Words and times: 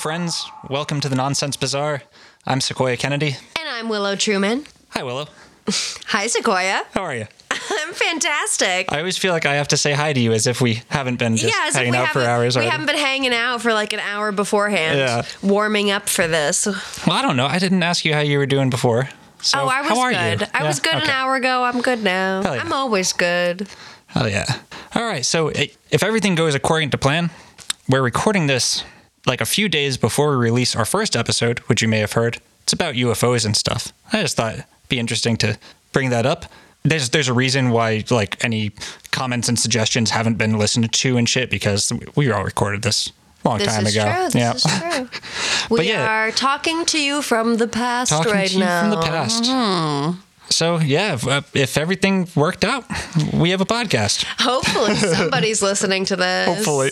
Friends. 0.00 0.50
Welcome 0.70 1.00
to 1.02 1.10
the 1.10 1.14
Nonsense 1.14 1.58
Bazaar. 1.58 2.02
I'm 2.46 2.62
Sequoia 2.62 2.96
Kennedy. 2.96 3.36
And 3.58 3.68
I'm 3.68 3.90
Willow 3.90 4.16
Truman. 4.16 4.64
Hi, 4.90 5.02
Willow. 5.02 5.26
Hi, 6.06 6.26
Sequoia. 6.26 6.84
How 6.94 7.02
are 7.02 7.14
you? 7.14 7.26
I'm 7.50 7.92
fantastic. 7.92 8.90
I 8.90 9.00
always 9.00 9.18
feel 9.18 9.34
like 9.34 9.44
I 9.44 9.56
have 9.56 9.68
to 9.68 9.76
say 9.76 9.92
hi 9.92 10.14
to 10.14 10.18
you 10.18 10.32
as 10.32 10.46
if 10.46 10.62
we 10.62 10.82
haven't 10.88 11.18
been 11.18 11.36
just 11.36 11.54
yeah, 11.54 11.70
hanging 11.70 11.94
out 11.94 12.08
for 12.14 12.20
hours 12.20 12.56
We 12.56 12.60
already. 12.60 12.70
haven't 12.70 12.86
been 12.86 12.96
hanging 12.96 13.34
out 13.34 13.60
for 13.60 13.74
like 13.74 13.92
an 13.92 14.00
hour 14.00 14.32
beforehand, 14.32 14.98
Yeah. 14.98 15.22
warming 15.42 15.90
up 15.90 16.08
for 16.08 16.26
this. 16.26 16.64
Well, 16.64 17.14
I 17.16 17.20
don't 17.20 17.36
know. 17.36 17.46
I 17.46 17.58
didn't 17.58 17.82
ask 17.82 18.06
you 18.06 18.14
how 18.14 18.20
you 18.20 18.38
were 18.38 18.46
doing 18.46 18.70
before. 18.70 19.10
So 19.42 19.58
oh, 19.60 19.68
I 19.68 19.82
was 19.82 19.90
good. 19.90 20.48
I 20.54 20.64
was 20.64 20.78
Yeah? 20.82 20.92
good 20.94 21.02
an 21.04 21.10
hour 21.10 21.36
ago. 21.36 21.62
I'm 21.64 21.82
good 21.82 22.02
now. 22.02 22.40
Yeah. 22.40 22.62
I'm 22.62 22.72
always 22.72 23.12
good. 23.12 23.68
Oh 24.14 24.24
yeah. 24.24 24.46
All 24.94 25.02
right. 25.04 25.26
So 25.26 25.48
if 25.54 26.02
everything 26.02 26.36
goes 26.36 26.54
according 26.54 26.88
to 26.90 26.98
plan, 26.98 27.28
we're 27.86 28.02
recording 28.02 28.46
this 28.46 28.82
like 29.26 29.40
a 29.40 29.46
few 29.46 29.68
days 29.68 29.96
before 29.96 30.30
we 30.30 30.36
release 30.36 30.74
our 30.76 30.84
first 30.84 31.16
episode, 31.16 31.58
which 31.60 31.82
you 31.82 31.88
may 31.88 31.98
have 31.98 32.12
heard. 32.12 32.40
It's 32.62 32.72
about 32.72 32.94
UFOs 32.94 33.44
and 33.44 33.56
stuff. 33.56 33.92
I 34.12 34.22
just 34.22 34.36
thought 34.36 34.54
it'd 34.54 34.64
be 34.88 34.98
interesting 34.98 35.36
to 35.38 35.58
bring 35.92 36.10
that 36.10 36.26
up. 36.26 36.46
There's 36.82 37.10
there's 37.10 37.28
a 37.28 37.34
reason 37.34 37.70
why 37.70 38.04
like 38.10 38.42
any 38.44 38.72
comments 39.10 39.48
and 39.48 39.58
suggestions 39.58 40.10
haven't 40.10 40.36
been 40.38 40.56
listened 40.56 40.90
to 40.92 41.16
and 41.18 41.28
shit 41.28 41.50
because 41.50 41.92
we 42.16 42.30
all 42.30 42.42
recorded 42.44 42.82
this 42.82 43.12
a 43.44 43.48
long 43.48 43.58
This 43.58 43.68
time 43.68 43.86
is 43.86 43.94
ago. 43.96 44.04
true. 44.12 44.24
This 44.30 44.34
yeah. 44.34 44.54
is 44.54 44.62
true. 44.62 45.08
We 45.76 45.88
yeah. 45.88 46.06
are 46.08 46.30
talking 46.32 46.84
to 46.86 46.98
you 47.00 47.22
from 47.22 47.56
the 47.58 47.68
past 47.68 48.10
Talking 48.10 48.32
right 48.32 48.48
to 48.48 48.54
you 48.54 48.60
now. 48.60 48.80
from 48.82 48.90
the 48.90 49.06
past. 49.06 49.44
Mm-hmm. 49.44 50.20
So 50.50 50.78
yeah, 50.78 51.14
if, 51.14 51.26
uh, 51.26 51.42
if 51.54 51.76
everything 51.78 52.28
worked 52.34 52.64
out, 52.64 52.84
we 53.32 53.50
have 53.50 53.60
a 53.60 53.64
podcast. 53.66 54.24
Hopefully 54.40 54.94
somebody's 55.16 55.62
listening 55.62 56.04
to 56.06 56.16
this. 56.16 56.46
Hopefully. 56.48 56.90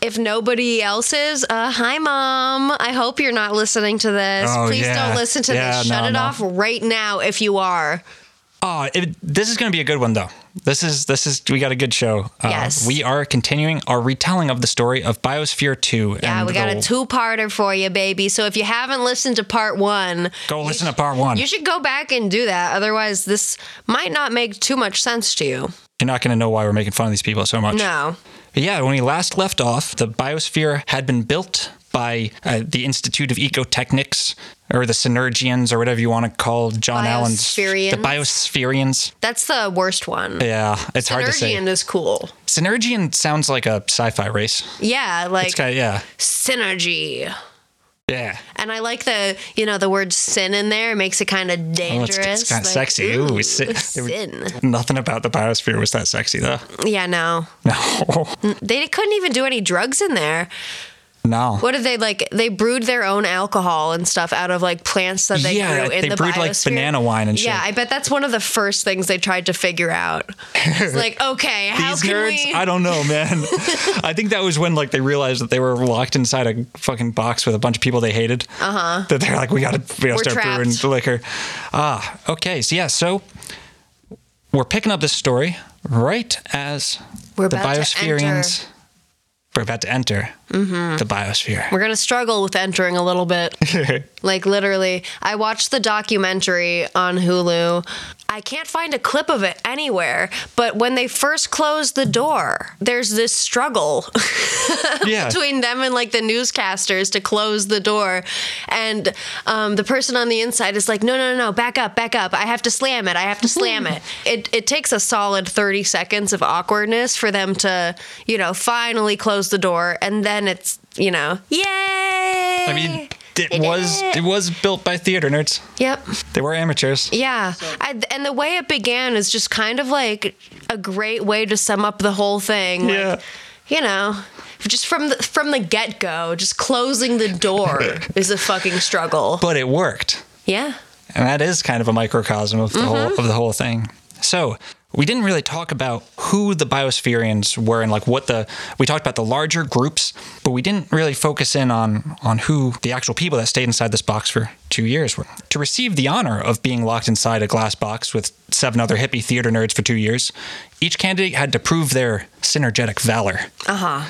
If 0.00 0.18
nobody 0.18 0.82
else 0.82 1.12
is, 1.12 1.44
uh, 1.48 1.70
hi 1.70 1.98
mom. 1.98 2.74
I 2.80 2.92
hope 2.92 3.20
you're 3.20 3.32
not 3.32 3.52
listening 3.52 3.98
to 4.00 4.10
this. 4.10 4.50
Oh, 4.52 4.66
Please 4.66 4.80
yeah. 4.86 5.08
don't 5.08 5.16
listen 5.16 5.42
to 5.44 5.54
Yeah, 5.54 5.78
this. 5.78 5.86
Shut 5.88 6.02
no, 6.02 6.08
it 6.08 6.12
no. 6.12 6.18
off 6.20 6.40
right 6.42 6.82
now 6.82 7.18
if 7.20 7.40
you 7.42 7.58
are. 7.58 8.02
Oh, 8.62 8.88
it, 8.94 9.14
this 9.22 9.50
is 9.50 9.56
going 9.56 9.70
to 9.70 9.76
be 9.76 9.80
a 9.80 9.84
good 9.84 9.98
one 9.98 10.14
though. 10.14 10.28
This 10.64 10.82
is 10.82 11.06
this 11.06 11.26
is 11.26 11.42
we 11.48 11.58
got 11.60 11.70
a 11.72 11.76
good 11.76 11.94
show. 11.94 12.24
Uh, 12.42 12.48
Yes. 12.48 12.86
we 12.86 13.02
are 13.04 13.24
continuing 13.24 13.80
our 13.86 14.00
retelling 14.00 14.50
of 14.50 14.60
the 14.60 14.66
story 14.66 15.02
of 15.02 15.22
Biosphere 15.22 15.80
Two. 15.80 16.18
Yeah, 16.22 16.44
we 16.44 16.52
got 16.52 16.66
the- 16.70 16.78
a 16.78 16.82
two-parter 16.82 17.50
for 17.50 17.74
you, 17.74 17.88
baby. 17.90 18.28
So 18.28 18.46
if 18.46 18.56
you 18.56 18.64
haven't 18.64 19.04
listened 19.04 19.36
to 19.36 19.44
part 19.44 19.76
one, 19.78 20.30
Go 20.48 20.62
listen 20.62 20.86
to 20.88 20.92
part 20.92 21.16
one. 21.16 21.36
you 21.36 21.46
should 21.46 21.64
go 21.64 21.78
back 21.80 22.10
and 22.12 22.30
do 22.30 22.46
that. 22.46 22.74
Otherwise, 22.74 23.24
this 23.24 23.56
might 23.86 24.10
not 24.12 24.32
make 24.32 24.58
too 24.60 24.76
much 24.76 25.00
sense 25.02 25.34
to 25.36 25.44
you. 25.44 25.72
You're 26.00 26.06
not 26.06 26.20
going 26.20 26.30
to 26.32 26.36
know 26.36 26.50
why 26.50 26.64
we're 26.64 26.72
making 26.72 26.92
fun 26.92 27.06
of 27.06 27.12
these 27.12 27.22
people 27.22 27.46
so 27.46 27.60
much. 27.60 27.76
No. 27.76 28.16
But 28.52 28.62
yeah, 28.64 28.80
when 28.80 28.90
we 28.92 29.00
last 29.00 29.38
left 29.38 29.60
off, 29.60 29.94
the 29.94 30.08
biosphere 30.08 30.82
had 30.86 31.06
been 31.06 31.22
built 31.22 31.70
by 31.92 32.30
uh, 32.44 32.62
the 32.66 32.84
Institute 32.84 33.30
of 33.30 33.36
Ecotechnics, 33.36 34.34
or 34.72 34.86
the 34.86 34.92
Synergians, 34.92 35.72
or 35.72 35.78
whatever 35.78 36.00
you 36.00 36.10
want 36.10 36.26
to 36.26 36.30
call 36.30 36.70
John 36.70 37.06
Allen's. 37.06 37.40
Biospherians? 37.42 37.90
The 37.90 37.96
Biospherians. 37.96 39.12
That's 39.20 39.46
the 39.46 39.72
worst 39.74 40.06
one. 40.08 40.40
Yeah, 40.40 40.78
it's 40.94 41.08
hard 41.08 41.26
to 41.26 41.32
say. 41.32 41.54
Synergian 41.54 41.66
is 41.66 41.82
cool. 41.82 42.30
Synergian 42.46 43.14
sounds 43.14 43.48
like 43.48 43.66
a 43.66 43.82
sci-fi 43.88 44.26
race. 44.26 44.62
Yeah, 44.80 45.26
like 45.30 45.46
It's 45.46 45.54
kind 45.54 45.70
of, 45.70 45.76
yeah, 45.76 46.02
synergy. 46.18 47.32
yeah. 48.08 48.38
And 48.56 48.70
I 48.72 48.80
like 48.80 49.04
the, 49.04 49.36
you 49.56 49.66
know, 49.66 49.78
the 49.78 49.88
word 49.88 50.12
sin 50.12 50.52
in 50.54 50.68
there. 50.68 50.94
Makes 50.96 51.20
it 51.20 51.26
kind 51.26 51.50
of 51.50 51.58
Oh, 51.60 51.72
dangerous. 51.72 52.18
it's, 52.18 52.42
it's 52.42 52.50
kind 52.50 52.60
of 52.60 52.66
like, 52.66 52.72
sexy. 52.90 53.12
Ooh, 53.14 53.32
ooh, 53.38 53.42
sin. 53.42 53.74
sin. 53.74 54.46
Nothing 54.62 54.98
about 54.98 55.22
the 55.22 55.30
biosphere 55.30 55.78
was 55.78 55.90
that 55.92 56.08
sexy, 56.08 56.38
though. 56.40 56.58
Yeah, 56.84 57.06
no. 57.06 57.46
No, 57.64 58.26
They 58.62 58.86
couldn't 58.88 59.12
even 59.14 59.32
do 59.32 59.44
any 59.44 59.60
drugs 59.60 60.00
in 60.00 60.14
there. 60.14 60.48
No. 61.24 61.58
What 61.60 61.72
did 61.72 61.82
they 61.84 61.96
like? 61.98 62.28
They 62.32 62.48
brewed 62.48 62.84
their 62.84 63.04
own 63.04 63.24
alcohol 63.26 63.92
and 63.92 64.08
stuff 64.08 64.32
out 64.32 64.50
of 64.50 64.62
like 64.62 64.84
plants 64.84 65.28
that 65.28 65.40
they 65.40 65.56
Yeah, 65.58 65.74
grew 65.86 65.90
in 65.94 66.00
they 66.02 66.08
the 66.08 66.16
brewed, 66.16 66.36
like, 66.36 66.52
biosphere. 66.52 66.64
banana 66.70 67.00
wine 67.00 67.28
and 67.28 67.38
shit. 67.38 67.48
Yeah, 67.48 67.60
I 67.62 67.72
bet 67.72 67.90
that's 67.90 68.10
one 68.10 68.24
of 68.24 68.30
the 68.32 68.40
first 68.40 68.84
things 68.84 69.06
they 69.06 69.18
tried 69.18 69.46
to 69.46 69.52
figure 69.52 69.90
out. 69.90 70.30
It's 70.54 70.94
like, 70.94 71.20
okay, 71.22 71.68
how 71.68 71.90
These 71.90 72.02
can 72.02 72.12
nerds, 72.12 72.44
we? 72.46 72.54
I 72.54 72.64
don't 72.64 72.82
know, 72.82 73.04
man. 73.04 73.28
I 74.02 74.12
think 74.16 74.30
that 74.30 74.42
was 74.42 74.58
when 74.58 74.74
like 74.74 74.90
they 74.92 75.00
realized 75.02 75.42
that 75.42 75.50
they 75.50 75.60
were 75.60 75.76
locked 75.76 76.16
inside 76.16 76.46
a 76.46 76.64
fucking 76.78 77.10
box 77.12 77.44
with 77.44 77.54
a 77.54 77.58
bunch 77.58 77.76
of 77.76 77.82
people 77.82 78.00
they 78.00 78.12
hated. 78.12 78.46
Uh 78.60 78.72
huh. 78.72 79.06
That 79.10 79.20
they're 79.20 79.36
like, 79.36 79.50
we 79.50 79.60
gotta, 79.60 79.78
we 80.02 80.08
gotta. 80.08 80.14
We're 80.14 80.18
start 80.30 80.42
brewing 80.42 80.70
trapped. 80.70 80.80
the 80.82 80.88
liquor. 80.88 81.20
Ah, 81.72 82.18
okay. 82.30 82.62
So 82.62 82.74
yeah, 82.76 82.86
so 82.86 83.20
we're 84.52 84.64
picking 84.64 84.90
up 84.90 85.00
this 85.00 85.12
story 85.12 85.56
right 85.88 86.38
as 86.54 86.98
We're 87.36 87.48
the 87.48 87.56
biospherians. 87.58 88.66
We're 89.56 89.62
about 89.62 89.80
to 89.82 89.90
enter 89.90 90.30
Mm-hmm. 90.50 90.96
the 90.96 91.04
biosphere. 91.04 91.70
We're 91.70 91.78
gonna 91.78 91.94
struggle 91.94 92.42
with 92.42 92.56
entering 92.56 92.96
a 92.96 93.04
little 93.04 93.24
bit. 93.26 93.54
like 94.22 94.46
literally, 94.46 95.04
I 95.22 95.36
watched 95.36 95.70
the 95.70 95.78
documentary 95.78 96.86
on 96.94 97.18
Hulu. 97.18 97.86
I 98.30 98.40
can't 98.40 98.68
find 98.68 98.94
a 98.94 98.98
clip 98.98 99.28
of 99.28 99.42
it 99.42 99.60
anywhere, 99.64 100.30
but 100.54 100.76
when 100.76 100.94
they 100.94 101.08
first 101.08 101.50
close 101.50 101.92
the 101.92 102.06
door, 102.06 102.76
there's 102.78 103.10
this 103.10 103.32
struggle 103.32 104.06
yeah. 105.04 105.26
between 105.26 105.62
them 105.62 105.80
and 105.80 105.92
like 105.92 106.12
the 106.12 106.20
newscasters 106.20 107.10
to 107.10 107.20
close 107.20 107.66
the 107.66 107.80
door. 107.80 108.22
And 108.68 109.12
um, 109.46 109.74
the 109.74 109.82
person 109.82 110.14
on 110.14 110.28
the 110.28 110.40
inside 110.42 110.76
is 110.76 110.88
like, 110.88 111.02
no, 111.02 111.16
no, 111.16 111.32
no, 111.32 111.38
no, 111.38 111.52
back 111.52 111.76
up, 111.76 111.96
back 111.96 112.14
up. 112.14 112.32
I 112.32 112.46
have 112.46 112.62
to 112.62 112.70
slam 112.70 113.08
it. 113.08 113.16
I 113.16 113.22
have 113.22 113.40
to 113.40 113.48
slam 113.48 113.86
it. 113.86 114.00
It, 114.26 114.48
it 114.52 114.66
takes 114.66 114.92
a 114.92 115.00
solid 115.00 115.48
30 115.48 115.82
seconds 115.82 116.32
of 116.32 116.42
awkwardness 116.42 117.16
for 117.16 117.30
them 117.32 117.54
to, 117.56 117.96
you 118.26 118.38
know, 118.38 118.52
finally 118.52 119.16
close 119.16 119.48
the 119.48 119.58
door. 119.58 119.98
And 120.02 120.24
then 120.24 120.46
it's, 120.46 120.78
you 120.96 121.10
know, 121.10 121.38
yay. 121.48 121.64
I 121.66 122.72
mean, 122.74 123.08
it 123.36 123.50
They 123.50 123.60
was 123.60 124.02
it. 124.02 124.16
it 124.16 124.24
was 124.24 124.50
built 124.50 124.84
by 124.84 124.96
theater 124.96 125.28
nerds. 125.30 125.60
yep. 125.78 126.04
They 126.32 126.40
were 126.40 126.54
amateurs. 126.54 127.08
Yeah. 127.12 127.54
I, 127.80 128.00
and 128.10 128.24
the 128.24 128.32
way 128.32 128.56
it 128.56 128.68
began 128.68 129.14
is 129.16 129.30
just 129.30 129.50
kind 129.50 129.80
of 129.80 129.88
like 129.88 130.36
a 130.68 130.76
great 130.76 131.24
way 131.24 131.46
to 131.46 131.56
sum 131.56 131.84
up 131.84 131.98
the 131.98 132.12
whole 132.12 132.40
thing. 132.40 132.86
Like, 132.86 132.94
Yeah. 132.96 133.20
you 133.68 133.80
know, 133.80 134.16
just 134.60 134.86
from 134.86 135.08
the 135.10 135.16
from 135.16 135.50
the 135.52 135.58
get 135.60 136.00
go, 136.00 136.34
just 136.34 136.56
closing 136.56 137.18
the 137.18 137.28
door 137.28 137.80
is 138.14 138.30
a 138.30 138.36
fucking 138.38 138.78
struggle. 138.80 139.38
But 139.40 139.56
it 139.56 139.68
worked. 139.68 140.24
Yeah. 140.44 140.74
and 141.14 141.26
that 141.26 141.40
is 141.40 141.62
kind 141.62 141.80
of 141.80 141.88
a 141.88 141.92
microcosm 141.92 142.60
of 142.60 142.72
the 142.72 142.82
whole 142.82 142.96
mm-hmm. 142.96 143.18
of 143.20 143.26
the 143.26 143.32
whole 143.34 143.52
thing. 143.52 143.88
So 144.20 144.58
we 144.92 145.06
didn't 145.06 145.22
really 145.22 145.42
talk 145.42 145.70
about 145.70 146.02
who 146.18 146.54
the 146.54 146.64
biospherians 146.64 147.56
were 147.56 147.82
and 147.82 147.92
like 147.92 148.06
what 148.06 148.26
the 148.26 148.46
we 148.78 148.86
talked 148.86 149.02
about 149.02 149.16
the 149.16 149.24
larger 149.24 149.64
groups, 149.64 150.12
but 150.42 150.50
we 150.50 150.62
didn't 150.62 150.90
really 150.90 151.14
focus 151.14 151.54
in 151.54 151.70
on 151.70 152.16
on 152.22 152.38
who 152.38 152.72
the 152.82 152.92
actual 152.92 153.14
people 153.14 153.38
that 153.38 153.46
stayed 153.46 153.64
inside 153.64 153.92
this 153.92 154.02
box 154.02 154.30
for 154.30 154.50
two 154.68 154.84
years 154.84 155.16
were. 155.16 155.26
To 155.50 155.58
receive 155.58 155.96
the 155.96 156.08
honor 156.08 156.40
of 156.40 156.62
being 156.62 156.84
locked 156.84 157.08
inside 157.08 157.42
a 157.42 157.46
glass 157.46 157.74
box 157.74 158.12
with 158.12 158.32
seven 158.50 158.80
other 158.80 158.96
hippie 158.96 159.22
theater 159.22 159.50
nerds 159.50 159.72
for 159.72 159.82
two 159.82 159.96
years, 159.96 160.32
each 160.80 160.98
candidate 160.98 161.34
had 161.34 161.52
to 161.52 161.58
prove 161.58 161.90
their 161.90 162.26
synergetic 162.40 163.00
valor. 163.00 163.40
Uh 163.66 163.76
huh. 163.76 164.04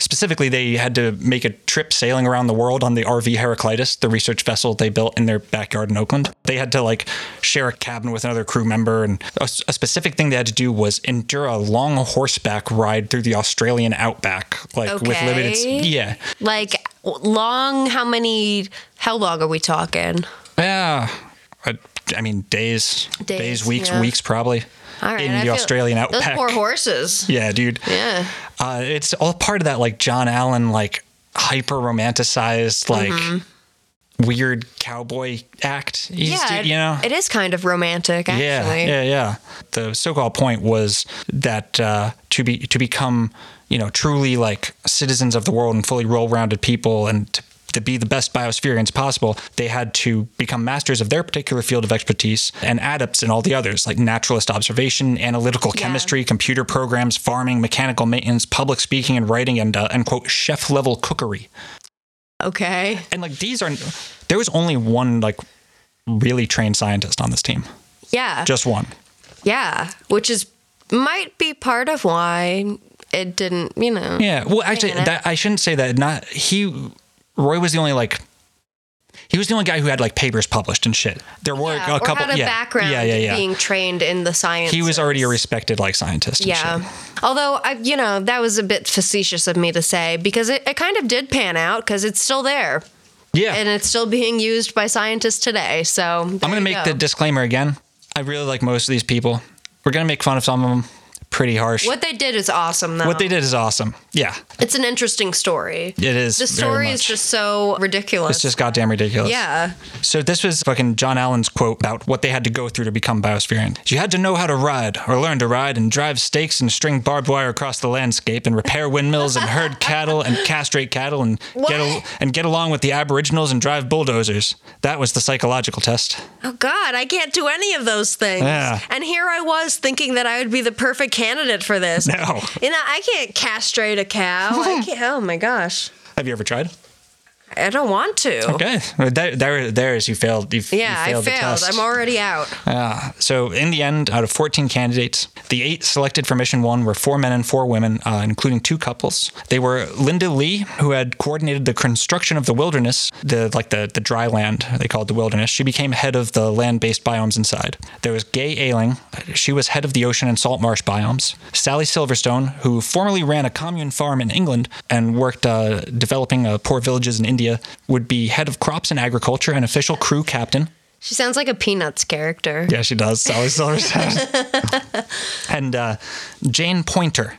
Specifically, 0.00 0.48
they 0.48 0.76
had 0.76 0.94
to 0.96 1.12
make 1.12 1.44
a 1.44 1.50
trip 1.50 1.92
sailing 1.92 2.26
around 2.26 2.46
the 2.46 2.54
world 2.54 2.82
on 2.82 2.94
the 2.94 3.04
RV 3.04 3.36
Heraclitus, 3.36 3.96
the 3.96 4.08
research 4.08 4.42
vessel 4.42 4.74
they 4.74 4.88
built 4.88 5.16
in 5.18 5.26
their 5.26 5.38
backyard 5.38 5.90
in 5.90 5.96
Oakland. 5.96 6.30
They 6.44 6.56
had 6.56 6.72
to 6.72 6.82
like 6.82 7.06
share 7.42 7.68
a 7.68 7.72
cabin 7.72 8.10
with 8.10 8.24
another 8.24 8.42
crew 8.44 8.64
member, 8.64 9.04
and 9.04 9.22
a, 9.40 9.44
a 9.44 9.72
specific 9.72 10.14
thing 10.16 10.30
they 10.30 10.36
had 10.36 10.46
to 10.46 10.52
do 10.52 10.72
was 10.72 10.98
endure 11.00 11.46
a 11.46 11.56
long 11.58 11.96
horseback 11.96 12.70
ride 12.70 13.10
through 13.10 13.22
the 13.22 13.34
Australian 13.34 13.92
outback, 13.92 14.56
like 14.74 15.00
with 15.00 15.20
limited. 15.22 15.84
Yeah, 15.84 16.16
Like 16.40 16.88
long? 17.04 17.86
How 17.86 18.04
many? 18.04 18.68
How 18.96 19.16
long 19.16 19.40
are 19.42 19.48
we 19.48 19.58
talking? 19.60 20.24
yeah. 20.58 21.08
I, 21.64 21.78
I 22.16 22.20
mean, 22.20 22.42
days, 22.42 23.08
days, 23.24 23.26
Days, 23.38 23.66
weeks, 23.66 23.88
yeah. 23.88 24.00
weeks, 24.00 24.20
probably. 24.20 24.64
All 25.02 25.14
right. 25.14 25.24
in 25.24 25.46
the 25.46 25.50
Australian 25.50 25.96
Those 25.96 26.14
outback. 26.14 26.36
poor 26.36 26.50
horses. 26.50 27.28
Yeah, 27.28 27.52
dude. 27.52 27.80
Yeah. 27.86 28.26
Uh, 28.58 28.82
it's 28.84 29.14
all 29.14 29.32
part 29.32 29.62
of 29.62 29.64
that 29.64 29.78
like 29.78 29.98
John 29.98 30.28
Allen 30.28 30.70
like 30.70 31.04
hyper 31.34 31.76
romanticized 31.76 32.90
like 32.90 33.12
weird 34.26 34.66
cowboy 34.78 35.40
act. 35.62 36.12
Mm-hmm. 36.12 36.22
yeah. 36.22 36.60
you 36.60 36.74
know. 36.74 36.98
it 37.02 37.12
is 37.12 37.28
kind 37.28 37.54
of 37.54 37.64
romantic, 37.64 38.28
actually. 38.28 38.84
yeah, 38.84 39.02
yeah, 39.02 39.02
yeah. 39.02 39.36
The 39.72 39.94
so-called 39.94 40.34
point 40.34 40.62
was 40.62 41.06
that 41.32 41.80
uh, 41.80 42.10
to 42.30 42.44
be 42.44 42.58
to 42.58 42.78
become 42.78 43.30
you 43.68 43.78
know 43.78 43.88
truly 43.90 44.36
like 44.36 44.74
citizens 44.86 45.34
of 45.34 45.44
the 45.44 45.52
world 45.52 45.74
and 45.74 45.86
fully 45.86 46.04
well-rounded 46.04 46.60
people 46.60 47.06
and 47.06 47.32
to 47.32 47.42
to 47.72 47.80
be 47.80 47.96
the 47.96 48.06
best 48.06 48.32
biospherians 48.32 48.92
possible, 48.92 49.36
they 49.56 49.68
had 49.68 49.92
to 49.94 50.24
become 50.38 50.64
masters 50.64 51.00
of 51.00 51.10
their 51.10 51.22
particular 51.22 51.62
field 51.62 51.84
of 51.84 51.92
expertise 51.92 52.52
and 52.62 52.80
adepts 52.80 53.22
in 53.22 53.30
all 53.30 53.42
the 53.42 53.54
others, 53.54 53.86
like 53.86 53.98
naturalist 53.98 54.50
observation, 54.50 55.18
analytical 55.18 55.72
Yeah. 55.74 55.82
chemistry, 55.82 56.24
computer 56.24 56.64
programs, 56.64 57.16
farming, 57.16 57.60
mechanical 57.60 58.06
maintenance, 58.06 58.44
public 58.46 58.80
speaking 58.80 59.16
and 59.16 59.28
writing, 59.28 59.58
and, 59.60 59.76
uh, 59.76 59.88
and 59.90 60.06
quote, 60.06 60.30
chef 60.30 60.70
level 60.70 60.96
cookery. 60.96 61.48
Okay. 62.42 63.00
And 63.12 63.20
like 63.22 63.38
these 63.38 63.62
are, 63.62 63.70
there 64.28 64.38
was 64.38 64.48
only 64.50 64.76
one 64.76 65.20
like 65.20 65.36
really 66.06 66.46
trained 66.46 66.76
scientist 66.76 67.20
on 67.20 67.30
this 67.30 67.42
team, 67.42 67.64
Yeah. 68.10 68.44
just 68.44 68.64
one. 68.66 68.86
yeah. 69.42 69.90
Which 70.08 70.30
is 70.30 70.46
might 70.92 71.36
be 71.38 71.54
part 71.54 71.88
of 71.88 72.04
why 72.04 72.64
it 73.12 73.36
didn't, 73.36 73.72
you 73.76 73.90
know. 73.92 74.18
Yeah. 74.20 74.44
Well, 74.44 74.62
actually, 74.64 74.92
that 74.92 75.24
I 75.26 75.34
shouldn't 75.34 75.60
say 75.60 75.74
that. 75.76 75.98
Not 75.98 76.24
he. 76.26 76.90
Roy 77.40 77.58
was 77.58 77.72
the 77.72 77.78
only 77.78 77.92
like. 77.92 78.20
He 79.28 79.38
was 79.38 79.46
the 79.46 79.54
only 79.54 79.64
guy 79.64 79.78
who 79.80 79.86
had 79.86 80.00
like 80.00 80.14
papers 80.16 80.46
published 80.46 80.86
and 80.86 80.94
shit. 80.94 81.22
There 81.42 81.54
were 81.54 81.74
Yeah, 81.74 81.96
a 81.96 82.00
couple. 82.00 82.24
or 82.24 82.26
had 82.28 82.34
a 82.34 82.38
yeah, 82.38 82.46
background 82.46 82.90
yeah, 82.90 83.02
yeah, 83.02 83.16
yeah. 83.16 83.36
being 83.36 83.54
trained 83.54 84.02
in 84.02 84.24
the 84.24 84.34
science. 84.34 84.72
he 84.72 84.82
was 84.82 84.98
already 84.98 85.22
a 85.22 85.28
respected 85.28 85.78
like 85.78 85.94
scientist. 85.94 86.40
and 86.40 86.48
Yeah. 86.48 86.90
Although, 87.22 87.60
I, 87.62 87.72
you 87.72 87.96
know, 87.96 88.18
that 88.20 88.40
was 88.40 88.58
a 88.58 88.62
bit 88.64 88.88
facetious 88.88 89.46
of 89.46 89.56
me 89.56 89.70
to 89.72 89.82
say 89.82 90.16
because 90.16 90.48
it, 90.48 90.66
it 90.66 90.76
kind 90.76 90.96
of 90.96 91.06
did 91.06 91.28
pan 91.30 91.56
out 91.56 91.84
because 91.86 92.02
it's 92.02 92.20
still 92.20 92.42
there 92.42 92.82
Yeah. 93.32 93.54
and 93.54 93.68
it's 93.68 93.86
still 93.88 94.06
being 94.06 94.40
used 94.40 94.74
by 94.74 94.86
scientists 94.88 95.38
today. 95.38 95.84
So 95.84 96.22
I'm 96.22 96.38
gonna 96.38 96.60
make 96.60 96.82
the 96.84 96.94
disclaimer 96.94 97.42
again. 97.42 97.76
I 98.16 98.20
really 98.20 98.46
like 98.46 98.62
most 98.62 98.88
of 98.88 98.92
these 98.92 99.04
people. 99.04 99.42
We're 99.84 99.92
gonna 99.92 100.06
make 100.06 100.22
fun 100.24 100.36
of 100.38 100.44
some 100.44 100.64
of 100.64 100.70
them. 100.70 100.84
Pretty 101.40 101.56
harsh. 101.56 101.86
What 101.86 102.02
they 102.02 102.12
did 102.12 102.34
is 102.34 102.50
awesome, 102.50 102.98
though. 102.98 103.06
What 103.06 103.18
they 103.18 103.26
did 103.26 103.42
is 103.42 103.54
awesome. 103.54 103.94
Yeah, 104.12 104.34
It's 104.58 104.74
an 104.74 104.84
interesting 104.84 105.32
story. 105.32 105.94
it 105.96 106.04
is. 106.04 106.36
The 106.36 106.46
story 106.46 106.90
is 106.90 107.02
just 107.02 107.26
so 107.26 107.78
ridiculous. 107.78 108.36
It's 108.36 108.42
just 108.42 108.58
goddamn 108.58 108.90
ridiculous. 108.90 109.30
yeah. 109.30 109.72
So 110.02 110.20
this 110.20 110.44
was 110.44 110.62
fucking 110.62 110.96
John 110.96 111.16
Allen's 111.16 111.48
quote 111.48 111.78
about 111.80 112.06
what 112.06 112.20
they 112.20 112.28
had 112.28 112.44
to 112.44 112.50
go 112.50 112.68
through 112.68 112.84
to 112.84 112.92
become 112.92 113.22
biospherian. 113.22 113.78
You 113.90 113.96
had 113.96 114.10
to 114.10 114.18
know 114.18 114.34
how 114.34 114.46
to 114.48 114.54
ride, 114.54 114.98
or 115.08 115.18
learn 115.18 115.38
to 115.38 115.48
ride, 115.48 115.78
and 115.78 115.90
drive 115.90 116.20
stakes 116.20 116.60
and 116.60 116.70
string 116.70 117.00
barbed 117.00 117.28
wire 117.28 117.48
across 117.48 117.80
the 117.80 117.88
landscape, 117.88 118.46
and 118.46 118.54
repair 118.54 118.86
windmills, 118.86 119.34
and 119.36 119.48
herd 119.48 119.80
cattle, 119.90 120.20
and 120.20 120.36
castrate 120.44 120.90
cattle, 120.90 121.22
and 121.22 121.40
get 121.68 121.80
al- 121.80 122.02
and 122.20 122.34
get 122.34 122.44
along 122.44 122.70
with 122.70 122.82
the 122.82 122.92
Aboriginals 122.92 123.50
and 123.50 123.62
drive 123.62 123.88
bulldozers. 123.88 124.56
That 124.82 124.98
was 125.00 125.12
the 125.14 125.22
psychological 125.22 125.80
test. 125.80 126.20
Oh 126.44 126.52
God, 126.52 126.94
I 126.94 127.06
can't 127.06 127.32
do 127.32 127.48
any 127.48 127.72
of 127.72 127.86
those 127.86 128.14
things. 128.14 128.42
Yeah. 128.42 128.80
And 128.90 129.02
here 129.02 129.26
I 129.26 129.40
was 129.40 129.76
thinking 129.76 130.14
that 130.16 130.26
I 130.26 130.38
would 130.40 130.50
be 130.50 130.60
the 130.60 130.72
perfect 130.72 131.14
candidate 131.14 131.29
for 131.64 131.78
this. 131.78 132.06
No. 132.06 132.40
You 132.62 132.70
know, 132.70 132.78
I 132.84 133.00
can't 133.12 133.34
castrate 133.34 133.98
a 133.98 134.04
cow. 134.04 134.50
I 134.60 134.82
can't. 134.84 135.00
Oh 135.02 135.20
my 135.20 135.36
gosh. 135.36 135.90
Have 136.16 136.26
you 136.26 136.32
ever 136.32 136.44
tried? 136.44 136.70
I 137.56 137.70
don't 137.70 137.90
want 137.90 138.16
to. 138.18 138.50
Okay, 138.54 138.78
there, 138.96 139.34
there, 139.36 139.70
there 139.70 139.96
is 139.96 140.08
you 140.08 140.14
failed. 140.14 140.52
You, 140.54 140.62
Yeah, 140.70 140.94
you 140.94 141.02
I 141.02 141.12
failed 141.12 141.24
the 141.24 141.30
failed. 141.30 141.58
test. 141.58 141.72
I'm 141.72 141.80
already 141.80 142.18
out. 142.18 142.48
Uh, 142.66 143.12
so 143.18 143.50
in 143.50 143.70
the 143.70 143.82
end, 143.82 144.10
out 144.10 144.22
of 144.24 144.30
14 144.30 144.68
candidates, 144.68 145.28
the 145.48 145.62
eight 145.62 145.82
selected 145.82 146.26
for 146.26 146.34
mission 146.34 146.62
one 146.62 146.84
were 146.84 146.94
four 146.94 147.18
men 147.18 147.32
and 147.32 147.44
four 147.44 147.66
women, 147.66 147.98
uh, 148.06 148.20
including 148.24 148.60
two 148.60 148.78
couples. 148.78 149.32
They 149.48 149.58
were 149.58 149.86
Linda 149.98 150.28
Leigh, 150.30 150.58
who 150.80 150.92
had 150.92 151.18
coordinated 151.18 151.64
the 151.64 151.74
construction 151.74 152.36
of 152.36 152.46
the 152.46 152.54
wilderness, 152.54 153.10
the 153.24 153.50
like 153.54 153.70
the 153.70 153.90
the 153.92 154.00
dry 154.00 154.26
land 154.28 154.66
they 154.78 154.86
called 154.88 155.08
the 155.08 155.14
wilderness. 155.14 155.50
She 155.50 155.64
became 155.64 155.92
head 155.92 156.14
of 156.14 156.32
the 156.32 156.50
land-based 156.52 157.02
biomes 157.04 157.36
inside. 157.36 157.76
There 158.02 158.12
was 158.12 158.22
Gay 158.24 158.56
Ailing. 158.70 158.96
She 159.34 159.52
was 159.52 159.68
head 159.68 159.84
of 159.84 159.92
the 159.92 160.04
ocean 160.04 160.28
and 160.28 160.38
salt 160.38 160.60
marsh 160.60 160.82
biomes. 160.82 161.34
Sally 161.54 161.84
Silverstone, 161.84 162.52
who 162.62 162.80
formerly 162.80 163.22
ran 163.24 163.44
a 163.44 163.50
commune 163.50 163.90
farm 163.90 164.20
in 164.20 164.30
England 164.30 164.68
and 164.88 165.16
worked 165.16 165.44
uh, 165.46 165.80
developing 165.80 166.46
uh, 166.46 166.58
poor 166.58 166.80
villages 166.80 167.18
in 167.18 167.24
India, 167.24 167.39
would 167.88 168.06
be 168.08 168.28
head 168.28 168.48
of 168.48 168.58
crops 168.60 168.90
and 168.90 168.98
agriculture 169.00 169.52
and 169.52 169.64
official 169.64 169.96
crew 169.96 170.22
captain. 170.24 170.68
She 170.98 171.14
sounds 171.14 171.36
like 171.36 171.48
a 171.48 171.54
Peanuts 171.54 172.04
character. 172.04 172.66
Yeah, 172.68 172.82
she 172.82 172.94
does. 172.94 173.22
Sally 173.22 173.46
Silverstone. 173.48 175.06
and 175.48 175.74
uh, 175.74 175.96
Jayne 176.50 176.84
Poynter, 176.84 177.38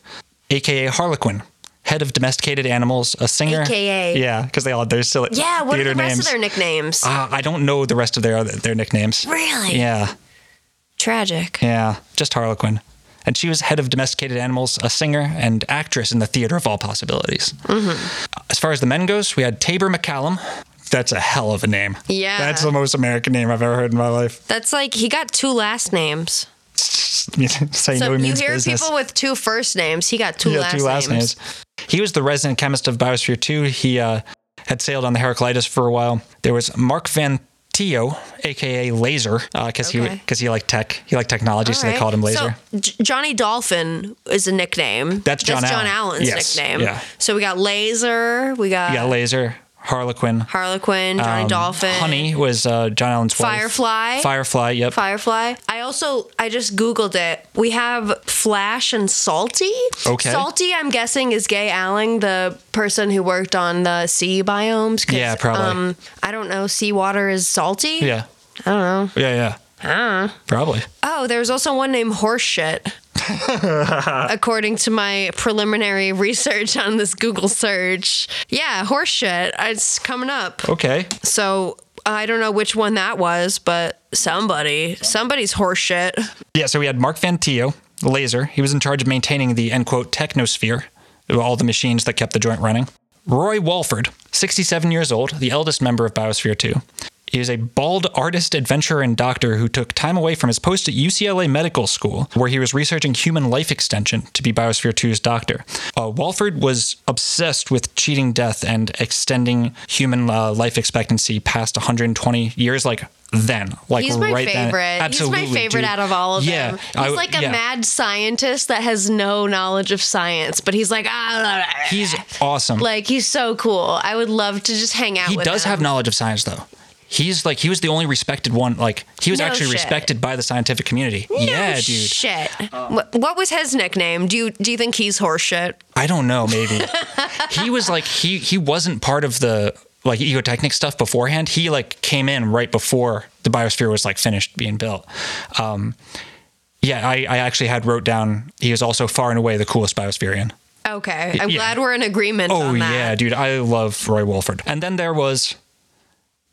aka 0.50 0.88
Harlequin, 0.88 1.44
head 1.84 2.02
of 2.02 2.12
domesticated 2.14 2.66
animals, 2.66 3.16
a 3.20 3.28
singer. 3.28 3.62
AKA. 3.62 4.18
Yeah, 4.20 4.44
because 4.46 4.64
they 4.64 4.72
all 4.72 4.86
their 4.88 5.04
silly 5.04 5.30
Yeah, 5.34 5.62
what 5.62 5.76
are 5.76 5.84
theater 5.84 5.94
the 5.94 6.00
rest 6.00 6.16
names. 6.16 6.20
of 6.20 6.26
their 6.32 6.40
nicknames? 6.40 7.04
uh, 7.04 7.28
I 7.30 7.42
don't 7.42 7.66
know 7.66 7.86
the 7.86 7.96
rest 7.96 8.18
of 8.18 8.24
their 8.24 8.44
their 8.44 8.74
nicknames. 8.76 9.26
really? 9.28 9.78
Yeah, 9.78 10.16
Tragic. 10.98 11.60
yeah, 11.62 11.98
just 12.16 12.34
Harlequin. 12.34 12.80
And 13.26 13.38
she 13.38 13.50
was 13.50 13.62
head 13.62 13.80
of 13.80 13.90
domesticated 13.90 14.38
animals, 14.38 14.80
a 14.84 14.90
singer, 14.90 15.20
and 15.36 15.64
actress 15.70 16.12
in 16.12 16.20
the 16.20 16.26
theater 16.28 16.56
of 16.56 16.66
all 16.66 16.78
possibilities. 16.78 17.54
Mm-hmm. 17.64 18.42
As 18.50 18.58
far 18.60 18.72
as 18.72 18.80
the 18.80 18.86
men 18.88 19.06
goes, 19.06 19.36
we 19.36 19.44
had 19.44 19.62
Taber 19.62 19.90
MacCallum. 19.90 20.40
That's 20.90 21.12
a 21.12 21.20
hell 21.20 21.52
of 21.52 21.64
a 21.64 21.68
name. 21.68 21.98
Yeah. 22.08 22.38
That's 22.40 22.64
the 22.64 22.72
most 22.72 22.94
American 22.96 23.32
name 23.34 23.50
I've 23.50 23.62
ever 23.62 23.76
heard 23.76 23.92
in 23.92 23.98
my 23.98 24.10
life. 24.10 24.46
That's 24.48 24.74
like 24.74 24.94
he 24.94 25.08
got 25.08 25.32
two 25.32 25.54
last 25.54 25.94
names. 25.94 26.48
so 26.76 27.42
you 27.42 27.48
So 27.48 27.94
know 27.94 28.12
he 28.12 28.18
you 28.18 28.18
means 28.20 28.40
hear 28.40 28.54
business. 28.54 28.82
people 28.82 28.96
with 28.96 29.14
two 29.14 29.36
first 29.36 29.76
names. 29.76 30.10
He 30.10 30.18
got 30.18 30.40
two, 30.40 30.50
He 30.50 30.58
last, 30.60 30.76
two 30.78 30.84
last 30.84 31.10
names. 31.10 31.38
names. 31.38 31.66
He 31.88 32.02
was 32.02 32.12
the 32.14 32.24
resident 32.24 32.58
chemist 32.60 32.88
of 32.88 32.98
Biosphere 32.98 33.40
2. 33.40 33.64
He 33.64 34.00
uh, 34.00 34.22
had 34.68 34.82
sailed 34.82 35.06
on 35.06 35.14
the 35.14 35.20
Heraclitus 35.20 35.66
for 35.66 35.86
a 35.88 35.92
while. 35.92 36.22
There 36.42 36.54
was 36.54 36.76
Mark 36.76 37.08
Van 37.10 37.40
Thillo, 37.82 38.18
aka 38.44 38.92
Laser, 38.92 39.42
uh, 39.56 39.66
because 39.68 39.90
he 39.90 40.00
Okay. 40.02 40.16
because 40.16 40.40
he 40.40 40.50
liked 40.50 40.68
tech. 40.68 41.02
He 41.06 41.16
liked 41.16 41.30
technology, 41.30 41.74
so 41.74 41.88
they 41.88 41.98
called 41.98 42.14
him 42.14 42.22
Laser. 42.22 42.56
So 42.72 42.78
J- 42.80 42.94
Johnny 43.02 43.34
Dolphin 43.34 44.16
is 44.30 44.48
a 44.48 44.52
nickname. 44.52 45.22
That's 45.22 45.44
John 45.44 45.64
Allen. 45.66 45.88
Allen's 45.88 46.28
Yes, 46.28 46.56
nickname. 46.56 46.82
yeah. 46.82 47.00
So 47.18 47.34
we 47.36 47.42
got 47.42 47.58
Laser. 47.58 48.54
We 48.56 48.70
got, 48.70 48.94
Yeah, 48.94 49.06
Laser, 49.06 49.56
Harlequin. 49.84 50.42
Harlequin. 50.42 51.18
Johnny 51.18 51.42
um, 51.44 51.48
Dolphin. 51.48 51.94
Honey 51.96 52.36
was 52.36 52.66
uh, 52.66 52.90
John 52.90 53.12
Allen's 53.12 53.38
wife. 53.38 53.60
Firefly. 53.60 54.20
Firefly, 54.22 54.72
yep. 54.72 54.94
Firefly. 54.94 55.56
I 55.68 55.82
also 55.82 56.30
I 56.38 56.50
just 56.50 56.76
googled 56.76 57.16
it. 57.16 57.46
We 57.56 57.72
have 57.72 58.24
Flash 58.24 58.94
and 58.94 59.10
Salty. 59.10 59.72
Okay. 60.06 60.30
Salty, 60.30 60.74
I'm 60.74 60.90
guessing, 60.90 61.32
is 61.32 61.48
Gay 61.48 61.70
Allen, 61.70 62.20
the 62.20 62.58
person 62.72 63.10
who 63.10 63.24
worked 63.24 63.56
on 63.56 63.84
the 63.84 64.08
sea 64.08 64.44
biomes. 64.44 65.12
Yeah, 65.12 65.36
probably. 65.36 65.66
Um, 65.66 65.96
I 66.22 66.32
don't 66.32 66.48
know. 66.48 66.68
Seawater 66.68 67.30
is 67.30 67.48
salty. 67.48 68.00
yeah. 68.02 68.26
I 68.66 68.70
don't 68.72 68.80
know. 68.82 69.10
Yeah, 69.16 69.36
yeah. 69.36 69.58
Ah. 69.84 70.36
Probably. 70.46 70.82
Oh, 71.02 71.26
there's 71.26 71.50
also 71.50 71.76
one 71.76 71.92
named 71.92 72.14
Horseshit. 72.14 72.94
According 74.30 74.78
to 74.78 74.92
my 74.92 75.32
preliminary 75.36 76.12
research 76.12 76.78
on 76.78 76.98
this 76.98 77.14
Google 77.16 77.48
search. 77.50 78.28
Yeah, 78.50 78.86
horseshit. 78.86 79.54
It's 79.60 80.00
coming 80.00 80.30
up. 80.30 80.68
Okay. 80.70 81.08
So 81.24 81.78
I 82.06 82.26
don't 82.26 82.40
know 82.40 82.52
which 82.52 82.76
one 82.76 82.96
that 82.96 83.18
was, 83.18 83.60
but 83.60 84.02
somebody, 84.14 84.96
somebody's 84.96 85.54
horseshit. 85.54 86.14
Yeah, 86.56 86.66
so 86.66 86.80
we 86.80 86.86
had 86.86 87.00
Mark 87.00 87.18
Van 87.20 87.38
Thillo, 87.38 87.74
Laser. 88.04 88.46
He 88.46 88.62
was 88.62 88.74
in 88.74 88.80
charge 88.80 89.02
of 89.02 89.08
maintaining 89.08 89.56
the 89.56 89.72
end 89.72 89.86
quote 89.86 90.12
technosphere, 90.12 90.84
all 91.30 91.56
the 91.56 91.64
machines 91.64 92.04
that 92.06 92.14
kept 92.14 92.34
the 92.34 92.40
joint 92.40 92.60
running. 92.60 92.88
Roy 93.28 93.60
Walford, 93.62 94.10
67 94.32 94.92
years 94.92 95.12
old, 95.12 95.32
the 95.40 95.52
eldest 95.52 95.82
member 95.82 96.06
of 96.06 96.14
Biosphere 96.14 96.58
2. 96.58 96.74
He 97.32 97.40
is 97.40 97.50
a 97.50 97.56
bald 97.56 98.08
artist, 98.14 98.54
adventurer, 98.54 99.02
and 99.02 99.16
doctor 99.16 99.56
who 99.56 99.70
took 99.70 99.94
time 99.94 100.18
away 100.18 100.36
from 100.36 100.50
his 100.50 100.60
post 100.60 100.90
at 100.90 100.94
UCLA 100.94 101.50
Medical 101.50 101.88
School, 101.88 102.30
where 102.34 102.50
he 102.50 102.60
was 102.60 102.74
researching 102.74 103.14
human 103.14 103.50
life 103.50 103.72
extension 103.72 104.24
to 104.34 104.44
be 104.44 104.52
Biosphere 104.52 104.92
2's 104.92 105.22
doctor. 105.22 105.64
Uh, 105.98 106.10
Walford 106.10 106.62
was 106.62 106.98
obsessed 107.08 107.72
with 107.72 107.96
cheating 107.96 108.34
death 108.34 108.66
and 108.66 108.92
extending 109.00 109.74
human 109.88 110.30
uh, 110.30 110.52
life 110.54 110.78
expectancy 110.78 111.40
past 111.40 111.78
120 111.78 112.52
years, 112.58 112.84
like 112.86 113.04
then. 113.32 113.78
Like 113.88 114.04
He's 114.04 114.18
my 114.18 114.34
right 114.34 114.46
then. 114.46 114.66
favorite. 114.66 114.82
Absolutely, 115.02 115.40
He's 115.40 115.50
my 115.52 115.56
favorite 115.56 115.82
dude. 115.84 115.90
out 115.90 116.00
of 116.00 116.12
all 116.12 116.36
of 116.38 116.44
yeah, 116.44 116.72
them. 116.72 116.80
He's 116.80 116.96
I- 116.98 117.08
like 117.10 117.34
a 117.38 117.44
yeah. 117.44 117.52
mad 117.52 117.86
scientist 117.86 118.68
that 118.68 118.84
has 118.84 119.10
no 119.10 119.48
knowledge 119.48 119.94
of 119.94 120.02
science, 120.02 120.60
but 120.60 120.74
he's 120.74 120.92
like, 120.92 121.06
ah, 121.10 121.64
He's 121.90 122.14
awesome. 122.42 122.80
like 122.80 123.08
he's 123.08 123.26
so 123.26 123.56
cool. 123.56 123.98
I 124.04 124.18
would 124.18 124.30
love 124.30 124.64
to 124.64 124.74
just 124.74 124.92
hang 124.92 125.18
out 125.18 125.30
he 125.30 125.38
does 125.38 125.64
him. 125.64 125.70
have 125.70 125.80
knowledge 125.80 126.10
of 126.10 126.14
science, 126.14 126.44
though. 126.44 126.64
He's 127.14 127.46
like 127.46 127.60
he 127.60 127.68
was 127.68 127.82
the 127.82 127.90
only 127.90 128.06
respected 128.06 128.54
one. 128.54 128.78
Like 128.78 129.04
he 129.22 129.32
was 129.32 129.40
No 129.42 129.46
actually 129.48 129.66
shit. 129.66 129.74
respected 129.74 130.22
by 130.22 130.38
the 130.38 130.42
scientific 130.42 130.86
community. 130.86 131.28
No 131.30 131.38
yeah, 131.40 131.76
dude. 131.76 131.86
Shit. 131.86 132.50
what, 132.72 133.14
what 133.14 133.36
was 133.36 133.50
his 133.50 133.76
nickname? 133.76 134.28
Do 134.28 134.38
you 134.38 134.52
do 134.52 134.72
you 134.72 134.78
think 134.78 134.96
he's 134.96 135.20
horseshit? 135.20 135.74
I 135.94 136.08
don't 136.08 136.26
know. 136.26 136.48
Maybe 136.48 136.80
he 137.52 137.70
was 137.70 137.90
like 137.90 138.06
he 138.06 138.38
he 138.38 138.58
wasn't 138.58 139.02
part 139.02 139.26
of 139.26 139.42
the 139.42 139.76
like 140.06 140.20
ecotechnic 140.22 140.72
stuff 140.72 140.98
beforehand. 140.98 141.50
He 141.50 141.70
like 141.70 142.00
came 142.02 142.30
in 142.30 142.46
right 142.50 142.72
before 142.72 143.26
the 143.44 143.50
biosphere 143.50 143.92
was 143.92 144.06
like 144.06 144.18
finished 144.18 144.56
being 144.56 144.78
built. 144.78 145.06
Um, 145.60 145.96
yeah, 146.82 147.08
I, 147.08 147.26
I 147.30 147.38
actually 147.40 147.68
had 147.68 147.86
wrote 147.86 148.06
down 148.06 148.54
he 148.62 148.72
is 148.72 148.82
also 148.82 149.06
far 149.08 149.32
and 149.32 149.38
away 149.38 149.58
the 149.58 149.66
coolest 149.66 149.98
biospherian. 149.98 150.52
Okay, 150.88 151.38
I'm 151.40 151.50
Yeah. 151.50 151.58
glad 151.58 151.78
we're 151.78 151.94
in 151.94 152.02
agreement 152.04 152.52
Oh 152.54 152.62
on 152.62 152.80
that. 152.80 152.92
yeah, 152.94 153.16
dude, 153.16 153.34
I 153.34 153.60
love 153.60 154.08
Roy 154.08 154.24
Walford. 154.26 154.64
And 154.66 154.82
then 154.82 154.96
there 154.96 155.14
was 155.14 155.56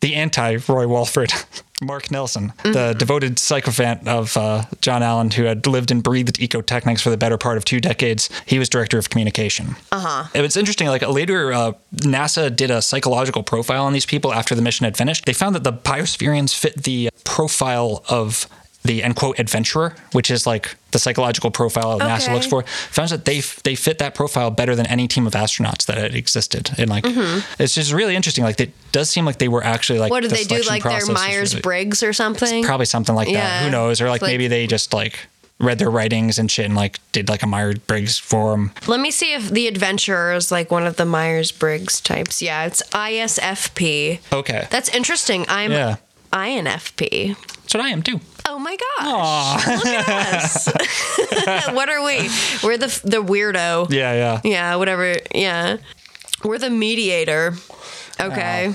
the 0.01 0.15
anti 0.15 0.57
Roy 0.67 0.87
Walford, 0.87 1.33
Mark 1.81 2.11
Nelson, 2.11 2.53
the 2.63 2.93
devoted 2.97 3.39
sycophant 3.39 4.07
of 4.07 4.35
uh, 4.37 4.63
John 4.81 5.03
Allen, 5.03 5.31
who 5.31 5.43
had 5.43 5.65
lived 5.65 5.91
and 5.91 6.03
breathed 6.03 6.37
ecotechnics 6.39 7.01
for 7.01 7.09
the 7.09 7.17
better 7.17 7.37
part 7.37 7.57
of 7.57 7.65
two 7.65 7.79
decades. 7.79 8.29
He 8.45 8.59
was 8.59 8.69
director 8.69 8.97
of 8.97 9.09
communication. 9.09 9.75
Uh 9.91 9.99
huh. 9.99 10.23
It 10.33 10.41
was 10.41 10.57
interesting. 10.57 10.87
Like 10.87 11.07
later, 11.07 11.53
uh, 11.53 11.73
NASA 11.95 12.53
did 12.53 12.71
a 12.71 12.81
psychological 12.81 13.43
profile 13.43 13.85
on 13.85 13.93
these 13.93 14.05
people 14.05 14.33
after 14.33 14.55
the 14.55 14.61
mission 14.61 14.83
had 14.83 14.97
finished. 14.97 15.25
They 15.25 15.33
found 15.33 15.55
that 15.55 15.63
the 15.63 15.73
biospherians 15.73 16.53
fit 16.57 16.83
the 16.83 17.09
profile 17.23 18.03
of 18.09 18.47
the 18.83 19.03
end 19.03 19.15
quote 19.15 19.37
adventurer, 19.39 19.93
which 20.13 20.31
is 20.31 20.47
like 20.47 20.75
the 20.91 20.99
psychological 20.99 21.51
profile 21.51 21.97
that 21.97 22.07
NASA 22.21 22.33
looks 22.33 22.45
for. 22.45 22.63
Found 22.91 23.09
that 23.09 23.25
they 23.25 23.41
they 23.63 23.75
fit 23.75 23.97
that 23.99 24.15
profile 24.15 24.51
better 24.51 24.75
than 24.75 24.87
any 24.87 25.07
team 25.07 25.27
of 25.27 25.33
astronauts 25.33 25.85
that 25.87 25.97
had 25.97 26.15
existed. 26.15 26.71
And 26.77 26.89
like, 26.89 27.03
it's 27.59 27.75
just 27.75 27.91
really 27.91 28.15
interesting. 28.15 28.43
Like, 28.43 28.59
it 28.59 28.71
does 28.91 29.09
seem 29.09 29.25
like 29.25 29.37
they 29.37 29.49
were 29.49 29.63
actually 29.63 29.99
like 29.99 30.09
Mm-hmm. 30.09 30.15
What 30.15 30.21
did 30.21 30.31
the 30.31 30.35
they 30.35 30.43
do? 30.61 30.61
Like 30.69 30.83
their 30.83 31.05
Myers 31.07 31.55
Briggs 31.55 32.01
or 32.03 32.13
something? 32.13 32.63
Probably 32.63 32.85
something 32.85 33.15
like 33.15 33.31
that. 33.33 33.63
Who 33.63 33.69
knows? 33.69 34.01
Or 34.01 34.09
like, 34.09 34.21
Like- 34.21 34.29
maybe 34.31 34.47
they 34.47 34.65
just 34.65 34.93
like 34.93 35.27
read 35.59 35.77
their 35.77 35.89
writings 35.91 36.39
and 36.39 36.49
shit 36.49 36.63
and 36.65 36.73
like 36.75 36.99
did 37.11 37.27
like 37.27 37.43
a 37.43 37.47
Myers 37.47 37.79
Briggs 37.79 38.17
form. 38.17 38.71
Let 38.87 39.01
me 39.01 39.11
see 39.11 39.33
if 39.33 39.49
the 39.49 39.67
adventurer 39.67 40.31
is 40.33 40.53
like 40.53 40.71
one 40.71 40.87
of 40.87 40.95
the 40.95 41.03
Myers 41.05 41.51
Briggs 41.51 41.99
types. 41.99 42.41
Yeah, 42.41 42.63
it's 42.65 42.81
ISFP. 42.91 44.19
Okay. 44.31 44.67
That's 44.71 44.87
interesting. 44.95 45.45
I'm 45.49 45.71
Yeah. 45.73 45.97
INFP. 46.31 47.35
That's 47.69 47.83
what 47.83 47.85
I 47.85 47.89
am 47.89 48.01
too. 48.01 48.19
Oh 48.47 48.57
my 48.57 48.75
gosh! 48.97 49.67
Look 49.67 49.85
at 49.85 50.33
us. 50.33 50.65
what 51.71 51.87
are 51.87 52.03
we? 52.03 52.27
We're 52.63 52.79
the 52.79 52.87
the 53.03 53.23
weirdo. 53.23 53.91
Yeah, 53.91 54.13
yeah. 54.13 54.41
Yeah, 54.43 54.75
whatever. 54.77 55.17
Yeah, 55.35 55.77
we're 56.43 56.57
the 56.57 56.71
mediator. 56.71 57.53
Okay. 58.19 58.73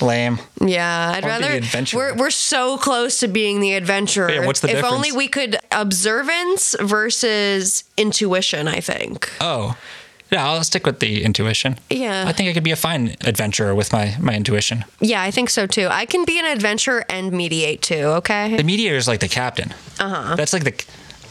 Lame. 0.00 0.38
Yeah, 0.64 1.12
I'd 1.16 1.24
I 1.24 1.28
wanna 1.28 1.40
be 1.40 1.54
rather. 1.60 1.82
the. 1.82 1.92
We're 1.96 2.14
we're 2.14 2.30
so 2.30 2.78
close 2.78 3.18
to 3.18 3.26
being 3.26 3.58
the 3.58 3.74
adventurer. 3.74 4.30
Yeah, 4.30 4.46
what's 4.46 4.60
the 4.60 4.68
if 4.68 4.76
difference? 4.76 4.94
only 4.94 5.10
we 5.10 5.26
could 5.26 5.56
observance 5.72 6.76
versus 6.80 7.82
intuition. 7.96 8.68
I 8.68 8.78
think. 8.78 9.28
Oh. 9.40 9.76
Yeah, 10.30 10.44
I'll 10.48 10.64
stick 10.64 10.86
with 10.86 10.98
the 11.00 11.22
intuition. 11.22 11.78
Yeah. 11.88 12.24
I 12.26 12.32
think 12.32 12.48
I 12.48 12.52
could 12.52 12.64
be 12.64 12.72
a 12.72 12.76
fine 12.76 13.16
adventurer 13.24 13.74
with 13.74 13.92
my, 13.92 14.16
my 14.20 14.34
intuition. 14.34 14.84
Yeah, 15.00 15.22
I 15.22 15.30
think 15.30 15.50
so 15.50 15.66
too. 15.66 15.86
I 15.88 16.04
can 16.04 16.24
be 16.24 16.38
an 16.38 16.44
adventurer 16.46 17.04
and 17.08 17.32
mediate 17.32 17.82
too. 17.82 18.04
Okay. 18.18 18.56
The 18.56 18.64
mediator 18.64 18.96
is 18.96 19.06
like 19.06 19.20
the 19.20 19.28
captain. 19.28 19.72
Uh-huh. 20.00 20.34
That's 20.36 20.52
like 20.52 20.64
the 20.64 20.84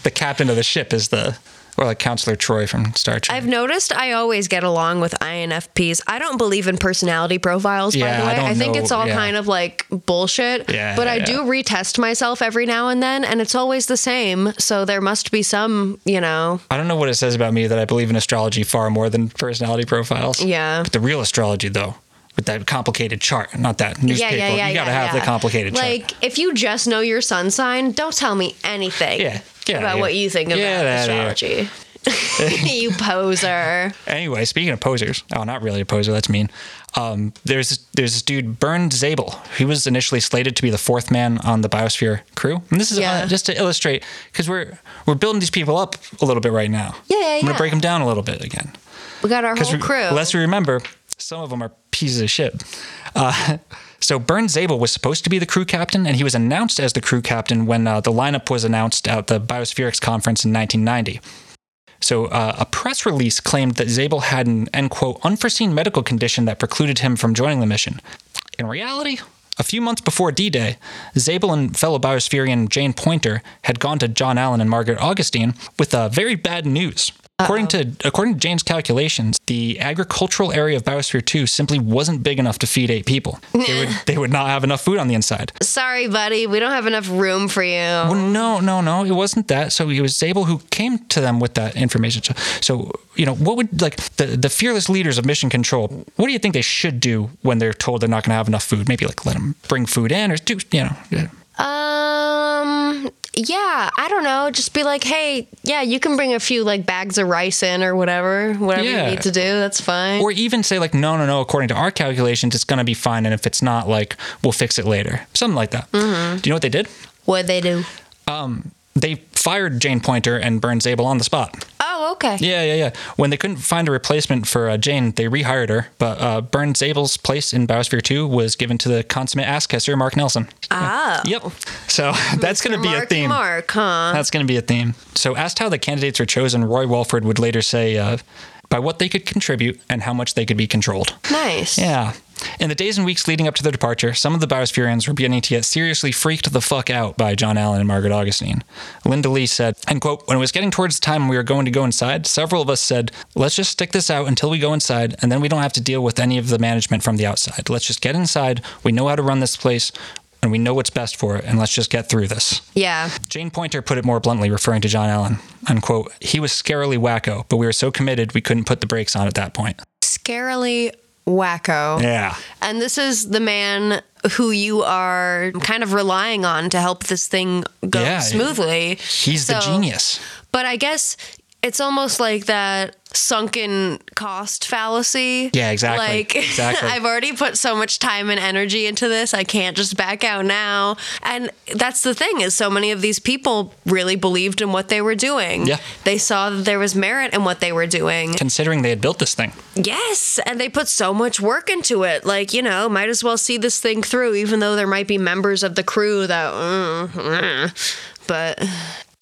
the 0.03 0.11
captain 0.11 0.51
of 0.51 0.55
the 0.55 0.63
ship 0.63 0.93
is 0.93 1.09
the 1.09 1.35
or 1.77 1.85
like 1.85 1.99
Counselor 1.99 2.35
Troi 2.35 2.67
from 2.67 2.93
Star 2.95 3.19
Trek. 3.19 3.35
I've 3.35 3.47
noticed 3.47 3.93
I 3.95 4.13
always 4.13 4.47
get 4.47 4.63
along 4.63 5.01
with 5.01 5.13
INFPs. 5.21 6.01
I 6.07 6.19
don't 6.19 6.37
believe 6.37 6.67
in 6.67 6.77
personality 6.77 7.37
profiles, 7.37 7.95
by 7.95 7.99
Yeah, 7.99 8.21
the 8.21 8.27
way. 8.27 8.35
I 8.35 8.49
I, 8.51 8.53
think 8.53 8.75
know- 8.75 8.81
it's 8.81 8.91
all 8.91 9.07
yeah. 9.07 9.15
kind 9.15 9.35
of 9.35 9.47
like 9.47 9.85
bullshit. 9.89 10.69
Yeah, 10.71 10.95
but 10.95 11.07
I 11.07 11.19
do 11.19 11.43
retest 11.43 11.97
myself 11.99 12.41
every 12.41 12.65
now 12.65 12.89
and 12.89 13.01
then, 13.03 13.23
and 13.25 13.41
it's 13.41 13.55
always 13.55 13.85
the 13.87 13.97
same. 13.97 14.53
So 14.57 14.85
there 14.85 15.01
must 15.01 15.31
be 15.31 15.43
some, 15.43 15.99
you 16.05 16.21
know. 16.21 16.59
I 16.71 16.77
don't 16.77 16.87
know 16.87 16.95
what 16.95 17.09
it 17.09 17.15
says 17.15 17.35
about 17.35 17.53
me 17.53 17.67
that 17.67 17.77
I 17.79 17.85
believe 17.85 18.09
in 18.09 18.15
astrology 18.15 18.63
far 18.63 18.89
more 18.89 19.09
than 19.09 19.29
personality 19.29 19.85
profiles. 19.85 20.43
Yeah. 20.43 20.83
But 20.83 20.93
the 20.93 20.99
real 20.99 21.21
astrology 21.21 21.69
though, 21.69 21.95
with 22.35 22.45
that 22.45 22.65
complicated 22.67 23.21
chart, 23.21 23.57
not 23.57 23.77
that 23.79 24.01
newspaper. 24.03 24.35
yeah, 24.35 24.47
yeah. 24.47 24.55
yeah, 24.55 24.67
you 24.69 24.73
gotta 24.73 24.91
yeah, 24.91 25.05
have 25.05 25.15
the 25.15 25.21
complicated 25.25 25.75
chart. 25.75 25.85
Like, 25.85 26.23
if 26.23 26.37
you 26.37 26.53
just 26.53 26.87
know 26.87 26.99
your 26.99 27.21
sun 27.21 27.51
sign, 27.51 27.91
don't 27.91 28.15
tell 28.15 28.35
me 28.35 28.55
anything 28.63 29.21
Yeah, 29.21 29.41
about 29.67 29.99
what 29.99 30.13
you 30.15 30.29
think 30.29 30.49
about 30.49 30.85
astrology. 30.85 31.69
you 32.63 32.91
poser. 32.91 33.91
Anyway, 34.05 34.45
speaking 34.45 34.69
of 34.69 34.79
posers, 34.79 35.23
oh, 35.35 35.43
not 35.43 35.63
really 35.63 35.81
a 35.81 35.85
poser. 35.85 36.11
That's 36.11 36.29
mean. 36.29 36.49
Um, 36.95 37.33
there's 37.43 37.79
there's 37.93 38.13
this 38.13 38.21
dude 38.21 38.59
Bernd 38.59 38.93
Zabel. 38.93 39.33
He 39.57 39.65
was 39.65 39.87
initially 39.87 40.19
slated 40.21 40.55
to 40.55 40.61
be 40.61 40.69
the 40.69 40.77
fourth 40.77 41.09
man 41.11 41.39
on 41.39 41.61
the 41.61 41.67
Biosphere 41.69 42.21
crew, 42.35 42.61
and 42.69 42.79
this 42.79 42.91
is 42.91 42.99
Yeah. 42.99 43.23
uh, 43.23 43.25
just 43.27 43.45
to 43.47 43.57
illustrate 43.57 44.03
because 44.31 44.47
we're 44.47 44.77
we're 45.07 45.15
building 45.15 45.39
these 45.39 45.49
people 45.49 45.77
up 45.77 45.95
a 46.21 46.25
little 46.25 46.41
bit 46.41 46.51
right 46.51 46.69
now. 46.69 46.95
Yeah, 47.07 47.17
yeah, 47.19 47.25
I'm 47.35 47.41
gonna 47.41 47.53
yeah. 47.53 47.57
break 47.57 47.71
them 47.71 47.81
down 47.81 48.01
a 48.01 48.07
little 48.07 48.23
bit 48.23 48.43
again. 48.43 48.71
We 49.23 49.29
got 49.29 49.43
our 49.43 49.53
Because 49.53 49.69
whole 49.69 49.79
crew. 49.79 50.09
lest 50.11 50.33
we 50.33 50.41
remember, 50.41 50.81
some 51.17 51.41
of 51.41 51.49
them 51.49 51.61
are 51.61 51.71
pieces 51.91 52.21
of 52.21 52.29
shit. 52.29 52.63
Uh, 53.15 53.57
so 53.99 54.19
Bernd 54.19 54.51
Zabel 54.51 54.77
was 54.77 54.91
supposed 54.91 55.23
to 55.23 55.29
be 55.29 55.39
the 55.39 55.45
crew 55.45 55.65
captain, 55.65 56.05
and 56.05 56.15
he 56.15 56.23
was 56.23 56.35
announced 56.35 56.79
as 56.79 56.93
the 56.93 57.01
crew 57.01 57.21
captain 57.21 57.65
when 57.65 57.87
uh, 57.87 58.01
the 58.01 58.11
lineup 58.11 58.49
was 58.49 58.63
announced 58.63 59.07
at 59.07 59.27
the 59.27 59.39
Biospherics 59.39 59.99
conference 60.01 60.43
in 60.45 60.53
1990. 60.53 61.21
So 62.01 62.25
uh, 62.25 62.55
a 62.59 62.65
press 62.65 63.05
release 63.05 63.39
claimed 63.39 63.75
that 63.75 63.87
Zabel 63.89 64.19
had 64.19 64.45
an 64.47 64.67
end 64.73 64.91
quote 64.91 65.19
unforeseen 65.23 65.73
medical 65.73 66.03
condition 66.03 66.45
that 66.45 66.59
precluded 66.59 66.99
him 66.99 67.15
from 67.15 67.33
joining 67.33 67.61
the 67.61 67.65
mission. 67.65 67.99
In 68.59 68.67
reality, 68.67 69.17
a 69.57 69.63
few 69.63 69.81
months 69.81 70.01
before 70.01 70.31
D-Day, 70.31 70.77
Zabel 71.17 71.53
and 71.53 71.75
fellow 71.75 71.97
biospherian 71.97 72.69
Jayne 72.69 72.93
Poynter 72.93 73.41
had 73.63 73.79
gone 73.79 73.97
to 73.99 74.07
John 74.07 74.37
Allen 74.37 74.61
and 74.61 74.69
Margaret 74.69 74.99
Augustine 74.99 75.55
with 75.79 75.95
uh, 75.95 76.09
very 76.09 76.35
bad 76.35 76.65
news. 76.65 77.11
According 77.37 77.67
to 77.67 77.91
according 78.05 78.35
to 78.35 78.39
Jayne's 78.39 78.63
calculations, 78.63 79.41
the 79.47 79.77
agricultural 79.81 80.53
area 80.53 80.77
of 80.77 80.85
Biosphere 80.85 81.25
2 81.25 81.45
simply 81.47 81.77
wasn't 81.77 82.23
big 82.23 82.39
enough 82.39 82.59
to 82.59 82.67
feed 82.67 82.89
eight 82.89 83.05
people. 83.05 83.39
They 83.65 83.79
would 83.79 83.89
they 84.05 84.17
would 84.17 84.31
not 84.31 84.47
have 84.47 84.63
enough 84.63 84.81
food 84.81 84.99
on 84.99 85.07
the 85.07 85.15
inside. 85.15 85.51
Sorry, 85.61 86.07
buddy. 86.07 86.45
We 86.47 86.59
don't 86.59 86.71
have 86.71 86.85
enough 86.87 87.09
room 87.09 87.47
for 87.47 87.63
you. 87.63 87.79
Well, 88.09 88.15
no, 88.15 88.59
no, 88.59 88.79
no, 88.79 89.03
it 89.03 89.11
wasn't 89.11 89.47
that. 89.47 89.73
So 89.73 89.89
it 89.89 89.99
was 90.01 90.15
Zabel 90.15 90.45
who 90.45 90.59
came 90.69 90.99
to 91.09 91.19
them 91.19 91.39
with 91.39 91.55
that 91.55 91.75
information. 91.75 92.21
So, 92.23 92.33
so 92.61 92.91
you 93.15 93.25
know, 93.25 93.35
what 93.35 93.57
would 93.57 93.81
like 93.81 93.97
the 94.15 94.27
the 94.37 94.49
fearless 94.49 94.87
leaders 94.87 95.17
of 95.17 95.25
Mission 95.25 95.49
Control? 95.49 95.87
What 96.15 96.27
do 96.27 96.31
you 96.31 96.39
think 96.39 96.53
they 96.53 96.61
should 96.61 96.99
do 96.99 97.31
when 97.41 97.57
they're 97.57 97.73
told 97.73 98.01
they're 98.01 98.07
not 98.09 98.23
going 98.23 98.31
to 98.31 98.37
have 98.37 98.47
enough 98.47 98.63
food? 98.63 98.87
Maybe 98.87 99.05
like 99.05 99.25
let 99.25 99.33
them 99.33 99.55
bring 99.67 99.85
food 99.87 100.11
in, 100.11 100.31
or 100.31 100.37
do 100.37 100.57
you 100.71 100.83
know? 100.83 100.95
yeah. 101.09 101.27
Um, 101.57 102.04
yeah, 103.33 103.89
I 103.97 104.07
don't 104.09 104.23
know. 104.23 104.49
Just 104.51 104.73
be 104.73 104.83
like, 104.83 105.03
hey, 105.03 105.47
yeah, 105.63 105.81
you 105.81 105.99
can 105.99 106.15
bring 106.15 106.33
a 106.33 106.39
few 106.39 106.63
like 106.63 106.85
bags 106.85 107.17
of 107.17 107.27
rice 107.27 107.63
in 107.63 107.83
or 107.83 107.95
whatever, 107.95 108.53
whatever 108.53 108.87
Yeah. 108.87 109.05
you 109.05 109.11
need 109.11 109.21
to 109.23 109.31
do. 109.31 109.41
That's 109.41 109.81
fine. 109.81 110.21
Or 110.21 110.31
even 110.31 110.63
say 110.63 110.79
like, 110.79 110.93
no, 110.93 111.17
no, 111.17 111.25
no. 111.25 111.41
According 111.41 111.67
to 111.69 111.73
our 111.75 111.91
calculations, 111.91 112.55
it's 112.55 112.63
going 112.63 112.77
to 112.79 112.83
be 112.85 112.93
fine, 112.93 113.25
and 113.25 113.33
if 113.33 113.45
it's 113.45 113.61
not, 113.61 113.87
like, 113.89 114.15
we'll 114.43 114.53
fix 114.53 114.79
it 114.79 114.85
later. 114.85 115.27
Something 115.33 115.55
like 115.55 115.71
that. 115.71 115.91
Mm-hmm. 115.91 116.37
Do 116.37 116.47
you 116.47 116.51
know 116.51 116.55
what 116.55 116.61
they 116.61 116.69
did? 116.69 116.87
what 117.25 117.47
they 117.47 117.59
do? 117.61 117.83
They 118.97 119.15
fired 119.45 119.79
Jayne 119.79 119.99
Poynter 119.99 120.39
and 120.39 120.59
Bernd 120.59 120.81
Zabel 120.81 121.05
on 121.05 121.19
the 121.19 121.23
spot. 121.23 121.67
Oh, 121.79 122.13
okay. 122.13 122.35
Yeah, 122.39 122.63
yeah, 122.63 122.73
yeah. 122.73 122.93
When 123.15 123.29
they 123.29 123.37
couldn't 123.37 123.57
find 123.57 123.87
a 123.87 123.91
replacement 123.91 124.47
for 124.47 124.67
uh, 124.67 124.77
Jayne, 124.77 125.11
they 125.11 125.25
rehired 125.25 125.69
her. 125.69 125.89
But 125.99 126.19
uh, 126.19 126.41
Bernd 126.41 126.77
Zabel's 126.77 127.15
place 127.15 127.53
in 127.53 127.67
Biosphere 127.67 128.01
2 128.01 128.25
was 128.27 128.55
given 128.55 128.79
to 128.79 128.89
the 128.89 129.03
consummate 129.03 129.47
ass 129.47 129.67
kisser, 129.67 129.95
Mark 129.95 130.17
Nelson. 130.17 130.49
Oh. 130.71 131.21
Yep. 131.25 131.43
So 131.87 132.13
that's 132.39 132.59
going 132.59 132.75
to 132.75 132.81
be 132.81 132.91
a 132.95 133.05
theme. 133.05 133.29
Mark, 133.29 133.69
huh? 133.69 134.13
That's 134.15 134.31
going 134.31 134.43
to 134.43 134.51
be 134.51 134.57
a 134.57 134.63
theme. 134.63 134.95
So, 135.13 135.35
asked 135.35 135.59
how 135.59 135.69
the 135.69 135.77
candidates 135.77 136.19
were 136.19 136.25
chosen, 136.25 136.65
Roy 136.65 136.87
Walford 136.87 137.23
would 137.23 137.37
later 137.37 137.61
say, 137.61 137.97
uh, 137.97 138.17
by 138.69 138.79
what 138.79 138.97
they 138.97 139.07
could 139.07 139.27
contribute 139.27 139.79
and 139.91 140.01
how 140.01 140.13
much 140.13 140.33
they 140.33 140.43
could 140.43 140.57
be 140.57 140.65
controlled. 140.65 141.15
nice. 141.29 141.77
Yeah. 141.77 142.13
In 142.59 142.69
the 142.69 142.75
days 142.75 142.97
and 142.97 143.05
weeks 143.05 143.27
leading 143.27 143.47
up 143.47 143.55
to 143.55 143.63
their 143.63 143.71
departure, 143.71 144.13
some 144.13 144.33
of 144.33 144.41
the 144.41 144.47
Biospherians 144.47 145.07
were 145.07 145.13
beginning 145.13 145.41
to 145.41 145.49
get 145.49 145.65
seriously 145.65 146.11
freaked 146.11 146.51
the 146.51 146.61
fuck 146.61 146.89
out 146.89 147.17
by 147.17 147.35
John 147.35 147.57
Allen 147.57 147.79
and 147.79 147.87
Margaret 147.87 148.11
Augustine. 148.11 148.63
Linda 149.05 149.29
Leigh 149.29 149.45
said, 149.45 149.75
end 149.87 150.01
quote, 150.01 150.27
when 150.27 150.37
it 150.37 150.39
was 150.39 150.51
getting 150.51 150.71
towards 150.71 150.99
the 150.99 151.05
time 151.05 151.27
we 151.27 151.37
were 151.37 151.43
going 151.43 151.65
to 151.65 151.71
go 151.71 151.83
inside, 151.85 152.27
several 152.27 152.61
of 152.61 152.69
us 152.69 152.81
said, 152.81 153.11
let's 153.35 153.55
just 153.55 153.71
stick 153.71 153.91
this 153.91 154.09
out 154.09 154.27
until 154.27 154.49
we 154.49 154.59
go 154.59 154.73
inside, 154.73 155.15
and 155.21 155.31
then 155.31 155.41
we 155.41 155.47
don't 155.47 155.61
have 155.61 155.73
to 155.73 155.81
deal 155.81 156.03
with 156.03 156.19
any 156.19 156.37
of 156.37 156.49
the 156.49 156.59
management 156.59 157.03
from 157.03 157.17
the 157.17 157.25
outside. 157.25 157.69
Let's 157.69 157.87
just 157.87 158.01
get 158.01 158.15
inside. 158.15 158.61
We 158.83 158.91
know 158.91 159.07
how 159.07 159.15
to 159.15 159.23
run 159.23 159.39
this 159.39 159.57
place, 159.57 159.91
and 160.41 160.51
we 160.51 160.57
know 160.57 160.73
what's 160.73 160.89
best 160.89 161.15
for 161.15 161.37
it, 161.37 161.45
and 161.45 161.57
let's 161.57 161.73
just 161.73 161.89
get 161.89 162.07
through 162.07 162.27
this. 162.27 162.61
Yeah. 162.73 163.09
Jayne 163.27 163.49
Poynter 163.49 163.81
put 163.81 163.97
it 163.97 164.05
more 164.05 164.19
bluntly, 164.19 164.51
referring 164.51 164.81
to 164.81 164.87
John 164.87 165.09
Allen, 165.09 165.39
unquote, 165.67 166.11
he 166.19 166.39
was 166.39 166.51
scarily 166.51 166.97
wacko, 166.97 167.45
but 167.49 167.57
we 167.57 167.65
were 167.65 167.73
so 167.73 167.91
committed 167.91 168.33
we 168.33 168.41
couldn't 168.41 168.65
put 168.65 168.81
the 168.81 168.87
brakes 168.87 169.15
on 169.15 169.27
at 169.27 169.33
that 169.33 169.53
point. 169.53 169.81
Scarily 170.03 170.93
wacko. 171.27 172.01
Yeah. 172.01 172.35
And 172.61 172.81
this 172.81 172.97
is 172.97 173.29
the 173.29 173.39
man 173.39 174.01
who 174.33 174.51
you 174.51 174.81
are 174.83 175.51
kind 175.61 175.83
of 175.83 175.93
relying 175.93 176.45
on 176.45 176.69
to 176.71 176.79
help 176.79 177.05
this 177.05 177.27
thing 177.27 177.63
go 177.89 178.01
Yeah. 178.01 178.19
smoothly. 178.19 178.95
He's 178.95 179.47
the 179.47 179.59
genius. 179.59 180.19
But 180.51 180.65
I 180.65 180.75
guess 180.77 181.17
it's 181.65 181.79
almost 181.79 182.19
like 182.19 182.45
that 182.45 182.95
sunken 183.11 183.97
cost 184.13 184.67
fallacy. 184.67 185.49
Yeah, 185.51 185.71
exactly. 185.71 186.05
Like 186.05 186.35
Exactly. 186.35 186.87
I've 186.87 187.05
already 187.05 187.35
put 187.35 187.57
so 187.57 187.75
much 187.75 187.97
time 187.97 188.29
and 188.29 188.39
energy 188.39 188.85
into 188.85 189.07
this. 189.07 189.33
I 189.33 189.43
can't 189.43 189.75
just 189.75 189.97
back 189.97 190.23
out 190.23 190.45
now. 190.45 190.97
And 191.23 191.49
that's 191.73 192.03
the 192.03 192.13
thing 192.13 192.41
is 192.41 192.53
so 192.53 192.69
many 192.69 192.91
of 192.91 193.01
these 193.01 193.17
people 193.17 193.73
really 193.83 194.15
believed 194.15 194.61
in 194.61 194.71
what 194.71 194.89
they 194.89 195.01
were 195.01 195.15
doing. 195.15 195.65
Yeah. 195.65 195.79
They 196.03 196.19
saw 196.19 196.51
that 196.51 196.65
there 196.65 196.77
was 196.77 196.93
merit 196.93 197.33
in 197.33 197.43
what 197.43 197.61
they 197.61 197.71
were 197.71 197.87
doing. 197.87 198.35
Considering 198.35 198.83
they 198.83 198.91
had 198.91 199.01
built 199.01 199.17
this 199.17 199.33
thing. 199.33 199.51
Yes, 199.73 200.39
and 200.45 200.59
they 200.59 200.69
put 200.69 200.87
so 200.87 201.15
much 201.15 201.39
work 201.39 201.69
into 201.71 202.03
it. 202.03 202.25
Like, 202.25 202.53
you 202.53 202.61
know, 202.61 202.87
might 202.87 203.09
as 203.09 203.23
well 203.23 203.37
see 203.37 203.57
this 203.57 203.79
thing 203.79 204.03
through, 204.03 204.35
even 204.35 204.59
though 204.59 204.75
there 204.75 204.87
might 204.87 205.07
be 205.07 205.17
members 205.17 205.63
of 205.63 205.73
the 205.73 205.83
crew 205.83 206.27
that, 206.27 206.53
mm, 206.53 207.07
mm. 207.07 208.17
but 208.27 208.63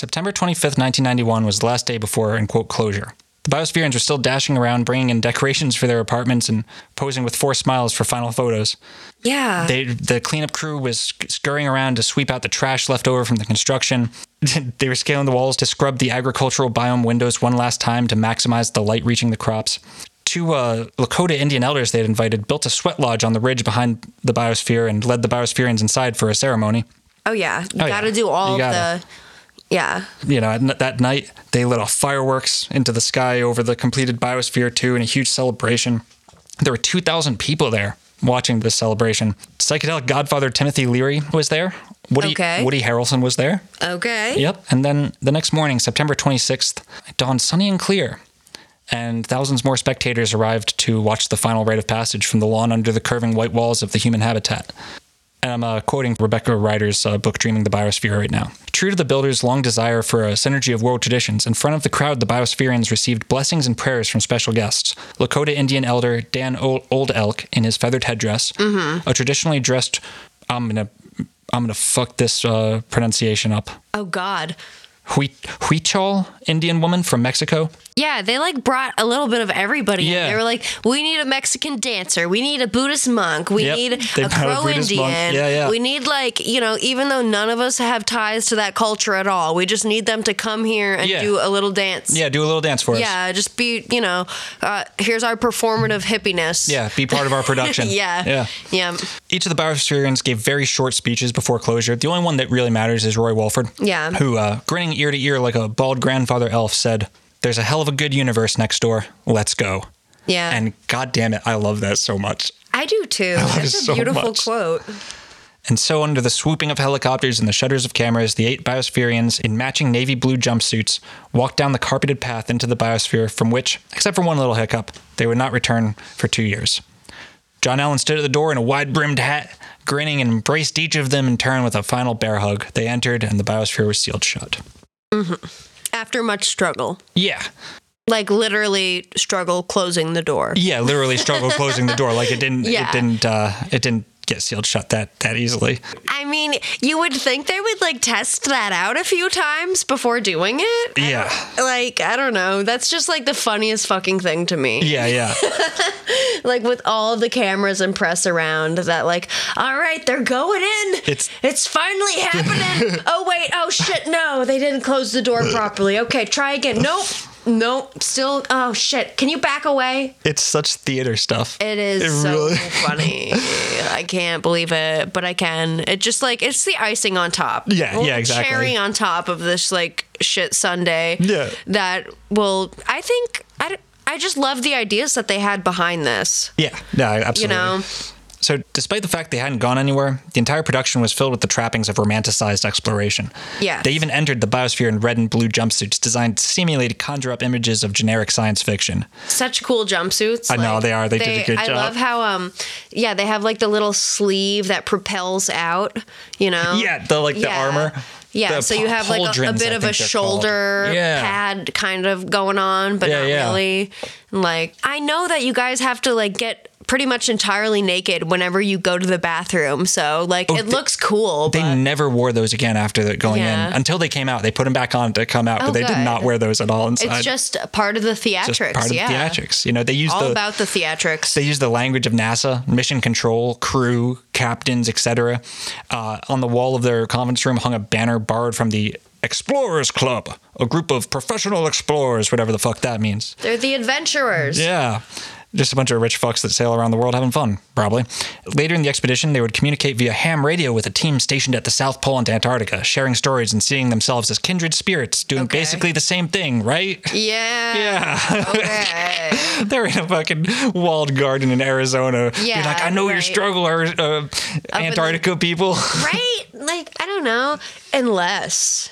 September 0.03 0.33
25th, 0.33 0.77
1991 0.77 1.45
was 1.45 1.59
the 1.59 1.65
last 1.65 1.85
day 1.87 1.97
before, 1.97 2.35
in 2.35 2.45
quote, 2.45 2.67
closure. 2.67 3.13
The 3.45 3.51
biospherians 3.55 3.93
were 3.93 3.99
still 3.99 4.17
dashing 4.17 4.57
around, 4.57 4.83
bringing 4.83 5.09
in 5.09 5.21
decorations 5.21 5.77
for 5.77 5.87
their 5.87 6.01
apartments 6.01 6.49
and 6.49 6.65
posing 6.97 7.23
with 7.23 7.37
forced 7.37 7.61
smiles 7.61 7.93
for 7.93 8.03
final 8.03 8.31
photos. 8.33 8.75
Yeah. 9.21 9.65
They, 9.65 9.85
the 9.85 10.19
cleanup 10.19 10.51
crew 10.51 10.77
was 10.77 11.13
scurrying 11.29 11.69
around 11.69 11.95
to 11.95 12.03
sweep 12.03 12.29
out 12.29 12.41
the 12.41 12.49
trash 12.49 12.89
left 12.89 13.07
over 13.07 13.23
from 13.23 13.37
the 13.37 13.45
construction. 13.45 14.09
they 14.79 14.89
were 14.89 14.95
scaling 14.95 15.25
the 15.25 15.31
walls 15.31 15.55
to 15.57 15.65
scrub 15.65 15.99
the 15.99 16.11
agricultural 16.11 16.69
biome 16.69 17.05
windows 17.05 17.41
one 17.41 17.53
last 17.55 17.79
time 17.79 18.05
to 18.09 18.15
maximize 18.17 18.73
the 18.73 18.83
light 18.83 19.05
reaching 19.05 19.29
the 19.29 19.37
crops. 19.37 19.79
Two 20.25 20.51
uh, 20.51 20.87
Lakota 20.97 21.31
Indian 21.31 21.63
elders 21.63 21.93
they 21.93 21.99
had 21.99 22.09
invited 22.09 22.45
built 22.47 22.65
a 22.65 22.69
sweat 22.69 22.99
lodge 22.99 23.23
on 23.23 23.31
the 23.31 23.39
ridge 23.39 23.63
behind 23.63 24.05
the 24.21 24.33
biosphere 24.33 24.89
and 24.89 25.05
led 25.05 25.21
the 25.21 25.29
biospherians 25.29 25.79
inside 25.81 26.17
for 26.17 26.29
a 26.29 26.35
ceremony. 26.35 26.83
oh 27.25 27.31
yeah. 27.31 27.61
You 27.73 27.81
Oh, 27.83 27.87
got 27.87 28.01
to 28.01 28.07
yeah. 28.07 28.13
do 28.13 28.27
all 28.27 28.57
gotta. 28.57 28.99
the. 29.01 29.07
Yeah. 29.73 30.05
you 30.25 30.39
know, 30.41 30.51
at- 30.51 30.79
that 30.79 30.99
night 30.99 31.31
they 31.51 31.65
lit 31.65 31.79
off 31.79 31.91
fireworks 31.91 32.67
into 32.71 32.91
the 32.91 33.01
sky 33.01 33.41
over 33.41 33.63
the 33.63 33.75
completed 33.75 34.19
biosphere 34.19 34.73
too 34.73 34.95
in 34.95 35.01
a 35.01 35.05
huge 35.05 35.29
celebration. 35.29 36.01
There 36.61 36.71
were 36.73 36.77
2,000 36.77 37.39
people 37.39 37.69
there 37.71 37.97
watching 38.21 38.59
this 38.61 38.75
celebration. 38.75 39.35
Psychedelic 39.59 40.05
Godfather 40.05 40.49
Timothy 40.49 40.85
Leary 40.85 41.21
was 41.33 41.49
there. 41.49 41.73
Woody, 42.11 42.31
Okay. 42.31 42.63
Woody 42.63 42.81
Harrelson 42.81 43.21
was 43.21 43.35
there. 43.35 43.61
Okay. 43.81 44.35
Yep. 44.39 44.65
And 44.69 44.85
then 44.85 45.13
the 45.21 45.31
next 45.31 45.51
morning, 45.53 45.79
September 45.79 46.13
26th, 46.15 46.83
it 47.07 47.17
dawned 47.17 47.41
sunny 47.41 47.67
and 47.69 47.79
clear. 47.79 48.19
And 48.91 49.25
thousands 49.25 49.63
more 49.65 49.77
spectators 49.77 50.33
arrived 50.33 50.77
to 50.79 51.01
watch 51.01 51.29
the 51.29 51.37
final 51.37 51.65
rite 51.65 51.79
of 51.79 51.87
passage 51.87 52.25
from 52.25 52.39
the 52.41 52.45
lawn 52.45 52.71
under 52.71 52.91
the 52.91 52.99
curving 52.99 53.33
white 53.33 53.53
walls 53.53 53.81
of 53.81 53.91
the 53.93 53.97
human 53.97 54.21
habitat. 54.21 54.71
And 55.43 55.51
I'm 55.51 55.63
uh, 55.63 55.81
quoting 55.81 56.15
Rebecca 56.21 56.55
Reider's 56.55 57.05
uh, 57.05 57.17
book 57.17 57.37
Dreaming 57.37 57.65
the 57.65 57.69
Biosphere 57.69 58.17
right 58.17 58.31
now. 58.31 58.53
True 58.71 58.89
to 58.91 58.95
the 58.95 59.03
builders' 59.03 59.43
long 59.43 59.61
desire 59.61 60.01
for 60.01 60.23
a 60.23 60.31
synergy 60.33 60.73
of 60.73 60.81
world 60.81 61.01
traditions, 61.01 61.45
in 61.45 61.53
front 61.53 61.75
of 61.75 61.83
the 61.83 61.89
crowd, 61.89 62.21
the 62.21 62.25
Biospherians 62.25 62.89
received 62.89 63.27
blessings 63.27 63.67
and 63.67 63.77
prayers 63.77 64.07
from 64.07 64.21
special 64.21 64.53
guests. 64.53 64.95
Lakota 65.19 65.49
Indian 65.53 65.83
elder 65.83 66.21
Dan 66.21 66.55
o- 66.55 66.85
Old 66.89 67.11
Elk 67.13 67.45
in 67.51 67.65
his 67.65 67.75
feathered 67.75 68.05
headdress, 68.05 68.53
a 69.05 69.13
traditionally 69.13 69.59
dressed, 69.59 69.99
I'm 70.49 70.67
gonna, 70.69 70.87
I'm 71.51 71.63
gonna 71.63 71.73
fuck 71.73 72.15
this 72.15 72.45
uh, 72.45 72.79
pronunciation 72.89 73.51
up. 73.51 73.69
Oh 73.93 74.05
God. 74.05 74.55
Hui- 75.07 75.27
Huichol 75.67 76.25
Indian 76.47 76.79
woman 76.79 77.03
from 77.03 77.21
Mexico. 77.21 77.69
Yeah, 77.95 78.21
they 78.23 78.39
like 78.39 78.63
brought 78.63 78.93
a 78.97 79.05
little 79.05 79.27
bit 79.27 79.41
of 79.41 79.49
everybody. 79.51 80.07
in. 80.07 80.13
Yeah. 80.13 80.29
They 80.29 80.35
were 80.35 80.43
like, 80.43 80.63
we 80.83 81.03
need 81.03 81.19
a 81.19 81.25
Mexican 81.25 81.79
dancer. 81.79 82.27
We 82.27 82.41
need 82.41 82.61
a 82.61 82.67
Buddhist 82.67 83.07
monk. 83.07 83.49
We 83.49 83.65
Yep, 83.65 83.75
need 83.77 83.91
they 84.15 84.23
a 84.23 84.29
brought 84.29 84.33
a 84.33 84.61
Crow 84.61 84.67
Indian. 84.69 85.01
monk. 85.01 85.33
Yeah, 85.35 85.47
yeah. 85.49 85.69
We 85.69 85.79
need 85.79 86.07
like, 86.07 86.45
you 86.45 86.59
know, 86.59 86.77
even 86.81 87.09
though 87.09 87.21
none 87.21 87.49
of 87.49 87.59
us 87.59 87.77
have 87.77 88.03
ties 88.05 88.47
to 88.47 88.55
that 88.55 88.73
culture 88.75 89.13
at 89.13 89.27
all, 89.27 89.53
we 89.55 89.65
just 89.65 89.85
need 89.85 90.05
them 90.05 90.23
to 90.23 90.33
come 90.33 90.63
here 90.65 90.95
and 90.95 91.07
Yeah. 91.09 91.21
do 91.21 91.37
a 91.39 91.49
little 91.49 91.71
dance. 91.71 92.09
Yeah, 92.15 92.29
do 92.29 92.41
a 92.43 92.45
little 92.45 92.61
dance 92.61 92.81
for 92.81 92.95
us. 92.95 92.99
Yeah, 92.99 93.31
just 93.31 93.55
be, 93.57 93.85
you 93.91 94.01
know, 94.01 94.25
uh, 94.61 94.85
here's 94.97 95.23
our 95.23 95.37
performative 95.37 96.03
hippiness. 96.03 96.67
Yeah, 96.69 96.89
be 96.95 97.05
part 97.05 97.27
of 97.27 97.33
our 97.33 97.43
production. 97.43 97.87
yeah. 97.89 98.23
Yeah. 98.25 98.45
Yeah. 98.71 98.97
Each 99.29 99.45
of 99.45 99.55
the 99.55 99.61
Biospherians 99.61 100.23
gave 100.23 100.39
very 100.39 100.65
short 100.65 100.93
speeches 100.93 101.31
before 101.31 101.59
closure. 101.59 101.95
The 101.95 102.07
only 102.07 102.23
one 102.23 102.37
that 102.37 102.49
really 102.49 102.69
matters 102.71 103.05
is 103.05 103.17
Roy 103.17 103.33
Walford. 103.33 103.69
Yeah. 103.79 104.11
Who, 104.11 104.37
uh, 104.37 104.61
grinning 104.65 104.93
ear 104.97 105.11
to 105.11 105.17
ear 105.19 105.39
like 105.39 105.55
a 105.55 105.67
bald 105.67 105.99
grandfather 106.01 106.49
elf, 106.49 106.73
said, 106.73 107.07
There's 107.43 107.57
a 107.57 107.63
hell 107.63 107.81
of 107.81 107.87
a 107.87 107.91
good 107.91 108.13
universe 108.13 108.57
next 108.57 108.79
door. 108.79 109.05
Let's 109.25 109.53
go. 109.53 109.83
Yeah. 110.25 110.51
And 110.51 110.73
god 110.87 111.11
damn 111.11 111.33
it, 111.33 111.41
I 111.45 111.55
love 111.55 111.81
that 111.81 111.97
so 111.97 112.17
much. 112.17 112.51
I 112.73 112.85
do 112.85 113.05
too. 113.05 113.35
love 113.37 113.55
That's 113.55 113.73
a 113.75 113.83
so 113.83 113.95
beautiful 113.95 114.29
much. 114.29 114.43
quote. 114.43 114.81
And 115.67 115.79
so, 115.79 116.03
under 116.03 116.19
the 116.19 116.29
swooping 116.29 116.71
of 116.71 116.77
helicopters 116.77 117.39
and 117.39 117.47
the 117.47 117.53
shutters 117.53 117.85
of 117.85 117.93
cameras, 117.93 118.35
the 118.35 118.45
eight 118.45 118.65
Biospherians 118.65 119.39
in 119.39 119.55
matching 119.55 119.91
navy 119.91 120.15
blue 120.15 120.35
jumpsuits 120.35 120.99
walked 121.31 121.55
down 121.55 121.71
the 121.71 121.79
carpeted 121.79 122.19
path 122.19 122.49
into 122.49 122.67
the 122.67 122.75
biosphere 122.75 123.31
from 123.31 123.49
which, 123.49 123.79
except 123.93 124.15
for 124.15 124.23
one 124.23 124.37
little 124.37 124.55
hiccup, 124.55 124.91
they 125.15 125.25
would 125.27 125.37
not 125.37 125.53
return 125.53 125.93
for 126.15 126.27
two 126.27 126.43
years. 126.43 126.81
John 127.61 127.79
Allen 127.79 127.97
stood 127.97 128.17
at 128.17 128.23
the 128.23 128.29
door 128.29 128.51
in 128.51 128.57
a 128.57 128.61
wide 128.61 128.91
brimmed 128.91 129.19
hat, 129.19 129.57
grinning, 129.85 130.19
and 130.19 130.29
embraced 130.29 130.77
each 130.77 130.97
of 130.97 131.11
them 131.11 131.27
in 131.27 131.37
turn 131.37 131.63
with 131.63 131.75
a 131.75 131.83
final 131.83 132.13
bear 132.13 132.39
hug. 132.39 132.65
They 132.73 132.87
entered, 132.87 133.23
and 133.23 133.39
the 133.39 133.43
biosphere 133.45 133.87
was 133.87 133.99
sealed 133.99 134.23
shut. 134.25 134.59
Mm-hmm. 135.13 135.62
After 135.93 136.23
much 136.23 136.45
struggle. 136.45 136.99
Yeah. 137.15 137.41
Like 138.09 138.29
literally 138.29 139.05
struggle 139.15 139.63
closing 139.63 140.13
the 140.13 140.21
door. 140.21 140.53
Yeah, 140.57 140.81
literally 140.81 141.15
struggle 141.17 141.49
closing 141.51 141.85
the 141.85 141.95
door. 141.95 142.11
Like 142.13 142.31
it 142.31 142.39
didn't 142.39 142.65
Yeah. 142.65 142.89
it 142.89 142.91
didn't 142.91 143.25
uh 143.25 143.53
it 143.71 143.81
didn't 143.81 144.05
get 144.25 144.41
sealed 144.41 144.65
shut 144.65 144.89
that 144.89 145.17
that 145.19 145.35
easily. 145.37 145.79
I 146.07 146.25
mean, 146.25 146.53
you 146.81 146.97
would 146.99 147.13
think 147.13 147.47
they 147.47 147.59
would 147.59 147.81
like 147.81 148.01
test 148.01 148.45
that 148.45 148.71
out 148.71 148.97
a 148.97 149.03
few 149.03 149.29
times 149.29 149.83
before 149.83 150.19
doing 150.21 150.57
it. 150.59 150.97
Yeah. 150.97 151.29
Like, 151.57 151.99
I 152.01 152.15
don't 152.15 152.33
know. 152.33 152.63
That's 152.63 152.89
just 152.89 153.09
like 153.09 153.25
the 153.25 153.33
funniest 153.33 153.87
fucking 153.87 154.19
thing 154.21 154.45
to 154.47 154.57
me. 154.57 154.81
Yeah, 154.83 155.05
yeah. 155.07 155.33
Like 156.43 156.63
with 156.63 156.81
all 156.83 157.15
the 157.15 157.29
cameras 157.29 157.79
and 157.79 157.95
press 157.95 158.25
around 158.25 158.77
that 158.79 159.05
like, 159.05 159.29
all 159.55 159.77
right, 159.77 160.05
they're 160.05 160.21
going 160.23 160.61
in. 160.61 160.93
It's- 160.95 161.29
it's 161.41 161.65
finally 161.67 162.19
happening. 162.19 162.99
oh 163.07 163.23
wait, 163.27 163.49
oh 163.53 163.69
shit, 163.69 164.07
no, 164.07 164.43
they 164.43 164.59
didn't 164.59 164.81
close 164.81 165.11
the 165.13 165.21
door 165.21 165.41
properly. 165.51 165.99
Okay, 165.99 166.25
try 166.25 166.53
again. 166.53 166.81
Nope. 166.81 167.05
Nope. 167.45 168.01
Still 168.01 168.43
oh 168.49 168.73
shit. 168.73 169.17
Can 169.17 169.29
you 169.29 169.37
back 169.37 169.65
away? 169.65 170.15
It's 170.23 170.41
such 170.41 170.75
theater 170.75 171.15
stuff. 171.15 171.57
It 171.61 171.77
is 171.77 172.03
It 172.03 172.09
so 172.21 172.31
really- 172.31 172.55
funny. 172.85 173.31
I 173.33 174.03
can't 174.07 174.41
believe 174.41 174.71
it, 174.71 175.13
but 175.13 175.25
I 175.25 175.33
can. 175.33 175.81
It 175.87 175.99
just 175.99 176.21
like 176.21 176.41
it's 176.41 176.63
the 176.65 176.75
icing 176.77 177.17
on 177.17 177.31
top. 177.31 177.65
Yeah, 177.67 177.99
yeah, 178.01 178.17
exactly. 178.17 178.49
Cherry 178.49 178.77
on 178.77 178.93
top 178.93 179.27
of 179.29 179.39
this 179.39 179.71
like 179.71 180.05
shit 180.21 180.53
sundae. 180.53 181.17
Yeah. 181.19 181.49
That 181.67 182.07
will. 182.29 182.71
I 182.87 183.01
think 183.01 183.45
I. 183.59 183.77
I 184.05 184.17
just 184.17 184.35
love 184.37 184.63
the 184.63 184.75
ideas 184.75 185.13
that 185.13 185.27
they 185.29 185.39
had 185.39 185.63
behind 185.63 186.05
this. 186.05 186.51
Yeah, 186.57 186.77
yeah, 186.95 187.23
absolutely. 187.25 187.41
You 187.41 187.47
know. 187.47 187.81
So, 188.43 188.61
despite 188.73 189.01
the 189.01 189.07
fact 189.07 189.31
they 189.31 189.37
hadn't 189.37 189.59
gone 189.59 189.77
anywhere, 189.77 190.21
the 190.33 190.39
entire 190.39 190.63
production 190.63 191.01
was 191.01 191.13
filled 191.13 191.31
with 191.31 191.41
the 191.41 191.47
trappings 191.47 191.87
of 191.87 191.95
romanticized 191.95 192.65
exploration. 192.65 193.31
Yeah. 193.61 193.81
They 193.81 193.91
even 193.91 194.11
entered 194.11 194.41
the 194.41 194.47
biosphere 194.47 194.89
in 194.89 194.99
red 194.99 195.17
and 195.17 195.29
blue 195.29 195.47
jumpsuits 195.47 195.99
designed 195.99 196.39
seemingly 196.39 196.87
to 196.89 196.93
conjure 196.93 197.31
up 197.31 197.41
images 197.41 197.83
of 197.83 197.93
generic 197.93 198.31
science 198.31 198.61
fiction. 198.61 199.05
Such 199.27 199.63
cool 199.63 199.85
jumpsuits. 199.85 200.51
I 200.51 200.57
know, 200.57 200.79
they 200.79 200.91
are. 200.91 201.07
They 201.07 201.19
did 201.19 201.43
a 201.43 201.45
good 201.45 201.57
I 201.57 201.67
job. 201.67 201.77
I 201.77 201.81
love 201.85 201.95
how 201.95 202.21
um 202.21 202.53
yeah 202.91 203.13
they 203.13 203.25
have 203.25 203.43
like 203.43 203.59
the 203.59 203.67
little 203.67 203.93
sleeve 203.93 204.67
that 204.67 204.85
propels 204.85 205.49
out. 205.49 205.97
You 206.37 206.51
know. 206.51 206.71
Yeah, 206.83 207.05
the 207.05 207.19
like 207.19 207.35
the 207.35 207.49
armor. 207.49 207.93
Yeah, 208.33 208.55
The 208.55 208.61
so 208.61 208.73
you 208.73 208.87
have 208.87 209.09
like 209.09 209.37
a, 209.37 209.49
a 209.49 209.53
bit 209.53 209.73
of 209.73 209.83
a 209.83 209.93
shoulder. 209.93 210.91
Yeah. 210.91 211.21
pad 211.21 211.73
kind 211.73 212.05
of 212.07 212.29
going 212.29 212.57
on, 212.57 212.97
but 212.97 213.09
Yeah, 213.09 213.19
not 213.21 213.27
yeah. 213.27 213.47
really. 213.47 213.91
Like 214.31 214.73
I 214.83 214.99
know 214.99 215.27
that 215.27 215.43
you 215.43 215.53
guys 215.53 215.79
have 215.79 216.01
to 216.01 216.13
like 216.13 216.35
get 216.37 216.67
pretty 216.87 217.05
much 217.05 217.29
entirely 217.29 217.81
naked 217.81 218.29
whenever 218.29 218.61
you 218.61 218.77
go 218.77 218.97
to 218.97 219.05
the 219.05 219.17
bathroom, 219.17 219.85
so 219.85 220.25
like 220.27 220.49
it 220.51 220.55
they- 220.55 220.61
looks 220.71 220.95
cool. 220.95 221.49
They 221.49 221.61
but 221.61 221.75
never 221.75 222.09
wore 222.09 222.31
those 222.31 222.53
again 222.53 222.77
after 222.77 223.03
the, 223.03 223.17
going 223.17 223.41
Yeah. 223.41 223.67
in 223.69 223.73
until 223.73 223.97
they 223.97 224.09
came 224.09 224.29
out. 224.29 224.41
They 224.43 224.51
put 224.51 224.63
them 224.65 224.73
back 224.73 224.95
on 224.95 225.13
to 225.13 225.25
come 225.25 225.47
out, 225.47 225.61
Oh, 225.61 225.65
but 225.67 225.73
they 225.73 225.83
did 225.83 225.97
not 225.99 226.23
wear 226.23 226.37
those 226.37 226.61
at 226.61 226.69
all 226.69 226.87
inside. 226.87 227.17
it's 227.17 227.23
just 227.25 227.57
part 227.71 227.97
of 227.97 228.03
the 228.03 228.11
theatrics. 228.11 228.45
Just 228.47 228.73
part 228.73 228.85
of 228.87 228.91
yeah. 228.93 229.07
the 229.07 229.13
theatrics. 229.41 229.65
You 229.65 229.71
know, 229.71 229.83
they 229.83 229.93
use 229.93 230.11
All 230.13 230.21
the 230.25 230.31
about 230.31 230.55
the 230.55 230.65
theatrics. 230.65 231.33
they 231.33 231.41
use 231.41 231.59
the 231.59 231.69
language 231.69 232.05
of 232.07 232.13
NASA, 232.13 232.67
mission 232.67 233.01
control, 233.01 233.55
crew, 233.55 234.19
captains, 234.33 234.89
etc. 234.89 235.41
Uh, 235.89 236.19
on 236.29 236.41
the 236.41 236.47
wall 236.47 236.75
of 236.75 236.83
their 236.83 237.07
conference 237.07 237.45
room 237.45 237.57
hung 237.57 237.73
a 237.73 237.79
banner 237.79 238.19
borrowed 238.19 238.55
from 238.55 238.69
the 238.71 238.95
Explorers 239.21 239.89
Club, 239.89 240.29
a 240.59 240.65
group 240.65 240.91
of 240.91 241.09
professional 241.09 241.65
explorers, 241.65 242.29
whatever 242.29 242.51
the 242.51 242.59
fuck 242.59 242.81
that 242.81 242.99
means. 242.99 243.37
They're 243.41 243.55
the 243.55 243.73
adventurers. 243.73 244.59
Yeah. 244.59 244.99
Just 245.55 245.71
a 245.71 245.75
bunch 245.75 245.91
of 245.91 246.01
rich 246.01 246.19
fucks 246.19 246.41
that 246.41 246.49
sail 246.49 246.73
around 246.73 246.89
the 246.89 246.97
world 246.97 247.13
having 247.13 247.29
fun, 247.29 247.59
probably. 247.75 248.05
Later 248.55 248.73
in 248.73 248.81
the 248.81 248.89
expedition, 248.89 249.33
they 249.33 249.41
would 249.41 249.53
communicate 249.53 249.97
via 249.97 250.11
ham 250.11 250.43
radio 250.43 250.73
with 250.73 250.87
a 250.87 250.89
team 250.89 251.19
stationed 251.19 251.53
at 251.55 251.63
the 251.63 251.69
South 251.69 252.01
Pole 252.01 252.17
and 252.17 252.27
Antarctica, 252.27 252.83
sharing 252.83 253.13
stories 253.13 253.53
and 253.53 253.61
seeing 253.61 253.89
themselves 253.89 254.31
as 254.31 254.39
kindred 254.39 254.73
spirits, 254.73 255.23
doing 255.23 255.43
Okay. 255.43 255.59
basically 255.59 255.91
the 255.91 255.99
same 255.99 256.27
thing, 256.27 256.63
right? 256.63 256.99
Yeah. 257.13 257.73
Yeah. 257.83 258.45
Okay. 258.49 259.63
They're 259.65 259.85
in 259.85 259.99
a 259.99 260.07
fucking 260.07 260.45
walled 260.73 261.15
garden 261.15 261.51
in 261.51 261.61
Arizona. 261.61 262.31
You're 262.37 262.45
Yeah, 262.45 262.65
like, 262.65 262.81
I 262.81 262.89
know 262.89 263.09
your 263.09 263.21
struggle, 263.21 263.65
uh, 263.65 264.27
Antarctica 264.73 265.35
people. 265.37 265.73
right? 266.03 266.45
Like 266.53 266.89
I 266.99 267.05
don't 267.05 267.23
know, 267.23 267.57
unless 267.93 268.89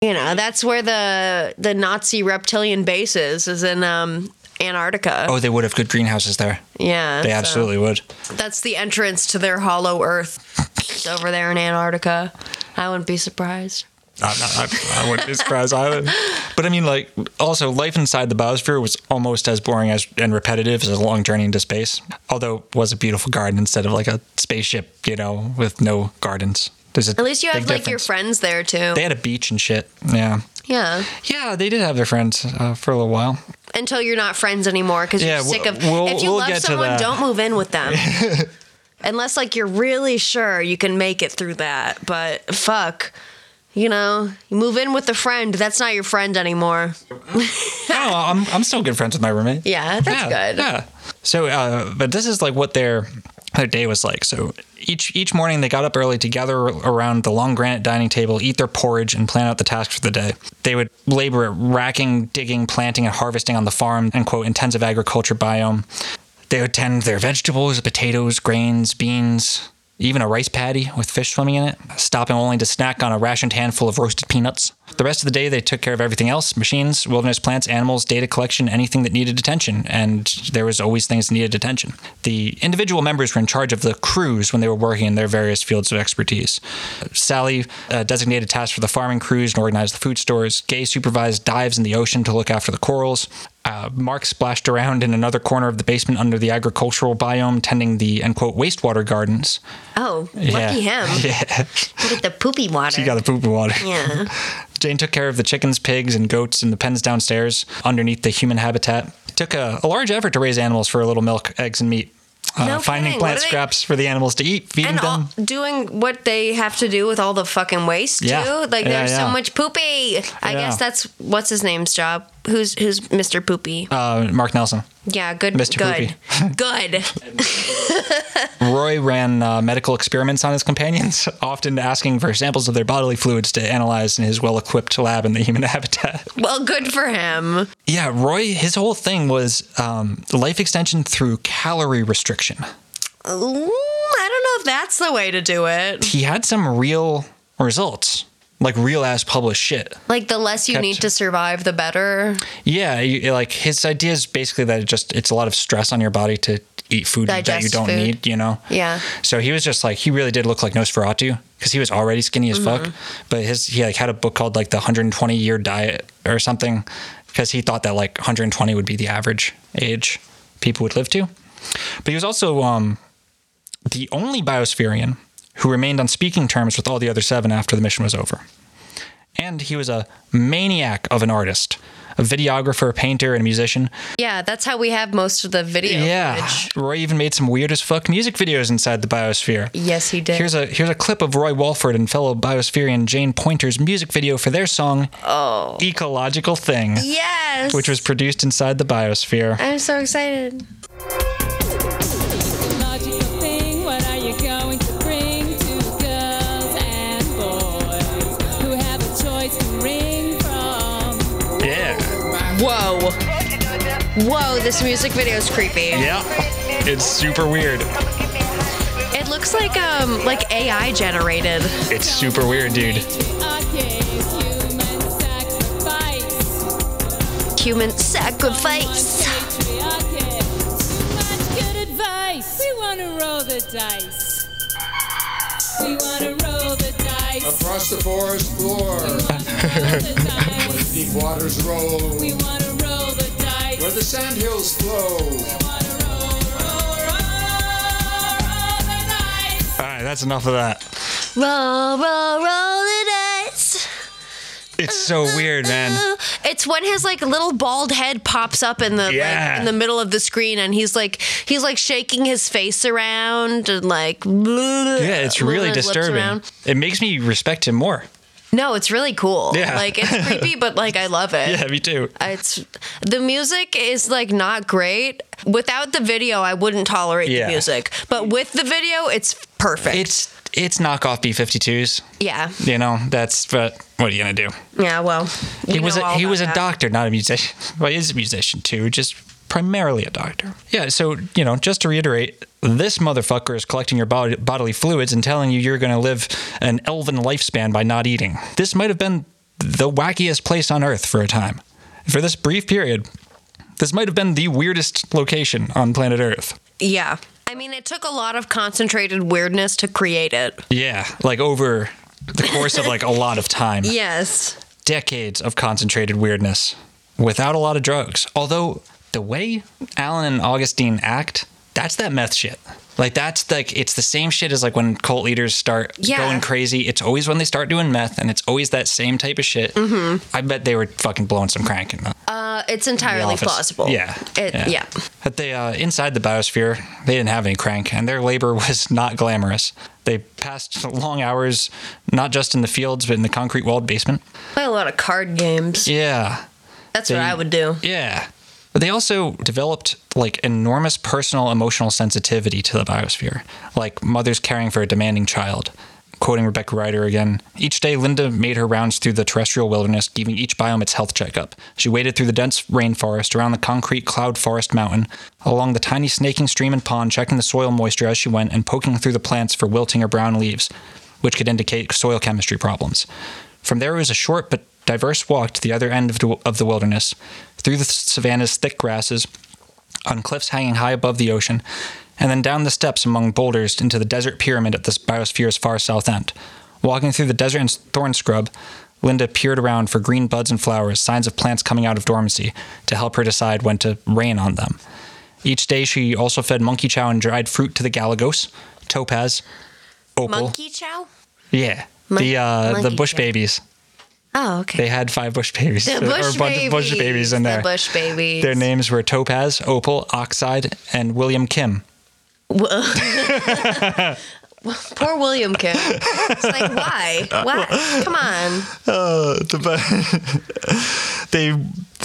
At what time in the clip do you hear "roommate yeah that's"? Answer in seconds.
49.30-50.30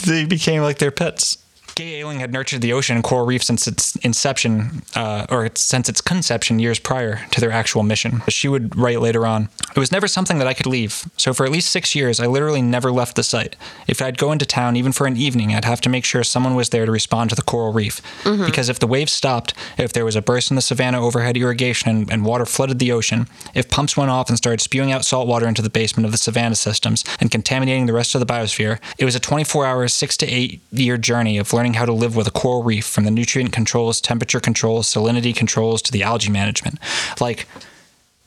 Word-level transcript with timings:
they 0.05 0.25
became 0.25 0.61
like 0.63 0.77
their 0.79 0.91
pets. 0.91 1.37
Gay 1.77 1.99
Ailing 1.99 2.19
had 2.21 2.33
nurtured 2.33 2.61
the 2.61 2.73
ocean 2.73 2.95
and 2.95 3.03
coral 3.03 3.23
reef 3.23 3.43
since 3.43 3.67
its 3.67 3.95
inception, 3.97 4.81
uh, 4.95 5.27
or 5.29 5.47
since 5.53 5.87
its 5.87 6.01
conception 6.01 6.57
years 6.57 6.79
prior 6.79 7.21
to 7.29 7.39
their 7.39 7.51
actual 7.51 7.83
mission. 7.83 8.23
She 8.29 8.47
would 8.47 8.75
write 8.75 8.99
later 8.99 9.27
on, 9.27 9.47
"It 9.75 9.79
was 9.79 9.91
never 9.91 10.07
something 10.07 10.39
that 10.39 10.47
I 10.47 10.55
could 10.55 10.65
leave. 10.65 11.05
So 11.17 11.35
for 11.35 11.45
at 11.45 11.51
least 11.51 11.69
six 11.69 11.93
years, 11.93 12.19
I 12.19 12.25
literally 12.25 12.63
never 12.63 12.91
left 12.91 13.15
the 13.15 13.21
site. 13.21 13.55
If 13.85 14.01
I'd 14.01 14.17
go 14.17 14.31
into 14.31 14.43
town, 14.43 14.75
even 14.75 14.91
for 14.91 15.05
an 15.05 15.17
evening, 15.17 15.53
I'd 15.53 15.65
have 15.65 15.79
to 15.81 15.89
make 15.89 16.03
sure 16.03 16.23
someone 16.23 16.55
was 16.55 16.69
there 16.69 16.87
to 16.87 16.91
respond 16.91 17.29
to 17.29 17.35
the 17.35 17.43
coral 17.43 17.71
reef. 17.71 18.01
Because 18.47 18.69
if 18.69 18.79
the 18.79 18.87
waves 18.87 19.13
stopped, 19.13 19.53
if 19.77 19.93
there 19.93 20.03
was 20.03 20.15
a 20.15 20.21
burst 20.21 20.49
in 20.49 20.55
the 20.55 20.63
savannah 20.63 20.99
overhead 21.05 21.37
irrigation 21.37 21.89
and, 21.91 22.11
and 22.11 22.25
water 22.25 22.47
flooded 22.47 22.79
the 22.79 22.91
ocean, 22.91 23.27
if 23.53 23.69
pumps 23.69 23.95
went 23.95 24.09
off 24.09 24.29
and 24.29 24.37
started 24.39 24.61
spewing 24.61 24.91
out 24.91 25.05
salt 25.05 25.27
water 25.27 25.47
into 25.47 25.61
the 25.61 25.69
basement 25.69 26.07
of 26.07 26.11
the 26.11 26.17
savannah 26.17 26.55
systems 26.55 27.03
and 27.19 27.29
contaminating 27.29 27.85
the 27.85 27.93
rest 27.93 28.15
of 28.15 28.19
the 28.19 28.25
biosphere, 28.25 28.79
it 28.97 29.05
was 29.05 29.15
a 29.15 29.19
24-hour, 29.19 29.87
six 29.89 30.17
to 30.17 30.25
eight-year 30.25 30.97
journey 30.97 31.37
of 31.37 31.53
learning 31.53 31.66
how 31.73 31.85
to 31.85 31.93
live 31.93 32.15
with 32.15 32.27
a 32.27 32.31
coral 32.31 32.63
reef, 32.63 32.85
from 32.85 33.03
the 33.03 33.11
nutrient 33.11 33.51
controls, 33.51 34.01
temperature 34.01 34.39
controls, 34.39 34.91
salinity 34.91 35.35
controls 35.35 35.81
to 35.83 35.91
the 35.91 36.03
algae 36.03 36.29
management. 36.29 36.79
Like. 37.19 37.47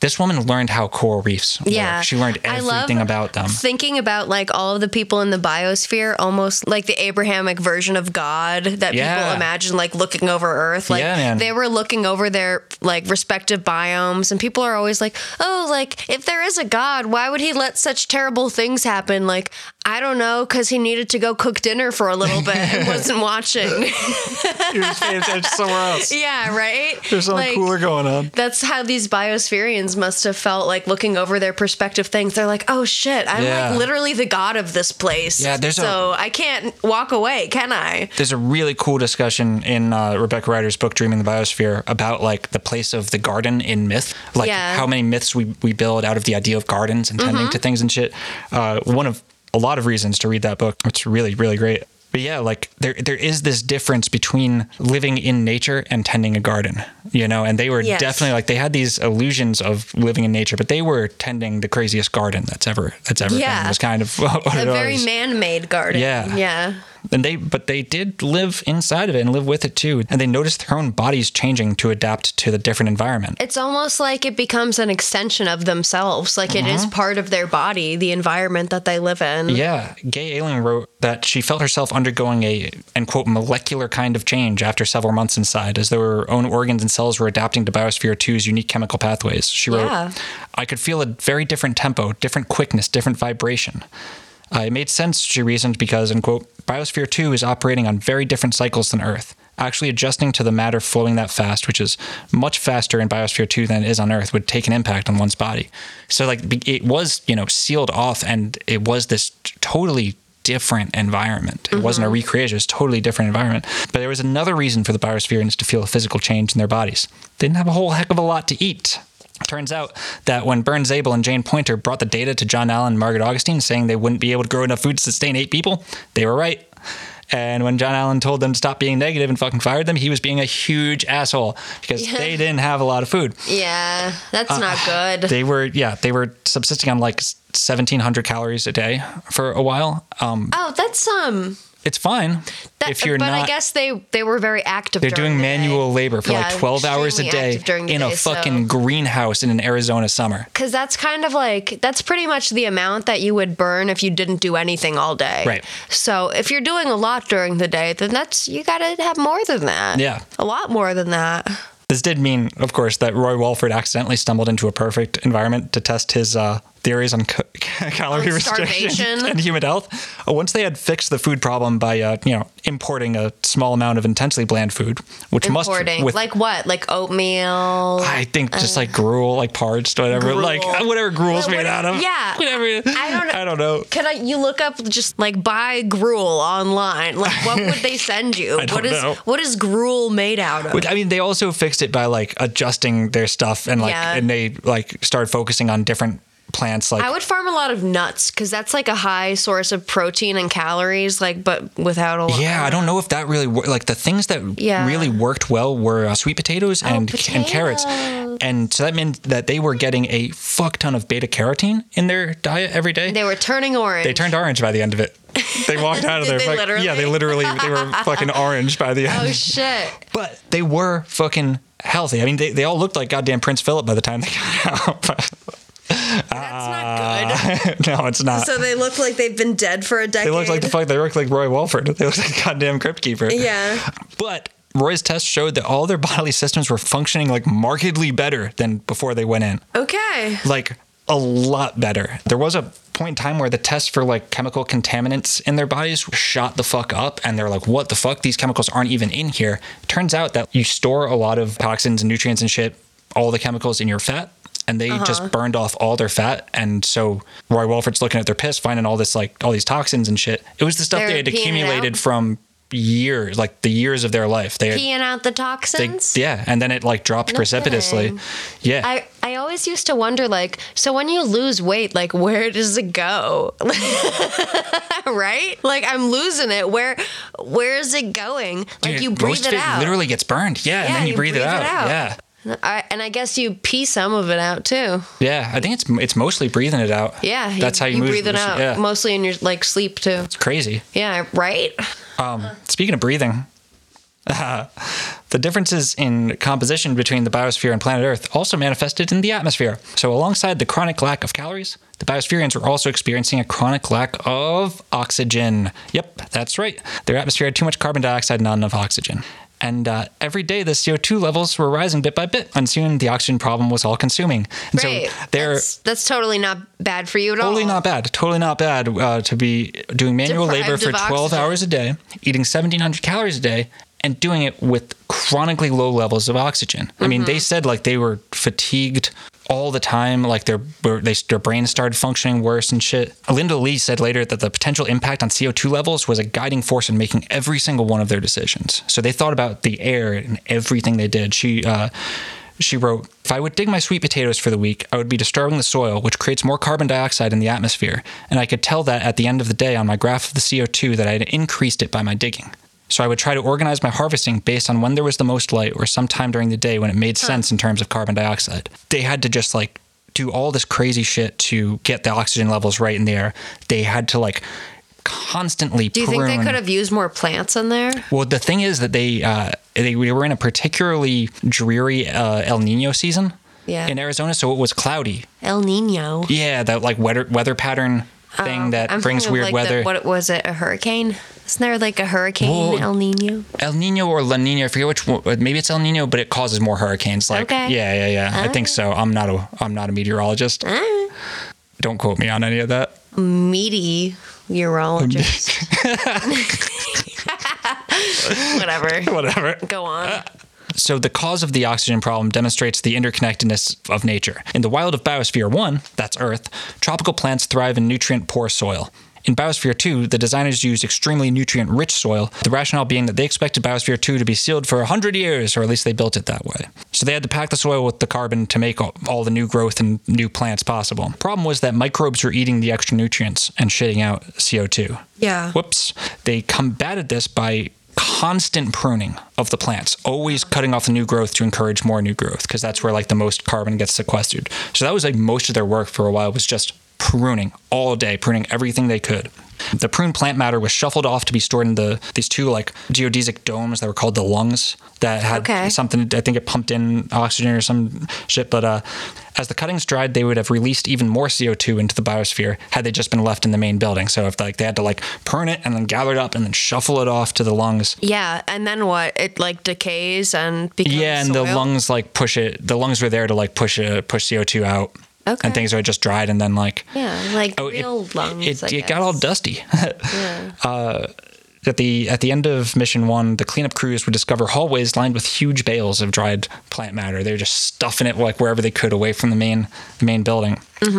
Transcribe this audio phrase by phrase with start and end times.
[0.00, 1.68] This woman learned how coral reefs work.
[1.74, 2.00] Yeah.
[2.00, 3.48] She learned everything about them.
[3.48, 7.96] Thinking about like all of the people in the biosphere, almost like the Abrahamic version
[7.96, 9.18] of God that Yeah.
[9.18, 10.88] people imagine like looking over Earth.
[10.88, 11.38] Like Yeah, man.
[11.38, 16.08] they were looking over their like respective biomes and people are always like, Oh, like
[16.08, 19.26] if there is a God, why would he let such terrible things happen?
[19.26, 19.50] Like,
[19.84, 22.86] I don't know, because he needed to go cook dinner for a little bit and
[22.94, 23.68] wasn't watching.
[24.72, 26.12] You're paying attention somewhere else.
[26.12, 26.94] yeah, right?
[27.10, 28.30] There's something Like, cooler going on.
[28.34, 32.34] that's how these biospherians must have felt like looking over their perspective things.
[32.34, 33.70] They're like, oh shit, I'm Yeah.
[33.70, 35.40] like literally the god of this place.
[35.40, 38.08] Yeah, there's a- so I can't walk away, can I?
[38.16, 42.50] there's a really cool discussion in uh, Rebecca Reider's book Dreaming the Biosphere about like
[42.50, 44.76] the place of the garden in myth, like Yeah.
[44.76, 47.50] how many myths we, we build out of the idea of gardens and tending Mm-hmm.
[47.50, 48.12] to things and shit.
[48.52, 49.22] Uh, one of
[49.54, 50.76] a lot of reasons to read that book.
[50.84, 51.82] It's really really great.
[52.12, 56.40] But yeah, like there there is this difference between living in nature and tending a
[56.40, 57.44] garden, you know.
[57.44, 58.00] And they were Yes.
[58.00, 61.68] definitely like they had these illusions of living in nature, but they were tending the
[61.68, 63.62] craziest garden that's ever that's ever Yeah.
[63.62, 63.68] been.
[63.68, 66.00] Was kind of A it very man-made garden.
[66.00, 66.34] Yeah.
[66.36, 66.74] Yeah.
[67.12, 70.02] And they, but they did live inside of it and live with it too.
[70.08, 73.38] And they noticed their own bodies changing to adapt to the different environment.
[73.40, 76.36] It's almost like it becomes an extension of themselves.
[76.36, 79.46] Like it is part of their body, the environment that they live in.
[79.48, 79.56] Mm-hmm.
[79.56, 84.24] Yeah, Gay Ailing wrote that she felt herself undergoing a, end quote, molecular kind of
[84.24, 87.72] change after several months inside, as though her own organs and cells were adapting to
[87.72, 89.48] Biosphere 2's unique chemical pathways.
[89.48, 90.12] She wrote, Yeah.
[90.54, 93.84] I could feel a very different tempo, different quickness, different vibration.
[94.54, 98.24] Uh, it made sense, she reasoned, because, end quote, Biosphere 2 is operating on very
[98.24, 99.36] different cycles than Earth.
[99.58, 101.96] Actually adjusting to the matter flowing that fast, which is
[102.32, 105.18] much faster in Biosphere 2 than it is on Earth, would take an impact on
[105.18, 105.68] one's body.
[106.08, 111.68] So, like, it was, you know, sealed off and it was this totally different environment.
[111.70, 113.66] It wasn't a recreation, it was a totally different environment.
[113.92, 116.66] But there was another reason for the Biospherians to feel a physical change in their
[116.66, 117.06] bodies.
[117.38, 118.98] They didn't have a whole heck of a lot to eat.
[119.46, 122.92] Turns out that when Bernd Zabel and Jayne Poynter brought the data to John Allen
[122.92, 125.50] and Margaret Augustine saying they wouldn't be able to grow enough food to sustain eight
[125.50, 125.82] people,
[126.14, 126.66] they were right.
[127.32, 130.10] And when John Allen told them to stop being negative and fucking fired them, he
[130.10, 132.18] was being a huge asshole because Yeah.
[132.18, 133.34] they didn't have a lot of food.
[133.46, 135.24] Yeah, that's not good.
[135.24, 137.20] Uh, They were, yeah, they were subsisting on like
[137.52, 140.06] 1,700 calories a day for a while.
[140.20, 141.56] Um, oh, that's um.
[141.84, 142.42] It's fine
[142.80, 143.26] That, if you're not.
[143.26, 143.44] but not.
[143.44, 145.00] I guess they they were very active.
[145.02, 145.58] they're doing the day.
[145.58, 148.14] manual labor for Yeah, like 12 hours a day active during the in a day,
[148.14, 150.44] so- fucking greenhouse in an Arizona summer.
[150.52, 154.02] Because that's kind of like, that's pretty much the amount that you would burn if
[154.02, 155.44] you didn't do anything all day.
[155.46, 155.64] Right.
[155.88, 159.42] So if you're doing a lot during the day, then that's, you gotta have more
[159.46, 159.98] than that.
[159.98, 160.20] Yeah.
[160.38, 161.48] A lot more than that.
[161.88, 165.80] This did mean, of course, that Roy Walford accidentally stumbled into a perfect environment to
[165.80, 167.42] test his uh, theories on ca-
[167.90, 169.88] calorie On restriction and human health.
[170.28, 173.72] Uh, Once they had fixed the food problem by, uh, you know, importing a small
[173.74, 174.98] amount of intensely bland food,
[175.30, 175.86] which Importing.
[176.02, 176.66] must with like what?
[176.66, 178.00] Like oatmeal.
[178.02, 182.00] I think just like gruel, like parched, whatever, like whatever gruel's What- made out of.
[182.00, 182.36] yeah.
[182.38, 182.64] whatever.
[182.64, 183.32] I don't know.
[183.40, 183.84] I don't know.
[183.90, 184.12] Can I?
[184.12, 187.16] You look up just like buy gruel online.
[187.16, 188.58] Like, what would they send you?
[188.58, 189.14] I don't what is know.
[189.24, 190.72] what is gruel made out of?
[190.72, 194.14] But, I mean, they also fixed it by like adjusting their stuff and like, Yeah.
[194.14, 196.20] and they like started focusing on different
[196.52, 196.90] plants.
[196.92, 199.86] Like, I would farm a lot of nuts because that's like a high source of
[199.86, 201.20] protein and calories.
[201.20, 202.40] Like, but without a lot.
[202.40, 204.84] yeah, I don't know if that really wor- like the things that Yeah.
[204.84, 209.22] Oh, really worked well were uh, sweet potatoes and and carrots, and so that meant
[209.24, 213.10] that they were getting a fuck ton of beta carotene in their diet every day.
[213.12, 214.04] They were turning orange.
[214.04, 215.16] They turned orange by the end of it.
[215.66, 216.38] They walked out of there.
[216.38, 216.84] they literally?
[216.84, 219.28] Yeah, they literally they were fucking orange by the end.
[219.28, 219.88] Oh shit!
[220.12, 222.20] But they were fucking healthy.
[222.20, 224.88] I mean, they, they all looked like goddamn Prince Philip by the time they got
[225.08, 225.30] out.
[225.90, 227.86] That's not ah, good.
[227.86, 228.46] no, it's not.
[228.46, 230.28] So they look like they've been dead for a decade.
[230.28, 230.86] they look like the fuck.
[230.86, 231.86] They look like Roy Walford.
[231.86, 233.28] They look like a goddamn crypt keeper.
[233.30, 233.90] Yeah.
[234.18, 238.78] But Roy's test showed that all their bodily systems were functioning like markedly better than
[238.78, 239.60] before they went in.
[239.74, 240.38] Okay.
[240.46, 240.76] Like
[241.08, 242.20] a lot better.
[242.24, 245.66] There was a point in time where the test for like chemical contaminants in their
[245.66, 248.22] bodies shot the fuck up and they're like, what the fuck?
[248.22, 249.58] These chemicals aren't even in here.
[249.88, 252.76] Turns out that you store a lot of toxins and nutrients and shit,
[253.16, 254.30] all the chemicals in your fat.
[254.68, 255.04] And they Uh-huh.
[255.04, 258.86] just burned off all their fat, and so Roy Walford's looking at their piss, finding
[258.86, 260.44] all this like all these toxins and shit.
[260.58, 262.38] It was the stuff They're they had accumulated from
[262.72, 264.58] years, like the years of their life.
[264.58, 266.16] They, had, Peeing out the they toxins.
[266.16, 268.02] yeah, and then it like dropped No precipitously.
[268.10, 268.20] kidding.
[268.60, 272.48] Yeah, I, I always used to wonder like so when you lose weight like where
[272.52, 273.54] does it go
[275.06, 276.96] right like i'm losing it where
[277.42, 280.64] where is it going like Dude, you breathe most it of out literally gets burned.
[280.64, 281.62] Yeah, and then you, you breathe, it, breathe it out.
[281.64, 281.88] out.
[281.88, 282.16] Yeah,
[282.62, 285.50] I, and i guess you pee some of it out too yeah.
[285.52, 287.14] I think it's it's mostly breathing it out.
[287.22, 290.20] yeah that's how you, move breathe it out Yeah, mostly in your like sleep too
[290.24, 290.82] it's crazy.
[290.94, 291.72] yeah right
[292.18, 293.46] Um, speaking of breathing,
[294.26, 299.78] the differences in composition between the biosphere and planet Earth also manifested in the atmosphere.
[299.96, 304.16] So, alongside the chronic lack of calories, the biospherians were also experiencing a chronic lack
[304.26, 305.72] of oxygen.
[305.92, 306.80] Yep, that's right.
[307.06, 309.24] Their atmosphere had too much carbon dioxide, not enough oxygen.
[309.62, 313.08] And uh, every day, the CO2 levels were rising bit by bit, and soon the
[313.08, 314.46] oxygen problem was all consuming.
[314.72, 317.84] And right so they're that's, that's totally not bad for you at all Totally not
[317.84, 318.04] bad.
[318.12, 321.38] Totally not bad uh, to be doing manual labor for 12 oxygen.
[321.38, 323.68] hours a day, eating 1,700 calories a day,
[324.02, 326.90] and doing it with chronically low levels of oxygen.
[326.98, 327.38] I mean, they Mm-hmm.
[327.40, 329.10] said like they were fatigued
[329.50, 333.14] all the time, like their they, their brains started functioning worse and shit.
[333.28, 336.88] Linda Leigh said later that the potential impact on CO2 levels was a guiding force
[336.88, 338.82] in making every single one of their decisions.
[338.86, 341.34] So they thought about the air and everything they did.
[341.34, 341.90] She uh,
[342.60, 345.16] she wrote, If I would dig my sweet potatoes for the week, I would be
[345.16, 348.04] disturbing the soil, which creates more carbon dioxide in the atmosphere.
[348.28, 350.34] And I could tell that at the end of the day on my graph of
[350.34, 352.52] the CO2 that I had increased it by my digging.
[352.90, 355.52] So I would try to organize my harvesting based on when there was the most
[355.52, 358.68] light or sometime during the day when it made sense in terms of carbon dioxide.
[358.90, 359.80] They had to just like
[360.12, 363.32] do all this crazy shit to get the oxygen levels right in the air.
[363.68, 364.42] They had to like
[365.04, 366.26] constantly do you prune.
[366.26, 369.22] think they could have used more plants in there Well, the thing is that they
[369.22, 373.32] uh, they were in a particularly dreary uh, El Nino season
[373.66, 373.86] Yeah.
[373.88, 375.24] in Arizona, so it was cloudy.
[375.42, 378.04] el nino Yeah, that like weather weather pattern
[378.36, 379.78] thing that Oh, I'm brings weird like, weather.
[379.78, 380.42] The, what was it?
[380.44, 381.16] A hurricane?
[381.50, 382.48] Isn't there like a hurricane?
[382.48, 383.44] Well, El Nino.
[383.58, 385.20] El Nino or La Nina, I forget which one.
[385.26, 387.28] Uh, maybe it's El Nino, but it causes more hurricanes.
[387.28, 387.74] Like, Okay.
[387.74, 388.42] yeah, yeah, yeah.
[388.44, 388.70] I think ah.
[388.70, 388.92] so.
[388.92, 390.62] I'm not a I'm not a meteorologist.
[390.64, 391.08] Ah.
[391.80, 393.00] Don't quote me on any of that.
[393.16, 394.14] Meaty
[394.48, 395.50] urologist.
[398.60, 399.12] Whatever.
[399.12, 399.56] Whatever.
[399.66, 400.08] Go on.
[400.08, 400.22] Uh,
[400.76, 404.44] so the cause of the oxygen problem demonstrates the interconnectedness of nature.
[404.54, 406.48] In the wild of Biosphere 1, that's Earth,
[406.80, 408.92] tropical plants thrive in nutrient-poor soil.
[409.24, 413.62] In Biosphere 2, the designers used extremely nutrient-rich soil, the rationale being that they expected
[413.62, 416.44] Biosphere 2 to be sealed for 100 years, or at least they built it that
[416.44, 416.68] way.
[416.92, 419.30] So they had to pack the soil with the carbon to make all, all the
[419.30, 421.12] new growth and new plants possible.
[421.18, 424.98] Problem was that microbes were eating the extra nutrients and shitting out CO2.
[425.18, 425.52] Yeah.
[425.52, 425.92] Whoops.
[426.24, 431.34] They combated this by constant pruning of the plants, always cutting off the new growth
[431.34, 434.48] to encourage more new growth, because that's where like the most carbon gets sequestered.
[434.72, 437.96] So that was like most of their work for a while was just pruning all
[437.96, 439.30] day, pruning everything they could.
[439.74, 442.72] The pruned plant matter was shuffled off to be stored in the these two like
[442.90, 445.68] geodesic domes that were called the lungs that had Okay.
[445.68, 446.08] something.
[446.14, 448.48] I think it pumped in oxygen or some shit.
[448.48, 448.80] But uh,
[449.36, 452.56] as the cuttings dried, they would have released even more CO two into the biosphere
[452.70, 454.08] had they just been left in the main building.
[454.08, 456.42] So if like they had to like prune it and then gather it up and
[456.44, 459.12] then shuffle it off to the lungs, Yeah, and then what?
[459.16, 462.66] It like decays and becomes yeah, and the lungs like push it.
[462.66, 464.90] The lungs were there to like push it, push CO two out.
[465.26, 465.46] Okay.
[465.46, 468.62] And things are just dried, and then like Yeah, like oh, it- real lungs.
[468.62, 469.62] It, it got all dusty.
[470.64, 471.06] uh,
[471.66, 475.12] at the at the end of mission one, the cleanup crews would discover hallways lined
[475.12, 477.22] with huge bales of dried plant matter.
[477.22, 479.68] They were just stuffing it like wherever they could away from the main
[479.98, 480.58] the main building.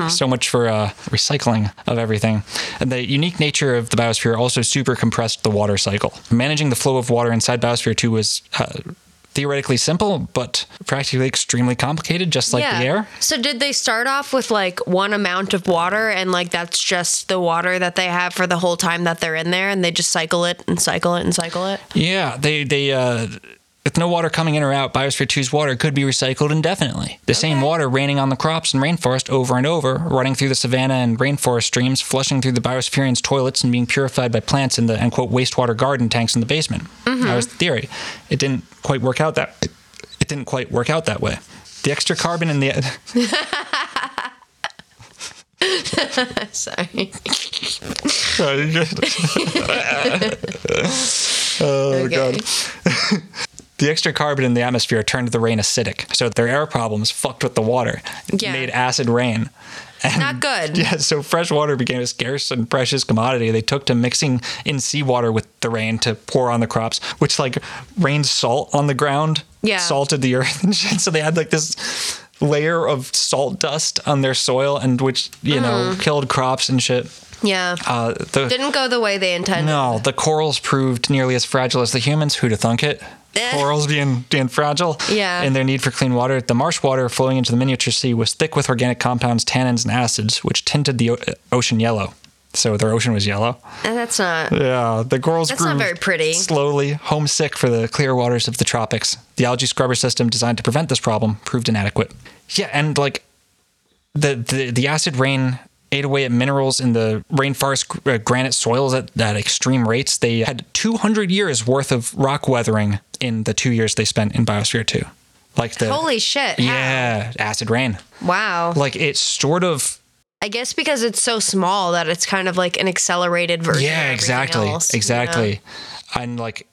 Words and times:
So 0.10 0.28
much 0.28 0.48
for 0.50 0.68
uh, 0.68 0.90
recycling 1.10 1.74
of 1.88 1.98
everything. 1.98 2.44
And 2.80 2.92
the 2.92 3.04
unique 3.04 3.40
nature 3.40 3.76
of 3.76 3.90
the 3.90 3.98
biosphere 3.98 4.38
also 4.38 4.62
super 4.62 4.96
compressed 4.96 5.42
the 5.44 5.50
water 5.50 5.76
cycle. 5.76 6.14
Managing 6.30 6.70
the 6.70 6.76
flow 6.76 6.98
of 6.98 7.10
water 7.10 7.32
inside 7.34 7.60
Biosphere 7.60 7.96
2 7.98 8.12
was 8.12 8.44
uh, 8.60 8.68
theoretically 9.34 9.78
simple, 9.78 10.28
but 10.34 10.66
practically 10.86 11.26
extremely 11.26 11.76
complicated, 11.76 12.32
just 12.32 12.54
like 12.54 12.64
the 12.64 12.86
air. 12.86 13.08
So 13.20 13.42
did 13.42 13.60
they 13.60 13.72
start 13.72 14.08
off 14.08 14.34
with 14.34 14.52
like 14.52 14.86
one 14.86 15.14
amount 15.14 15.54
of 15.54 15.68
water 15.68 16.10
and 16.10 16.32
like 16.32 16.52
that's 16.52 16.82
just 16.84 17.30
the 17.30 17.40
water 17.40 17.80
that 17.80 17.96
they 17.96 18.08
have 18.08 18.34
for 18.34 18.46
the 18.46 18.58
whole 18.58 18.76
time 18.78 19.06
that 19.06 19.20
they're 19.20 19.36
in 19.36 19.52
there 19.52 19.70
and 19.70 19.84
they 19.84 19.92
just 19.92 20.12
cycle 20.12 20.44
it 20.46 20.64
and 20.68 20.82
cycle 20.82 21.16
it 21.16 21.24
and 21.24 21.34
cycle 21.34 21.66
it? 21.68 21.80
Yeah, 21.94 22.36
they 22.38 22.64
they 22.66 22.92
uh 22.92 23.28
with 23.84 23.98
no 23.98 24.08
water 24.08 24.30
coming 24.30 24.56
in 24.56 24.64
or 24.64 24.72
out, 24.72 24.94
Biosphere 24.94 25.26
2's 25.26 25.52
water 25.52 25.76
could 25.76 25.96
be 25.96 26.04
recycled 26.04 26.52
indefinitely. 26.52 27.20
The 27.26 27.34
same 27.34 27.62
water 27.62 27.90
raining 27.90 28.20
on 28.20 28.30
the 28.30 28.36
crops 28.36 28.74
and 28.74 28.84
rainforest 28.84 29.30
over 29.30 29.58
and 29.58 29.66
over, 29.66 29.96
running 29.96 30.36
through 30.36 30.50
the 30.50 30.56
savanna 30.56 30.94
and 30.96 31.18
rainforest 31.18 31.64
streams, 31.64 32.00
flushing 32.00 32.42
through 32.42 32.52
the 32.52 32.62
Biospherians' 32.62 33.22
toilets, 33.22 33.64
and 33.64 33.72
being 33.72 33.88
purified 33.88 34.32
by 34.32 34.40
plants 34.40 34.78
in 34.78 34.86
the, 34.86 35.00
end 35.00 35.14
quote, 35.14 35.32
wastewater 35.32 35.76
garden 35.76 36.10
tanks 36.10 36.36
in 36.36 36.42
the 36.42 36.46
basement. 36.48 36.84
Mm-hmm. 37.06 37.24
That 37.24 37.36
was 37.36 37.48
the 37.48 37.56
theory. 37.56 37.90
It 38.30 38.38
didn't 38.40 38.64
quite 38.84 39.02
work 39.02 39.20
out 39.20 39.34
that 39.36 39.56
It 40.20 40.28
didn't 40.28 40.46
quite 40.46 40.72
work 40.72 40.90
out 40.92 41.06
that 41.06 41.22
way. 41.22 41.38
The 41.84 41.92
extra 41.92 42.16
carbon 42.16 42.50
in 42.50 42.60
the... 42.60 42.74
Sorry. 46.52 46.88
oh, 51.62 51.94
Okay. 52.06 52.16
God. 52.16 52.42
The 53.82 53.90
extra 53.90 54.14
carbon 54.14 54.46
in 54.46 54.54
the 54.54 54.62
atmosphere 54.62 55.02
turned 55.04 55.30
the 55.30 55.40
rain 55.40 55.58
acidic, 55.60 56.16
so 56.16 56.30
their 56.30 56.48
air 56.48 56.66
problems 56.68 57.10
fucked 57.12 57.44
with 57.44 57.56
the 57.56 57.62
water. 57.64 58.02
It 58.32 58.42
Yeah. 58.42 58.52
made 58.54 58.70
acid 58.70 59.10
rain. 59.10 59.50
And 60.04 60.20
Not 60.20 60.40
good. 60.40 60.78
Yeah, 60.84 60.98
so 60.98 61.22
fresh 61.22 61.50
water 61.52 61.76
became 61.76 62.00
a 62.02 62.08
scarce 62.08 62.52
and 62.52 62.70
precious 62.70 63.04
commodity. 63.04 63.50
They 63.52 63.62
took 63.62 63.86
to 63.88 63.96
mixing 63.96 64.42
in 64.66 64.80
seawater 64.80 65.32
with 65.32 65.48
the 65.62 65.70
rain 65.70 65.98
to 66.00 66.14
pour 66.16 66.50
on 66.52 66.60
the 66.60 66.68
crops, 66.68 67.00
which 67.20 67.38
like 67.40 67.58
rained 68.00 68.26
salt 68.28 68.70
on 68.74 68.88
the 68.88 68.94
ground, 68.94 69.44
Yeah. 69.64 69.78
salted 69.80 70.22
the 70.22 70.36
earth 70.36 70.64
and 70.64 70.76
shit. 70.82 71.02
So 71.02 71.10
they 71.12 71.22
had 71.22 71.36
like 71.38 71.50
this 71.50 71.76
layer 72.40 72.88
of 72.88 73.10
salt 73.16 73.60
dust 73.60 74.00
on 74.08 74.22
their 74.22 74.34
soil, 74.36 74.78
and 74.78 75.00
which 75.02 75.30
you 75.44 75.60
know 75.60 75.96
killed 76.00 76.30
crops 76.30 76.70
and 76.70 76.82
shit. 76.82 77.08
Yeah. 77.44 77.76
Uh, 77.88 78.14
the, 78.14 78.48
Didn't 78.48 78.72
go 78.74 78.88
the 78.88 79.00
way 79.00 79.18
they 79.18 79.34
intended. 79.34 79.66
no, 79.66 79.98
the 80.04 80.14
corals 80.14 80.60
proved 80.60 81.10
nearly 81.10 81.34
as 81.36 81.46
fragile 81.46 81.82
as 81.82 81.92
the 81.92 82.00
humans. 82.00 82.36
Who'd 82.36 82.52
have 82.52 82.60
thunk 82.60 82.84
it? 82.84 83.02
Eh. 83.36 83.52
Corals 83.54 83.88
being 83.88 84.26
being 84.30 84.48
fragile. 84.50 84.98
Yeah. 85.10 85.44
In 85.44 85.54
their 85.54 85.64
need 85.64 85.82
for 85.82 85.92
clean 85.92 86.14
water, 86.14 86.42
the 86.42 86.54
marsh 86.56 86.84
water 86.84 87.08
flowing 87.10 87.38
into 87.38 87.52
the 87.52 87.58
miniature 87.58 87.92
sea 87.94 88.14
was 88.14 88.34
thick 88.34 88.56
with 88.56 88.68
organic 88.70 89.00
compounds, 89.00 89.46
tannins, 89.46 89.84
and 89.86 89.92
acids, 89.92 90.44
which 90.44 90.66
tinted 90.66 90.98
the 90.98 91.12
o- 91.12 91.18
ocean 91.52 91.80
yellow. 91.80 92.14
So 92.54 92.76
their 92.76 92.92
ocean 92.92 93.14
was 93.14 93.26
yellow. 93.26 93.58
And 93.86 93.96
that's 93.98 94.20
not. 94.20 94.52
Yeah, 94.52 95.04
the 95.08 95.20
corals 95.22 95.48
That's 95.48 95.62
grew 95.62 95.70
not 95.70 95.78
very 95.80 95.96
pretty. 95.96 96.34
slowly, 96.34 96.92
homesick 96.92 97.56
for 97.58 97.70
the 97.70 97.88
clear 97.88 98.14
waters 98.14 98.50
of 98.50 98.58
the 98.58 98.66
tropics. 98.66 99.16
The 99.38 99.46
algae 99.46 99.66
scrubber 99.68 99.96
system 99.96 100.30
designed 100.30 100.58
to 100.58 100.64
prevent 100.64 100.90
this 100.90 101.00
problem 101.00 101.38
proved 101.46 101.70
inadequate. 101.70 102.12
Yeah, 102.50 102.70
and 102.74 102.98
like 102.98 103.24
the 104.14 104.36
the, 104.36 104.72
the 104.72 104.88
acid 104.88 105.16
rain 105.16 105.60
ate 105.94 106.04
away 106.06 106.26
at 106.26 106.32
minerals 106.32 106.80
in 106.82 106.92
the 106.94 107.24
rainforest 107.32 108.06
uh, 108.14 108.18
granite 108.18 108.54
soils 108.54 108.94
at, 108.94 109.12
at 109.20 109.36
extreme 109.38 109.88
rates. 109.88 110.18
They 110.18 110.40
had 110.40 110.66
200 110.74 111.32
years 111.32 111.66
worth 111.68 111.92
of 111.92 112.14
rock 112.18 112.48
weathering 112.50 113.00
in 113.22 113.44
the 113.44 113.54
two 113.54 113.72
years 113.72 113.96
they 113.96 114.06
spent 114.06 114.36
in 114.36 114.46
Biosphere 114.46 114.86
2. 114.86 115.02
Like 115.58 115.76
the 115.76 115.92
Holy 115.92 116.20
shit. 116.20 116.60
how? 116.60 116.64
yeah, 116.64 117.34
acid 117.38 117.70
rain. 117.70 117.98
Wow. 118.22 118.74
Like 118.76 118.96
it's 118.96 119.20
sort 119.20 119.64
of 119.64 120.00
I 120.42 120.48
guess 120.48 120.74
because 120.74 121.04
it's 121.04 121.22
so 121.22 121.40
small 121.40 121.92
that 121.92 122.08
it's 122.08 122.26
kind 122.26 122.48
of 122.48 122.58
like 122.58 122.80
an 122.80 122.88
accelerated 122.88 123.62
version. 123.62 123.84
Yeah, 123.84 124.12
exactly, 124.12 124.68
else, 124.68 124.92
you 124.92 124.96
know? 124.96 124.98
exactly. 124.98 125.62
And 126.16 126.40
like 126.40 126.68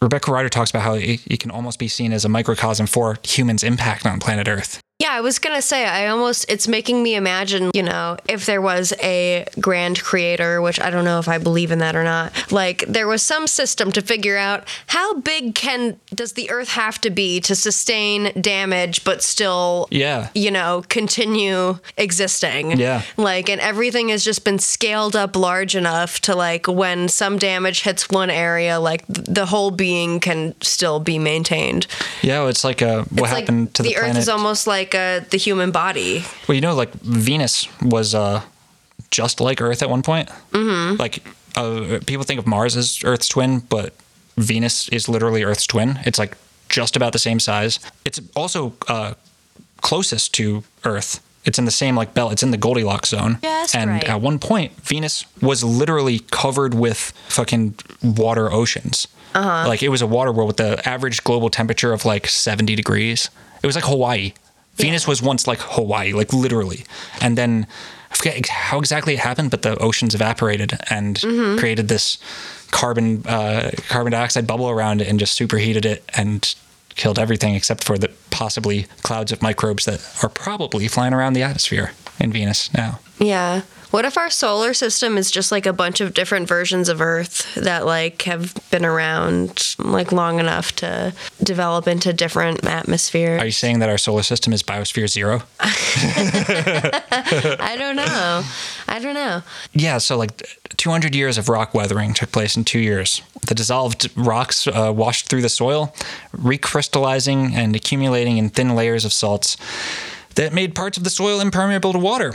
Rebecca 0.00 0.30
Reider 0.30 0.50
talks 0.50 0.70
about 0.70 0.82
how 0.82 0.94
it, 0.94 1.20
it 1.26 1.40
can 1.40 1.50
almost 1.50 1.80
be 1.80 1.88
seen 1.88 2.12
as 2.12 2.24
a 2.24 2.28
microcosm 2.28 2.86
for 2.86 3.18
humans' 3.24 3.64
impact 3.64 4.06
on 4.06 4.20
planet 4.20 4.46
Earth. 4.46 4.80
Yeah, 5.00 5.12
I 5.12 5.20
was 5.20 5.38
gonna 5.38 5.62
say 5.62 5.86
I 5.86 6.08
almost 6.08 6.44
it's 6.48 6.66
making 6.66 7.04
me 7.04 7.14
imagine, 7.14 7.70
you 7.72 7.84
know, 7.84 8.16
if 8.28 8.46
there 8.46 8.60
was 8.60 8.92
a 9.00 9.46
grand 9.60 10.02
creator, 10.02 10.60
which 10.60 10.80
I 10.80 10.90
don't 10.90 11.04
know 11.04 11.20
if 11.20 11.28
I 11.28 11.38
believe 11.38 11.70
in 11.70 11.78
that 11.78 11.94
or 11.94 12.02
not. 12.02 12.32
Like 12.50 12.84
there 12.88 13.06
was 13.06 13.22
some 13.22 13.46
system 13.46 13.92
to 13.92 14.02
figure 14.02 14.36
out 14.36 14.66
how 14.88 15.14
big 15.20 15.54
can 15.54 16.00
does 16.12 16.32
the 16.32 16.50
earth 16.50 16.70
have 16.70 17.00
to 17.02 17.10
be 17.10 17.38
to 17.42 17.54
sustain 17.54 18.32
damage 18.40 19.04
but 19.04 19.22
still 19.22 19.86
Yeah. 19.92 20.30
you 20.34 20.50
know, 20.50 20.82
continue 20.88 21.78
existing. 21.96 22.72
Yeah. 22.80 23.02
Like 23.16 23.48
and 23.48 23.60
everything 23.60 24.08
has 24.08 24.24
just 24.24 24.44
been 24.44 24.58
scaled 24.58 25.14
up 25.14 25.36
large 25.36 25.76
enough 25.76 26.18
to 26.22 26.34
like 26.34 26.66
when 26.66 27.06
some 27.08 27.38
damage 27.38 27.82
hits 27.82 28.10
one 28.10 28.30
area, 28.30 28.80
like 28.80 29.04
the 29.06 29.46
whole 29.46 29.70
being 29.70 30.18
can 30.18 30.56
still 30.60 30.98
be 30.98 31.20
maintained. 31.20 31.86
Yeah, 32.20 32.48
it's 32.48 32.64
like 32.64 32.82
uh, 32.82 33.04
what 33.10 33.30
It's 33.30 33.38
happened 33.38 33.66
like 33.66 33.72
to 33.74 33.82
the, 33.84 33.88
the, 33.90 33.96
earth 33.98 34.02
planet. 34.06 34.18
is 34.22 34.28
almost 34.28 34.66
like 34.66 34.87
uh, 34.94 35.20
the 35.30 35.36
human 35.36 35.70
body. 35.70 36.24
well, 36.46 36.54
you 36.54 36.60
know, 36.60 36.74
like 36.74 36.92
Venus 36.94 37.68
was 37.82 38.14
uh, 38.14 38.42
just 39.10 39.40
like 39.40 39.60
Earth 39.60 39.82
at 39.82 39.90
one 39.90 40.02
point. 40.02 40.28
Mm-hmm. 40.52 40.96
Like 40.96 41.22
uh, 41.56 41.98
people 42.06 42.24
think 42.24 42.38
of 42.38 42.46
Mars 42.46 42.76
as 42.76 43.00
Earth's 43.04 43.28
twin, 43.28 43.60
but 43.60 43.92
Venus 44.36 44.88
is 44.90 45.08
literally 45.08 45.42
Earth's 45.42 45.66
twin. 45.66 45.98
It's 46.04 46.18
like 46.18 46.36
just 46.68 46.96
about 46.96 47.12
the 47.12 47.18
same 47.18 47.40
size. 47.40 47.80
It's 48.04 48.20
also 48.36 48.74
uh, 48.88 49.14
closest 49.80 50.34
to 50.34 50.64
Earth. 50.84 51.24
It's 51.44 51.58
in 51.58 51.64
the 51.64 51.70
same 51.70 51.96
like 51.96 52.14
belt. 52.14 52.32
It's 52.32 52.42
in 52.42 52.50
the 52.50 52.56
Goldilocks 52.56 53.10
zone. 53.10 53.38
That's 53.40 53.74
and 53.74 53.90
right. 53.90 54.04
at 54.04 54.20
one 54.20 54.38
point, 54.38 54.72
Venus 54.82 55.24
was 55.40 55.64
literally 55.64 56.20
covered 56.30 56.74
with 56.74 56.98
fucking 57.28 57.74
water 58.02 58.52
oceans. 58.52 59.08
Uh-huh. 59.34 59.68
Like 59.68 59.82
it 59.82 59.88
was 59.88 60.02
a 60.02 60.06
water 60.06 60.32
world 60.32 60.48
with 60.48 60.56
the 60.58 60.86
average 60.88 61.24
global 61.24 61.48
temperature 61.48 61.92
of 61.92 62.04
like 62.04 62.26
70 62.26 62.74
degrees. 62.74 63.30
It 63.62 63.66
was 63.66 63.76
like 63.76 63.84
Hawaii. 63.84 64.32
Venus 64.78 65.06
was 65.06 65.20
once 65.22 65.46
like 65.46 65.58
Hawaii, 65.60 66.12
like 66.12 66.32
literally. 66.32 66.84
And 67.20 67.36
then 67.36 67.66
I 68.10 68.14
forget 68.16 68.48
how 68.48 68.78
exactly 68.78 69.12
it 69.14 69.20
happened, 69.20 69.50
but 69.50 69.62
the 69.62 69.76
oceans 69.78 70.14
evaporated 70.14 70.78
and 70.88 71.16
Mm-hmm. 71.18 71.58
created 71.58 71.88
this 71.88 72.18
carbon 72.70 73.22
uh, 73.26 73.70
carbon 73.88 74.12
dioxide 74.12 74.46
bubble 74.46 74.68
around 74.70 75.00
it 75.00 75.08
and 75.08 75.18
just 75.18 75.34
superheated 75.34 75.84
it 75.84 76.04
and 76.16 76.54
killed 76.94 77.18
everything 77.18 77.54
except 77.54 77.84
for 77.84 77.96
the 77.98 78.10
possibly 78.30 78.86
clouds 79.02 79.30
of 79.32 79.40
microbes 79.42 79.84
that 79.84 80.00
are 80.22 80.28
probably 80.28 80.88
flying 80.88 81.12
around 81.14 81.32
the 81.34 81.42
atmosphere 81.42 81.92
in 82.20 82.32
Venus 82.32 82.72
now. 82.74 82.98
Yeah. 83.18 83.62
What 83.90 84.04
if 84.04 84.18
our 84.18 84.28
solar 84.28 84.74
system 84.74 85.16
is 85.16 85.30
just 85.30 85.50
like 85.50 85.64
a 85.64 85.72
bunch 85.72 86.02
of 86.02 86.12
different 86.12 86.46
versions 86.46 86.90
of 86.90 87.00
Earth 87.00 87.54
that 87.54 87.86
like 87.86 88.20
have 88.22 88.54
been 88.70 88.84
around 88.84 89.76
like 89.78 90.12
long 90.12 90.38
enough 90.38 90.76
to 90.76 91.14
develop 91.42 91.88
into 91.88 92.12
different 92.12 92.66
atmospheres? 92.66 93.40
Are 93.40 93.46
you 93.46 93.52
saying 93.52 93.78
that 93.78 93.88
our 93.88 93.96
solar 93.96 94.22
system 94.22 94.52
is 94.52 94.62
biosphere 94.62 95.08
zero? 95.08 95.42
I 95.60 95.70
don't 97.78 97.96
know. 97.96 98.42
I 98.88 98.98
don't 98.98 99.14
know. 99.14 99.42
Yeah, 99.72 99.96
so 99.98 100.18
like 100.18 100.42
200 100.76 101.14
years 101.14 101.38
of 101.38 101.48
rock 101.48 101.72
weathering 101.72 102.12
took 102.12 102.30
place 102.30 102.58
in 102.58 102.64
two 102.64 102.80
years. 102.80 103.22
The 103.46 103.54
dissolved 103.54 104.10
rocks 104.16 104.66
uh, 104.66 104.92
washed 104.94 105.28
through 105.28 105.42
the 105.42 105.48
soil, 105.48 105.94
recrystallizing 106.36 107.52
and 107.52 107.74
accumulating 107.74 108.36
in 108.36 108.50
thin 108.50 108.74
layers 108.74 109.06
of 109.06 109.14
salts 109.14 109.56
that 110.34 110.52
made 110.52 110.74
parts 110.74 110.98
of 110.98 111.04
the 111.04 111.10
soil 111.10 111.40
impermeable 111.40 111.94
to 111.94 111.98
water. 111.98 112.34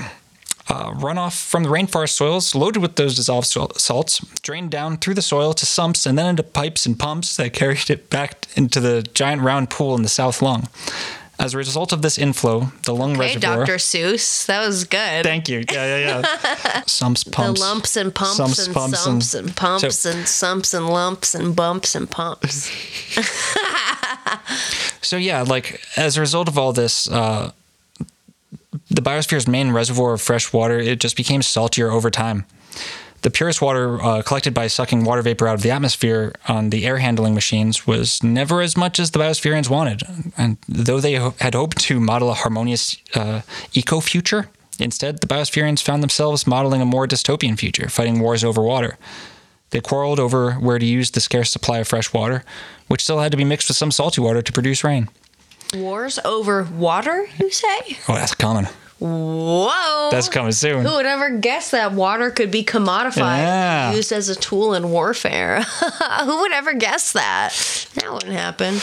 Uh, 0.69 0.91
runoff 0.93 1.45
from 1.45 1.63
the 1.63 1.69
rainforest 1.69 2.11
soils, 2.11 2.55
loaded 2.55 2.81
with 2.81 2.95
those 2.95 3.15
dissolved 3.15 3.47
sal- 3.47 3.73
salts, 3.75 4.19
drained 4.41 4.71
down 4.71 4.95
through 4.97 5.13
the 5.13 5.21
soil 5.21 5.53
to 5.53 5.65
sumps 5.65 6.05
and 6.05 6.17
then 6.17 6.25
into 6.27 6.41
pipes 6.43 6.85
and 6.85 6.97
pumps 6.97 7.35
that 7.35 7.51
carried 7.53 7.89
it 7.89 8.09
back 8.09 8.47
into 8.55 8.79
the 8.79 9.03
giant 9.13 9.41
round 9.41 9.69
pool 9.69 9.93
in 9.95 10.03
the 10.03 10.09
south 10.09 10.41
lung. 10.41 10.69
As 11.39 11.53
a 11.53 11.57
result 11.57 11.91
of 11.91 12.01
this 12.03 12.17
inflow, 12.17 12.71
the 12.85 12.93
lung 12.95 13.15
Hey, 13.15 13.35
reservoir. 13.35 13.65
Dr. 13.65 13.75
Seuss, 13.77 14.45
that 14.45 14.65
was 14.65 14.85
good. 14.85 15.23
Thank 15.23 15.49
you. 15.49 15.65
Yeah, 15.69 15.97
yeah, 15.97 16.21
yeah. 16.21 16.83
Sumps, 16.87 17.23
the 17.25 17.31
pumps. 17.31 17.59
lumps 17.59 17.97
and 17.97 18.15
pumps 18.15 18.37
Sumps, 18.37 18.65
and 18.67 18.73
pumps, 18.73 18.99
sumps 18.99 19.33
and, 19.33 19.55
pumps 19.55 19.99
So- 19.99 20.11
and 20.11 20.27
sumps 20.27 20.73
and 20.73 20.87
lumps 20.87 21.35
and 21.35 21.55
bumps 21.55 21.95
and 21.95 22.09
pumps. 22.09 22.71
So 25.01 25.17
yeah, 25.17 25.41
like 25.41 25.81
as 25.97 26.17
a 26.17 26.21
result 26.21 26.47
of 26.47 26.57
all 26.57 26.71
this, 26.73 27.09
uh, 27.09 27.51
the 28.93 29.01
biosphere's 29.01 29.47
main 29.47 29.71
reservoir 29.71 30.13
of 30.13 30.21
fresh 30.21 30.53
water 30.53 30.79
it 30.79 30.99
just 30.99 31.17
became 31.17 31.41
saltier 31.41 31.91
over 31.91 32.09
time. 32.09 32.45
The 33.21 33.31
purest 33.31 33.61
water 33.61 34.01
uh, 34.01 34.21
collected 34.21 34.53
by 34.53 34.67
sucking 34.67 35.05
water 35.05 35.21
vapor 35.21 35.47
out 35.47 35.55
of 35.55 35.61
the 35.61 35.71
atmosphere 35.71 36.33
on 36.47 36.71
the 36.71 36.85
air 36.85 36.97
handling 36.97 37.33
machines 37.33 37.87
was 37.87 38.21
never 38.21 38.61
as 38.61 38.75
much 38.75 38.99
as 38.99 39.11
the 39.11 39.19
biospherians 39.19 39.69
wanted. 39.69 40.03
And 40.37 40.57
though 40.67 40.99
they 40.99 41.15
ho- 41.15 41.33
had 41.39 41.55
hoped 41.55 41.79
to 41.81 42.01
model 42.01 42.29
a 42.29 42.33
harmonious 42.33 42.97
uh, 43.15 43.41
eco 43.73 44.01
future, 44.01 44.49
instead 44.77 45.21
the 45.21 45.27
biospherians 45.27 45.81
found 45.81 46.03
themselves 46.03 46.45
modeling 46.45 46.81
a 46.81 46.85
more 46.85 47.07
dystopian 47.07 47.57
future, 47.57 47.87
fighting 47.87 48.19
wars 48.19 48.43
over 48.43 48.61
water. 48.61 48.97
They 49.69 49.79
quarreled 49.79 50.19
over 50.19 50.53
where 50.55 50.77
to 50.77 50.85
use 50.85 51.11
the 51.11 51.21
scarce 51.21 51.49
supply 51.49 51.79
of 51.79 51.87
fresh 51.87 52.11
water, 52.13 52.43
which 52.89 53.03
still 53.03 53.19
had 53.21 53.31
to 53.31 53.37
be 53.37 53.45
mixed 53.45 53.69
with 53.69 53.77
some 53.77 53.89
salty 53.91 54.19
water 54.19 54.41
to 54.41 54.51
produce 54.51 54.83
rain. 54.83 55.07
Wars 55.73 56.19
over 56.25 56.63
water, 56.63 57.25
you 57.39 57.49
say? 57.49 57.97
Oh, 58.09 58.15
that's 58.15 58.35
coming. 58.35 58.67
Whoa. 59.03 60.09
That's 60.11 60.29
coming 60.29 60.53
soon. 60.53 60.85
Who 60.85 60.93
would 60.93 61.05
ever 61.05 61.29
guess 61.37 61.71
that 61.71 61.91
water 61.91 62.31
could 62.31 62.51
be 62.51 62.63
commodified 62.63 63.37
Yeah. 63.37 63.87
and 63.89 63.97
used 63.97 64.11
as 64.13 64.29
a 64.29 64.35
tool 64.35 64.73
in 64.73 64.91
warfare? 64.91 65.61
Who 66.23 66.37
would 66.41 66.53
ever 66.53 66.73
guess 66.73 67.11
that? 67.11 67.53
That 67.95 68.13
wouldn't 68.13 68.31
happen. 68.31 68.75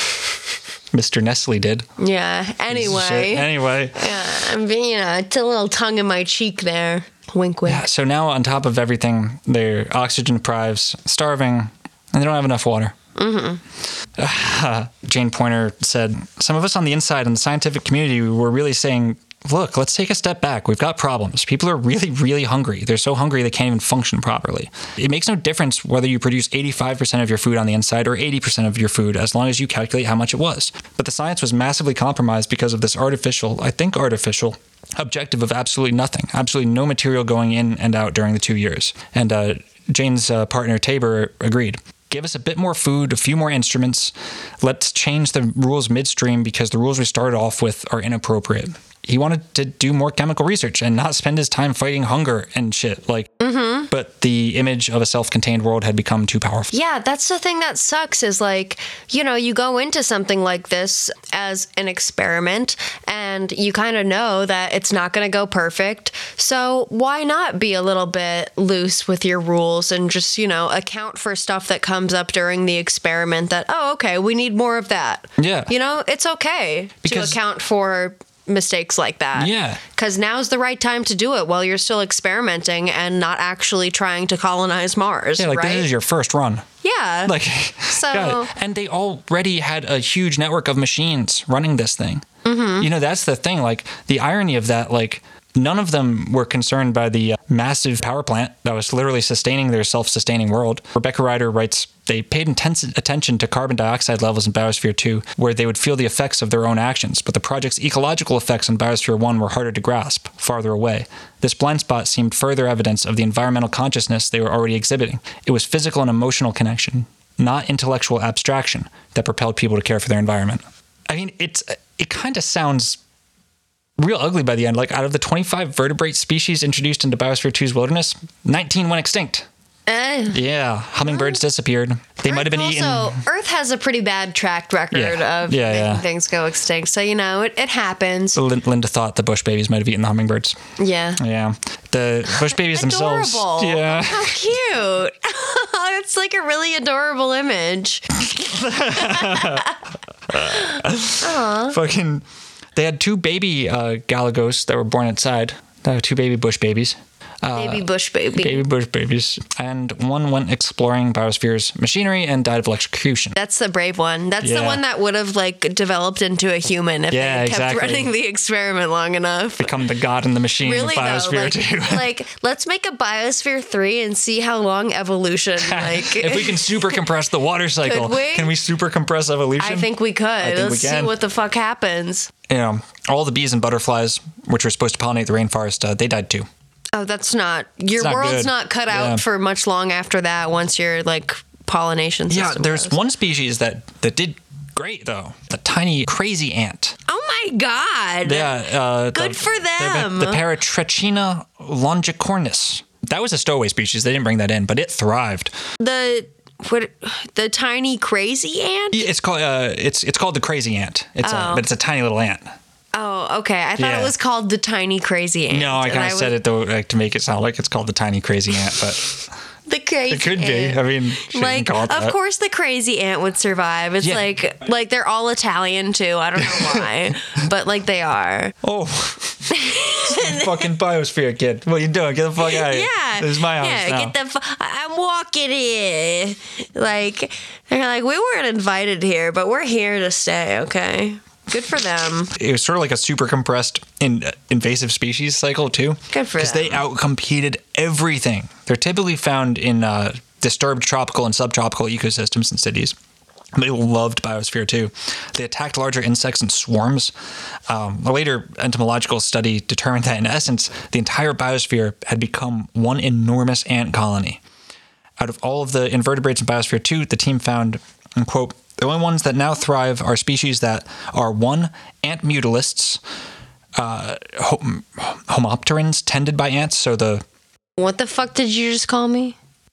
Mr. 0.93 1.23
Nestle 1.23 1.59
did. 1.59 1.85
Yeah. 1.99 2.45
Shit. 2.45 2.61
Anyway. 2.61 3.35
Anyway. 3.35 3.91
Yeah, 3.95 4.27
I'm 4.51 4.66
being, 4.66 4.91
you 4.91 4.99
know, 4.99 5.12
it's 5.14 5.37
a 5.37 5.43
little 5.43 5.68
tongue 5.68 5.99
in 5.99 6.07
my 6.07 6.25
cheek 6.25 6.62
there. 6.62 7.05
Wink, 7.35 7.62
wink. 7.62 7.75
Yeah, 7.75 7.85
So 7.87 8.05
now, 8.05 8.29
on 8.29 8.43
top 8.43 8.66
of 8.66 8.79
everything, 8.79 9.41
they're 9.47 9.87
oxygen 9.97 10.37
deprived, 10.37 10.79
starving, 10.81 11.71
and 12.12 12.21
they 12.21 12.25
don't 12.25 12.35
have 12.35 12.45
enough 12.45 12.66
water. 12.66 12.93
Mm-hmm. 13.14 14.85
Jayne 15.07 15.31
Poynter 15.31 15.73
said, 15.81 16.16
Some 16.41 16.57
of 16.57 16.64
us 16.64 16.75
on 16.77 16.85
the 16.85 16.93
inside 16.93 17.27
in 17.27 17.33
the 17.35 17.39
scientific 17.39 17.85
community 17.85 18.21
were 18.21 18.51
really 18.51 18.73
saying, 18.73 19.16
Look, 19.51 19.78
let's 19.78 19.97
take 19.97 20.11
a 20.11 20.14
step 20.14 20.43
back. 20.43 20.68
We've 20.68 20.78
got 20.78 20.99
problems. 20.99 21.47
People 21.47 21.70
are 21.70 21.76
really, 21.76 22.11
really 22.11 22.45
hungry. 22.45 22.84
They're 22.84 22.99
so 22.99 23.14
hungry 23.14 23.43
they 23.43 23.51
can't 23.51 23.68
even 23.68 23.80
function 23.80 24.20
properly. 24.20 24.70
It 24.99 25.11
makes 25.11 25.28
no 25.28 25.34
difference 25.34 25.82
whether 25.82 26.07
you 26.07 26.18
produce 26.18 26.49
85% 26.49 27.22
of 27.22 27.30
your 27.30 27.38
food 27.38 27.57
on 27.57 27.66
the 27.66 27.72
inside 27.72 28.07
or 28.07 28.16
80% 28.16 28.66
of 28.66 28.76
your 28.76 28.91
food, 28.91 29.16
as 29.16 29.34
long 29.34 29.49
as 29.49 29.59
you 29.59 29.66
calculate 29.66 30.07
how 30.07 30.14
much 30.14 30.34
it 30.34 30.36
was. 30.36 30.72
But 30.99 31.07
the 31.07 31.12
science 31.12 31.41
was 31.41 31.55
massively 31.55 31.95
compromised 31.95 32.51
because 32.51 32.74
of 32.74 32.82
this 32.82 32.97
artificial, 32.97 33.59
I 33.62 33.70
think 33.70 33.97
artificial, 33.97 34.57
objective 34.99 35.43
of 35.43 35.53
absolutely 35.53 35.97
nothing, 35.97 36.28
absolutely 36.34 36.72
no 36.72 36.84
material 36.84 37.24
going 37.24 37.53
in 37.53 37.78
and 37.78 37.95
out 37.95 38.12
during 38.12 38.34
the 38.34 38.41
two 38.41 38.57
years. 38.57 38.93
And 39.14 39.32
uh, 39.32 39.55
Jayne's 39.91 40.30
uh, 40.30 40.45
partner 40.47 40.78
Taber 40.78 41.32
agreed. 41.41 41.78
Give 42.11 42.24
us 42.24 42.34
a 42.34 42.41
bit 42.41 42.59
more 42.59 42.74
food, 42.74 43.12
a 43.12 43.16
few 43.16 43.36
more 43.36 43.51
instruments. 43.51 44.12
Let's 44.62 44.93
change 44.93 45.32
the 45.32 45.53
rules 45.55 45.88
midstream 45.88 46.43
because 46.43 46.70
the 46.70 46.78
rules 46.78 46.99
we 46.99 47.05
started 47.05 47.36
off 47.36 47.62
with 47.62 47.86
are 47.93 48.03
inappropriate. 48.03 48.70
He 49.11 49.19
wanted 49.19 49.53
to 49.55 49.65
do 49.65 49.93
more 49.93 50.13
chemical 50.13 50.47
research 50.47 50.83
and 50.83 50.95
not 50.95 51.17
spend 51.17 51.37
his 51.37 51.49
time 51.49 51.75
fighting 51.75 52.05
hunger 52.05 52.49
and 52.55 52.73
shit. 52.73 53.09
Like, 53.09 53.37
mm-hmm. 53.39 53.87
but 53.91 54.21
the 54.21 54.57
image 54.57 54.89
of 54.89 55.03
a 55.03 55.07
self-contained 55.07 55.65
world 55.65 55.83
had 55.83 55.97
become 55.97 56.27
too 56.27 56.39
powerful. 56.39 56.79
Yeah, 56.79 57.01
that's 57.01 57.27
the 57.27 57.41
thing 57.41 57.59
that 57.59 57.77
sucks 57.77 58.23
is 58.23 58.41
like, 58.41 58.79
you 59.11 59.25
know, 59.25 59.35
you 59.35 59.53
go 59.53 59.79
into 59.79 60.05
something 60.05 60.43
like 60.43 60.69
this 60.69 61.11
as 61.33 61.67
an 61.77 61.89
experiment 61.89 62.77
and 63.09 63.51
you 63.51 63.73
kind 63.73 63.97
of 63.97 64.07
know 64.07 64.47
that 64.47 64.73
it's 64.73 64.93
not 64.93 65.13
going 65.13 65.25
to 65.27 65.31
go 65.31 65.45
perfect. 65.45 66.13
So 66.37 66.87
why 66.89 67.25
not 67.25 67.59
be 67.59 67.75
a 67.75 67.83
little 67.83 68.07
bit 68.07 68.53
loose 68.57 69.09
with 69.09 69.25
your 69.25 69.41
rules 69.41 69.91
and 69.91 70.09
just, 70.09 70.39
you 70.39 70.47
know, 70.47 70.71
account 70.71 71.19
for 71.19 71.35
stuff 71.35 71.67
that 71.67 71.83
comes 71.83 72.15
up 72.15 72.31
during 72.31 72.67
the 72.67 72.77
experiment 72.77 73.51
that, 73.51 73.67
oh, 73.69 73.93
okay, 73.95 74.19
we 74.19 74.37
need 74.37 74.55
more 74.55 74.79
of 74.79 74.89
that. 74.89 75.27
Yeah. 75.37 75.65
You 75.69 75.81
know, 75.81 76.05
it's 76.07 76.27
okay 76.27 76.91
Because- 77.03 77.31
to 77.31 77.37
account 77.37 77.61
for 77.61 78.15
mistakes 78.51 78.99
like 78.99 79.19
that. 79.19 79.47
Yeah. 79.47 79.79
Because 79.91 80.19
now's 80.19 80.49
the 80.49 80.59
right 80.59 80.81
time 80.81 81.05
to 81.05 81.15
do 81.15 81.35
it 81.37 81.47
while 81.47 81.65
you're 81.65 81.79
still 81.79 82.01
experimenting 82.01 82.91
and 82.91 83.21
not 83.21 83.39
actually 83.41 83.91
trying 83.91 84.27
to 84.29 84.37
colonize 84.37 84.97
Mars. 84.97 85.41
Yeah, 85.41 85.47
like 85.49 85.59
right? 85.59 85.69
this 85.69 85.85
is 85.87 85.91
your 85.91 86.01
first 86.01 86.35
run. 86.35 86.63
yeah. 86.83 87.27
Like, 87.29 87.43
So- 87.43 88.47
and 88.57 88.75
they 88.75 88.89
already 88.89 89.61
had 89.61 89.85
a 89.85 89.99
huge 89.99 90.39
network 90.39 90.69
of 90.69 90.77
machines 90.77 91.45
running 91.49 91.77
this 91.77 91.97
thing. 91.97 92.23
Mm-hmm. 92.45 92.83
You 92.83 92.91
know, 92.91 93.01
that's 93.01 93.25
the 93.25 93.37
thing. 93.37 93.61
Like 93.63 93.85
the 94.07 94.21
irony 94.21 94.57
of 94.57 94.67
that, 94.69 94.91
like 94.91 95.23
none 95.57 95.79
of 95.79 95.91
them 95.91 96.33
were 96.33 96.45
concerned 96.45 96.95
by 96.95 97.09
the 97.09 97.33
uh, 97.33 97.37
massive 97.49 98.01
power 98.01 98.23
plant 98.23 98.53
that 98.63 98.73
was 98.73 98.93
literally 98.93 99.21
sustaining 99.21 99.71
their 99.71 99.85
self-sustaining 99.85 100.51
world. 100.51 100.81
Rebecca 100.95 101.23
Reider 101.23 101.53
writes, 101.53 101.87
they 102.07 102.23
paid 102.23 102.49
intense 102.49 102.83
attention 102.83 103.39
to 103.39 103.47
carbon 103.47 103.77
dioxide 103.77 104.21
levels 104.21 104.47
in 104.47 104.53
Biosphere 104.53 104.97
2, 104.97 105.23
where 105.37 105.55
they 105.55 105.67
would 105.67 105.79
feel 105.79 105.95
the 105.95 106.07
effects 106.07 106.43
of 106.43 106.51
their 106.51 106.67
own 106.67 106.79
actions, 106.79 107.23
but 107.23 107.35
the 107.35 107.41
project's 107.41 107.79
ecological 107.79 108.37
effects 108.37 108.69
on 108.69 108.77
Biosphere 108.77 109.19
1 109.19 109.39
were 109.39 109.51
harder 109.51 109.71
to 109.71 109.81
grasp, 109.81 110.29
farther 110.31 110.73
away. 110.73 111.07
This 111.41 111.55
blind 111.55 111.81
spot 111.81 112.09
seemed 112.09 112.35
further 112.35 112.67
evidence 112.67 113.05
of 113.05 113.17
the 113.17 113.23
environmental 113.23 113.69
consciousness 113.69 114.29
they 114.29 114.41
were 114.41 114.53
already 114.53 114.75
exhibiting. 114.75 115.21
It 115.47 115.53
was 115.53 115.65
physical 115.65 116.03
and 116.03 116.11
emotional 116.11 116.53
connection, 116.53 117.07
not 117.39 117.71
intellectual 117.71 118.21
abstraction, 118.21 118.89
that 119.15 119.25
propelled 119.25 119.57
people 119.57 119.77
to 119.77 119.83
care 119.83 120.01
for 120.01 120.09
their 120.09 120.19
environment. 120.19 120.63
I 121.09 121.17
mean, 121.17 121.33
it's 121.39 121.63
it 121.99 122.09
kind 122.09 122.37
of 122.37 122.45
sounds 122.45 122.99
real 124.01 124.19
ugly 124.19 124.43
by 124.43 124.57
the 124.57 124.67
end. 124.67 124.77
Like 124.77 124.93
out 124.93 125.05
of 125.05 125.13
the 125.13 125.19
25 125.19 125.75
vertebrate 125.75 126.17
species 126.17 126.63
introduced 126.63 127.05
into 127.05 127.17
Biosphere 127.17 127.53
2's 127.53 127.75
wilderness, 127.75 128.15
19 128.45 128.89
went 128.89 129.01
extinct. 129.01 129.47
Eh. 129.87 130.29
Yeah, 130.35 130.77
hummingbirds 130.79 131.41
disappeared. 131.41 131.95
They 132.23 132.31
might 132.31 132.47
have 132.47 132.51
been 132.53 132.61
eaten. 132.61 132.85
Also, 132.85 133.17
Earth 133.29 133.49
has 133.49 133.73
a 133.73 133.79
pretty 133.79 134.03
bad 134.03 134.37
track 134.37 134.73
record 134.73 134.99
Yeah. 135.19 135.43
of 135.45 135.53
Yeah, 135.53 135.69
making 135.71 135.83
yeah. 135.85 135.97
things 135.99 136.29
go 136.29 136.47
extinct. 136.47 136.91
So 136.91 137.01
you 137.01 137.17
know, 137.17 137.43
it, 137.43 137.55
it 137.57 137.71
happens. 137.71 138.37
Lin- 138.37 138.63
Linda 138.67 138.87
thought 138.87 139.17
the 139.17 139.25
bush 139.25 139.43
babies 139.43 139.69
might 139.69 139.79
have 139.79 139.89
eaten 139.89 140.03
the 140.03 140.07
hummingbirds. 140.09 140.55
Yeah. 140.79 141.17
Yeah, 141.25 141.55
the 141.91 142.29
bush 142.39 142.53
babies 142.55 142.83
themselves. 142.83 143.35
Adorable. 143.35 143.65
Yeah, 143.65 144.03
How 144.03 144.25
cute. 144.27 145.13
it's 146.05 146.17
like 146.17 146.35
a 146.35 146.43
really 146.43 146.77
adorable 146.77 147.33
image. 147.33 148.03
Aww. 150.31 151.73
fucking. 151.75 152.23
They 152.75 152.85
had 152.85 153.01
two 153.01 153.16
baby 153.16 153.68
uh, 153.68 153.97
galagos 154.07 154.64
that 154.66 154.77
were 154.77 154.85
born 154.85 155.07
outside. 155.07 155.55
Uh, 155.85 156.01
two 156.03 156.14
baby 156.14 156.37
bush 156.37 156.59
babies. 156.59 156.95
Baby 157.41 157.82
bush 157.82 158.12
baby. 158.12 158.43
Baby 158.43 158.62
bush 158.62 158.86
babies. 158.86 159.38
And 159.59 159.93
one 160.03 160.30
went 160.30 160.51
exploring 160.51 161.12
Biosphere's 161.12 161.78
machinery 161.80 162.24
and 162.24 162.45
died 162.45 162.59
of 162.61 162.66
electrocution. 162.66 163.32
That's 163.34 163.59
the 163.59 163.68
brave 163.68 163.99
one. 163.99 164.30
That's 164.30 164.51
the 164.51 164.62
one 164.62 164.82
that 164.82 165.01
would 165.01 165.14
have 165.14 165.36
like 165.36 165.61
developed 165.74 166.22
into 166.22 166.53
a 166.55 166.59
human 166.59 167.05
if 167.05 167.12
Yeah, 167.14 167.38
they 167.45 167.49
kept 167.49 167.59
exactly. 167.61 167.80
running 167.88 168.12
the 168.12 168.26
experiment 168.26 168.91
long 168.91 169.14
enough. 169.14 169.59
Become 169.59 169.86
the 169.86 169.95
god 169.95 170.24
in 170.26 170.34
the 170.34 170.41
machine 170.41 170.70
Really 170.70 170.97
of 170.97 171.03
though, 171.03 171.30
Biosphere 171.41 171.78
like, 171.80 171.88
2. 171.91 171.97
like 171.97 172.26
let's 172.43 172.66
make 172.66 172.86
a 172.86 172.91
biosphere 172.93 173.62
three 173.64 174.01
and 174.03 174.16
see 174.16 174.41
how 174.41 174.59
long 174.59 174.93
evolution 174.93 175.59
like. 175.70 176.16
if 176.16 176.34
we 176.34 176.45
can 176.45 176.57
super 176.70 176.91
compress 176.91 177.28
the 177.30 177.41
water 177.41 177.68
cycle, 177.68 178.09
we? 178.09 178.34
can 178.34 178.47
we 178.47 178.55
super 178.55 178.91
compress 178.91 179.30
evolution? 179.30 179.72
I 179.72 179.76
think 179.76 180.01
we 180.01 180.12
could. 180.12 180.26
think 180.26 180.57
we 180.57 180.62
Let's 180.64 180.80
see 180.80 180.88
can. 180.88 181.07
what 181.07 181.20
the 181.20 181.30
fuck 181.30 181.55
happens. 181.55 182.30
you 182.51 182.57
know, 182.59 182.80
all 183.09 183.24
the 183.24 183.32
bees 183.32 183.53
and 183.53 183.62
butterflies, 183.62 184.18
which 184.47 184.64
were 184.64 184.70
supposed 184.70 184.99
to 184.99 185.05
pollinate 185.05 185.26
the 185.26 185.32
rainforest, 185.32 185.84
uh, 185.88 185.95
they 185.95 186.07
died 186.09 186.28
too. 186.30 186.45
Oh, 186.93 187.05
that's 187.05 187.34
not 187.34 187.66
your 187.78 188.03
not 188.05 188.14
world's 188.14 188.38
good. 188.38 188.47
not 188.47 188.70
cut 188.70 188.88
out 188.88 189.05
Yeah. 189.11 189.16
for 189.16 189.38
much 189.38 189.66
long 189.66 189.93
after 189.93 190.20
that. 190.20 190.51
Once 190.51 190.78
your 190.78 191.03
like 191.05 191.32
pollination 191.66 192.28
Yeah, 192.30 192.53
there's 192.59 192.86
goes. 192.88 192.97
one 192.99 193.11
species 193.11 193.59
that 193.59 193.86
that 194.03 194.16
did 194.16 194.34
great 194.74 195.07
though. 195.07 195.34
The 195.51 195.59
tiny 195.59 196.05
crazy 196.05 196.53
ant. 196.53 196.97
Oh 197.09 197.22
my 197.45 197.57
god! 197.57 198.32
Yeah, 198.32 198.80
uh, 198.80 199.11
Good 199.11 199.30
the, 199.32 199.34
for 199.34 199.55
the- 199.57 199.62
them. 199.64 200.18
The, 200.18 200.26
Paratrechina 200.26 201.47
longicornis. 201.61 202.82
That 203.09 203.22
was 203.22 203.32
a 203.32 203.38
stowaway 203.38 203.68
species. 203.68 204.03
They 204.05 204.12
didn't 204.12 204.24
bring 204.24 204.38
that 204.38 204.51
in, 204.51 204.66
but 204.66 204.78
it 204.78 204.91
thrived. 204.91 205.51
The 205.78 206.26
what? 206.68 206.91
The 207.34 207.49
tiny 207.49 207.97
crazy 207.99 208.61
ant? 208.61 208.95
It's 208.95 209.20
called 209.20 209.41
uh, 209.41 209.74
it's 209.78 210.03
it's 210.05 210.18
called 210.18 210.34
the 210.34 210.41
crazy 210.41 210.76
ant. 210.76 211.09
It's 211.14 211.32
a, 211.32 211.51
Oh. 211.51 211.55
but 211.55 211.64
it's 211.64 211.72
a 211.72 211.76
tiny 211.76 212.03
little 212.03 212.20
ant. 212.20 212.41
Oh, 212.95 213.38
okay. 213.38 213.62
I 213.62 213.70
thought 213.76 213.80
Yeah. 213.93 214.01
it 214.01 214.03
was 214.03 214.16
called 214.16 214.51
the 214.51 214.59
tiny 214.59 214.99
crazy 214.99 215.49
ant. 215.49 215.59
No, 215.59 215.78
I 215.78 215.91
kind 215.91 216.12
of 216.12 216.18
said 216.18 216.32
it 216.32 216.45
though 216.45 216.61
like, 216.62 216.88
to 216.88 216.97
make 216.97 217.14
it 217.14 217.22
sound 217.22 217.41
like 217.41 217.59
it's 217.59 217.68
called 217.68 217.86
the 217.86 217.93
tiny 217.93 218.20
crazy 218.20 218.53
ant, 218.57 218.76
but 218.80 219.28
The 219.66 219.78
crazy. 219.78 220.16
it 220.16 220.20
could 220.22 220.41
be. 220.41 220.72
I 220.76 220.82
mean, 220.82 221.12
like 221.34 221.70
of 221.70 221.88
that. 221.91 222.11
course 222.11 222.38
the 222.38 222.49
crazy 222.49 222.99
ant 222.99 223.20
would 223.20 223.36
survive. 223.36 223.95
It's 223.95 224.05
Yeah. 224.07 224.16
like 224.16 224.68
like 224.68 224.88
they're 224.91 225.07
all 225.07 225.28
Italian 225.28 225.93
too. 225.93 226.16
I 226.16 226.30
don't 226.30 226.41
know 226.41 226.47
why, 226.80 227.14
but 227.49 227.68
like 227.68 227.86
they 227.86 228.03
are. 228.03 228.53
Oh, 228.64 228.84
fucking 230.45 230.76
biosphere 230.76 231.38
kid. 231.38 231.64
What 231.66 231.76
are 231.76 231.78
you 231.78 231.88
doing? 231.88 232.14
Get 232.14 232.24
the 232.24 232.32
fuck 232.32 232.53
out 232.55 232.70
of 232.70 232.74
here. 232.74 232.84
Yeah, 232.97 233.20
This 233.20 233.30
is 233.30 233.41
my 233.41 233.59
house 233.59 233.66
Yeah, 233.68 233.88
now. 233.91 234.05
get 234.07 234.14
the. 234.24 234.30
Fu- 234.30 234.55
I'm 234.61 234.97
walking 234.97 235.51
in. 235.53 236.34
Like 236.74 237.32
they're 237.68 237.86
like 237.86 238.03
we 238.03 238.18
weren't 238.18 238.47
invited 238.49 239.05
here, 239.05 239.30
but 239.30 239.47
we're 239.47 239.64
here 239.66 240.01
to 240.01 240.11
stay. 240.11 240.59
Okay. 240.61 241.16
Good 241.51 241.65
for 241.65 241.79
them. 241.81 242.27
It 242.41 242.53
was 242.53 242.63
sort 242.63 242.77
of 242.77 242.81
like 242.81 242.93
a 242.93 242.97
super 242.97 243.27
compressed 243.27 243.85
in, 243.99 244.25
invasive 244.51 244.93
species 244.93 245.37
cycle 245.37 245.69
too. 245.69 245.97
Good 246.13 246.29
for 246.29 246.39
Because 246.39 246.53
they 246.53 246.69
outcompeted 246.69 247.57
everything. 247.75 248.49
They're 248.67 248.77
typically 248.77 249.17
found 249.17 249.59
in 249.59 249.83
uh, 249.83 250.13
disturbed 250.41 250.83
tropical 250.83 251.27
and 251.27 251.35
subtropical 251.35 251.87
ecosystems 251.87 252.51
and 252.51 252.61
cities. 252.61 252.95
They 253.59 253.71
loved 253.71 254.23
biosphere 254.23 254.67
too. 254.67 254.91
They 255.35 255.45
attacked 255.45 255.77
larger 255.77 256.01
insects 256.01 256.41
in 256.41 256.51
swarms. 256.51 257.11
Um, 257.69 258.03
a 258.07 258.13
later 258.13 258.49
entomological 258.59 259.19
study 259.19 259.59
determined 259.59 260.05
that, 260.05 260.19
in 260.19 260.27
essence, 260.27 260.71
the 260.93 261.01
entire 261.01 261.35
biosphere 261.35 261.95
had 262.07 262.21
become 262.21 262.69
one 262.75 263.01
enormous 263.01 263.65
ant 263.65 263.93
colony. 263.93 264.41
Out 265.19 265.29
of 265.29 265.39
all 265.43 265.63
of 265.63 265.73
the 265.73 265.93
invertebrates 265.93 266.41
in 266.41 266.47
Biosphere 266.47 266.83
2, 266.83 267.07
the 267.07 267.17
team 267.17 267.39
found, 267.39 267.81
quote, 268.27 268.55
the 268.81 268.87
only 268.87 269.03
ones 269.03 269.22
that 269.22 269.37
now 269.37 269.55
thrive 269.55 270.03
are 270.03 270.16
species 270.16 270.61
that 270.61 270.87
are 271.12 271.31
one, 271.31 271.70
ant 272.03 272.22
mutualists, 272.22 272.99
uh, 273.76 274.16
hom- 274.39 274.85
homopterans 274.97 276.03
tended 276.05 276.37
by 276.37 276.49
ants. 276.49 276.78
So 276.78 276.97
the, 276.97 277.22
What 277.76 277.99
the 277.99 278.07
fuck 278.07 278.35
did 278.35 278.49
you 278.49 278.72
just 278.72 278.89
call 278.89 279.07
me? 279.09 279.37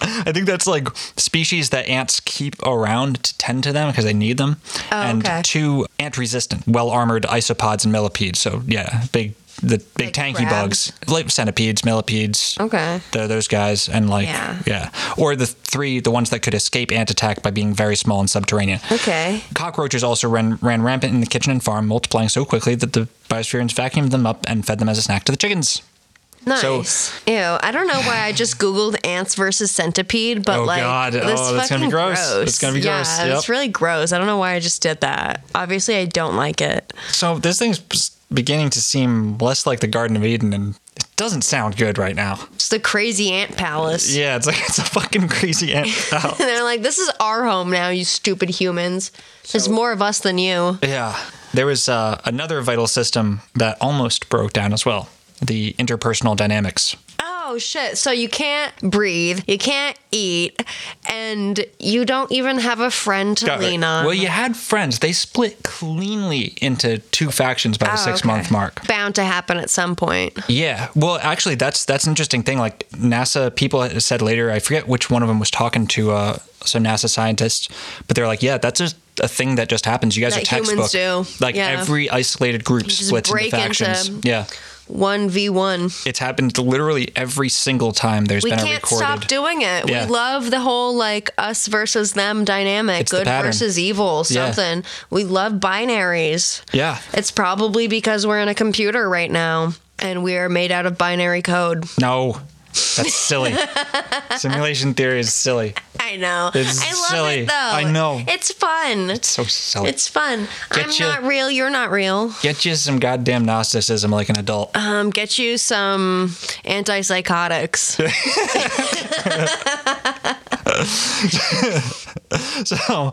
I 0.00 0.32
think 0.32 0.46
that's 0.46 0.66
like 0.66 0.88
species 1.16 1.70
that 1.70 1.86
ants 1.88 2.20
keep 2.20 2.60
around 2.66 3.22
to 3.24 3.38
tend 3.38 3.64
to 3.64 3.72
them 3.72 3.90
because 3.90 4.04
they 4.04 4.14
need 4.14 4.38
them. 4.38 4.56
Oh, 4.90 4.96
and 4.96 5.24
okay. 5.24 5.42
two, 5.44 5.86
ant 5.98 6.16
resistant, 6.18 6.66
well 6.66 6.90
armored 6.90 7.24
isopods 7.24 7.84
and 7.84 7.92
millipedes. 7.92 8.40
So 8.40 8.62
yeah, 8.66 9.04
big, 9.12 9.34
the 9.62 9.78
big 9.96 10.06
Like 10.06 10.14
tanky 10.14 10.46
crabs? 10.46 10.90
bugs, 10.90 10.92
like 11.08 11.30
centipedes, 11.30 11.84
millipedes. 11.84 12.56
Okay. 12.60 13.00
the, 13.12 13.26
those 13.26 13.48
guys 13.48 13.88
and 13.88 14.08
like 14.08 14.26
Yeah. 14.28 14.58
yeah 14.66 14.90
or 15.16 15.34
the 15.36 15.46
three 15.46 16.00
the 16.00 16.10
ones 16.10 16.30
that 16.30 16.40
could 16.40 16.54
escape 16.54 16.92
ant 16.92 17.10
attack 17.10 17.42
by 17.42 17.50
being 17.50 17.74
very 17.74 17.96
small 17.96 18.20
and 18.20 18.30
subterranean 18.30 18.80
Okay. 18.90 19.42
cockroaches 19.54 20.02
also 20.04 20.28
ran, 20.28 20.56
ran 20.62 20.82
rampant 20.82 21.12
in 21.14 21.20
the 21.20 21.26
kitchen 21.26 21.50
and 21.52 21.62
farm 21.62 21.86
multiplying 21.86 22.28
so 22.28 22.44
quickly 22.44 22.74
that 22.76 22.92
the 22.92 23.08
biospherians 23.28 23.74
vacuumed 23.74 24.10
them 24.10 24.26
up 24.26 24.44
and 24.48 24.64
fed 24.66 24.78
them 24.78 24.88
as 24.88 24.98
a 24.98 25.02
snack 25.02 25.24
to 25.24 25.32
the 25.32 25.38
chickens 25.38 25.82
Nice. 26.46 26.60
So- 26.62 27.12
Ew. 27.26 27.58
I 27.60 27.72
don't 27.72 27.88
know 27.88 28.00
why 28.02 28.20
I 28.22 28.32
just 28.32 28.58
googled 28.58 28.96
ants 29.04 29.34
versus 29.34 29.70
centipede, 29.70 30.44
but 30.46 30.60
Oh, 30.60 30.64
like 30.64 30.80
God. 30.80 31.12
this 31.12 31.22
Oh, 31.38 31.52
that's 31.52 31.68
gonna 31.68 31.86
be 31.86 31.90
fucking 31.90 31.90
gross. 31.90 32.32
It's 32.48 32.58
gonna 32.58 32.72
be 32.74 32.80
yeah, 32.80 33.02
gross. 33.02 33.38
it's 33.38 33.48
really 33.50 33.68
gross. 33.68 34.12
I 34.12 34.18
don't 34.18 34.28
know 34.28 34.38
why 34.38 34.52
I 34.54 34.60
just 34.60 34.80
did 34.80 35.00
that. 35.02 35.44
Obviously, 35.54 35.96
I 35.96 36.06
don't 36.06 36.36
like 36.36 36.62
it. 36.62 36.92
so 37.10 37.38
this 37.38 37.58
thing's 37.58 37.80
beginning 38.32 38.70
to 38.70 38.80
seem 38.82 39.38
less 39.38 39.66
like 39.66 39.80
the 39.80 39.86
garden 39.86 40.16
of 40.16 40.24
eden 40.24 40.52
and 40.52 40.74
it 40.96 41.06
doesn't 41.16 41.42
sound 41.42 41.76
good 41.76 41.96
right 41.98 42.14
now 42.16 42.38
It's 42.54 42.68
the 42.68 42.78
crazy 42.80 43.30
ant 43.32 43.56
palace. 43.56 44.14
yeah 44.14 44.36
it's 44.36 44.46
like 44.46 44.58
it's 44.68 44.78
a 44.78 44.82
fucking 44.84 45.28
crazy 45.28 45.72
ant 45.72 45.88
pal. 46.10 46.30
And 46.32 46.38
they're 46.40 46.62
like, 46.64 46.82
"This 46.82 46.98
is 46.98 47.10
our 47.20 47.44
home 47.44 47.70
now, 47.70 47.88
you 47.88 48.04
stupid 48.04 48.50
humans. 48.50 49.10
There's 49.52 49.68
more 49.68 49.92
of 49.92 50.02
us 50.02 50.20
than 50.20 50.38
you." 50.38 50.78
Yeah. 50.82 51.18
There 51.54 51.64
was 51.66 51.88
uh, 51.88 52.20
another 52.26 52.60
vital 52.60 52.86
system 52.86 53.40
that 53.54 53.78
almost 53.80 54.28
broke 54.28 54.52
down 54.52 54.72
as 54.74 54.84
well 54.84 55.08
the 55.40 55.72
interpersonal 55.78 56.36
dynamics. 56.36 56.96
Oh 57.50 57.56
shit! 57.56 57.96
So 57.96 58.10
you 58.10 58.28
can't 58.28 58.74
breathe, 58.82 59.40
you 59.46 59.56
can't 59.56 59.98
eat, 60.12 60.62
and 61.08 61.64
you 61.78 62.04
don't 62.04 62.30
even 62.30 62.58
have 62.58 62.80
a 62.80 62.90
friend 62.90 63.36
to 63.38 63.46
Got 63.46 63.62
it. 63.62 63.66
lean 63.66 63.84
on. 63.84 64.04
Well, 64.04 64.12
you 64.14 64.26
had 64.28 64.54
friends. 64.54 64.98
They 64.98 65.12
split 65.12 65.62
cleanly 65.62 66.54
into 66.60 66.98
two 66.98 67.30
factions 67.30 67.78
by 67.78 67.86
the 67.86 67.92
Oh, 67.94 67.96
six 67.96 68.20
okay. 68.20 68.26
month 68.28 68.50
mark. 68.50 68.86
Bound 68.86 69.14
to 69.14 69.24
happen 69.24 69.56
at 69.56 69.70
some 69.70 69.96
point. 69.96 70.38
Yeah. 70.46 70.88
Well, 70.94 71.18
actually, 71.22 71.54
that's 71.54 71.86
that's 71.86 72.04
an 72.04 72.10
interesting 72.10 72.42
thing. 72.42 72.58
Like 72.58 72.86
NASA 72.90 73.54
people 73.54 73.88
said 73.98 74.20
later, 74.20 74.50
I 74.50 74.58
forget 74.58 74.86
which 74.86 75.08
one 75.10 75.22
of 75.22 75.28
them 75.28 75.38
was 75.38 75.50
talking 75.50 75.86
to 75.88 76.10
uh, 76.10 76.38
some 76.66 76.84
NASA 76.84 77.08
scientists, 77.08 77.68
but 78.06 78.14
they're 78.14 78.26
like, 78.26 78.42
yeah, 78.42 78.58
that's 78.58 78.78
just 78.78 78.96
a 79.22 79.28
thing 79.28 79.54
that 79.54 79.68
just 79.70 79.86
happens. 79.86 80.16
You 80.16 80.22
guys 80.22 80.34
That 80.34 80.42
are 80.42 80.46
textbook. 80.46 80.90
humans 80.92 81.38
do. 81.38 81.44
Like 81.44 81.54
Yeah. 81.56 81.68
every 81.80 82.10
isolated 82.10 82.62
group 82.62 82.90
splits 82.90 83.30
into 83.30 83.32
break 83.32 83.46
into- 83.54 83.56
factions. 83.56 84.10
yeah. 84.24 84.44
One 84.88 85.28
v 85.28 85.48
one. 85.48 85.90
It's 86.06 86.18
happened 86.18 86.56
literally 86.58 87.12
every 87.14 87.48
single 87.48 87.92
time 87.92 88.24
there's 88.24 88.42
We 88.42 88.50
been 88.50 88.58
a 88.58 88.62
can't 88.64 88.86
stop 88.86 89.26
doing 89.26 89.62
it. 89.62 89.88
Yeah. 89.88 90.06
We 90.06 90.10
love 90.12 90.50
the 90.50 90.60
whole 90.60 90.94
like 90.96 91.30
us 91.38 91.66
versus 91.66 92.12
them 92.14 92.44
dynamic, 92.44 93.02
It's 93.02 93.12
good 93.12 93.26
pattern. 93.26 93.48
versus 93.50 93.78
evil, 93.78 94.24
Yeah. 94.28 94.50
something. 94.52 94.84
We 95.10 95.24
love 95.24 95.54
binaries. 95.54 96.62
yeah. 96.72 96.98
It's 97.12 97.30
probably 97.30 97.86
because 97.86 98.26
we're 98.26 98.40
in 98.40 98.48
a 98.48 98.54
computer 98.54 99.08
right 99.08 99.30
now 99.30 99.74
and 99.98 100.22
we 100.22 100.36
are 100.36 100.48
made 100.48 100.72
out 100.72 100.86
of 100.86 100.96
binary 100.96 101.42
code. 101.42 101.84
No. 102.00 102.40
That's 102.72 103.14
silly. 103.14 103.54
Simulation 104.36 104.94
theory 104.94 105.20
is 105.20 105.32
silly. 105.32 105.74
I 105.98 106.16
know. 106.16 106.50
It's 106.54 106.80
I 106.80 106.90
love 106.90 106.96
silly. 107.08 107.34
it 107.40 107.48
though. 107.48 107.54
I 107.54 107.90
know. 107.90 108.22
It's 108.26 108.52
fun. 108.52 109.10
It's 109.10 109.28
so 109.28 109.44
silly. 109.44 109.88
It's 109.88 110.06
fun. 110.08 110.46
Get 110.70 110.86
I'm 110.86 110.90
ya- 110.92 111.08
not 111.08 111.22
real. 111.24 111.50
You're 111.50 111.70
not 111.70 111.90
real. 111.90 112.32
Get 112.42 112.64
you 112.64 112.74
some 112.76 112.98
goddamn 112.98 113.44
Gnosticism 113.44 114.10
like 114.10 114.28
an 114.28 114.38
adult. 114.38 114.76
Um, 114.76 115.10
get 115.10 115.38
you 115.38 115.58
some 115.58 116.28
antipsychotics. 116.64 117.98
So 122.64 123.10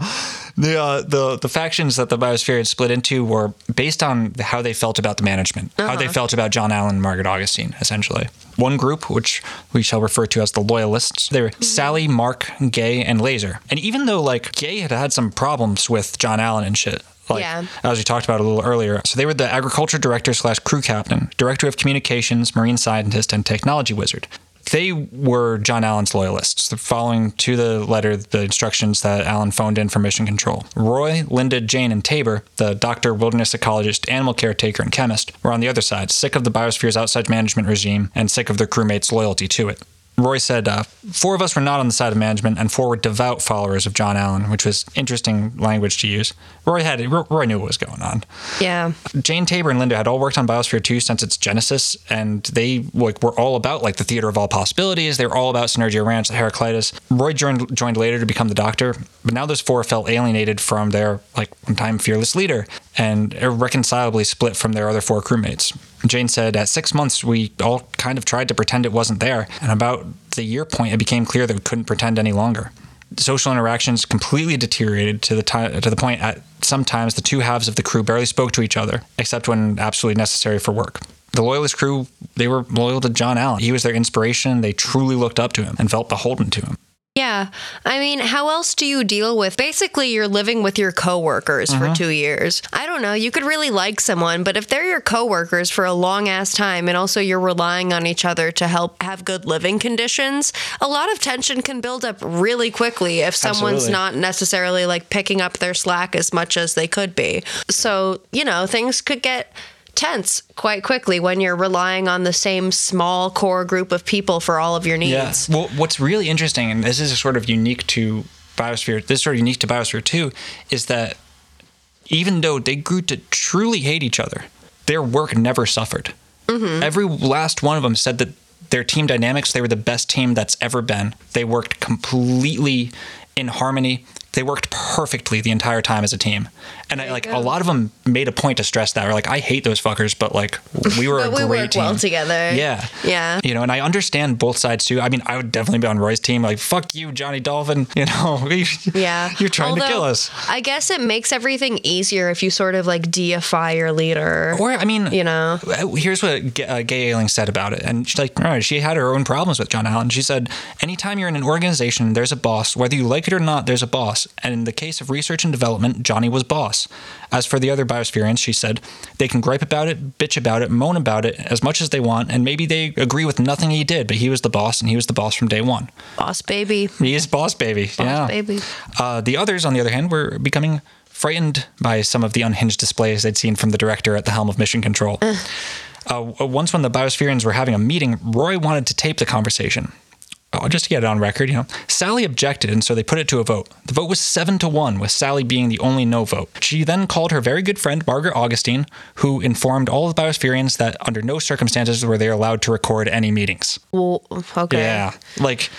the 0.58 0.78
uh, 0.80 1.02
the 1.02 1.38
the 1.38 1.50
factions 1.50 1.96
that 1.98 2.10
the 2.10 2.18
biosphere 2.18 2.58
had 2.58 2.68
split 2.68 2.92
into 2.92 3.26
were 3.26 3.54
based 3.74 4.02
on 4.02 4.34
how 4.40 4.62
they 4.62 4.74
felt 4.74 4.98
about 5.00 5.18
the 5.18 5.24
management, 5.24 5.72
how 5.78 5.86
Uh-huh. 5.86 5.96
they 5.98 6.08
felt 6.08 6.34
about 6.34 6.52
John 6.52 6.72
Allen 6.72 6.92
and 6.96 7.02
Margaret 7.02 7.28
Augustine, 7.28 7.76
essentially. 7.82 8.28
One 8.56 8.78
group, 8.78 9.10
which 9.10 9.44
we 9.74 9.82
shall 9.84 10.00
refer 10.02 10.26
to 10.28 10.42
as 10.42 10.52
the 10.54 10.62
Loyalists, 10.62 11.28
they 11.30 11.42
were 11.42 11.50
Mm-hmm. 11.50 11.64
Sally, 11.64 12.08
Mark, 12.08 12.50
Gay, 12.72 13.04
and 13.04 13.22
Laser. 13.22 13.60
And 13.70 13.80
even 13.80 14.06
though 14.06 14.22
like 14.22 14.54
Gay 14.56 14.80
had 14.80 14.92
had 14.92 15.12
some 15.14 15.30
problems 15.32 15.90
with 15.90 16.18
John 16.18 16.40
Allen 16.40 16.64
and 16.64 16.78
shit. 16.78 17.04
Like, 17.28 17.42
Yeah. 17.42 17.66
as 17.84 17.98
we 17.98 18.04
talked 18.04 18.26
about 18.26 18.40
a 18.40 18.44
little 18.44 18.62
earlier. 18.64 19.02
So 19.04 19.18
they 19.18 19.26
were 19.26 19.34
the 19.34 19.52
agriculture 19.52 19.98
director 19.98 20.32
slash 20.36 20.60
crew 20.60 20.82
captain, 20.82 21.32
director 21.38 21.68
of 21.68 21.76
communications, 21.76 22.56
marine 22.56 22.78
scientist, 22.78 23.34
and 23.34 23.44
technology 23.44 23.96
wizard. 23.96 24.28
They 24.76 24.92
were 24.92 25.58
John 25.60 25.86
Allen's 25.86 26.14
loyalists, 26.14 26.74
following 26.74 27.32
to 27.32 27.56
the 27.56 27.86
letter 27.86 28.18
the 28.18 28.42
instructions 28.42 29.04
that 29.04 29.26
Allen 29.26 29.52
phoned 29.52 29.78
in 29.78 29.88
for 29.88 30.00
mission 30.00 30.26
control. 30.26 30.66
Roy, 30.76 31.24
Linda, 31.30 31.62
Jayne, 31.62 31.94
and 31.94 32.04
Taber, 32.04 32.44
the 32.58 32.74
doctor, 32.74 33.14
wilderness 33.14 33.54
ecologist, 33.54 34.12
animal 34.12 34.34
caretaker, 34.34 34.84
and 34.84 34.92
chemist, 34.92 35.32
were 35.42 35.54
on 35.54 35.62
the 35.62 35.70
other 35.70 35.80
side, 35.80 36.12
sick 36.12 36.36
of 36.36 36.44
the 36.44 36.52
biosphere's 36.52 36.98
outside 36.98 37.30
management 37.30 37.70
regime 37.70 38.12
and 38.14 38.30
sick 38.30 38.50
of 38.50 38.58
their 38.58 38.68
crewmates' 38.68 39.14
loyalty 39.14 39.48
to 39.48 39.70
it. 39.70 39.82
Roy 40.18 40.38
said, 40.38 40.68
uh, 40.68 40.84
Four 41.12 41.36
of 41.36 41.42
us 41.42 41.56
were 41.56 41.62
not 41.62 41.80
on 41.80 41.88
the 41.88 41.94
side 41.94 42.12
of 42.12 42.18
management, 42.18 42.58
and 42.58 42.72
four 42.72 42.90
were 42.90 42.96
devout 42.96 43.42
followers 43.42 43.86
of 43.86 43.94
John 43.94 44.16
Allen, 44.18 44.50
which 44.50 44.66
was 44.66 44.86
interesting 44.96 45.56
language 45.58 46.00
to 46.02 46.08
use. 46.08 46.34
Roy 46.66 46.84
had 46.84 47.00
Roy 47.30 47.46
knew 47.46 47.60
what 47.60 47.68
was 47.68 47.78
going 47.78 48.02
on. 48.02 48.24
yeah. 48.60 48.94
Jayne 49.22 49.46
Taber 49.46 49.70
and 49.70 49.80
Linda 49.80 49.96
had 49.96 50.08
all 50.08 50.20
worked 50.20 50.38
on 50.38 50.48
Biosphere 50.48 50.84
2 50.84 51.00
since 51.00 51.22
its 51.22 51.38
genesis, 51.38 51.98
and 52.10 52.44
they 52.44 52.86
like 52.94 53.22
were 53.22 53.38
all 53.40 53.56
about 53.56 53.84
like 53.84 53.98
the 53.98 54.04
theater 54.04 54.30
of 54.30 54.38
all 54.38 54.48
possibilities. 54.48 55.18
They 55.18 55.28
were 55.28 55.36
all 55.36 55.50
about 55.50 55.68
Synergia 55.68 56.06
Ranch, 56.06 56.30
Heraclitus. 56.30 56.94
Roy 57.10 57.34
joined 57.34 57.76
joined 57.76 57.98
later 57.98 58.20
to 58.20 58.26
become 58.26 58.48
the 58.48 58.56
Doctor, 58.56 58.96
but 59.24 59.34
now 59.34 59.46
those 59.46 59.62
four 59.62 59.84
felt 59.84 60.10
alienated 60.10 60.60
from 60.62 60.92
their 60.92 61.20
like 61.36 61.50
one 61.68 61.76
time 61.76 62.00
fearless 62.00 62.36
leader 62.36 62.66
and 62.98 63.34
irreconcilably 63.34 64.24
split 64.24 64.56
from 64.56 64.74
their 64.74 64.90
other 64.90 65.02
four 65.02 65.22
crewmates. 65.22 65.78
Jayne 66.10 66.28
said, 66.28 66.56
"At 66.56 66.70
six 66.70 66.94
months, 66.94 67.24
we 67.24 67.52
all 67.62 67.88
kind 67.98 68.18
of 68.18 68.26
tried 68.26 68.48
to 68.48 68.56
pretend 68.56 68.86
it 68.86 68.92
wasn't 68.92 69.20
there, 69.20 69.48
and 69.62 69.72
about 69.72 70.06
the 70.36 70.44
year 70.44 70.66
point, 70.66 70.94
it 70.94 70.98
became 70.98 71.26
clear 71.26 71.48
that 71.48 71.54
we 71.54 71.62
couldn't 71.62 71.86
pretend 71.86 72.20
any 72.20 72.32
longer." 72.32 72.72
social 73.18 73.52
interactions 73.52 74.06
completely 74.06 74.58
deteriorated 74.58 75.22
to 75.22 75.36
the 75.36 75.44
time 75.44 75.80
to 75.80 75.90
the 75.90 75.96
point 75.96 76.22
at 76.22 76.42
sometimes 76.62 77.14
the 77.14 77.22
two 77.22 77.40
halves 77.40 77.68
of 77.68 77.76
the 77.76 77.84
crew 77.84 78.04
barely 78.04 78.26
spoke 78.26 78.52
to 78.52 78.62
each 78.62 78.76
other 78.76 79.04
except 79.18 79.48
when 79.48 79.80
absolutely 79.80 80.18
necessary 80.18 80.60
for 80.60 80.72
work. 80.72 81.00
The 81.32 81.44
loyalist 81.44 81.78
crew, 81.78 82.08
they 82.36 82.48
were 82.48 82.66
loyal 82.70 83.02
to 83.02 83.10
John 83.10 83.38
Allen. 83.38 83.60
He 83.60 83.72
was 83.72 83.84
their 83.84 83.94
inspiration. 83.94 84.62
They 84.62 84.74
truly 84.74 85.16
looked 85.16 85.40
up 85.40 85.54
to 85.54 85.64
him 85.64 85.76
and 85.78 85.92
felt 85.92 86.10
beholden 86.10 86.50
to 86.52 86.62
him. 86.62 86.78
Yeah. 87.16 87.48
I 87.86 88.00
mean, 88.00 88.20
how 88.20 88.50
else 88.50 88.76
do 88.76 88.86
you 88.86 89.06
deal 89.06 89.38
with 89.38 89.56
basically 89.56 90.10
you're 90.10 90.28
living 90.28 90.62
with 90.64 90.78
your 90.78 90.92
coworkers 90.92 91.70
Uh-huh. 91.70 91.88
for 91.92 91.96
2 91.96 92.10
years. 92.10 92.62
I 92.74 92.86
don't 92.86 93.02
know, 93.02 93.14
you 93.14 93.32
could 93.32 93.46
really 93.46 93.70
like 93.70 94.02
someone, 94.02 94.44
but 94.44 94.58
if 94.58 94.68
they're 94.68 94.86
your 94.86 95.00
coworkers 95.00 95.70
for 95.70 95.86
a 95.86 95.94
long 95.94 96.28
ass 96.28 96.52
time 96.54 96.90
and 96.90 96.98
also 96.98 97.22
you're 97.22 97.40
relying 97.40 97.94
on 97.94 98.06
each 98.06 98.26
other 98.26 98.52
to 98.52 98.68
help 98.68 99.02
have 99.02 99.24
good 99.24 99.46
living 99.46 99.80
conditions, 99.80 100.52
a 100.82 100.90
lot 100.90 101.10
of 101.10 101.20
tension 101.20 101.62
can 101.62 101.80
build 101.80 102.04
up 102.04 102.18
really 102.22 102.70
quickly 102.70 103.22
if 103.22 103.34
someone's 103.34 103.88
Absolutely. 103.88 103.94
not 103.94 104.16
necessarily 104.16 104.86
like 104.86 105.10
picking 105.10 105.40
up 105.40 105.60
their 105.60 105.74
slack 105.74 106.18
as 106.18 106.34
much 106.34 106.58
as 106.58 106.74
they 106.74 106.88
could 106.88 107.16
be. 107.16 107.44
So, 107.70 108.20
you 108.34 108.44
know, 108.44 108.68
things 108.68 109.00
could 109.00 109.22
get 109.22 109.54
tense 109.96 110.42
quite 110.56 110.84
quickly 110.84 111.20
when 111.20 111.42
you're 111.42 111.56
relying 111.56 112.08
on 112.08 112.24
the 112.24 112.34
same 112.34 112.72
small 112.72 113.32
core 113.32 113.66
group 113.66 113.92
of 113.92 114.06
people 114.06 114.40
for 114.40 114.60
all 114.60 114.76
of 114.76 114.86
your 114.86 114.98
needs. 114.98 115.50
Yeah. 115.50 115.56
Well, 115.56 115.68
what's 115.76 116.00
really 116.00 116.30
interesting, 116.30 116.70
and 116.72 116.84
this 116.84 117.00
is 117.00 117.18
sort 117.20 117.38
of 117.38 117.50
unique 117.50 117.86
to 117.88 118.26
Biosphere, 118.58 119.06
this 119.06 119.20
is 119.20 119.24
sort 119.24 119.36
of 119.36 119.40
unique 119.40 119.60
to 119.60 119.68
Biosphere 119.68 120.04
2, 120.04 120.32
is 120.70 120.86
that 120.86 121.18
even 122.08 122.42
though 122.42 122.60
they 122.60 122.76
grew 122.76 123.02
to 123.02 123.18
truly 123.32 123.80
hate 123.80 124.04
each 124.04 124.20
other, 124.20 124.46
their 124.86 125.02
work 125.02 125.36
never 125.36 125.66
suffered. 125.66 126.14
Mm-hmm. 126.48 126.84
Every 126.84 127.06
last 127.06 127.64
one 127.64 127.78
of 127.78 127.84
them 127.84 127.96
said 127.96 128.18
that 128.20 128.30
their 128.70 128.84
team 128.84 129.08
dynamics, 129.08 129.52
they 129.52 129.62
were 129.62 129.68
the 129.68 129.76
best 129.76 130.10
team 130.10 130.34
that's 130.34 130.58
ever 130.62 130.82
been. 130.82 131.16
They 131.34 131.44
worked 131.44 131.80
completely 131.80 132.92
in 133.36 133.48
harmony, 133.48 134.06
they 134.34 134.44
worked 134.44 134.70
perfectly 134.70 135.42
the 135.42 135.52
entire 135.52 135.82
time 135.82 136.04
as 136.04 136.14
a 136.14 136.18
team. 136.18 136.50
And 136.90 137.02
I, 137.02 137.12
like 137.12 137.28
a 137.28 137.40
lot 137.40 137.62
of 137.62 137.68
them 137.68 137.92
made 138.06 138.28
a 138.28 138.32
point 138.32 138.58
to 138.58 138.64
stress 138.64 138.94
that. 138.94 139.08
We're 139.08 139.14
like, 139.14 139.28
I 139.28 139.40
hate 139.40 139.64
those 139.64 139.82
fuckers, 139.82 140.18
but 140.18 140.36
like 140.36 140.60
we 141.00 141.08
were 141.08 141.20
a 141.26 141.30
we 141.30 141.44
great 141.46 141.72
team. 141.72 141.84
well 141.84 141.96
together. 141.96 142.52
Yeah. 142.54 142.88
Yeah. 143.04 143.40
You 143.44 143.54
know, 143.54 143.64
and 143.64 143.72
I 143.72 143.80
understand 143.80 144.38
both 144.40 144.58
sides 144.58 144.86
too. 144.86 145.02
I 145.02 145.10
mean, 145.10 145.22
I 145.26 145.38
would 145.38 145.52
definitely 145.52 145.80
be 145.80 145.88
on 145.88 145.98
Roy's 146.00 146.20
team. 146.20 146.42
Like, 146.44 146.60
fuck 146.60 146.94
you, 146.94 147.12
Johnny 147.12 147.40
Dolphin. 147.40 147.88
You 147.96 148.06
know, 148.06 148.48
Yeah. 148.94 149.32
you're 149.40 149.50
trying 149.50 149.76
to 149.76 149.82
kill 149.82 149.98
Although, 150.02 150.10
us. 150.12 150.30
I 150.50 150.60
guess 150.60 150.92
it 150.92 151.02
makes 151.02 151.32
everything 151.32 151.80
easier 151.84 152.30
if 152.30 152.44
you 152.44 152.50
sort 152.52 152.76
of 152.76 152.86
like 152.86 153.10
deify 153.10 153.72
your 153.72 153.92
leader. 153.92 154.56
Or, 154.60 154.72
I 154.74 154.86
mean, 154.86 155.12
You 155.12 155.24
know? 155.24 155.60
here's 155.96 156.22
what 156.22 156.54
G- 156.54 156.64
uh, 156.66 156.82
Gaie 156.84 157.14
Alling 157.14 157.30
said 157.30 157.48
about 157.50 157.74
it. 157.74 157.82
And 157.82 158.08
she's 158.08 158.20
like, 158.20 158.38
right, 158.40 158.64
she 158.64 158.82
had 158.82 158.98
her 158.98 159.16
own 159.16 159.24
problems 159.24 159.60
with 159.60 159.70
John 159.70 159.88
Allen. 159.88 160.10
She 160.10 160.22
said, 160.22 160.50
anytime 160.82 161.18
you're 161.20 161.30
in 161.30 161.36
an 161.36 161.44
organization, 161.44 162.14
there's 162.14 162.32
a 162.32 162.36
boss. 162.36 162.76
Whether 162.76 162.96
you 162.96 163.08
like 163.08 163.28
it 163.28 163.34
or 163.34 163.40
not, 163.40 163.66
there's 163.66 163.82
a 163.84 163.88
boss. 163.88 164.28
And 164.44 164.54
in 164.54 164.64
the 164.66 164.72
case 164.74 165.00
of 165.02 165.10
research 165.10 165.44
and 165.46 165.52
development, 165.54 166.04
Johnny 166.04 166.28
was 166.30 166.44
boss. 166.44 166.75
As 167.32 167.46
for 167.46 167.60
the 167.60 167.70
other 167.70 167.86
biospherians, 167.86 168.38
she 168.40 168.54
said, 168.54 168.80
they 169.18 169.28
can 169.28 169.42
gripe 169.42 169.62
about 169.62 169.88
it, 169.88 170.18
bitch 170.18 170.38
about 170.38 170.62
it, 170.62 170.72
moan 170.72 170.96
about 170.96 171.26
it 171.26 171.36
as 171.40 171.62
much 171.64 171.82
as 171.82 171.90
they 171.90 172.00
want, 172.00 172.32
and 172.32 172.44
maybe 172.46 172.66
they 172.66 172.94
agree 172.98 173.26
with 173.26 173.40
nothing 173.40 173.72
he 173.72 173.84
did, 173.84 174.08
but 174.08 174.18
he 174.18 174.30
was 174.30 174.42
the 174.42 174.50
boss, 174.50 174.80
and 174.80 174.90
he 174.90 174.96
was 174.96 175.08
the 175.08 175.14
boss 175.14 175.36
from 175.36 175.48
day 175.48 175.62
one. 175.62 175.90
Boss 176.18 176.42
baby. 176.42 176.88
He 177.00 177.14
is 177.16 177.28
boss 177.28 177.54
baby. 177.54 177.90
yeah. 178.00 178.28
baby. 178.28 178.60
Uh, 179.00 179.22
the 179.22 179.36
others, 179.38 179.66
on 179.66 179.74
the 179.74 179.82
other 179.82 179.90
hand, 179.90 180.12
were 180.12 180.38
becoming 180.40 180.82
frightened 181.06 181.66
by 181.82 182.02
some 182.02 182.24
of 182.24 182.34
the 182.34 182.42
unhinged 182.42 182.80
displays 182.80 183.24
they'd 183.24 183.38
seen 183.38 183.56
from 183.56 183.72
the 183.72 183.78
director 183.78 184.16
at 184.16 184.26
the 184.26 184.32
helm 184.32 184.50
of 184.50 184.60
Mission 184.60 184.82
Control. 184.82 185.18
Uh, 186.08 186.34
once, 186.40 186.72
when 186.72 186.84
the 186.84 186.92
Biospherians 186.92 187.44
were 187.44 187.54
having 187.54 187.74
a 187.74 187.80
meeting, 187.80 188.20
Roy 188.24 188.60
wanted 188.60 188.86
to 188.88 188.96
tape 188.96 189.18
the 189.18 189.26
conversation. 189.26 189.92
Oh, 190.62 190.68
just 190.68 190.86
to 190.86 190.90
get 190.90 191.04
it 191.04 191.06
on 191.06 191.20
record, 191.20 191.50
you 191.50 191.56
know. 191.56 191.66
Sally 191.88 192.24
objected, 192.24 192.70
and 192.70 192.84
so 192.84 192.96
they 192.96 193.04
put 193.04 193.20
it 193.20 193.28
to 193.30 193.40
a 193.40 193.44
vote. 193.44 193.70
The 193.86 193.94
vote 193.94 194.10
was 194.10 194.20
seven 194.20 194.58
to 194.60 194.68
one, 194.70 195.00
with 195.00 195.12
Sally 195.12 195.44
being 195.44 195.70
the 195.70 195.80
only 195.80 196.06
no 196.06 196.26
vote. 196.26 196.50
She 196.62 196.84
then 196.84 197.08
called 197.08 197.32
her 197.32 197.42
very 197.42 197.62
good 197.62 197.80
friend 197.80 198.06
Margaret 198.06 198.36
Augustine, 198.36 198.86
who 199.16 199.42
informed 199.42 199.90
all 199.90 200.08
the 200.08 200.14
Biospherians 200.22 200.78
that 200.78 200.96
under 201.06 201.22
no 201.22 201.40
circumstances 201.40 202.06
were 202.06 202.18
they 202.18 202.30
allowed 202.30 202.62
to 202.64 202.72
record 202.72 203.08
any 203.08 203.32
meetings. 203.32 203.80
Well, 203.92 204.24
okay. 204.58 204.78
Yeah, 204.78 205.14
like 205.40 205.70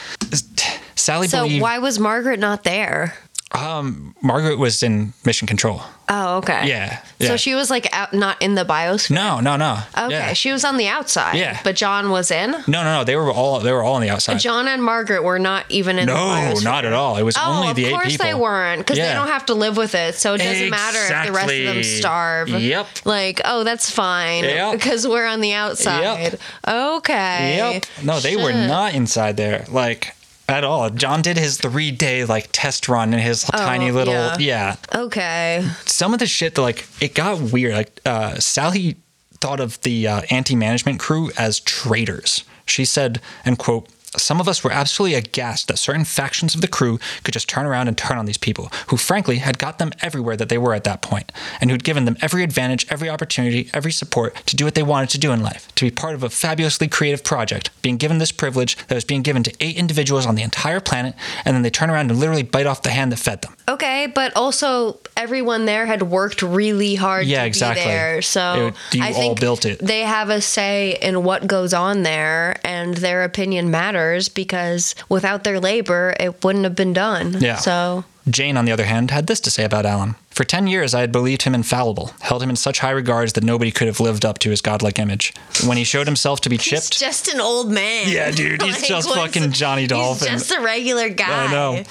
Sally 0.95 1.29
So 1.29 1.43
believed 1.45 1.63
why 1.63 1.79
was 1.79 1.99
Margaret 1.99 2.39
not 2.41 2.65
there? 2.65 3.15
Um, 3.53 4.15
Margaret 4.21 4.59
was 4.59 4.83
in 4.83 5.13
Mission 5.25 5.47
Control. 5.47 5.81
Oh, 6.09 6.37
okay. 6.39 6.69
Yeah, 6.69 7.01
yeah. 7.19 7.29
So 7.29 7.37
she 7.37 7.55
was 7.55 7.71
like 7.71 7.89
out, 7.93 8.13
not 8.13 8.41
in 8.43 8.55
the 8.55 8.65
biosphere. 8.65 9.13
No, 9.13 9.41
no, 9.41 9.57
no. 9.57 9.79
Okay, 9.97 10.11
Yeah. 10.11 10.33
she 10.35 10.53
was 10.53 10.65
on 10.65 10.77
the 10.77 10.89
outside. 10.89 11.37
Yeah. 11.37 11.59
But 11.65 11.75
John 11.77 12.11
was 12.11 12.31
in. 12.31 12.51
No, 12.53 12.61
no, 12.67 12.85
no. 12.85 13.05
They 13.05 13.17
were 13.17 13.31
all 13.31 13.61
they 13.61 13.73
were 13.73 13.83
all 13.83 13.95
on 13.95 14.03
the 14.03 14.11
outside. 14.11 14.39
John 14.41 14.69
and 14.69 14.83
Margaret 14.83 15.23
were 15.25 15.39
not 15.39 15.65
even 15.69 15.99
in 15.99 16.07
the 16.07 16.15
no, 16.15 16.55
not 16.63 16.85
at 16.85 16.93
all. 16.93 17.17
It 17.17 17.23
was 17.23 17.37
Oh, 17.39 17.61
only 17.63 17.73
the 17.73 17.83
eight 17.83 17.85
people. 17.87 17.97
Of 17.99 18.03
course 18.03 18.17
they 18.19 18.35
weren't, 18.35 18.81
because 18.81 18.99
Yeah. 18.99 19.09
they 19.09 19.15
don't 19.15 19.29
have 19.29 19.47
to 19.47 19.55
live 19.55 19.77
with 19.77 19.95
it, 19.95 20.17
so 20.17 20.35
it 20.35 20.39
doesn't 20.39 20.71
matter 20.71 20.99
if 20.99 21.27
the 21.27 21.33
rest 21.33 21.53
of 21.53 21.65
them 21.75 21.83
starve. 21.85 22.49
Yep. 22.49 22.87
Like, 23.05 23.41
oh, 23.45 23.65
that's 23.65 23.91
fine, 23.91 24.45
Yep. 24.45 24.73
because 24.75 25.07
we're 25.09 25.27
on 25.27 25.41
the 25.41 25.55
outside. 25.55 26.39
Okay. 26.67 27.57
Yep. 27.57 27.87
No, 28.05 28.21
they 28.21 28.37
were 28.37 28.53
not 28.53 28.95
inside 28.95 29.37
there. 29.37 29.65
Like 29.69 30.15
at 30.49 30.65
all. 30.65 30.91
John 30.91 31.23
did 31.23 31.37
his 31.37 31.59
three 31.59 31.91
day 31.91 32.25
like 32.25 32.49
test 32.53 32.89
run 32.89 33.13
in 33.13 33.19
his 33.21 33.43
tiny 33.45 33.91
little 33.91 34.15
Oh, 34.15 34.35
yeah. 34.39 34.77
yeah. 34.93 35.01
Okay. 35.03 35.69
Some 35.87 36.13
of 36.13 36.21
the 36.21 36.27
shit 36.27 36.55
that 36.55 36.63
like 36.63 36.87
it 37.01 37.15
got 37.15 37.41
weird. 37.41 37.75
Like 37.75 38.01
uh 38.07 38.37
Sally 38.39 38.97
thought 39.41 39.61
of 39.61 39.79
the 39.83 40.09
uh, 40.09 40.23
anti-management 40.31 40.99
crew 40.99 41.31
as 41.37 41.61
traitors. 41.61 42.43
She 42.65 42.87
said, 42.87 43.21
and 43.45 43.59
quote, 43.59 43.87
some 44.17 44.41
of 44.41 44.49
us 44.49 44.63
were 44.63 44.71
absolutely 44.71 45.17
aghast 45.17 45.69
that 45.69 45.79
certain 45.79 46.05
factions 46.05 46.55
of 46.55 46.61
the 46.61 46.69
crew 46.69 46.99
could 47.25 47.35
just 47.35 47.49
turn 47.49 47.67
around 47.67 47.89
and 47.89 47.99
turn 47.99 48.19
on 48.19 48.27
these 48.27 48.39
people, 48.39 48.71
who 48.89 48.97
frankly 48.97 49.37
had 49.39 49.59
got 49.59 49.79
them 49.79 49.93
everywhere 50.01 50.37
that 50.37 50.49
they 50.49 50.59
were 50.59 50.75
at 50.75 50.85
that 50.85 51.03
point, 51.03 51.33
and 51.61 51.71
who'd 51.71 51.85
given 51.85 52.05
them 52.05 52.17
every 52.21 52.43
advantage, 52.43 52.87
every 52.91 53.09
opportunity, 53.09 53.71
every 53.75 53.93
support 53.93 54.35
to 54.47 54.57
do 54.57 54.65
what 54.65 54.75
they 54.75 54.83
wanted 54.83 55.09
to 55.11 55.19
do 55.19 55.33
in 55.33 55.43
life, 55.43 55.73
to 55.75 55.85
be 55.85 55.91
part 55.91 56.15
of 56.15 56.23
a 56.23 56.31
fabulously 56.31 56.89
creative 56.89 57.25
project, 57.25 57.71
being 57.83 57.97
given 57.97 58.19
this 58.19 58.33
privilege 58.33 58.77
that 58.89 58.95
was 58.95 59.05
being 59.05 59.23
given 59.23 59.43
to 59.43 59.55
eight 59.61 59.77
individuals 59.77 60.27
on 60.27 60.35
the 60.35 60.43
entire 60.43 60.81
planet, 60.81 61.15
and 61.45 61.55
then 61.55 61.63
they 61.63 61.71
turn 61.71 61.91
around 61.91 62.11
and 62.11 62.19
literally 62.21 62.43
bite 62.43 62.67
off 62.67 62.83
the 62.83 62.91
hand 62.91 63.13
that 63.13 63.19
fed 63.19 63.43
them. 63.43 63.55
Okay, 63.69 64.11
but 64.15 64.35
also 64.37 64.99
everyone 65.17 65.65
there 65.65 65.87
had 65.87 66.03
worked 66.03 66.43
really 66.43 66.95
hard 66.95 67.27
Yeah, 67.27 67.41
to 67.43 67.47
exactly. 67.47 67.83
be 67.85 67.89
there. 67.89 68.23
So 68.23 68.73
It- 68.91 68.97
you 68.97 69.05
I 69.05 69.09
all 69.09 69.15
think 69.15 69.41
built 69.41 69.65
it. 69.65 69.79
They 69.85 70.01
have 70.01 70.29
a 70.31 70.41
say 70.41 70.99
in 71.01 71.23
what 71.25 71.47
goes 71.47 71.73
on 71.75 72.03
there, 72.03 72.59
and 72.65 72.97
their 72.97 73.25
opinion 73.25 73.71
matters 73.71 74.29
because 74.29 74.95
without 75.09 75.45
their 75.45 75.59
labor, 75.61 76.15
it 76.21 76.43
wouldn't 76.45 76.65
have 76.65 76.77
been 76.77 76.93
done. 76.93 77.37
Yeah. 77.41 77.57
So 77.57 78.05
Jayne, 78.29 78.57
on 78.57 78.65
the 78.65 78.73
other 78.73 78.85
hand, 78.87 79.13
had 79.13 79.29
this 79.29 79.39
to 79.41 79.51
say 79.53 79.63
about 79.63 79.87
Allen. 79.87 80.17
For 80.31 80.43
10 80.43 80.67
years, 80.67 80.95
I 80.95 81.01
had 81.01 81.13
believed 81.13 81.43
him 81.43 81.55
infallible, 81.55 82.11
held 82.21 82.43
him 82.43 82.51
in 82.51 82.57
such 82.57 82.81
high 82.81 82.91
regards 82.91 83.35
that 83.35 83.45
nobody 83.45 83.71
could 83.71 83.87
have 83.87 84.01
lived 84.01 84.25
up 84.25 84.39
to 84.41 84.51
his 84.51 84.61
godlike 84.61 84.99
image. 84.99 85.33
When 85.65 85.77
he 85.79 85.85
showed 85.85 86.09
himself 86.09 86.41
to 86.43 86.49
be 86.51 86.57
he's 86.57 86.65
chipped. 86.67 86.99
just 86.99 87.29
an 87.33 87.41
old 87.41 87.71
man. 87.71 88.09
Yeah, 88.09 88.33
dude, 88.33 88.63
he's 88.63 88.83
just 88.89 89.09
fucking 89.09 89.53
Johnny 89.53 89.87
Dolphin. 89.87 90.29
He's 90.33 90.49
just 90.49 90.59
a 90.59 90.61
regular 90.61 91.09
guy. 91.09 91.45
I 91.47 91.53
know. 91.53 91.85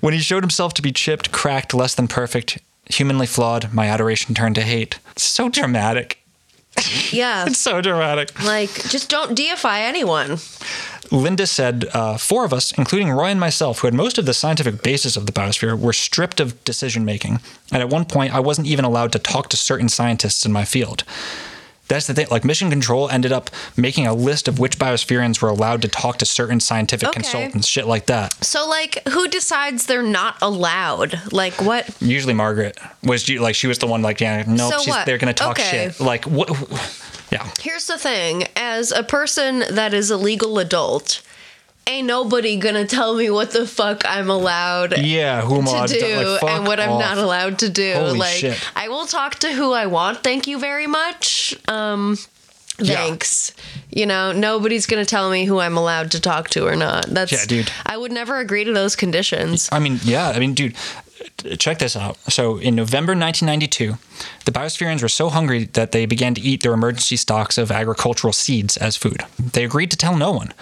When 0.00 0.14
he 0.14 0.20
showed 0.20 0.42
himself 0.42 0.72
to 0.74 0.82
be 0.82 0.92
chipped, 0.92 1.30
cracked, 1.30 1.74
less 1.74 1.94
than 1.94 2.08
perfect, 2.08 2.58
humanly 2.86 3.26
flawed, 3.26 3.72
my 3.72 3.86
adoration 3.88 4.34
turned 4.34 4.54
to 4.56 4.62
hate. 4.62 4.98
It's 5.12 5.22
so 5.22 5.48
dramatic. 5.48 6.18
Yeah. 7.10 7.44
It's 7.46 7.58
so 7.58 7.80
dramatic. 7.80 8.42
Like, 8.42 8.70
just 8.88 9.10
don't 9.10 9.34
deify 9.34 9.80
anyone. 9.80 10.38
Linda 11.10 11.46
said 11.46 11.84
uh, 11.92 12.16
four 12.16 12.44
of 12.46 12.54
us, 12.54 12.72
including 12.78 13.10
Roy 13.10 13.26
and 13.26 13.38
myself, 13.38 13.80
who 13.80 13.86
had 13.86 13.94
most 13.94 14.16
of 14.16 14.24
the 14.24 14.32
scientific 14.32 14.82
basis 14.82 15.14
of 15.16 15.26
the 15.26 15.32
biosphere, 15.32 15.78
were 15.78 15.92
stripped 15.92 16.40
of 16.40 16.62
decision 16.64 17.04
making. 17.04 17.40
And 17.70 17.82
at 17.82 17.90
one 17.90 18.06
point, 18.06 18.32
I 18.34 18.40
wasn't 18.40 18.66
even 18.66 18.86
allowed 18.86 19.12
to 19.12 19.18
talk 19.18 19.48
to 19.50 19.56
certain 19.58 19.90
scientists 19.90 20.46
in 20.46 20.52
my 20.52 20.64
field. 20.64 21.04
That's 21.92 22.06
the 22.06 22.14
thing. 22.14 22.26
Like 22.30 22.42
Mission 22.42 22.70
Control 22.70 23.10
ended 23.10 23.32
up 23.32 23.50
making 23.76 24.06
a 24.06 24.14
list 24.14 24.48
of 24.48 24.58
which 24.58 24.78
biospherians 24.78 25.42
were 25.42 25.50
allowed 25.50 25.82
to 25.82 25.88
talk 25.88 26.16
to 26.18 26.24
certain 26.24 26.58
scientific 26.58 27.08
Okay. 27.10 27.20
consultants, 27.20 27.68
shit 27.68 27.86
like 27.86 28.06
that. 28.06 28.32
So, 28.42 28.66
like, 28.66 29.06
who 29.08 29.28
decides 29.28 29.84
they're 29.84 30.02
not 30.02 30.36
allowed? 30.40 31.20
Like, 31.32 31.60
what? 31.60 31.94
Usually 32.00 32.32
Margaret 32.32 32.78
was 33.02 33.28
like 33.28 33.54
she 33.54 33.66
was 33.66 33.78
the 33.78 33.86
one 33.86 34.00
like 34.00 34.20
yeah 34.22 34.44
no 34.46 34.70
So 34.70 34.92
they're 35.04 35.18
gonna 35.18 35.34
talk 35.34 35.58
Okay. 35.58 35.90
shit 35.90 36.00
like 36.00 36.24
what 36.24 36.48
yeah 37.30 37.46
Here's 37.60 37.86
the 37.86 37.98
thing 37.98 38.44
as 38.56 38.90
a 38.90 39.02
person 39.02 39.64
that 39.70 39.92
is 39.92 40.10
a 40.10 40.16
legal 40.16 40.58
adult, 40.58 41.20
ain't 41.86 42.06
nobody 42.06 42.56
gonna 42.56 42.86
tell 42.86 43.14
me 43.16 43.30
what 43.30 43.50
the 43.50 43.66
fuck 43.66 44.02
I'm 44.04 44.30
allowed 44.30 44.98
yeah 44.98 45.42
who 45.42 45.56
am 45.58 45.68
I 45.68 45.86
to 45.86 45.98
do 45.98 46.38
like, 46.42 46.42
and 46.44 46.66
what 46.66 46.80
I'm 46.80 46.98
not 46.98 47.18
allowed 47.18 47.58
to 47.60 47.68
do. 47.68 47.94
Holy 47.94 48.18
like 48.18 48.34
shit. 48.36 48.58
I 48.76 48.88
will 48.88 49.06
talk 49.06 49.36
to 49.36 49.52
who 49.52 49.72
I 49.72 49.86
want. 49.86 50.22
Thank 50.22 50.46
you 50.46 50.58
very 50.58 50.86
much. 50.86 51.54
Um 51.68 52.18
Yeah. 52.78 52.96
thanks. 52.96 53.52
You 53.90 54.06
know, 54.06 54.32
nobody's 54.32 54.86
gonna 54.86 55.04
tell 55.04 55.30
me 55.30 55.44
who 55.44 55.58
I'm 55.60 55.76
allowed 55.76 56.10
to 56.12 56.20
talk 56.20 56.48
to 56.50 56.66
or 56.66 56.76
not. 56.76 57.06
That's 57.06 57.32
Yeah, 57.32 57.44
dude. 57.46 57.70
I 57.84 57.96
would 57.96 58.12
never 58.12 58.38
agree 58.38 58.64
to 58.64 58.72
those 58.72 58.96
conditions. 58.96 59.68
I 59.72 59.78
mean, 59.78 60.00
yeah. 60.04 60.28
I 60.30 60.38
mean, 60.38 60.54
dude, 60.54 60.74
check 61.58 61.78
this 61.78 61.96
out. 61.96 62.16
So, 62.30 62.58
in 62.58 62.74
November 62.74 63.12
1992, 63.12 63.98
the 64.44 64.52
biospherians 64.52 65.02
were 65.02 65.08
so 65.08 65.28
hungry 65.28 65.64
that 65.74 65.92
they 65.92 66.06
began 66.06 66.34
to 66.34 66.40
eat 66.40 66.62
their 66.62 66.72
emergency 66.72 67.16
stocks 67.16 67.58
of 67.58 67.70
agricultural 67.70 68.32
seeds 68.32 68.76
as 68.76 68.96
food. 68.96 69.24
They 69.38 69.64
agreed 69.64 69.90
to 69.90 69.96
tell 69.96 70.16
no 70.16 70.32
one. 70.32 70.52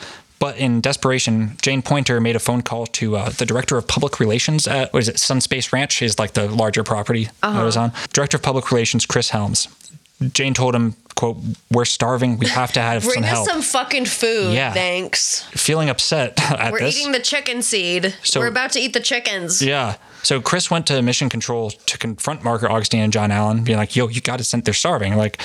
But 0.41 0.57
in 0.57 0.81
desperation, 0.81 1.57
Jayne 1.63 1.83
Poynter 1.83 2.21
made 2.21 2.35
a 2.35 2.39
phone 2.41 2.63
call 2.63 2.87
to 2.87 3.17
uh, 3.17 3.29
the 3.29 3.45
director 3.47 3.77
of 3.77 3.87
public 3.87 4.19
relations 4.19 4.67
at, 4.67 4.93
what 4.93 5.01
is 5.03 5.09
it, 5.09 5.17
Sunspace 5.17 5.71
Ranch, 5.73 6.01
is 6.03 6.19
like 6.19 6.33
the 6.33 6.49
larger 6.49 6.83
property 6.83 7.29
I 7.43 7.63
was 7.63 7.77
on. 7.77 7.93
Director 8.15 8.39
of 8.39 8.43
public 8.43 8.73
relations, 8.73 9.05
Chris 9.07 9.31
Helms. 9.31 9.69
Jayne 10.33 10.55
told 10.55 10.75
him, 10.75 10.95
quote, 11.15 11.37
we're 11.71 11.85
starving. 11.85 12.39
We 12.39 12.47
have 12.47 12.73
to 12.73 12.81
have 12.81 13.03
Bring 13.05 13.15
some 13.17 13.25
us 13.25 13.29
help. 13.31 13.49
some 13.49 13.63
fucking 13.63 14.07
food, 14.07 14.55
Yeah. 14.55 14.73
thanks. 14.73 15.43
Feeling 15.53 15.91
upset 15.91 16.41
at 16.51 16.73
We're 16.73 16.81
this. 16.81 16.99
eating 16.99 17.13
the 17.13 17.21
chicken 17.21 17.61
seed. 17.63 18.15
So- 18.23 18.41
We're 18.41 18.47
about 18.49 18.73
to 18.73 18.81
eat 18.81 18.95
the 18.95 19.01
chickens. 19.01 19.61
Yeah. 19.63 19.97
So 20.23 20.41
Chris 20.41 20.71
went 20.71 20.87
to 20.89 21.01
Mission 21.03 21.29
Control 21.29 21.71
to 21.71 21.99
confront 21.99 22.43
Margaret 22.45 22.71
Augustine 22.73 23.01
and 23.03 23.13
John 23.13 23.31
Allen, 23.31 23.65
being 23.65 23.79
like, 23.79 23.97
"Yo, 23.97 24.09
you 24.09 24.21
got 24.21 24.37
to 24.37 24.45
send. 24.45 24.67
They're 24.67 24.75
starving." 24.75 25.17
Like, 25.17 25.41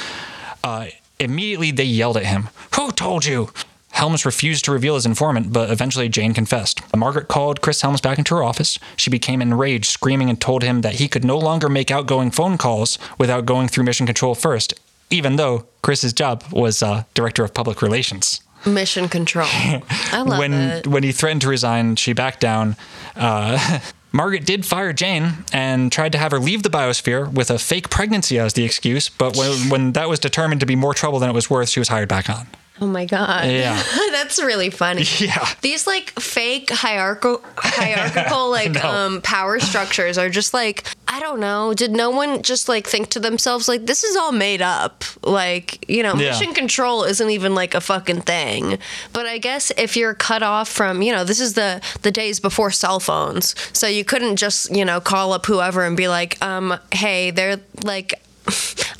uh, 0.66 0.88
immediately 1.18 1.72
they 1.72 1.86
yelled 1.86 2.18
at 2.18 2.26
him, 2.26 2.50
"Who 2.76 2.92
told 2.92 3.24
you?" 3.24 3.52
Helms 3.96 4.26
refused 4.26 4.66
to 4.66 4.74
reveal 4.74 4.96
his 4.96 5.06
informant, 5.06 5.54
but 5.54 5.72
eventually 5.72 6.10
Jayne 6.10 6.34
confessed. 6.34 6.82
Margaret 6.94 7.30
called 7.30 7.62
Chris 7.62 7.82
Helms 7.82 8.02
back 8.02 8.18
into 8.18 8.36
her 8.36 8.44
office. 8.44 8.78
She 8.98 9.10
became 9.10 9.42
enraged, 9.42 9.86
screaming 9.86 10.30
and 10.30 10.40
told 10.40 10.64
him 10.64 10.82
that 10.82 10.96
he 10.96 11.08
could 11.08 11.24
no 11.24 11.38
longer 11.38 11.70
make 11.70 11.90
outgoing 11.90 12.30
phone 12.30 12.58
calls 12.58 13.00
without 13.18 13.46
going 13.46 13.70
through 13.70 13.86
Mission 13.86 14.06
Control 14.06 14.36
first, 14.36 14.74
even 15.10 15.38
though 15.38 15.66
Chris's 15.82 16.12
job 16.12 16.44
was 16.52 16.84
uh, 16.84 17.04
director 17.14 17.46
of 17.46 17.54
public 17.54 17.82
relations 17.82 18.42
Mission 18.66 19.08
control. 19.08 19.48
I 19.52 20.24
love 20.26 20.40
when 20.40 20.54
it. 20.54 20.88
when 20.88 21.04
he 21.04 21.12
threatened 21.12 21.42
to 21.44 21.48
resign, 21.48 21.96
she 21.96 22.14
backed 22.14 22.42
down. 22.42 22.76
Uh, 23.16 23.80
Margaret 24.12 24.46
did 24.46 24.66
fire 24.66 24.92
Jayne 24.92 25.46
and 25.54 25.92
tried 25.92 26.12
to 26.14 26.18
have 26.18 26.32
her 26.32 26.40
leave 26.40 26.64
the 26.64 26.70
biosphere 26.70 27.32
with 27.32 27.50
a 27.50 27.60
fake 27.60 27.90
pregnancy 27.90 28.40
as 28.40 28.54
the 28.54 28.64
excuse. 28.66 29.08
But 29.08 29.38
when 29.38 29.70
when 29.70 29.92
that 29.94 30.10
was 30.10 30.20
determined 30.20 30.62
to 30.62 30.66
be 30.66 30.76
more 30.76 30.94
trouble 30.94 31.20
than 31.20 31.30
it 31.30 31.34
was 31.34 31.50
worth, 31.50 31.70
she 31.70 31.80
was 31.80 31.90
hired 31.90 32.10
back 32.10 32.30
on. 32.30 32.48
Oh 32.82 32.88
my 32.88 33.06
god. 33.06 33.50
Yeah. 33.50 33.82
That's 34.12 34.42
really 34.42 34.70
funny. 34.70 35.04
Yeah. 35.20 35.48
These 35.62 35.88
like 35.88 36.10
fake 36.20 36.70
hierarchical 36.72 37.42
hierarchical 37.58 38.52
like 38.52 38.72
know. 38.74 38.82
um 38.90 39.22
power 39.22 39.60
structures 39.62 40.18
are 40.18 40.30
just 40.30 40.54
like 40.54 40.84
I 41.08 41.22
don't 41.22 41.40
know. 41.40 41.74
Did 41.74 41.92
no 41.92 42.10
one 42.10 42.42
just 42.44 42.68
like 42.68 42.86
think 42.86 43.10
to 43.12 43.20
themselves 43.22 43.70
like 43.70 43.86
this 43.86 44.04
is 44.04 44.18
all 44.18 44.34
made 44.34 44.62
up? 44.62 45.06
Like, 45.24 45.90
you 45.90 46.04
know, 46.04 46.16
Yeah. 46.16 46.32
mission 46.32 46.54
control 46.54 47.04
isn't 47.06 47.30
even 47.30 47.56
like 47.56 47.74
a 47.76 47.80
fucking 47.82 48.22
thing. 48.22 48.78
But 49.14 49.26
I 49.26 49.38
guess 49.38 49.72
if 49.78 49.96
you're 49.96 50.14
cut 50.14 50.44
off 50.44 50.68
from, 50.68 51.02
you 51.02 51.14
know, 51.14 51.24
this 51.24 51.40
is 51.40 51.54
the 51.54 51.82
the 52.02 52.12
days 52.12 52.42
before 52.42 52.72
cell 52.72 53.00
phones. 53.00 53.56
So 53.72 53.88
you 53.88 54.04
couldn't 54.04 54.36
just, 54.36 54.76
you 54.76 54.84
know, 54.84 55.00
call 55.00 55.32
up 55.32 55.46
whoever 55.46 55.86
and 55.86 55.96
be 55.96 56.10
like, 56.10 56.44
um, 56.44 56.78
hey, 56.92 57.32
they're 57.32 57.62
like 57.84 58.16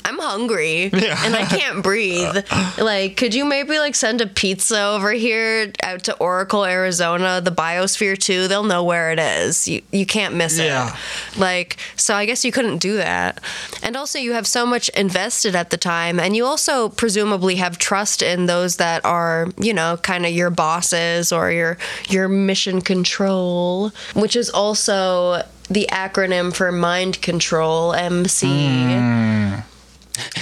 I'm 0.04 0.18
hungry 0.18 0.90
Yeah. 0.92 1.18
and 1.24 1.34
I 1.34 1.44
can't 1.46 1.82
breathe. 1.82 2.36
like, 2.78 3.16
could 3.16 3.34
you 3.34 3.44
maybe 3.44 3.78
like 3.80 3.94
send 3.96 4.20
a 4.20 4.26
pizza 4.26 4.80
over 4.80 5.10
here 5.12 5.72
out 5.82 6.04
to 6.04 6.14
Oracle, 6.18 6.64
Arizona, 6.64 7.40
the 7.40 7.50
Biosphere 7.50 8.16
2? 8.16 8.46
They'll 8.48 8.62
know 8.62 8.84
where 8.84 9.10
it 9.12 9.18
is. 9.18 9.66
You 9.66 9.82
you 9.90 10.06
can't 10.06 10.34
miss 10.34 10.58
Yeah. 10.58 10.94
it. 11.34 11.38
Like, 11.38 11.76
so 11.96 12.14
I 12.14 12.24
guess 12.24 12.44
you 12.44 12.52
couldn't 12.52 12.78
do 12.78 12.96
that. 12.98 13.40
And 13.82 13.96
also 13.96 14.18
you 14.20 14.32
have 14.32 14.46
so 14.46 14.64
much 14.64 14.88
invested 14.90 15.56
at 15.56 15.70
the 15.70 15.76
time 15.76 16.20
and 16.20 16.36
you 16.36 16.44
also 16.46 16.88
presumably 16.88 17.56
have 17.56 17.76
trust 17.78 18.22
in 18.22 18.46
those 18.46 18.76
that 18.76 19.04
are, 19.04 19.48
you 19.60 19.74
know, 19.74 19.96
kind 19.96 20.24
of 20.24 20.30
your 20.32 20.50
bosses 20.50 21.32
or 21.32 21.50
your 21.50 21.78
your 22.08 22.28
mission 22.28 22.80
control, 22.80 23.90
which 24.14 24.36
is 24.36 24.50
also 24.50 25.42
the 25.68 25.88
acronym 25.92 26.54
for 26.54 26.70
mind 26.72 27.20
control, 27.22 27.92
MC. 27.92 28.46
Hmm. 28.48 29.54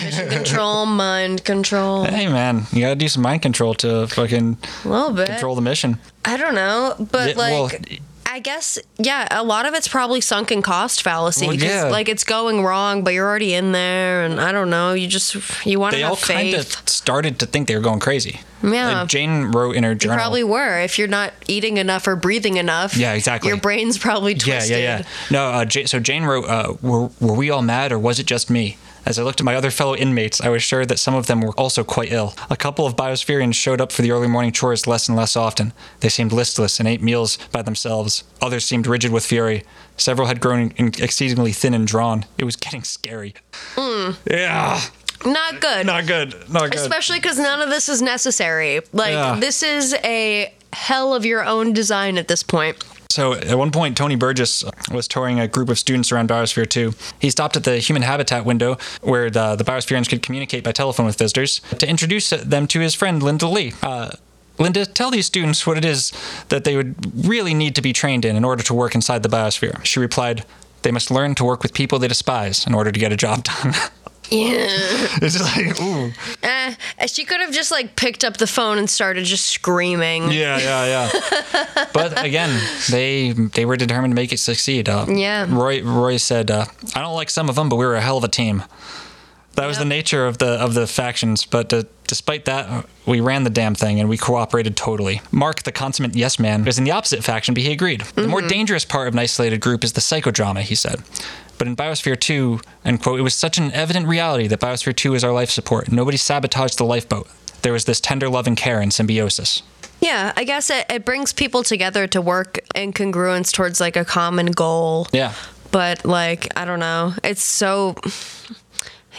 Mission 0.05 0.29
control, 0.31 0.87
mind 0.87 1.45
control. 1.45 2.05
Hey 2.05 2.29
man, 2.29 2.66
you 2.72 2.81
gotta 2.83 2.95
do 2.95 3.09
some 3.09 3.22
mind 3.25 3.43
control 3.43 3.75
to 3.77 4.07
fucking 4.07 4.57
A 4.85 4.89
little 4.89 5.12
bit. 5.12 5.27
control 5.29 5.57
the 5.57 5.62
mission. 5.62 5.99
I 6.25 6.37
don't 6.37 6.55
know, 6.55 6.95
but 7.11 7.31
Yeah, 7.31 7.37
well, 7.37 7.62
like. 7.64 8.01
I 8.35 8.41
guess 8.41 8.80
yeah, 8.99 9.28
a 9.30 9.45
lot 9.45 9.64
of 9.64 9.74
it's 9.74 9.87
probably 9.87 10.20
sunken 10.20 10.61
cost 10.61 11.03
fallacy 11.05 11.47
Well, 11.47 11.55
yeah. 11.55 11.85
like 11.85 12.09
it's 12.09 12.24
going 12.24 12.64
wrong, 12.64 13.05
but 13.05 13.14
you're 13.14 13.24
already 13.28 13.55
in 13.55 13.70
there, 13.70 14.24
and 14.24 14.41
I 14.41 14.51
don't 14.51 14.70
know. 14.70 14.93
You 14.93 15.07
just 15.07 15.37
you 15.64 15.78
want 15.78 15.93
to 15.93 15.99
They 15.99 16.03
all 16.03 16.16
kind 16.16 16.53
of 16.53 16.66
started 16.89 17.39
to 17.39 17.47
think 17.47 17.68
they 17.68 17.76
were 17.76 17.80
going 17.80 18.01
crazy. 18.01 18.41
Yeah. 18.61 19.03
Like, 19.03 19.09
Jayne 19.09 19.53
wrote 19.53 19.76
in 19.76 19.85
her 19.85 19.91
You 19.93 19.97
journal. 19.99 20.16
probably 20.16 20.43
were 20.43 20.80
if 20.80 20.99
you're 20.99 21.07
not 21.07 21.32
eating 21.47 21.76
enough 21.76 22.09
or 22.09 22.16
breathing 22.16 22.57
enough. 22.57 22.97
Yeah, 22.97 23.12
exactly. 23.12 23.51
Your 23.51 23.59
brain's 23.61 23.99
probably 23.99 24.32
Yeah, 24.32 24.55
twisted. 24.57 24.70
yeah, 24.80 24.99
yeah. 24.99 25.03
No, 25.30 25.45
uh, 25.51 25.87
so 25.87 26.01
Jayne 26.01 26.24
wrote, 26.24 26.47
uh, 26.49 26.74
were, 26.82 27.11
were 27.20 27.35
we 27.35 27.51
all 27.51 27.62
mad 27.62 27.93
or 27.93 28.01
was 28.01 28.18
it 28.18 28.26
just 28.26 28.51
me? 28.51 28.78
As 29.07 29.18
I 29.18 29.22
looked 29.22 29.40
at 29.40 29.44
my 29.44 29.55
other 29.55 29.70
fellow 29.70 29.94
inmates, 29.94 30.40
I 30.40 30.48
was 30.48 30.62
sure 30.62 30.86
that 30.86 30.98
some 30.98 31.14
of 31.14 31.26
them 31.26 31.40
were 31.42 31.52
also 31.59 31.84
quite 31.84 32.11
ill. 32.11 32.34
A 32.48 32.57
couple 32.57 32.86
of 32.86 32.96
biospherians 32.96 33.55
showed 33.55 33.80
up 33.80 33.92
for 33.92 34.00
the 34.02 34.11
early 34.11 34.28
morning 34.28 34.50
chores 34.52 34.86
less 34.86 35.09
and 35.09 35.16
less 35.16 35.36
often. 35.36 35.72
They 36.00 36.09
seemed 36.09 36.32
listless 36.32 36.78
and 36.78 36.88
ate 36.88 37.02
meals 37.02 37.36
by 37.52 37.62
themselves. 37.62 38.24
Others 38.40 38.64
seemed 38.64 38.86
rigid 38.86 39.12
with 39.12 39.26
fury. 39.26 39.64
Several 39.98 40.26
had 40.28 40.40
grown 40.40 40.70
in- 40.76 40.92
exceedingly 40.98 41.52
thin 41.52 41.74
and 41.74 41.86
drawn. 41.86 42.24
It 42.38 42.44
was 42.44 42.57
getting 42.57 42.82
scary. 42.82 43.34
Hmm. 43.76 44.12
Yeah, 44.30 44.80
Not 45.24 45.61
good. 45.61 45.86
not 45.86 46.07
good. 46.07 46.34
Not 46.50 46.70
good. 46.70 46.80
Especially 46.80 47.18
because 47.18 47.38
none 47.38 47.61
of 47.61 47.68
this 47.70 47.88
is 47.88 48.00
necessary. 48.00 48.80
Like 48.92 49.12
Yeah. 49.12 49.36
this 49.38 49.62
is 49.62 49.94
a 50.02 50.52
hell 50.72 51.14
of 51.14 51.24
your 51.24 51.44
own 51.44 51.72
design 51.72 52.18
at 52.18 52.26
this 52.28 52.42
point. 52.42 52.82
So 53.15 53.35
at 53.35 53.57
one 53.57 53.71
point, 53.71 53.97
Tony 53.97 54.17
Burgess 54.17 54.65
was 54.91 55.07
touring 55.07 55.39
a 55.39 55.47
group 55.47 55.69
of 55.69 55.79
students 55.79 56.11
around 56.11 56.29
Biosphere 56.29 56.69
2. 56.69 56.95
He 57.21 57.31
stopped 57.31 57.57
at 57.57 57.62
the 57.62 57.79
human 57.79 58.03
habitat 58.03 58.45
window 58.45 58.77
where 59.03 59.31
the, 59.31 59.55
the 59.55 59.62
Biospherians 59.62 60.09
could 60.09 60.21
communicate 60.21 60.65
by 60.65 60.73
telephone 60.73 61.07
with 61.07 61.17
visitors 61.17 61.61
to 61.79 61.89
introduce 61.89 62.31
them 62.31 62.67
to 62.67 62.81
his 62.81 62.93
friend 62.93 63.23
Linda 63.23 63.47
Leigh. 63.47 63.73
Uh, 63.85 64.11
Linda, 64.59 64.85
tell 64.85 65.12
these 65.12 65.27
students 65.27 65.65
what 65.65 65.79
it 65.79 65.85
is 65.85 66.12
that 66.49 66.65
they 66.65 66.77
would 66.77 67.25
really 67.25 67.55
need 67.55 67.77
to 67.77 67.83
be 67.83 67.93
trained 67.93 68.25
in 68.25 68.35
in 68.35 68.45
order 68.45 68.65
to 68.65 68.75
work 68.75 68.97
inside 68.97 69.23
the 69.23 69.29
Biosphere. 69.29 69.85
She 69.85 70.01
replied, 70.01 70.45
they 70.83 70.91
must 70.91 71.09
learn 71.09 71.37
to 71.37 71.45
work 71.45 71.62
with 71.62 71.73
people 71.73 72.01
they 72.01 72.09
despise 72.09 72.67
in 72.67 72.75
order 72.75 72.91
to 72.91 72.99
get 72.99 73.12
a 73.12 73.17
job 73.17 73.45
done. 73.45 73.75
Yeah. 74.31 74.66
it's 75.22 75.37
just 75.39 75.57
like, 75.57 75.81
ooh. 75.81 76.12
Eh, 76.43 76.75
she 77.07 77.25
could 77.25 77.41
have 77.41 77.53
just 77.53 77.70
like 77.70 77.95
picked 77.97 78.25
up 78.25 78.37
the 78.37 78.47
phone 78.47 78.79
and 78.79 78.89
started 78.89 79.25
just 79.25 79.47
screaming. 79.47 80.33
Yeah, 80.33 80.59
yeah, 80.59 81.11
yeah. 81.12 81.87
but 81.93 82.25
again, 82.25 82.61
they 82.91 83.33
they 83.33 83.64
were 83.64 83.77
determined 83.77 84.12
to 84.12 84.16
make 84.16 84.33
it 84.33 84.39
succeed. 84.39 84.89
Uh, 84.89 85.07
Yeah. 85.09 85.47
Roy 85.49 85.83
Roy 85.83 86.16
said, 86.16 86.51
uh, 86.51 86.66
"I 86.95 87.01
don't 87.01 87.14
like 87.14 87.31
some 87.31 87.49
of 87.49 87.55
them, 87.55 87.68
but 87.68 87.77
we 87.77 87.85
were 87.87 87.97
a 87.97 88.01
hell 88.01 88.18
of 88.18 88.25
a 88.25 88.29
team." 88.29 88.62
That 89.57 89.66
was 89.66 89.79
the 89.79 89.85
nature 89.85 90.27
of 90.27 90.39
the 90.39 90.47
of 90.61 90.75
the 90.75 90.87
factions, 90.87 91.45
but 91.47 91.72
uh, 91.72 91.85
despite 92.09 92.45
that, 92.47 92.87
we 93.07 93.20
ran 93.20 93.45
the 93.45 93.51
damn 93.51 93.77
thing 93.77 94.01
and 94.01 94.09
we 94.09 94.16
cooperated 94.18 94.77
totally. 94.77 95.20
Mark, 95.31 95.62
the 95.62 95.70
consummate 95.70 96.16
yes 96.16 96.41
man, 96.41 96.64
was 96.64 96.77
in 96.77 96.83
the 96.83 96.91
opposite 96.91 97.22
faction, 97.22 97.55
but 97.55 97.62
he 97.62 97.70
agreed. 97.70 98.01
The 98.16 98.27
more 98.27 98.43
dangerous 98.43 98.85
part 98.85 99.07
of 99.07 99.14
an 99.14 99.20
isolated 99.20 99.61
group 99.61 99.85
is 99.85 99.93
the 99.93 100.01
psychodrama, 100.01 100.62
he 100.62 100.75
said. 100.75 101.03
But 101.59 101.66
in 101.68 101.76
Biosphere 101.76 102.18
2, 102.18 102.61
end 102.84 103.02
quote, 103.02 103.18
it 103.18 103.22
was 103.22 103.34
such 103.34 103.59
an 103.59 103.72
evident 103.72 104.07
reality 104.07 104.46
that 104.48 104.61
Biosphere 104.61 104.94
2 104.94 105.14
is 105.14 105.24
our 105.24 105.32
life 105.32 105.50
support. 105.50 105.90
Nobody 105.90 106.16
sabotaged 106.16 106.78
the 106.78 106.84
lifeboat. 106.84 107.28
There 107.62 107.72
was 107.72 107.84
this 107.84 108.00
tender 108.00 108.28
love 108.28 108.46
and 108.46 108.57
care 108.57 108.80
and 108.80 108.92
symbiosis. 108.92 109.62
Yeah, 110.00 110.32
I 110.36 110.44
guess 110.44 110.68
it, 110.68 110.84
it 110.90 111.05
brings 111.05 111.32
people 111.32 111.62
together 111.62 112.07
to 112.09 112.20
work 112.20 112.59
in 112.74 112.92
congruence 112.92 113.52
towards 113.52 113.80
like 113.80 113.96
a 113.96 114.05
common 114.05 114.46
goal. 114.46 115.07
Yeah. 115.12 115.32
But 115.70 116.05
like, 116.05 116.48
I 116.59 116.64
don't 116.66 116.80
know. 116.80 117.14
It's 117.24 117.42
so 117.42 117.94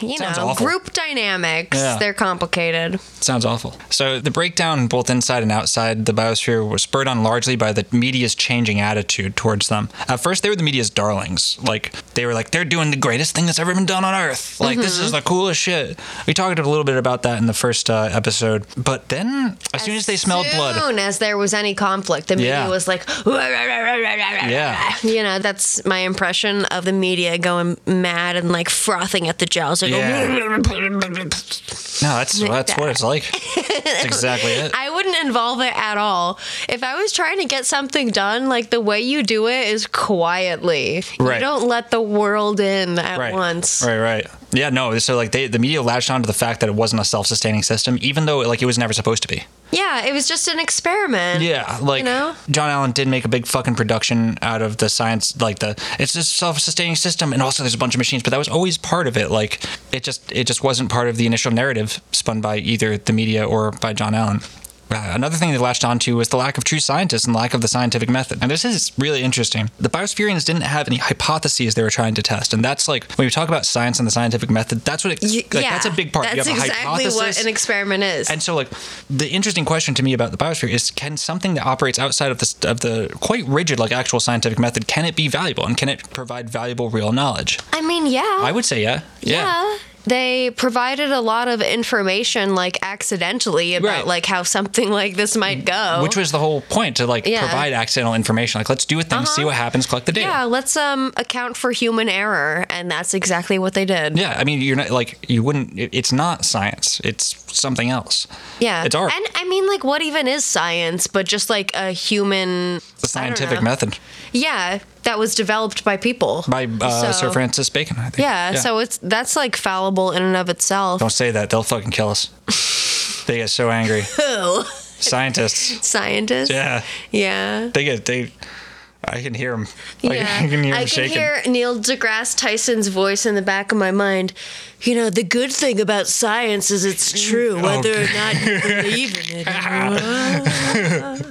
you 0.02 0.18
Sounds 0.18 0.38
know, 0.38 0.48
awful. 0.50 0.66
group 0.66 0.92
dynamics. 0.94 1.78
Yeah. 1.78 1.98
They're 1.98 2.14
complicated. 2.14 3.00
Sounds 3.22 3.46
awful. 3.46 3.76
So 3.90 4.20
the 4.20 4.32
breakdown, 4.32 4.88
both 4.88 5.10
inside 5.10 5.44
and 5.44 5.52
outside 5.52 6.06
the 6.06 6.12
biosphere, 6.14 6.68
was 6.68 6.84
spurred 6.84 7.08
on 7.08 7.24
largely 7.24 7.56
by 7.56 7.72
the 7.74 7.86
media's 7.92 8.36
changing 8.36 8.80
attitude 8.80 9.36
towards 9.36 9.70
them. 9.70 9.90
At 10.08 10.20
first, 10.20 10.44
they 10.44 10.50
were 10.50 10.56
the 10.56 10.64
media's 10.64 10.90
darlings. 10.90 11.58
Like 11.64 11.92
they 12.14 12.26
were 12.26 12.34
like, 12.34 12.52
they're 12.52 12.66
doing 12.66 12.92
the 12.92 12.98
greatest 12.98 13.36
thing 13.36 13.46
that's 13.46 13.60
ever 13.60 13.74
been 13.74 13.86
done 13.86 14.04
on 14.06 14.14
Earth. 14.14 14.60
Like 14.60 14.78
this 14.78 15.00
is 15.00 15.12
the 15.12 15.22
coolest 15.22 15.60
shit. 15.60 16.00
We 16.28 16.34
talked 16.34 16.60
a 16.60 16.64
little 16.70 16.84
bit 16.84 16.98
about 16.98 17.24
that 17.24 17.38
in 17.40 17.46
the 17.46 17.54
first 17.54 17.90
uh, 17.90 18.10
episode. 18.12 18.66
But 18.78 19.10
then, 19.10 19.58
as, 19.74 19.82
soon 19.84 19.96
as 19.96 20.06
they 20.06 20.16
smelled 20.18 20.48
blood, 20.56 20.76
As 20.76 20.82
soon 20.84 21.00
as 21.00 21.20
there 21.20 21.38
was 21.38 21.54
any 21.54 21.74
conflict, 21.74 22.28
the 22.28 22.36
media 22.36 22.52
Yeah. 22.52 22.70
was 22.70 22.88
like, 22.88 23.06
Yeah. 23.26 24.96
You 25.04 25.24
know, 25.24 25.40
that's 25.40 25.86
my 25.86 26.00
impression 26.00 26.66
of 26.66 26.86
the 26.86 26.92
media 26.94 27.38
going 27.38 27.78
mad 27.86 28.36
and 28.36 28.52
like 28.52 28.70
frothing 28.70 29.28
at 29.28 29.40
the 29.40 29.46
jaws. 29.46 29.82
Like, 29.86 29.94
oh, 29.94 29.98
Yeah. 29.98 30.28
no, 32.02 32.18
that's 32.18 32.40
that's 32.40 32.78
what 32.78 32.90
it's 32.90 33.04
like. 33.04 33.24
That's 33.56 34.06
exactly 34.06 34.52
it. 34.52 34.72
I 34.76 34.90
wouldn't 34.90 35.18
involve 35.24 35.62
it 35.62 35.76
at 35.76 35.98
all. 35.98 36.40
If 36.68 36.84
I 36.84 36.96
was 36.96 37.12
trying 37.12 37.40
to 37.40 37.46
get 37.46 37.66
something 37.66 38.10
done, 38.10 38.50
like 38.50 38.70
the 38.70 38.82
way 38.82 39.02
you 39.02 39.24
do 39.24 39.48
it 39.48 39.68
is 39.70 39.88
quietly. 39.88 41.04
Right. 41.20 41.36
You 41.36 41.40
don't 41.42 41.68
let 41.68 41.92
the 41.92 42.02
world 42.02 42.60
in 42.60 43.00
at 43.00 43.20
right. 43.20 43.34
once. 43.34 43.84
Right, 43.86 44.00
right. 44.00 44.28
Yeah, 44.52 44.70
no. 44.70 44.98
So 45.00 45.16
like 45.16 45.32
they, 45.32 45.48
the 45.48 45.60
media 45.60 45.82
latched 45.82 46.10
onto 46.10 46.28
the 46.28 46.34
fact 46.34 46.60
that 46.62 46.70
it 46.70 46.76
wasn't 46.76 47.02
a 47.02 47.06
self-sustaining 47.06 47.64
system, 47.64 47.98
even 48.02 48.26
though 48.26 48.40
like 48.40 48.62
it 48.62 48.66
was 48.66 48.78
never 48.78 48.94
supposed 48.94 49.22
to 49.24 49.28
be. 49.28 49.44
Yeah, 49.72 50.06
it 50.06 50.14
was 50.14 50.28
just 50.28 50.48
an 50.48 50.60
experiment. 50.60 51.42
Yeah, 51.42 51.80
like 51.82 52.00
You 52.00 52.06
know? 52.06 52.36
John 52.50 52.70
Allen 52.70 52.92
did 52.92 53.08
make 53.08 53.26
a 53.26 53.28
big 53.28 53.48
fucking 53.48 53.76
production 53.76 54.38
out 54.42 54.62
of 54.62 54.78
the 54.78 54.90
science, 54.90 55.40
like 55.42 55.60
the 55.60 55.76
it's 56.00 56.16
a 56.16 56.24
self-sustaining 56.24 56.96
system, 56.96 57.34
and 57.34 57.42
also 57.42 57.64
there's 57.64 57.74
a 57.74 57.78
bunch 57.78 57.96
of 57.96 57.98
machines, 57.98 58.24
but 58.24 58.30
that 58.32 58.38
was 58.38 58.48
always 58.48 58.78
part 58.78 59.08
of 59.08 59.18
it. 59.18 59.32
Like 59.32 59.64
it 59.92 60.04
just 60.04 60.32
it 60.32 60.48
just 60.48 60.64
wasn't 60.64 60.90
part 60.90 61.08
of 61.08 61.18
the 61.18 61.26
initial 61.26 61.52
narrative 61.52 62.02
spun 62.12 62.42
by 62.42 62.58
either 62.58 62.98
the 62.98 63.14
media 63.14 63.46
or 63.46 63.72
by 63.72 63.94
John 63.94 64.14
Allen. 64.14 64.42
Uh, 64.92 65.12
Another 65.16 65.36
thing 65.38 65.52
they 65.52 65.58
latched 65.58 65.84
onto 65.86 66.16
was 66.18 66.30
the 66.30 66.38
lack 66.38 66.58
of 66.58 66.64
true 66.64 66.80
scientists 66.80 67.26
and 67.26 67.36
lack 67.36 67.54
of 67.54 67.62
the 67.62 67.68
scientific 67.68 68.10
method. 68.10 68.40
And 68.42 68.52
this 68.52 68.64
is 68.66 68.92
really 68.98 69.24
interesting. 69.24 69.70
The 69.80 69.90
Biospherians 69.90 70.46
didn't 70.46 70.62
have 70.64 70.88
any 70.88 70.98
hypotheses 70.98 71.74
they 71.74 71.82
were 71.84 71.90
trying 71.90 72.14
to 72.16 72.22
test, 72.22 72.54
and 72.54 72.64
that's 72.64 72.88
like 72.88 73.12
when 73.14 73.26
we 73.26 73.32
talk 73.32 73.48
about 73.48 73.66
science 73.66 74.00
and 74.00 74.06
the 74.08 74.12
scientific 74.12 74.50
method. 74.50 74.82
That's 74.82 75.04
what 75.04 75.14
it, 75.14 75.20
Y- 75.24 75.44
like, 75.54 75.64
yeah, 75.64 75.72
that's 75.72 75.86
a 75.86 75.92
big 75.92 76.14
part. 76.14 76.26
That's 76.26 76.48
you 76.48 76.54
have 76.54 76.64
a 76.64 76.66
exactly 76.66 77.06
what 77.08 77.40
an 77.42 77.48
experiment 77.48 78.04
is. 78.04 78.30
and 78.30 78.42
so, 78.44 78.56
like, 78.56 78.70
the 79.10 79.30
interesting 79.30 79.66
question 79.66 79.94
to 79.96 80.04
me 80.04 80.14
about 80.14 80.32
the 80.32 80.38
biosphere 80.38 80.70
is: 80.70 80.92
Can 80.92 81.18
something 81.18 81.56
that 81.56 81.66
operates 81.66 81.98
outside 81.98 82.32
of 82.32 82.40
the 82.40 82.68
of 82.70 82.82
the 82.82 83.10
quite 83.22 83.46
rigid, 83.48 83.80
like, 83.80 83.92
actual 83.92 84.20
scientific 84.20 84.60
method, 84.60 84.88
can 84.88 85.06
it 85.06 85.16
be 85.16 85.28
valuable 85.28 85.66
and 85.66 85.78
can 85.78 85.90
it 85.90 86.10
provide 86.12 86.50
valuable, 86.50 86.90
real 86.90 87.12
knowledge? 87.12 87.60
I 87.74 87.82
mean, 87.82 88.06
yeah. 88.06 88.22
I 88.42 88.52
would 88.52 88.66
say, 88.66 88.82
yeah, 88.84 89.02
yeah. 89.22 89.78
They 90.08 90.52
provided 90.52 91.12
a 91.12 91.20
lot 91.22 91.48
of 91.48 91.62
information, 91.62 92.56
like 92.56 92.78
accidentally, 92.82 93.76
about 93.76 93.88
Right. 93.88 94.08
like 94.08 94.26
how 94.26 94.44
something 94.44 94.90
like 94.92 95.16
this 95.16 95.36
might 95.36 95.66
go. 95.66 96.00
Which 96.04 96.16
was 96.16 96.32
the 96.32 96.40
whole 96.40 96.62
point 96.62 96.98
to 96.98 97.08
like 97.08 97.26
Yeah. 97.26 97.40
provide 97.42 97.74
accidental 97.74 98.14
information. 98.14 98.60
Like, 98.60 98.70
let's 98.70 98.86
do 98.86 99.00
a 99.00 99.04
thing, 99.04 99.26
see 99.26 99.42
Uh-huh. 99.42 99.48
what 99.48 99.56
happens, 99.56 99.86
collect 99.86 100.06
the 100.06 100.12
data. 100.12 100.28
yeah, 100.30 100.44
let's 100.44 100.76
um 100.78 101.12
account 101.18 101.58
for 101.58 101.72
human 101.72 102.10
error, 102.10 102.66
and 102.70 102.90
that's 102.92 103.14
exactly 103.14 103.58
what 103.58 103.74
they 103.74 103.86
did. 103.86 104.18
Yeah, 104.18 104.36
I 104.38 104.44
mean, 104.44 104.62
you're 104.62 104.76
not 104.76 104.92
like 104.92 105.18
you 105.28 105.42
wouldn't. 105.44 105.78
It, 105.80 105.90
it's 105.94 106.12
not 106.12 106.46
science. 106.46 107.02
It's 107.04 107.36
something 107.52 107.90
else. 107.90 108.28
Yeah, 108.60 108.84
it's 108.84 108.96
art. 108.96 109.12
And 109.16 109.26
I 109.36 109.46
mean, 109.46 109.68
like, 109.68 109.84
what 109.84 110.02
even 110.02 110.28
is 110.28 110.46
science? 110.46 111.08
But 111.08 111.26
just 111.26 111.50
like 111.50 111.72
a 111.74 111.92
human, 111.92 112.82
the 113.06 113.10
scientific 113.10 113.62
method 113.62 113.98
yeah, 114.32 114.80
that 115.04 115.18
was 115.18 115.36
developed 115.36 115.84
by 115.84 115.98
people. 115.98 116.44
by 116.48 116.66
uh, 116.66 117.02
So- 117.02 117.12
Sir 117.12 117.32
Francis 117.32 117.70
Bacon. 117.70 117.98
I 117.98 118.10
think. 118.10 118.20
Yeah, 118.20 118.56
so 118.56 118.80
it's 118.80 118.98
that's 118.98 119.36
like 119.36 119.56
fallible 119.56 120.12
in 120.12 120.24
and 120.24 120.36
of 120.36 120.50
itself. 120.50 121.00
don't 121.00 121.12
say 121.12 121.32
that; 121.32 121.50
they'll 121.50 121.64
fucking 121.64 121.92
kill 121.92 122.10
us. 122.10 122.30
They 123.26 123.38
get 123.38 123.50
so 123.50 123.72
angry. 123.72 124.02
Who? 124.18 124.64
Scientists. 125.00 125.88
Scientists? 125.88 126.52
Yeah. 126.52 126.84
Yeah. 127.12 127.70
They 127.74 127.84
get 127.84 128.06
they. 128.06 128.32
I 129.08 129.22
can 129.22 129.34
hear 129.34 129.52
them. 129.52 129.68
Like, 130.04 130.20
yeah, 130.20 130.38
I 130.42 130.48
can 130.48 130.64
hear 130.64 130.74
them 130.74 130.74
I 130.74 130.86
can 130.86 131.10
hear 131.10 131.42
Neil 131.48 131.80
deGrasse 131.80 132.36
Tyson's 132.38 132.88
voice 132.88 133.26
in 133.26 133.36
the 133.36 133.42
back 133.42 133.72
of 133.72 133.78
my 133.78 133.92
mind. 133.92 134.34
You 134.82 134.96
know, 134.96 135.10
the 135.10 135.24
good 135.24 135.52
thing 135.52 135.80
about 135.82 136.08
science 136.08 136.70
is 136.72 136.86
it's 136.86 137.12
true, 137.28 137.56
whether 137.62 137.94
or 137.94 138.08
not 138.14 138.36
you 138.46 138.62
believe 138.62 139.32
in 139.32 139.44
it. 139.48 141.26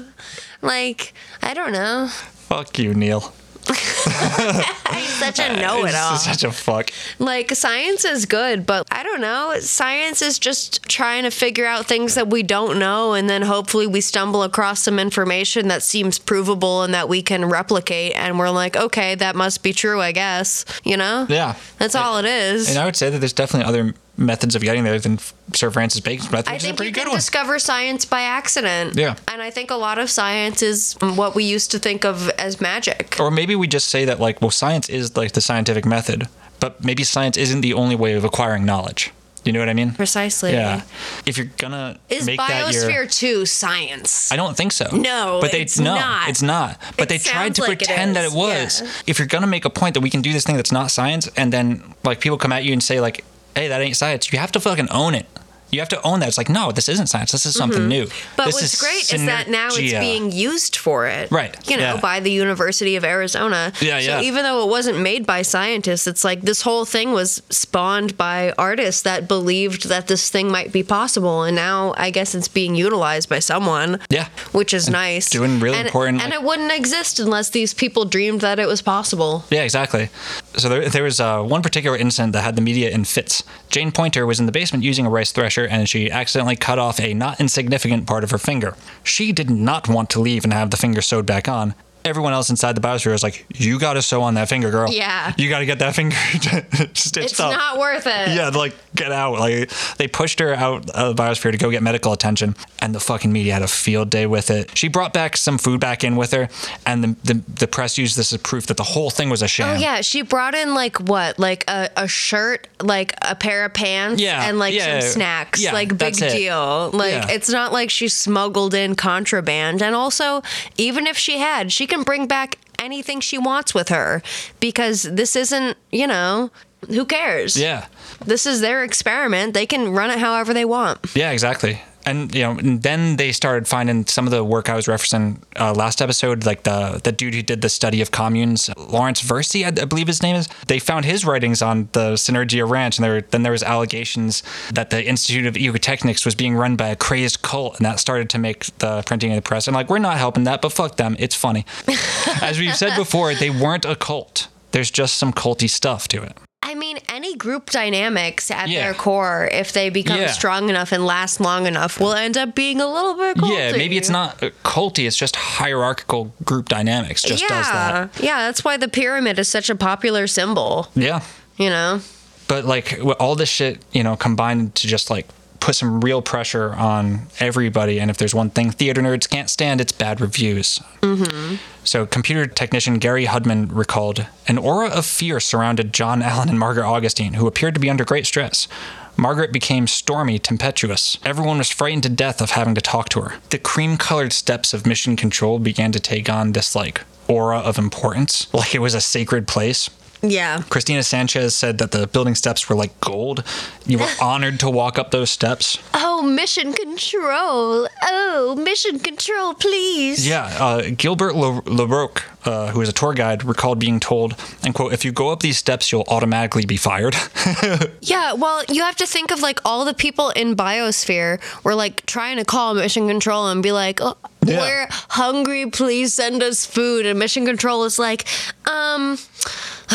like, 0.62 1.12
I 1.44 1.52
don't 1.52 1.72
know. 1.72 2.08
Fuck 2.08 2.78
you, 2.78 2.94
Neil. 2.94 3.32
He's 3.68 5.14
such 5.14 5.38
a 5.38 5.56
know-it-all. 5.60 6.16
Such 6.16 6.42
a 6.42 6.50
fuck. 6.50 6.90
Like 7.18 7.50
science 7.54 8.04
is 8.06 8.24
good, 8.24 8.64
but 8.64 8.86
I 8.90 9.02
don't 9.02 9.20
know. 9.20 9.54
Science 9.60 10.22
is 10.22 10.38
just 10.38 10.82
trying 10.84 11.24
to 11.24 11.30
figure 11.30 11.66
out 11.66 11.84
things 11.86 12.14
that 12.14 12.28
we 12.28 12.42
don't 12.42 12.78
know, 12.78 13.12
and 13.12 13.28
then 13.28 13.42
hopefully 13.42 13.86
we 13.86 14.00
stumble 14.00 14.42
across 14.42 14.80
some 14.80 14.98
information 14.98 15.68
that 15.68 15.82
seems 15.82 16.18
provable 16.18 16.82
and 16.82 16.94
that 16.94 17.08
we 17.10 17.20
can 17.20 17.44
replicate, 17.44 18.14
and 18.16 18.38
we're 18.38 18.50
like, 18.50 18.74
okay, 18.76 19.14
that 19.14 19.36
must 19.36 19.62
be 19.62 19.74
true, 19.74 20.00
I 20.00 20.12
guess. 20.12 20.64
You 20.82 20.96
know? 20.96 21.26
Yeah. 21.28 21.56
That's 21.78 21.94
all 21.94 22.18
it 22.18 22.24
is. 22.24 22.70
And 22.70 22.78
I 22.78 22.86
would 22.86 22.96
say 22.96 23.10
that 23.10 23.18
there's 23.18 23.34
definitely 23.34 23.68
other 23.68 23.94
methods 24.16 24.54
of 24.54 24.62
getting 24.62 24.84
there 24.84 24.98
than 24.98 25.18
Sir 25.54 25.70
Francis 25.70 26.00
Bacon's 26.00 26.30
method, 26.30 26.48
I 26.48 26.54
which 26.54 26.62
is 26.62 26.64
a 26.64 26.66
think 26.68 26.76
pretty 26.76 26.88
you 26.90 26.94
good 26.94 27.02
can 27.02 27.10
one. 27.10 27.16
discover 27.18 27.58
science 27.58 28.04
by 28.04 28.22
accident. 28.22 28.96
Yeah. 28.96 29.16
And 29.28 29.42
I 29.42 29.50
think 29.50 29.70
a 29.70 29.76
lot 29.76 29.98
of 29.98 30.08
science 30.10 30.62
is 30.62 30.94
what 31.00 31.34
we 31.34 31.44
used 31.44 31.70
to 31.72 31.78
think 31.78 32.04
of 32.04 32.28
as 32.30 32.60
magic. 32.60 33.16
Or 33.18 33.30
maybe 33.30 33.56
we 33.56 33.66
just 33.66 33.88
say 33.88 34.04
that 34.04 34.20
like, 34.20 34.40
well, 34.40 34.50
science 34.50 34.88
is 34.88 35.16
like 35.16 35.32
the 35.32 35.40
scientific 35.40 35.84
method, 35.84 36.28
but 36.60 36.82
maybe 36.84 37.02
science 37.04 37.36
isn't 37.36 37.60
the 37.60 37.74
only 37.74 37.96
way 37.96 38.12
of 38.14 38.24
acquiring 38.24 38.64
knowledge. 38.64 39.10
You 39.44 39.52
know 39.52 39.58
what 39.58 39.68
I 39.68 39.74
mean? 39.74 39.92
Precisely. 39.92 40.52
Yeah. 40.52 40.82
If 41.26 41.36
you're 41.36 41.50
gonna 41.58 41.98
Is 42.08 42.24
make 42.24 42.38
that 42.38 42.72
your 42.72 42.84
biosphere 42.84 43.12
2 43.14 43.44
science? 43.44 44.32
I 44.32 44.36
don't 44.36 44.56
think 44.56 44.72
so. 44.72 44.88
No, 44.96 45.38
but 45.42 45.52
they 45.52 45.60
it's 45.60 45.78
no, 45.78 45.96
not. 45.96 46.30
it's 46.30 46.40
not. 46.40 46.80
But 46.96 47.04
It 47.04 47.08
they 47.10 47.18
tried 47.18 47.54
to 47.56 47.60
like 47.62 47.72
it 47.82 47.86
pretend 47.88 48.16
that 48.16 48.24
is, 48.24 48.32
it 48.32 48.36
was. 48.38 48.80
yeah. 48.80 48.88
If 49.06 49.18
you're 49.18 49.28
gonna 49.28 49.46
make 49.46 49.66
a 49.66 49.70
point 49.70 49.92
that 49.94 50.00
we 50.00 50.08
can 50.08 50.22
do 50.22 50.32
this 50.32 50.44
thing 50.44 50.56
that's 50.56 50.72
not 50.72 50.90
science, 50.90 51.28
and 51.36 51.52
then 51.52 51.94
like 52.04 52.20
people 52.20 52.38
come 52.38 52.52
at 52.52 52.64
you 52.64 52.72
and 52.72 52.82
say 52.82 53.02
like, 53.02 53.22
"Hey, 53.54 53.68
that 53.68 53.80
ain't 53.80 53.96
science," 53.96 54.32
you 54.32 54.38
have 54.38 54.52
to 54.52 54.60
fucking 54.60 54.90
own 54.90 55.14
it. 55.14 55.26
You 55.74 55.80
have 55.80 55.88
to 55.90 56.02
own 56.02 56.20
that. 56.20 56.28
It's 56.28 56.38
like, 56.38 56.48
no, 56.48 56.70
this 56.72 56.88
isn't 56.88 57.08
science. 57.08 57.32
This 57.32 57.46
is 57.46 57.54
something 57.54 57.88
new. 57.88 58.04
Mm-hmm. 58.04 58.36
But 58.36 58.46
This 58.46 58.54
what's 58.54 58.74
is 58.74 58.80
great 58.80 59.12
is 59.12 59.26
that 59.26 59.48
now 59.48 59.68
it's 59.70 59.92
being 59.92 60.30
used 60.30 60.76
for 60.76 61.06
it. 61.06 61.30
Right, 61.30 61.54
You 61.68 61.76
know, 61.76 61.94
yeah. 61.94 62.00
by 62.00 62.20
the 62.20 62.30
University 62.30 62.96
of 62.96 63.04
Arizona. 63.04 63.72
Yeah, 63.80 63.98
so 64.00 64.06
yeah. 64.06 64.20
even 64.22 64.44
though 64.44 64.64
it 64.64 64.70
wasn't 64.70 65.00
made 65.00 65.26
by 65.26 65.42
scientists, 65.42 66.06
it's 66.06 66.24
like 66.24 66.42
this 66.42 66.62
whole 66.62 66.84
thing 66.84 67.12
was 67.12 67.42
spawned 67.50 68.16
by 68.16 68.52
artists 68.56 69.02
that 69.02 69.26
believed 69.26 69.88
that 69.88 70.06
this 70.06 70.30
thing 70.30 70.50
might 70.50 70.72
be 70.72 70.82
possible. 70.82 71.42
And 71.42 71.56
now 71.56 71.94
I 71.96 72.10
guess 72.10 72.34
it's 72.34 72.48
being 72.48 72.74
utilized 72.74 73.28
by 73.28 73.40
someone. 73.40 73.98
Yeah. 74.10 74.28
Which 74.52 74.72
is 74.72 74.88
nice. 74.88 75.28
doing 75.28 75.58
really 75.58 75.76
and, 75.78 75.86
important, 75.86 76.22
And 76.22 76.30
like- 76.30 76.40
it 76.40 76.46
wouldn't 76.46 76.72
exist 76.72 77.18
unless 77.18 77.50
these 77.50 77.74
people 77.74 78.04
dreamed 78.04 78.40
that 78.42 78.58
it 78.60 78.66
was 78.66 78.80
possible. 78.80 79.44
Yeah, 79.50 79.62
exactly. 79.62 80.08
So 80.56 80.68
there, 80.68 80.88
there 80.88 81.02
was 81.02 81.18
uh, 81.20 81.42
one 81.42 81.62
particular 81.62 81.96
incident 81.96 82.32
that 82.34 82.42
had 82.42 82.54
the 82.54 82.62
media 82.62 82.90
in 82.90 83.04
fits. 83.04 83.42
Jayne 83.70 83.90
Poynter 83.90 84.24
was 84.26 84.38
in 84.38 84.46
the 84.46 84.52
basement 84.52 84.84
using 84.84 85.06
a 85.06 85.10
rice 85.10 85.32
thresher, 85.32 85.63
and 85.64 85.88
she 85.88 86.10
accidentally 86.10 86.56
cut 86.56 86.78
off 86.78 87.00
a 87.00 87.14
not 87.14 87.40
insignificant 87.40 88.06
part 88.06 88.24
of 88.24 88.30
her 88.30 88.38
finger. 88.38 88.76
She 89.02 89.32
did 89.32 89.50
not 89.50 89.88
want 89.88 90.10
to 90.10 90.20
leave 90.20 90.44
and 90.44 90.52
have 90.52 90.70
the 90.70 90.76
finger 90.76 91.02
sewed 91.02 91.26
back 91.26 91.48
on. 91.48 91.74
Everyone 92.04 92.32
else 92.32 92.50
inside 92.50 92.74
the 92.74 92.80
biosphere 92.80 93.12
was 93.12 93.22
like, 93.22 93.46
"You 93.54 93.78
got 93.78 93.94
to 93.94 94.02
sew 94.02 94.22
on 94.22 94.34
that 94.34 94.48
finger, 94.48 94.70
girl. 94.70 94.92
Yeah. 94.92 95.32
you 95.38 95.48
got 95.48 95.60
to 95.60 95.66
get 95.66 95.78
that 95.78 95.94
finger 95.94 96.16
stitched 96.94 97.16
It's 97.16 97.40
up." 97.40 97.50
It's 97.52 97.58
not 97.58 97.78
worth 97.78 98.06
it. 98.06 98.28
yeah, 98.36 98.48
like 98.50 98.74
get 98.94 99.10
out. 99.12 99.38
Like 99.38 99.70
they 99.96 100.06
pushed 100.08 100.38
her 100.40 100.54
out 100.54 100.90
of 100.90 101.16
the 101.16 101.22
biosphere 101.22 101.50
to 101.52 101.58
go 101.58 101.70
get 101.70 101.82
medical 101.82 102.12
attention, 102.12 102.56
and 102.80 102.94
the 102.94 103.00
fucking 103.00 103.32
media 103.32 103.54
had 103.54 103.62
a 103.62 103.66
field 103.68 104.10
day 104.10 104.26
with 104.26 104.50
it. 104.50 104.76
She 104.76 104.88
brought 104.88 105.12
back 105.12 105.36
some 105.36 105.56
food 105.58 105.80
back 105.80 106.04
in 106.04 106.16
with 106.16 106.32
her, 106.32 106.48
and 106.86 107.02
the 107.02 107.16
the, 107.24 107.42
the 107.60 107.66
press 107.66 107.96
used 107.96 108.16
this 108.16 108.32
as 108.32 108.38
proof 108.40 108.66
that 108.66 108.76
the 108.76 108.82
whole 108.84 109.10
thing 109.10 109.30
was 109.30 109.40
a 109.42 109.48
sham. 109.48 109.76
Oh 109.76 109.80
yeah, 109.80 110.00
she 110.02 110.22
brought 110.22 110.54
in 110.54 110.74
like 110.74 110.98
what, 111.00 111.38
like 111.38 111.64
a, 111.68 111.88
a 111.96 112.06
shirt, 112.08 112.68
like 112.82 113.14
a 113.22 113.34
pair 113.34 113.64
of 113.64 113.72
pants, 113.74 114.20
Yeah, 114.20 114.46
and 114.48 114.58
like 114.58 114.74
yeah, 114.74 115.00
some 115.00 115.10
snacks. 115.10 115.62
yeah, 115.62 115.72
like 115.72 115.96
big 115.96 116.14
deal. 116.16 116.90
Like 116.92 117.12
Yeah. 117.12 117.30
it's 117.30 117.48
not 117.48 117.72
like 117.72 117.88
she 117.90 118.08
smuggled 118.08 118.74
in 118.74 118.94
contraband. 118.94 119.82
And 119.82 119.94
also, 119.94 120.42
even 120.76 121.06
if 121.06 121.16
she 121.16 121.38
had, 121.38 121.72
she 121.72 121.86
can 121.94 122.02
bring 122.04 122.26
back 122.26 122.58
anything 122.78 123.20
she 123.20 123.38
wants 123.38 123.74
with 123.74 123.88
her 123.88 124.22
because 124.60 125.02
this 125.02 125.36
isn't, 125.36 125.76
you 125.90 126.06
know, 126.06 126.50
who 126.88 127.04
cares? 127.04 127.56
Yeah. 127.58 127.86
This 128.24 128.46
is 128.46 128.60
their 128.60 128.84
experiment. 128.84 129.54
They 129.54 129.66
can 129.66 129.90
run 129.92 130.10
it 130.10 130.18
however 130.18 130.52
they 130.52 130.64
want. 130.64 130.98
Yeah, 131.14 131.30
exactly. 131.30 131.80
And 132.06 132.34
you 132.34 132.42
know, 132.42 132.52
and 132.52 132.82
then 132.82 133.16
they 133.16 133.32
started 133.32 133.66
finding 133.66 134.06
some 134.06 134.26
of 134.26 134.30
the 134.30 134.44
work 134.44 134.68
I 134.68 134.74
was 134.74 134.86
referencing 134.86 135.38
uh, 135.58 135.72
last 135.72 136.02
episode, 136.02 136.44
like 136.44 136.64
the 136.64 137.00
the 137.02 137.12
dude 137.12 137.34
who 137.34 137.42
did 137.42 137.62
the 137.62 137.68
study 137.68 138.00
of 138.00 138.10
communes, 138.10 138.70
Lawrence 138.76 139.22
Veysey, 139.22 139.64
I, 139.64 139.82
I 139.82 139.84
believe 139.84 140.06
his 140.06 140.22
name 140.22 140.36
is. 140.36 140.48
They 140.66 140.78
found 140.78 141.04
his 141.04 141.24
writings 141.24 141.62
on 141.62 141.88
the 141.92 142.14
Synergia 142.14 142.68
Ranch, 142.68 142.98
and 142.98 143.04
there 143.04 143.20
then 143.22 143.42
there 143.42 143.52
was 143.52 143.62
allegations 143.62 144.42
that 144.72 144.90
the 144.90 145.04
Institute 145.04 145.46
of 145.46 145.54
Ecotechnics 145.54 146.24
was 146.24 146.34
being 146.34 146.54
run 146.54 146.76
by 146.76 146.88
a 146.88 146.96
crazed 146.96 147.42
cult, 147.42 147.76
and 147.76 147.86
that 147.86 148.00
started 148.00 148.28
to 148.30 148.38
make 148.38 148.66
the 148.78 149.02
printing 149.02 149.30
of 149.32 149.36
the 149.36 149.42
press. 149.42 149.66
And 149.66 149.74
like, 149.74 149.88
we're 149.88 149.98
not 149.98 150.18
helping 150.18 150.44
that, 150.44 150.62
but 150.62 150.72
fuck 150.72 150.96
them, 150.96 151.16
it's 151.18 151.34
funny. 151.34 151.64
As 152.42 152.58
we've 152.58 152.76
said 152.76 152.96
before, 152.96 153.34
they 153.34 153.50
weren't 153.50 153.84
a 153.84 153.96
cult. 153.96 154.48
There's 154.72 154.90
just 154.90 155.16
some 155.16 155.32
culty 155.32 155.70
stuff 155.70 156.08
to 156.08 156.22
it. 156.22 156.36
I 156.66 156.74
mean, 156.74 156.98
any 157.10 157.36
group 157.36 157.68
dynamics 157.70 158.50
at 158.50 158.68
Yeah. 158.68 158.84
their 158.84 158.94
core, 158.94 159.48
if 159.52 159.72
they 159.72 159.90
become 159.90 160.18
Yeah. 160.18 160.32
strong 160.32 160.70
enough 160.70 160.92
and 160.92 161.04
last 161.04 161.38
long 161.38 161.66
enough, 161.66 162.00
will 162.00 162.14
end 162.14 162.38
up 162.38 162.54
being 162.54 162.80
a 162.80 162.86
little 162.86 163.14
bit 163.14 163.36
culty. 163.36 163.56
Yeah, 163.56 163.72
maybe 163.72 163.98
it's 163.98 164.08
not 164.08 164.40
culty. 164.64 165.06
It's 165.06 165.16
just 165.16 165.36
hierarchical 165.36 166.32
group 166.42 166.68
dynamics. 166.70 167.22
Just 167.22 167.42
yeah. 167.42 167.48
does 167.48 167.66
that. 167.70 168.10
Yeah, 168.24 168.38
that's 168.46 168.64
why 168.64 168.78
the 168.78 168.88
pyramid 168.88 169.38
is 169.38 169.46
such 169.48 169.68
a 169.68 169.74
popular 169.76 170.26
symbol, 170.26 170.88
Yeah. 170.96 171.20
you 171.58 171.68
know? 171.70 172.00
but 172.48 172.64
like 172.66 172.98
all 173.20 173.34
this 173.36 173.48
shit 173.48 173.80
you 173.92 174.02
know 174.02 174.16
combined 174.16 174.74
to 174.74 174.86
just 174.86 175.08
like 175.08 175.26
put 175.64 175.74
some 175.74 176.02
real 176.02 176.20
pressure 176.20 176.74
on 176.74 177.26
everybody 177.40 177.98
and 177.98 178.10
if 178.10 178.18
there's 178.18 178.34
one 178.34 178.50
thing 178.50 178.70
theater 178.70 179.00
nerds 179.00 179.26
can't 179.26 179.48
stand 179.48 179.80
it's 179.80 179.92
bad 179.92 180.20
reviews 180.20 180.78
mm-hmm. 181.00 181.54
so 181.82 182.04
computer 182.04 182.46
technician 182.46 182.98
gary 182.98 183.24
hudman 183.24 183.66
recalled 183.72 184.26
an 184.46 184.58
aura 184.58 184.88
of 184.88 185.06
fear 185.06 185.40
surrounded 185.40 185.90
john 185.90 186.20
allen 186.20 186.50
and 186.50 186.58
margaret 186.58 186.84
augustine 186.86 187.32
who 187.32 187.46
appeared 187.46 187.72
to 187.72 187.80
be 187.80 187.88
under 187.88 188.04
great 188.04 188.26
stress 188.26 188.68
Margaret 189.16 189.52
became 189.52 189.86
stormy, 189.86 190.40
tempestuous. 190.40 191.18
Everyone 191.24 191.58
was 191.58 191.70
frightened 191.70 192.02
to 192.02 192.08
death 192.08 192.40
of 192.40 192.50
having 192.50 192.74
to 192.74 192.80
talk 192.80 193.08
to 193.10 193.20
her. 193.20 193.36
The 193.50 193.58
cream 193.58 193.96
colored 193.96 194.32
steps 194.32 194.74
of 194.74 194.88
mission 194.88 195.14
control 195.14 195.60
began 195.60 195.92
to 195.92 196.00
take 196.00 196.28
on 196.28 196.50
this, 196.50 196.74
like, 196.74 197.02
aura 197.28 197.60
of 197.60 197.78
importance, 197.78 198.52
like 198.52 198.74
it 198.74 198.80
was 198.80 198.92
a 198.92 199.00
sacred 199.00 199.46
place. 199.46 199.88
Yeah. 200.30 200.62
Christina 200.70 201.02
Sanchez 201.02 201.54
said 201.54 201.78
that 201.78 201.90
the 201.92 202.06
building 202.06 202.34
steps 202.34 202.68
were 202.68 202.74
like 202.76 202.98
gold. 203.00 203.44
You 203.86 203.98
were 203.98 204.08
honored 204.22 204.58
to 204.60 204.70
walk 204.70 204.98
up 204.98 205.10
those 205.10 205.30
steps. 205.30 205.78
Oh, 205.92 206.22
mission 206.22 206.72
control. 206.72 207.88
Oh, 208.02 208.56
mission 208.62 208.98
control, 208.98 209.54
please. 209.54 210.26
Yeah, 210.26 210.44
uh, 210.58 210.90
Gilbert 210.96 211.34
LeBroc, 211.34 212.22
uh, 212.44 212.70
who 212.72 212.80
is 212.80 212.88
a 212.88 212.92
tour 212.92 213.12
guide, 213.14 213.44
recalled 213.44 213.78
being 213.78 214.00
told, 214.00 214.34
and 214.62 214.74
quote, 214.74 214.92
if 214.92 215.04
you 215.04 215.12
go 215.12 215.30
up 215.30 215.40
these 215.40 215.58
steps, 215.58 215.92
you'll 215.92 216.04
automatically 216.08 216.64
be 216.66 216.76
fired. 216.76 217.14
Yeah, 218.00 218.34
well, 218.34 218.62
you 218.68 218.82
have 218.82 218.96
to 218.96 219.06
think 219.06 219.30
of 219.30 219.40
like 219.40 219.60
all 219.64 219.84
the 219.84 219.94
people 219.94 220.30
in 220.30 220.54
Biosphere 220.56 221.40
were 221.64 221.74
like 221.74 222.04
trying 222.06 222.36
to 222.36 222.44
call 222.44 222.74
Mission 222.74 223.08
Control 223.08 223.48
and 223.48 223.62
be 223.62 223.72
like, 223.72 224.00
oh, 224.02 224.16
Yeah. 224.44 224.60
we're 224.60 224.86
hungry, 225.10 225.70
please 225.70 226.12
send 226.14 226.42
us 226.42 226.66
food. 226.66 227.06
And 227.06 227.18
Mission 227.18 227.46
Control 227.46 227.84
is 227.84 227.98
like, 227.98 228.26
um, 228.68 229.18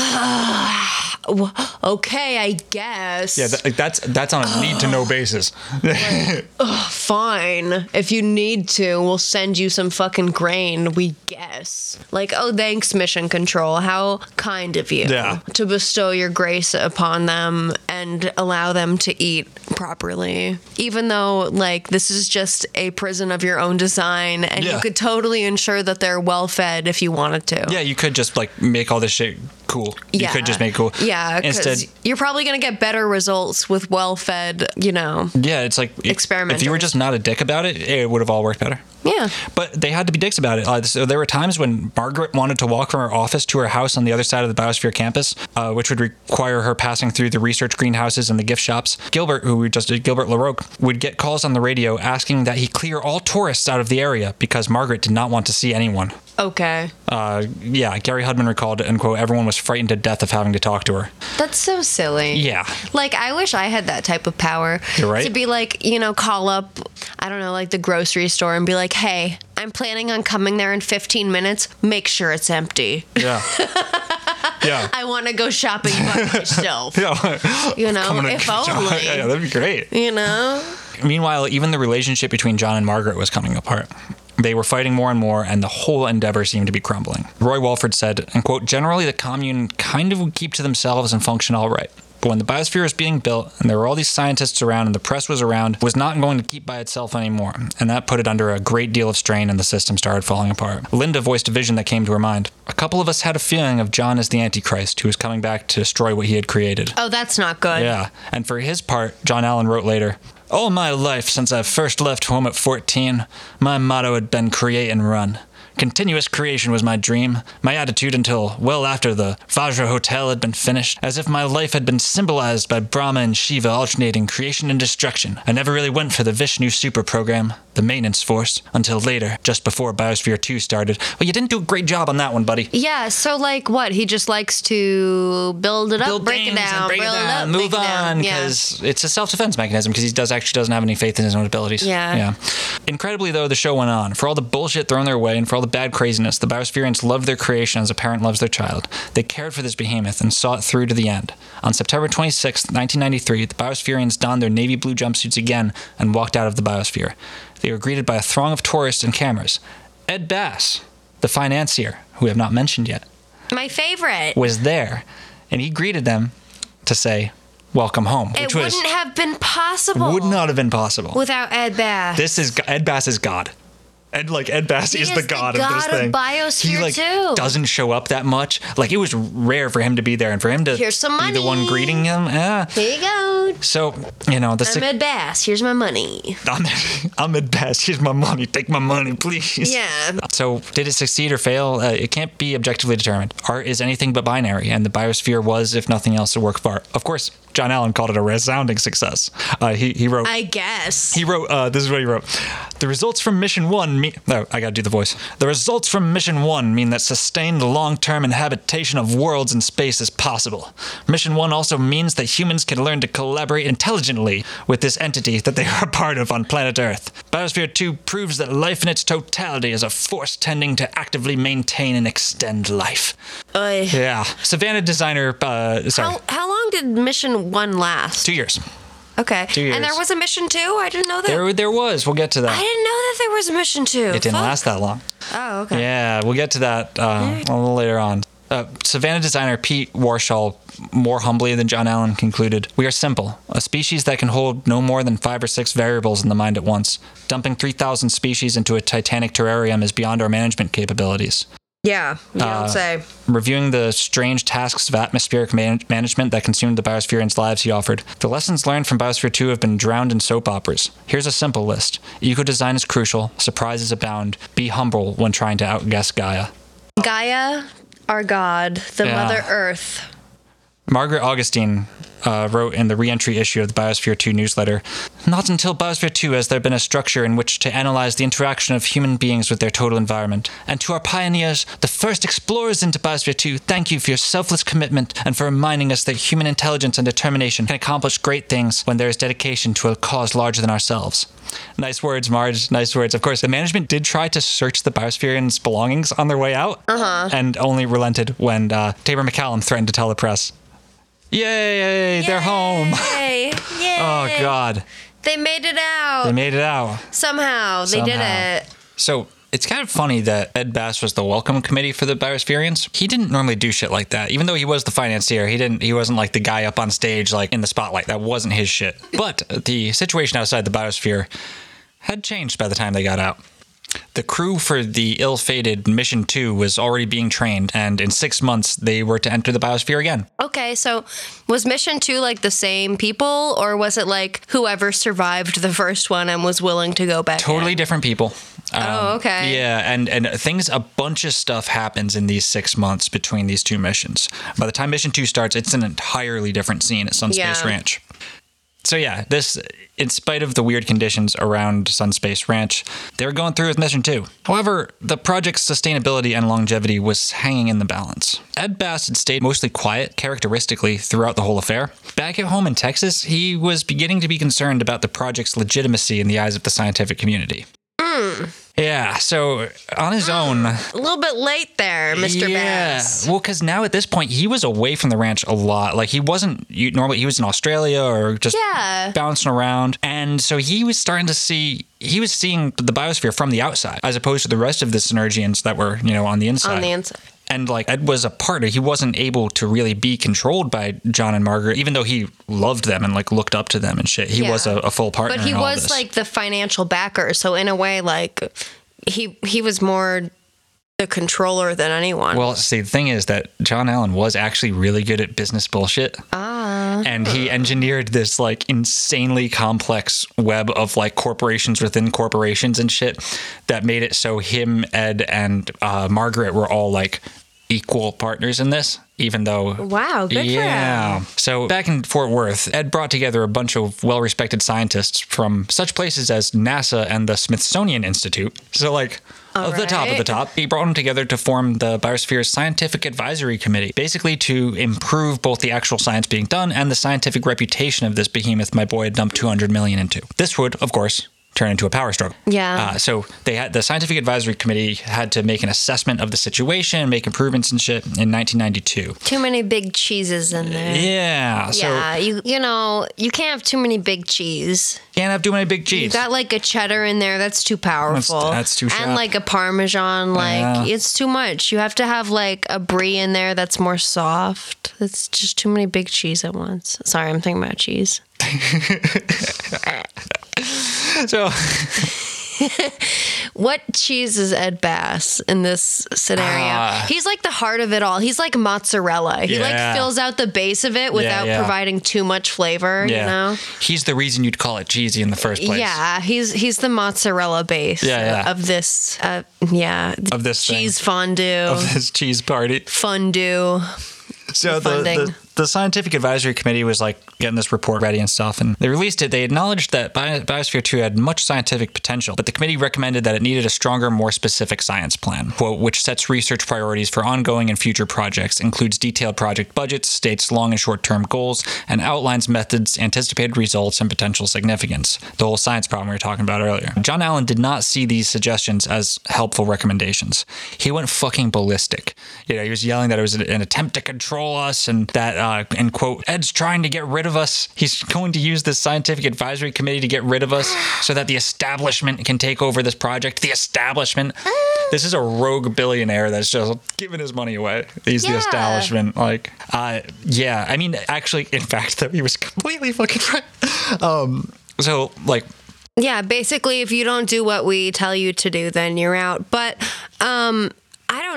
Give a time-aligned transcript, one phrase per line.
[1.84, 3.38] okay, I guess.
[3.38, 5.50] yeah, that, that's that's on a need to know basis.
[6.90, 7.88] Fine.
[7.94, 11.98] If you need to, we'll send you some fucking grain, we guess.
[12.12, 13.78] Like, oh, thanks, Mission Control.
[13.78, 15.40] How kind of you Yeah.
[15.54, 20.58] to bestow your grace upon them and allow them to eat properly.
[20.78, 24.96] Even though, like, this is just a prison of your own design, and you could
[24.96, 27.66] totally ensure that they're well fed if you wanted to.
[27.70, 29.38] yeah, you could just like make all this shit
[29.70, 29.96] cool.
[30.12, 30.34] You yeah.
[30.34, 30.92] could just make it cool.
[31.02, 35.30] Yeah, Instead, you're probably going to get better results with well-fed, you know.
[35.36, 38.20] yeah, it's like if- If you were just not a dick about it, it would
[38.22, 38.82] have all worked better.
[39.04, 39.30] Yeah.
[39.56, 40.68] But they had to be dicks about it.
[40.68, 43.68] Uh, so there were times when Margaret wanted to walk from her office to her
[43.68, 47.10] house on the other side of the Biosphere campus, uh, which would require her passing
[47.12, 48.98] through the research greenhouses and the gift shops.
[49.12, 52.58] Gilbert, who we just did, Gilbert LaRoque, would get calls on the radio asking that
[52.58, 55.74] he clear all tourists out of the area because Margaret did not want to see
[55.74, 56.12] anyone.
[56.38, 56.92] Okay.
[57.10, 60.60] Uh, yeah, Gary Hudman recalled, and quote, everyone was frightened to death of having to
[60.60, 61.10] talk to her.
[61.38, 62.36] That's so silly.
[62.36, 62.66] Yeah.
[62.94, 64.80] Like I wish I had that type of power.
[64.98, 65.26] You're right.
[65.26, 66.80] To be like, you know, call up,
[67.20, 70.58] I don't know, like the grocery store and be like, "Hey, I'm planning on coming
[70.58, 71.68] there in 15 minutes.
[71.82, 73.06] Make sure it's empty.
[73.18, 73.42] Yeah.
[74.66, 74.90] yeah.
[74.94, 77.14] I want to go shopping by myself." Yeah.
[77.78, 78.70] You know, if John.
[78.70, 78.98] only.
[79.04, 79.92] Yeah, that'd be great.
[79.92, 80.64] You know?
[81.04, 83.88] Meanwhile, even the relationship between John and Margaret was coming apart.
[84.42, 87.28] They were fighting more and more, and the whole endeavor seemed to be crumbling.
[87.40, 91.24] Roy Walford said, and quote, generally the commune kind of would keep to themselves and
[91.24, 91.92] function all right.
[92.22, 94.96] But when the biosphere was being built and there were all these scientists around and
[94.96, 97.54] the press was around, it was not going to keep by itself anymore.
[97.80, 100.52] And that put it under a great deal of strain and the system started falling
[100.52, 100.92] apart.
[100.92, 102.52] Linda voiced a vision that came to her mind.
[102.68, 105.40] A couple of us had a feeling of John as the Antichrist who was coming
[105.40, 106.94] back to destroy what he had created.
[106.98, 107.84] Oh, that's not good.
[107.84, 110.18] Yeah, and for his part, John Allen wrote later
[110.52, 113.28] All my life since I first left home at 14,
[113.60, 115.38] my motto had been create and run.
[115.80, 120.52] Continuous creation was my dream, my attitude until well after the Vajra Hotel had been
[120.52, 124.78] finished, as if my life had been symbolized by Brahma and Shiva alternating creation and
[124.78, 125.40] destruction.
[125.48, 129.64] I never really went for the Vishnu super program, the maintenance force, until later, just
[129.64, 130.98] before Biosphere 2 started.
[131.18, 132.68] Well, you didn't do a great job on that one, buddy.
[132.74, 133.94] Yeah, so like what?
[133.94, 137.44] He just likes to build it up, build break it down, break it build down,
[137.44, 138.18] up, move break it down.
[138.18, 138.36] move on, Yeah.
[138.42, 139.94] because it's a self-defense mechanism.
[139.94, 141.84] Because he does actually doesn't have any faith in his own abilities.
[141.88, 142.16] Yeah.
[142.18, 142.34] yeah.
[142.86, 144.14] Incredibly, though, the show went on.
[144.14, 147.04] For all the bullshit thrown their way and for all the bad craziness, the Biospherians
[147.04, 148.88] loved their creation as a parent loves their child.
[149.14, 151.34] They cared for this behemoth and saw it through to the end.
[151.64, 156.48] On September 26, 1993, the Biospherians donned their navy blue jumpsuits again and walked out
[156.48, 157.14] of the Biosphere.
[157.62, 159.60] They were greeted by a throng of tourists and cameras.
[160.08, 160.82] Ed Bass,
[161.22, 163.04] the financier, who we have not mentioned yet,
[163.52, 164.34] My favorite.
[164.36, 165.04] was there,
[165.52, 166.32] and he greeted them
[166.86, 167.32] to say,
[167.74, 171.12] "Welcome home," it which was wouldn't have been possible would not have been possible.
[171.16, 172.18] without Ed Bass.
[172.18, 173.52] this is Ed Bass is God.
[174.12, 176.12] Ed like Ed Bass He is, the the god, of god this of thing.
[176.12, 177.34] Biosphere he like too.
[177.36, 178.60] doesn't show up that much.
[178.78, 181.18] Like it was rare for him to be there, and for him to Here's some
[181.20, 182.26] be the one greeting him.
[182.26, 182.66] Yeah.
[182.70, 183.54] Here you go.
[183.62, 183.94] So
[184.28, 185.44] you know the I'm Ed Bass.
[185.46, 186.38] Here's my money.
[186.48, 186.66] I'm,
[187.18, 187.82] I'm Ed Bass.
[187.86, 188.46] Here's my money.
[188.46, 189.58] Take my money, please.
[189.58, 190.20] Yeah.
[190.32, 191.80] So, did it succeed or fail?
[191.82, 193.34] Uh, it can't be objectively determined.
[193.48, 196.66] Art is anything but binary, and the biosphere was, if nothing else, a work of
[196.66, 196.88] art.
[196.94, 199.32] Of course, John Allen called it a resounding success.
[199.60, 200.28] Uh, he, he wrote.
[200.28, 201.14] I guess.
[201.14, 202.24] he wrote, uh, this is what he wrote.
[202.80, 204.14] The results from Mission 1 mean.
[204.28, 205.16] No, I gotta do the voice.
[205.40, 210.00] The results from Mission 1 mean that sustained long term inhabitation of worlds in space
[210.00, 210.74] is possible.
[211.08, 215.56] Mission 1 also means that humans can learn to collaborate intelligently with this entity that
[215.56, 217.12] they are a part of on planet Earth.
[217.32, 221.96] Biosphere 2 proves that life in its totality is a force tending to actively maintain
[221.96, 223.16] and extend life.
[223.56, 223.90] Oy.
[223.92, 224.24] Yeah.
[224.44, 228.26] Savannah designer, uh, sorry, How, how long did mission one last?
[228.26, 228.60] two years.
[229.18, 229.48] Okay.
[229.50, 229.76] two years.
[229.76, 230.58] And there was a mission two?
[230.80, 231.28] I didn't know that.
[231.28, 232.06] There, there was.
[232.06, 232.52] We'll get to that.
[232.52, 234.00] I didn't know that there was a mission two.
[234.00, 234.42] It didn't Fuck.
[234.42, 235.02] last that long.
[235.34, 235.80] Oh, okay.
[235.82, 238.24] Yeah, we'll get to that uh, a little later on.
[238.50, 240.56] Uh, Savannah designer Pete Warshall,
[240.92, 244.82] more humbly than John Allen, concluded We are simple, a species that can hold no
[244.82, 246.98] more than five or six variables in the mind at once.
[247.28, 251.46] Dumping 3,000 species into a titanic terrarium is beyond our management capabilities.
[251.84, 252.18] Yeah.
[252.36, 253.02] You Uh, don't say.
[253.28, 258.04] Reviewing the strange tasks of atmospheric man- management that consumed the Biospherians' lives, he offered
[258.20, 260.92] The lessons learned from Biosphere 2 have been drowned in soap operas.
[261.08, 265.66] Here's a simple list Eco design is crucial, surprises abound, be humble when trying to
[265.66, 266.48] outguess Gaia.
[267.02, 267.64] Gaia,
[268.10, 269.16] our god, the Yeah.
[269.24, 270.02] Mother Earth.
[270.92, 271.88] Margaret Augustine
[272.26, 274.82] uh, wrote in the reentry issue of the Biosphere 2 newsletter
[275.28, 278.76] Not until Biosphere 2 has there been a structure in which to analyze the interaction
[278.76, 280.50] of human beings with their total environment.
[280.68, 284.64] And to our pioneers, the first explorers into Biosphere 2, thank you for your selfless
[284.64, 288.98] commitment and for reminding us that human intelligence and determination can accomplish great things when
[288.98, 291.28] there is dedication to a cause larger than ourselves.
[291.78, 292.70] Nice words, Marge.
[292.70, 293.16] Nice words.
[293.16, 296.82] Of course, the management did try to search the Biospherians' belongings on their way out,
[296.88, 297.30] uh-huh.
[297.32, 300.52] and only relented when uh, Taber MacCallum threatened to tell the press
[301.32, 302.28] Yay, Yay.
[302.28, 302.90] they're home.
[303.14, 303.52] Yay!
[304.02, 304.36] Oh, yay!
[304.38, 304.84] Oh God,
[305.24, 306.24] They made it out.
[306.26, 307.00] they made it out.
[307.14, 307.86] Somehow.
[307.86, 308.56] They did Somehow.
[308.58, 308.76] it.
[308.96, 312.96] So it's kind of funny that Ed Bass was the welcome committee for the Biospherians.
[312.96, 314.32] He didn't normally do shit like that.
[314.32, 315.82] Even though he was the financier, he didn't.
[315.82, 318.08] He wasn't like the guy up on stage, like in the spotlight.
[318.08, 318.96] That wasn't his shit.
[319.18, 321.28] But the situation outside the Biosphere
[322.00, 323.40] had changed by the time they got out.
[324.14, 328.42] The crew for the ill fated Mission 2 was already being trained, and in six
[328.42, 330.28] months, they were to enter the biosphere again.
[330.42, 331.06] Okay, so
[331.48, 336.10] was Mission 2 like the same people, or was it like whoever survived the first
[336.10, 337.40] one and was willing to go back?
[337.40, 337.78] Totally in?
[337.78, 338.34] different people.
[338.72, 339.56] Um, Oh, okay.
[339.56, 343.64] Yeah, and and things, a bunch of stuff happens in these six months between these
[343.64, 344.30] two missions.
[344.60, 347.66] By the time Mission Two starts, it's an entirely different scene at Sunspace Yeah.
[347.66, 348.02] Ranch.
[348.84, 349.62] So yeah, this,
[349.98, 352.86] in spite of the weird conditions around Sunspace Ranch,
[353.18, 354.26] they were going through with Mission Two.
[354.44, 358.40] However, the project's sustainability and longevity was hanging in the balance.
[358.56, 361.92] Ed Bass had stayed mostly quiet, characteristically, throughout the whole affair.
[362.16, 366.20] Back at home in Texas, he was beginning to be concerned about the project's legitimacy
[366.20, 367.66] in the eyes of the scientific community.
[368.02, 368.46] Hmm.
[368.80, 372.48] Yeah, so on his ah, own, A little bit late there, Mr.
[372.48, 372.96] yeah.
[372.96, 373.28] Bass.
[373.28, 375.96] Well, because now at this point he was away from the ranch a lot.
[375.96, 379.12] Like he wasn't you, normally he was in Australia or just Yeah.
[379.14, 383.50] bouncing around, and so he was starting to see he was seeing the biosphere from
[383.50, 386.40] the outside as opposed to the rest of the synergians that were you know on
[386.40, 386.76] the inside.
[386.76, 387.20] On the inside.
[387.50, 391.34] And like Ed was a partner, he wasn't able to really be controlled by John
[391.34, 394.30] and Margaret, even though he loved them and like looked up to them and shit.
[394.30, 394.52] He Yeah.
[394.52, 395.38] was a, a full partner.
[395.38, 398.42] But he was like the financial backer, so in a way, like
[399.08, 400.30] he he was more
[401.00, 402.36] the controller than anyone.
[402.36, 406.18] Well, see, the thing is that John Allen was actually really good at business bullshit.
[406.34, 407.02] Ah.
[407.06, 413.18] And he engineered this like insanely complex web of like corporations within corporations and shit
[413.68, 417.22] that made it so him, Ed, and uh, Margaret were all like
[417.70, 419.76] equal partners in this, even though.
[419.76, 421.22] Wow, good for yeah.
[421.38, 425.68] So back in Fort Worth, Ed brought together a bunch of well respected scientists from
[425.70, 428.60] such places as NASA and the Smithsonian Institute.
[428.72, 429.22] So, like,
[429.56, 433.06] of the top of the top, he brought them together to form the Biosphere's Scientific
[433.06, 438.08] Advisory Committee, basically to improve both the actual science being done and the scientific reputation
[438.08, 440.22] of this behemoth my boy had dumped 200 million into.
[440.38, 442.38] This would, of course, turn into a power struggle.
[442.46, 442.92] Yeah.
[442.94, 446.38] Uh, so they had the scientific advisory committee had to make an assessment of the
[446.38, 449.14] situation, make improvements and shit in 1992.
[449.26, 450.96] Too many big cheeses in there.
[450.96, 451.72] Yeah.
[451.72, 455.00] So yeah, you you know you can't have too many big cheese.
[455.16, 456.14] can't have too many big cheese.
[456.14, 457.38] You got like a cheddar in there.
[457.38, 458.52] That's too powerful.
[458.52, 460.96] that's too And like a parmesan, like Yeah.
[460.96, 461.72] it's too much.
[461.74, 464.94] You have to have like a brie in there that's more soft.
[465.02, 466.98] It's just too many big cheese at once.
[467.06, 468.22] Sorry, I'm thinking about cheese.
[471.28, 471.50] so
[473.54, 476.66] What cheese is Ed Bass in this scenario?
[476.66, 477.06] Ah.
[477.08, 478.20] He's like the heart of it all.
[478.20, 479.42] He's like mozzarella.
[479.46, 479.62] He Yeah.
[479.62, 481.58] like fills out the base of it without yeah.
[481.58, 483.06] providing too much flavor.
[483.10, 483.58] yeah, You know.
[483.80, 485.80] he's the reason you'd call it cheesy in the first place.
[485.80, 488.52] Yeah, he's he's the mozzarella base Yeah, yeah.
[488.52, 489.18] of this.
[489.22, 490.76] Uh, yeah, Of this thing.
[490.78, 492.80] cheese fondue, Of this cheese party.
[492.88, 493.82] fondue.
[494.54, 498.62] So the, the the scientific advisory committee was like getting this report ready and stuff,
[498.62, 499.30] and they released it.
[499.30, 503.36] They acknowledged that Bi- Biosphere 2 had much scientific potential, but the committee recommended that
[503.36, 507.70] it needed a stronger, more specific science plan, quote, which sets research priorities for ongoing
[507.70, 512.48] and future projects, includes detailed project budgets, states long and short term goals, and outlines
[512.48, 515.18] methods, anticipated results, and potential significance.
[515.38, 516.94] The whole science problem we were talking about earlier.
[517.02, 520.46] John Allen did not see these suggestions as helpful recommendations.
[520.78, 522.14] He went fucking ballistic.
[522.48, 525.38] You know, he was yelling that it was an attempt to control us and that,
[525.38, 527.70] uh, and quote, Ed's trying to get rid of us.
[527.76, 530.68] He's going to use this scientific advisory committee to get rid of us
[531.02, 533.42] so that the establishment can take over this project.
[533.42, 534.34] The establishment.
[534.92, 537.86] This is a rogue billionaire that's just giving his money away.
[538.06, 539.16] He's the establishment.
[539.16, 540.66] Like, uh, yeah.
[540.68, 544.02] I mean, actually, in fact, that he was completely fucking right.
[544.02, 545.46] Um, so, like,
[545.96, 549.50] Yeah, basically, if you don't do what we tell you to do, then you're out.
[549.52, 549.78] But
[550.22, 550.72] um,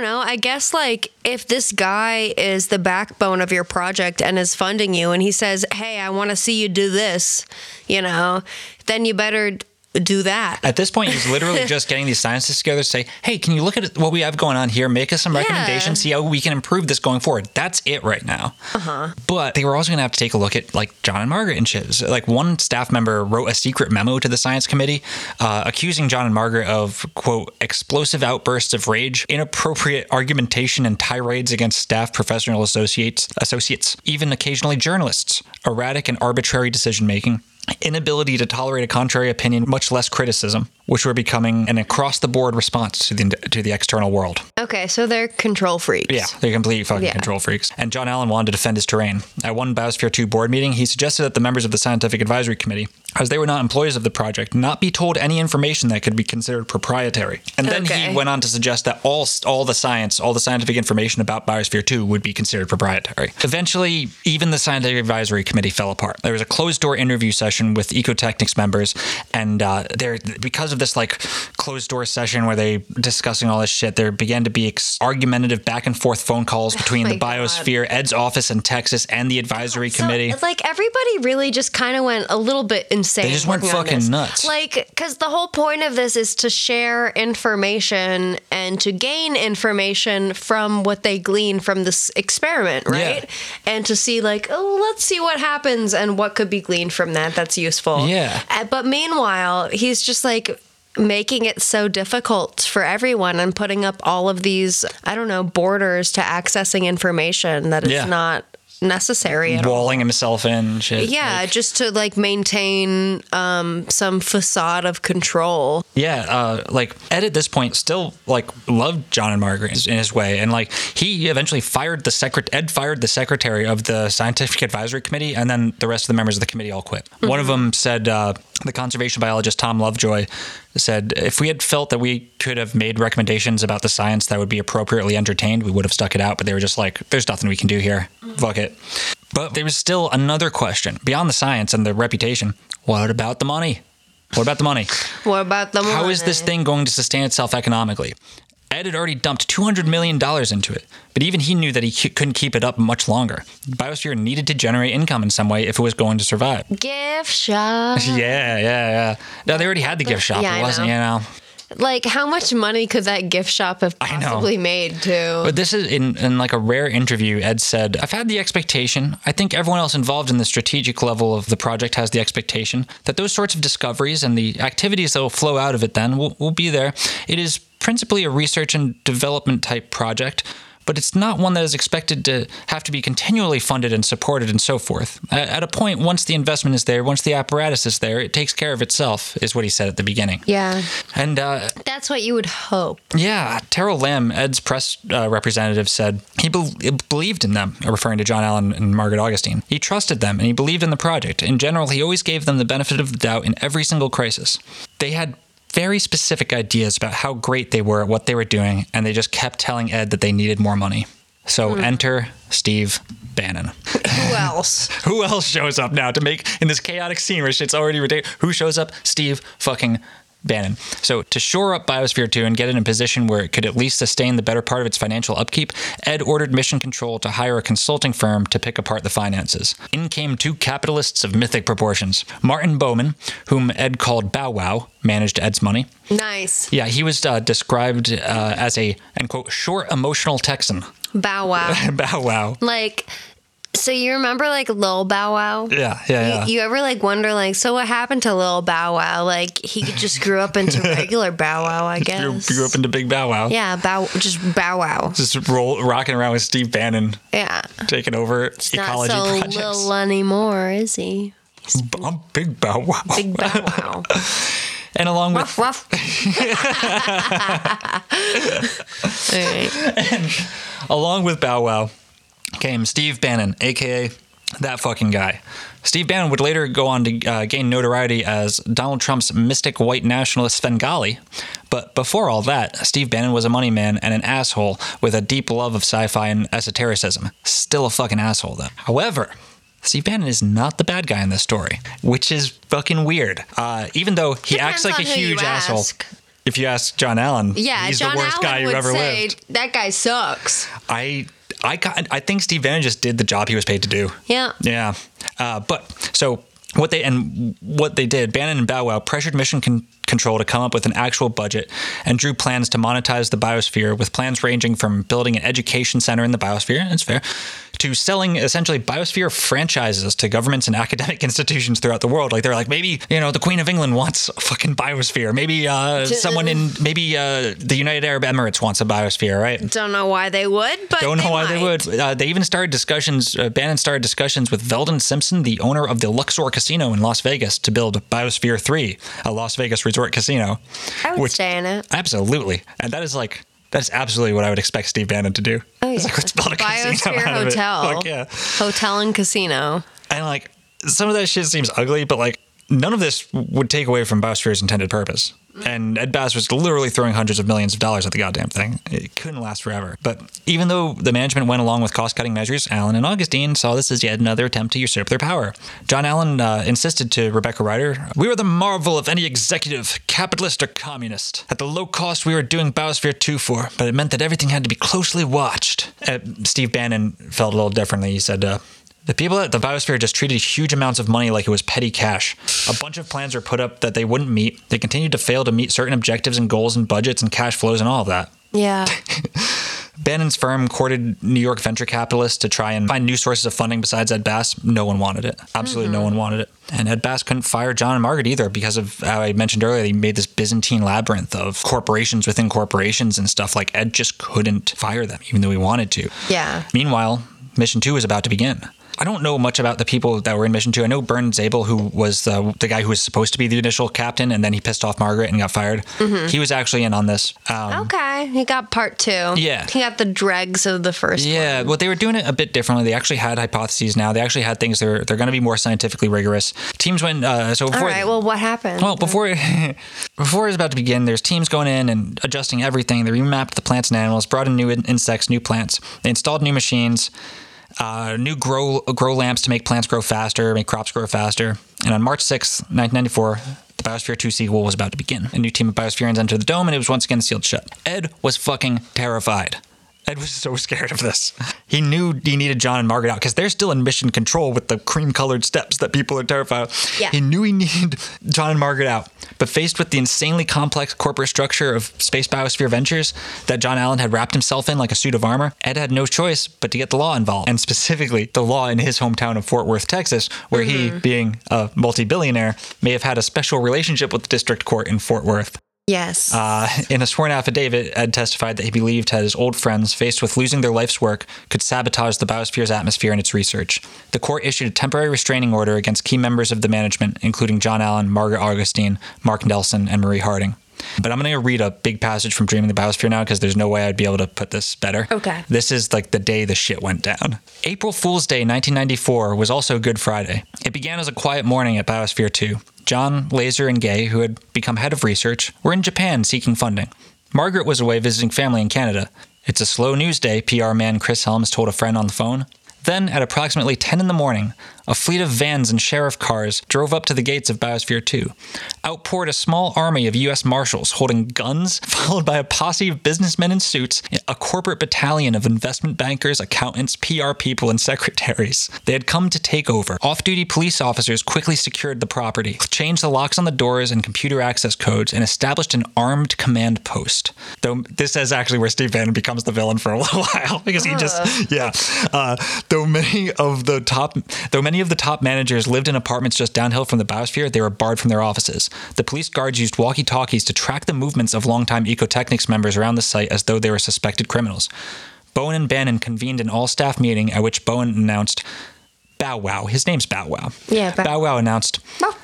[0.02, 0.20] don't know.
[0.20, 4.94] I guess like if this guy is the backbone of your project and is funding
[4.94, 7.46] you, and he says, "Hey, I want to see you do this,"
[7.86, 8.42] you know,
[8.86, 9.58] then you better
[9.92, 10.60] do that.
[10.62, 13.62] At this point, he's literally just getting these scientists together to say, hey, can you
[13.62, 14.88] look at what we have going on here?
[14.88, 17.48] Make us some recommendations, see how we can improve this going forward.
[17.54, 18.54] That's it right now.
[18.74, 19.14] Uh-huh.
[19.26, 21.30] But they were also going to have to take a look at like John and
[21.30, 22.00] Margaret and shit.
[22.02, 25.02] Like one staff member wrote a secret memo to the science committee
[25.40, 31.52] uh, accusing John and Margaret of, quote, explosive outbursts of rage, inappropriate argumentation and tirades
[31.52, 37.42] against staff, professional associates, associates, even occasionally journalists, erratic and arbitrary decision making
[37.80, 43.08] inability to tolerate a contrary opinion, much less criticism, which were becoming an across-the-board response
[43.08, 44.40] to the to the external world.
[44.58, 46.12] Okay, so they're control freaks.
[46.14, 47.12] Yeah, they're complete fucking Yeah.
[47.12, 47.70] control freaks.
[47.76, 49.22] And John Allen wanted to defend his terrain.
[49.44, 52.56] At one Biosphere 2 board meeting, he suggested that the members of the Scientific Advisory
[52.56, 56.02] Committee as they were not employees of the project, not be told any information that
[56.02, 57.40] could be considered proprietary.
[57.58, 58.08] And then Okay.
[58.10, 61.46] he went on to suggest that all all the science, all the scientific information about
[61.46, 63.32] Biosphere 2 would be considered proprietary.
[63.42, 66.16] Eventually, even the scientific advisory committee fell apart.
[66.22, 68.94] There was a closed door interview session with Ecotechnics members,
[69.34, 71.18] and uh, there because of this like
[71.56, 75.64] closed door session where they discussing all this shit, there began to be ex- argumentative
[75.64, 77.38] back and forth phone calls between Oh the God.
[77.38, 80.32] Biosphere, Ed's office in Texas, and the advisory committee.
[80.32, 83.26] So, like everybody really just kind of went a little bit insane.
[83.26, 84.44] They just went fucking nuts.
[84.46, 90.32] Like, because the whole point of this is to share information and to gain information
[90.34, 93.28] from what they glean from this experiment, right?
[93.66, 97.12] And to see, like, oh, let's see what happens and what could be gleaned from
[97.14, 97.34] that.
[97.34, 98.06] That's useful.
[98.08, 98.42] Yeah.
[98.50, 100.58] Uh, But meanwhile, he's just like
[100.96, 105.42] making it so difficult for everyone and putting up all of these, I don't know,
[105.42, 108.04] borders to accessing information that is Yeah.
[108.04, 108.44] not
[108.82, 109.72] necessary at all.
[109.72, 111.08] walling himself in shit.
[111.08, 115.84] Yeah, Like, just to like maintain um, some facade of control.
[115.94, 120.12] yeah, uh, like Ed at this point still like loved John and Margaret in his
[120.12, 122.50] way, and like he eventually fired the secret.
[122.52, 126.14] Ed fired the secretary of the scientific advisory committee, and then the rest of the
[126.14, 127.08] members of the committee all quit.
[127.20, 128.34] One of them said, uh,
[128.64, 130.26] the conservation biologist Tom Lovejoy
[130.78, 134.38] said, if we had felt that we could have made recommendations about the science that
[134.38, 136.38] would be appropriately entertained, we would have stuck it out.
[136.38, 138.08] But they were just like, there's nothing we can do here.
[138.36, 138.76] Fuck it.
[139.34, 142.54] But there was still another question beyond the science and the reputation.
[142.84, 143.80] What about the money?
[144.34, 144.86] What about the money?
[145.24, 145.94] What about the money?
[145.94, 148.14] How is this thing going to sustain itself economically?
[148.72, 152.08] Ed had already dumped $200 million into it, but even he knew that he c-
[152.08, 153.44] couldn't keep it up much longer.
[153.68, 156.64] Biosphere needed to generate income in some way if it was going to survive.
[156.80, 158.00] gift shop?
[158.06, 159.16] Yeah, yeah, yeah.
[159.46, 160.42] No, they already had the gift shop.
[160.42, 160.92] Yeah, I it wasn't, know.
[160.94, 161.20] you know.
[161.76, 165.42] Like, how much money could that gift shop have possibly made too?
[165.44, 167.40] But this is in, in like a rare interview.
[167.40, 169.16] Ed said, "I've had the expectation.
[169.24, 172.86] I think everyone else involved in the strategic level of the project has the expectation
[173.04, 176.18] that those sorts of discoveries and the activities that will flow out of it then
[176.18, 176.92] will, will be there.
[177.26, 180.42] It is principally a research and development type project."
[180.84, 184.50] But it's not one that is expected to have to be continually funded and supported
[184.50, 185.20] and so forth.
[185.32, 188.52] At a point, once the investment is there, once the apparatus is there, it takes
[188.52, 190.42] care of itself, is what he said at the beginning.
[190.44, 190.82] yeah,
[191.14, 193.00] And uh, that's what you would hope.
[193.14, 196.50] yeah, Terrell Lamb, Ed's press uh, representative, said he
[196.80, 199.62] he believed in them, referring to John Allen and Margaret Augustine.
[199.68, 201.44] He trusted them and he believed in the project.
[201.44, 204.58] In general, he always gave them the benefit of the doubt in every single crisis.
[204.98, 205.36] They had
[205.72, 209.12] very specific ideas about how great they were at what they were doing, and they
[209.12, 211.06] just kept telling Ed that they needed more money.
[211.46, 211.80] So hmm.
[211.80, 213.00] enter Steve
[213.34, 213.72] Bannon.
[213.86, 214.88] Who else?
[215.04, 218.36] Who else shows up now to make in this chaotic scene where shit's already ridiculous?
[218.40, 218.92] Who shows up?
[219.02, 219.98] Steve fucking
[220.44, 220.76] Bannon.
[221.02, 223.64] So to shore up Biosphere 2 and get it in a position where it could
[223.66, 225.72] at least sustain the better part of its financial upkeep,
[226.04, 229.74] Ed ordered Mission Control to hire a consulting firm to pick apart the finances.
[229.92, 232.24] In came two capitalists of mythic proportions.
[232.42, 233.14] Martin Bowen,
[233.48, 235.86] whom Ed called Bow Wow, managed Ed's money.
[236.10, 236.72] nice.
[236.72, 240.84] Yeah, he was uh, described uh, as a, end quote, short emotional Texan.
[241.14, 241.90] Bow Wow.
[241.92, 242.56] Bow Wow.
[242.60, 243.06] like,
[243.74, 245.66] so you remember like Lil Bow Wow?
[245.70, 246.46] Yeah, yeah, yeah.
[246.46, 249.24] You, you ever like wonder like, so what happened to Lil Bow Wow?
[249.24, 252.20] Like he just grew up into regular Bow Wow, I guess.
[252.20, 253.48] Grew, grew up into Big Bow Wow.
[253.48, 255.12] yeah, Bow, just Bow Wow.
[255.14, 259.56] just roll, rocking around with Steve Bannon Yeah, taking over it's not ecology so projects.
[259.56, 261.34] Lil anymore, is he?
[262.04, 263.02] I'm Big Bow Wow.
[263.16, 264.02] Big Bow Wow.
[264.94, 265.88] And along with ruff,
[269.32, 270.46] right.
[270.90, 271.90] along with Bow Wow
[272.60, 274.10] came Steve Bannon, aka
[274.60, 275.40] that fucking guy.
[275.82, 280.04] Steve Bannon would later go on to uh, gain notoriety as Donald Trump's mystic white
[280.04, 281.18] nationalist Svengali.
[281.70, 285.20] But before all that, Steve Bannon was a money man and an asshole with a
[285.22, 287.30] deep love of sci fi and esotericism.
[287.44, 288.68] Still a fucking asshole, though.
[288.76, 289.30] However,
[289.80, 293.42] Steve Bannon is not the bad guy in this story, which is fucking weird.
[293.56, 295.78] Uh, even though he acts like a on who you huge asshole.
[295.78, 296.06] ask.
[296.44, 299.22] If you ask John Allen, Yeah, he's John the worst Allen guy would ever say
[299.22, 299.44] lived.
[299.50, 300.68] that guy sucks.
[300.88, 301.26] I
[301.62, 301.78] I
[302.10, 304.10] I think Steve Bannon just did the job he was paid to do.
[304.26, 304.52] Yeah.
[304.60, 304.94] Yeah.
[305.38, 306.44] Uh, but so
[306.74, 310.44] what they and what they did, Bannon and Bow Wow pressured Mission Con- Control to
[310.44, 311.70] come up with an actual budget
[312.04, 316.24] and drew plans to monetize the biosphere, with plans ranging from building an education center
[316.24, 317.22] in the biosphere, it's fair,
[317.82, 322.30] to selling essentially biosphere franchises to governments and academic institutions throughout the world.
[322.30, 325.34] Like they're like, maybe you know the Queen of England wants a fucking biosphere.
[325.34, 329.60] Maybe uh, someone in maybe uh, the United Arab Emirates wants a biosphere, right?
[329.70, 331.88] Don't know why they would, but Don't know why they would.
[331.88, 333.36] Uh, they even started discussions.
[333.36, 337.20] Uh, Bannon started discussions with Veldon Simpson, the owner of the Luxor Casino in Las
[337.20, 340.60] Vegas, to build Biosphere Three, a Las Vegas resort casino.
[341.04, 341.86] I would which- stay in it.
[341.90, 345.60] Absolutely, and that is like that's absolutely what I would expect Steve Bannon to do.
[345.82, 346.02] Oh, yeah.
[346.02, 347.44] like let's build a casino Biosphere it.
[347.44, 347.82] Hotel.
[347.82, 349.82] Like, yeah, Hotel and casino.
[350.10, 350.50] and like
[350.86, 352.38] some of that shit seems ugly, but like
[352.70, 355.34] none of this would take away from Biosphere's intended purpose.
[355.64, 358.80] And Ed Bass was literally throwing hundreds of millions of dollars at the goddamn thing.
[358.90, 359.96] It couldn't last forever.
[360.02, 363.74] But even though the management went along with cost cutting measures, Allen and Augustine saw
[363.74, 365.54] this as yet another attempt to usurp their power.
[365.86, 370.62] John Allen uh, insisted to Rebecca Reider, We were the marvel of any executive, capitalist
[370.62, 371.44] or communist.
[371.50, 374.48] At the low cost we were doing Biosphere 2 for, but it meant that everything
[374.48, 375.92] had to be closely watched.
[376.06, 378.12] Uh, Steve Bannon felt a little differently.
[378.12, 378.58] He said, uh,
[379.04, 381.90] the people at the Biosphere just treated huge amounts of money like it was petty
[381.90, 382.36] cash.
[382.68, 384.68] A bunch of plans were put up that they wouldn't meet.
[384.68, 387.80] They continued to fail to meet certain objectives and goals and budgets and cash flows
[387.80, 388.30] and all of that.
[388.52, 388.86] Yeah.
[389.98, 393.80] Bannon's firm courted New York venture capitalists to try and find new sources of funding
[393.80, 394.62] besides Ed Bass.
[394.64, 395.40] No one wanted it.
[395.54, 396.04] Absolutely no mm-hmm.
[396.04, 396.50] one wanted it.
[396.72, 399.84] And Ed Bass couldn't fire John and Margaret either because of how I mentioned earlier,
[399.84, 403.54] he made this Byzantine labyrinth of corporations within corporations and stuff.
[403.54, 406.08] Like Ed just couldn't fire them, even though he wanted to.
[406.28, 406.64] Yeah.
[406.74, 407.22] Meanwhile,
[407.56, 408.62] Mission 2 was about to begin.
[409.02, 410.84] I don't know much about the people that were in Mission 2.
[410.84, 413.58] I know Bernd Zabel, who was the, the guy who was supposed to be the
[413.58, 415.84] initial captain, and then he pissed off Margaret and got fired.
[416.30, 417.34] He was actually in on this.
[417.50, 418.28] Um, Okay.
[418.28, 419.34] He got part two.
[419.36, 419.66] Yeah.
[419.68, 421.66] He got the dregs of the first Yeah, one.
[421.66, 422.84] well, they were doing it a bit differently.
[422.84, 424.12] They actually had hypotheses now.
[424.12, 426.54] They actually had things that are they're going to be more scientifically rigorous.
[426.78, 427.88] Teams went uh, so All before.
[427.88, 428.06] right.
[428.06, 428.80] Well, what happened?
[428.82, 429.26] well, before
[430.16, 433.04] before it was about to begin, there's teams going in and adjusting everything.
[433.04, 435.80] They remapped the plants and animals, brought in new in- insects, new plants.
[436.04, 437.10] They installed new machines,
[437.82, 441.58] uh, new grow grow lamps to make plants grow faster, make crops grow faster.
[441.84, 443.40] And on March 6, 1994,
[443.76, 445.28] the Biosphere 2 sequel was about to begin.
[445.32, 447.68] A new team of Biospherians entered the dome, and it was once again sealed shut.
[447.84, 449.56] Ed was fucking terrified.
[450.06, 451.32] Ed was so scared of this.
[451.66, 454.66] He knew he needed John and Margaret out because they're still in mission control with
[454.66, 456.96] the cream colored steps that people are terrified of.
[456.98, 457.10] Yeah.
[457.10, 457.98] He knew he needed
[458.28, 459.08] John and Margaret out.
[459.38, 463.14] But faced with the insanely complex corporate structure of Space Biosphere Ventures
[463.46, 466.06] that John Allen had wrapped himself in like a suit of armor, Ed had no
[466.06, 467.48] choice but to get the law involved.
[467.48, 470.98] And specifically, the law in his hometown of Fort Worth, Texas, where he, mm-hmm.
[470.98, 474.98] being a multi billionaire, may have had a special relationship with the district court in
[474.98, 475.60] Fort Worth.
[475.86, 476.34] Yes.
[476.34, 480.22] Uh, in a sworn affidavit, Ed testified that he believed that his old friends, faced
[480.22, 483.80] with losing their life's work, could sabotage the biosphere's atmosphere and its research.
[484.12, 487.82] The court issued a temporary restraining order against key members of the management, including John
[487.82, 490.56] Allen, Margaret Augustine, Mark Nelson, and Marie Harding.
[491.00, 493.56] But I'm going to read a big passage from Dreaming the Biosphere now because there's
[493.56, 495.08] no way I'd be able to put this better.
[495.10, 495.44] Okay.
[495.48, 497.38] This is like the day the shit went down.
[497.64, 500.44] April Fool's Day 1994 was also Good Friday.
[500.64, 502.56] It began as a quiet morning at Biosphere 2.
[502.84, 506.88] John, Laser, and Gaie, who had become head of research, were in Japan seeking funding.
[507.32, 509.08] Margaret was away visiting family in Canada.
[509.44, 512.46] It's a slow news day, PR man Chris Helms told a friend on the phone.
[512.84, 514.54] Then, at approximately 10 in the morning,
[514.88, 518.32] a fleet of vans and sheriff cars drove up to the gates of Biosphere 2.
[518.82, 520.44] Out poured a small army of U.S.
[520.44, 525.46] Marshals holding guns, followed by a posse of businessmen in suits, a corporate battalion of
[525.46, 528.68] investment bankers, accountants, PR people, and secretaries.
[528.84, 529.98] They had come to take over.
[530.02, 534.02] Off duty police officers quickly secured the property, changed the locks on the doors and
[534.02, 537.32] computer access codes, and established an armed command post.
[537.60, 540.84] Though this is actually where Steve Bannon becomes the villain for a little while because
[540.84, 541.70] he just, yeah.
[542.12, 542.36] Uh,
[542.72, 544.16] though many of the top,
[544.50, 547.60] though many of the top managers lived in apartments just downhill from the biosphere, they
[547.60, 548.70] were barred from their offices.
[548.96, 553.02] The police guards used walkie-talkies to track the movements of longtime Ecotechnics members around the
[553.02, 554.70] site as though they were suspected criminals.
[555.34, 558.42] Bowen and Bannon convened an all-staff meeting at which Bowen announced
[559.18, 559.66] Bow Wow.
[559.66, 560.48] His name's Bow Wow.
[560.68, 562.14] Yeah, Bow- Bow Wow announced Bow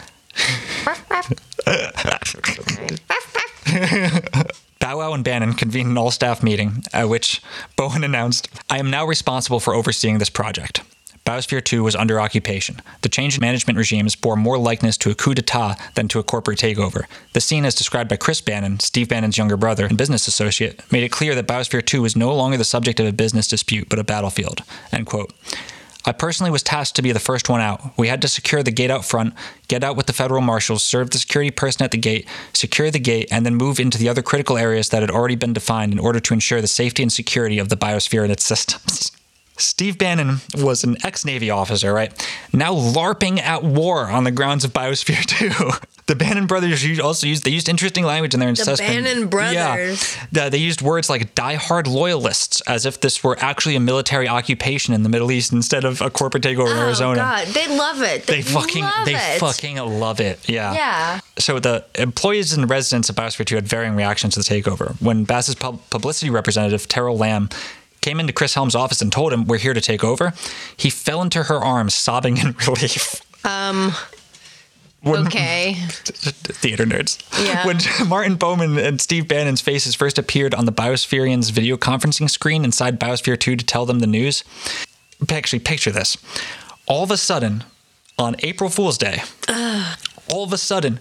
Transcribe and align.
Wow 4.80 5.12
and 5.12 5.24
Bannon 5.24 5.55
convened 5.55 5.90
an 5.90 5.98
all 5.98 6.10
staff 6.10 6.42
meeting 6.42 6.82
at 6.92 7.09
which 7.09 7.42
Bowen 7.76 8.05
announced, 8.05 8.48
I 8.70 8.78
am 8.78 8.90
now 8.90 9.06
responsible 9.06 9.60
for 9.60 9.74
overseeing 9.74 10.18
this 10.18 10.30
project. 10.30 10.82
Biosphere 11.28 11.62
2 11.62 11.82
was 11.82 11.94
under 11.94 12.18
occupation. 12.18 12.80
The 13.02 13.10
change 13.10 13.36
in 13.36 13.42
management 13.42 13.76
regimes 13.76 14.16
bore 14.16 14.34
more 14.34 14.56
likeness 14.56 14.96
to 14.98 15.10
a 15.10 15.14
coup 15.14 15.34
d'etat 15.34 15.76
than 15.94 16.09
to 16.09 16.18
a 16.18 16.22
corporate 16.22 16.59
takeover. 16.59 17.05
The 17.34 17.42
scene, 17.42 17.66
as 17.66 17.74
described 17.74 18.09
by 18.09 18.16
Chris 18.16 18.40
Bannon, 18.40 18.80
Steve 18.80 19.10
Bannon's 19.10 19.36
younger 19.36 19.59
brother 19.59 19.84
and 19.84 19.98
business 19.98 20.26
associate, 20.26 20.80
made 20.90 21.05
it 21.05 21.12
clear 21.12 21.34
that 21.34 21.46
Biosphere 21.46 21.84
2 21.84 22.00
was 22.00 22.16
no 22.16 22.34
longer 22.34 22.56
the 22.56 22.64
subject 22.64 22.98
of 22.98 23.06
a 23.06 23.12
business 23.12 23.46
dispute, 23.46 23.90
but 23.90 23.98
a 23.98 24.05
battlefield. 24.05 24.62
End 24.90 25.05
quote. 25.05 25.34
I 26.04 26.12
personally 26.12 26.50
was 26.50 26.62
tasked 26.62 26.96
to 26.96 27.02
be 27.02 27.12
the 27.12 27.20
first 27.20 27.48
one 27.48 27.60
out. 27.60 27.96
We 27.98 28.08
had 28.08 28.22
to 28.22 28.28
secure 28.28 28.62
the 28.62 28.70
gate 28.70 28.90
out 28.90 29.04
front, 29.04 29.34
get 29.66 29.82
out 29.84 29.96
with 29.96 30.06
the 30.06 30.12
federal 30.12 30.40
marshals, 30.40 30.82
serve 30.82 31.10
the 31.10 31.18
security 31.18 31.50
person 31.50 31.82
at 31.84 31.90
the 31.90 31.98
gate, 31.98 32.26
secure 32.52 32.90
the 32.90 33.00
gate, 33.00 33.28
and 33.30 33.44
then 33.44 33.56
move 33.56 33.80
into 33.80 33.98
the 33.98 34.08
other 34.08 34.22
critical 34.22 34.56
areas 34.56 34.88
that 34.90 35.02
had 35.02 35.10
already 35.10 35.36
been 35.36 35.52
defined 35.52 35.92
in 35.92 35.98
order 35.98 36.20
to 36.20 36.34
ensure 36.34 36.60
the 36.60 36.66
safety 36.66 37.02
and 37.02 37.12
security 37.12 37.58
of 37.58 37.68
the 37.68 37.76
biosphere 37.76 38.22
and 38.22 38.32
its 38.32 38.44
systems. 38.44 39.12
Steve 39.59 39.98
Bannon 39.98 40.40
was 40.56 40.85
an 40.85 40.97
ex 41.05 41.24
Navy 41.24 41.51
officer, 41.51 41.93
right? 41.93 42.12
Now 42.52 42.72
LARPing 42.74 43.40
at 43.40 43.62
war 43.64 44.09
on 44.09 44.24
the 44.24 44.30
grounds 44.30 44.64
of 44.64 44.72
Biosphere 44.72 45.24
2. 45.80 45.86
The 46.06 46.14
Bannon 46.16 46.47
brothers 46.47 46.98
also 47.01 47.26
used 47.26 47.44
they 47.44 47.51
used 47.51 47.68
interesting 47.68 48.02
language 48.05 48.32
in 48.32 48.40
their 48.40 48.48
assessment. 48.48 49.05
Bannon 49.05 49.28
brothers. 49.28 50.16
Yeah, 50.32 50.44
The- 50.44 50.48
they 50.51 50.56
used 50.59 50.80
words 50.80 51.10
like 51.10 51.35
"diehard 51.35 51.86
loyalists" 51.86 52.62
as 52.62 52.86
if 52.86 53.01
this 53.01 53.22
were 53.22 53.36
actually 53.40 53.76
a 53.76 53.80
military 53.80 54.26
occupation 54.26 54.94
in 54.94 55.02
the 55.02 55.10
Middle 55.10 55.30
East 55.30 55.52
instead 55.52 55.85
of 55.85 56.01
a 56.01 56.09
corporate 56.09 56.43
takeover 56.43 56.70
in 56.72 56.78
oh 56.78 56.86
Arizona. 56.86 57.16
God, 57.16 57.48
they 57.48 57.66
love 57.76 58.01
it. 58.01 58.26
They, 58.26 58.36
They 58.36 58.43
fucking 58.43 58.82
love 58.85 59.05
they 59.05 59.16
it. 59.16 59.39
fucking 59.39 59.76
love 59.76 60.20
it. 60.20 60.48
Yeah. 60.48 60.72
Yeah. 60.72 61.20
So 61.39 61.59
the 61.59 61.85
employees 61.97 62.55
and 62.55 62.68
residents 62.70 63.10
of 63.10 63.16
Biosphere 63.16 63.44
2 63.44 63.56
had 63.56 63.68
varying 63.68 63.94
reactions 63.94 64.35
to 64.35 64.40
the 64.40 64.44
takeover. 64.44 64.98
When 65.02 65.24
Bass's 65.24 65.56
pub- 65.56 65.80
publicity 65.90 66.30
representative, 66.30 66.89
Terrell 66.89 67.18
Lamb, 67.18 67.51
came 68.00 68.20
into 68.20 68.32
Chris 68.32 68.54
Helms' 68.54 68.74
office 68.74 69.00
and 69.00 69.10
told 69.12 69.32
him, 69.32 69.44
We're 69.46 69.58
here 69.58 69.74
to 69.74 69.80
take 69.80 70.02
over, 70.04 70.32
he 70.76 70.90
fell 70.90 71.22
into 71.22 71.44
her 71.44 71.56
arms, 71.62 71.94
sobbing 71.94 72.36
in 72.38 72.54
relief. 72.66 73.20
Um. 73.44 73.92
When- 75.00 75.26
Okay. 75.28 75.74
Theater 75.84 76.84
nerds. 76.84 77.22
Yeah. 77.44 77.64
When 77.64 77.78
Martin 78.08 78.34
Bowen 78.34 78.76
and 78.78 79.00
Steve 79.00 79.28
Bannon's 79.28 79.60
faces 79.60 79.94
first 79.94 80.18
appeared 80.18 80.54
on 80.54 80.64
the 80.64 80.72
Biospherians 80.72 81.52
video 81.52 81.76
conferencing 81.76 82.28
screen 82.28 82.64
inside 82.64 82.98
Biosphere 82.98 83.38
2 83.38 83.54
to 83.54 83.64
tell 83.64 83.86
them 83.86 84.00
the 84.00 84.08
news, 84.08 84.42
actually 85.30 85.60
picture 85.60 85.92
this. 85.92 86.16
All 86.86 87.04
of 87.04 87.12
a 87.12 87.16
sudden, 87.16 87.62
on 88.18 88.34
April 88.40 88.68
Fool's 88.70 88.98
Day, 88.98 89.22
all 90.28 90.42
of 90.42 90.52
a 90.52 90.58
sudden, 90.58 90.98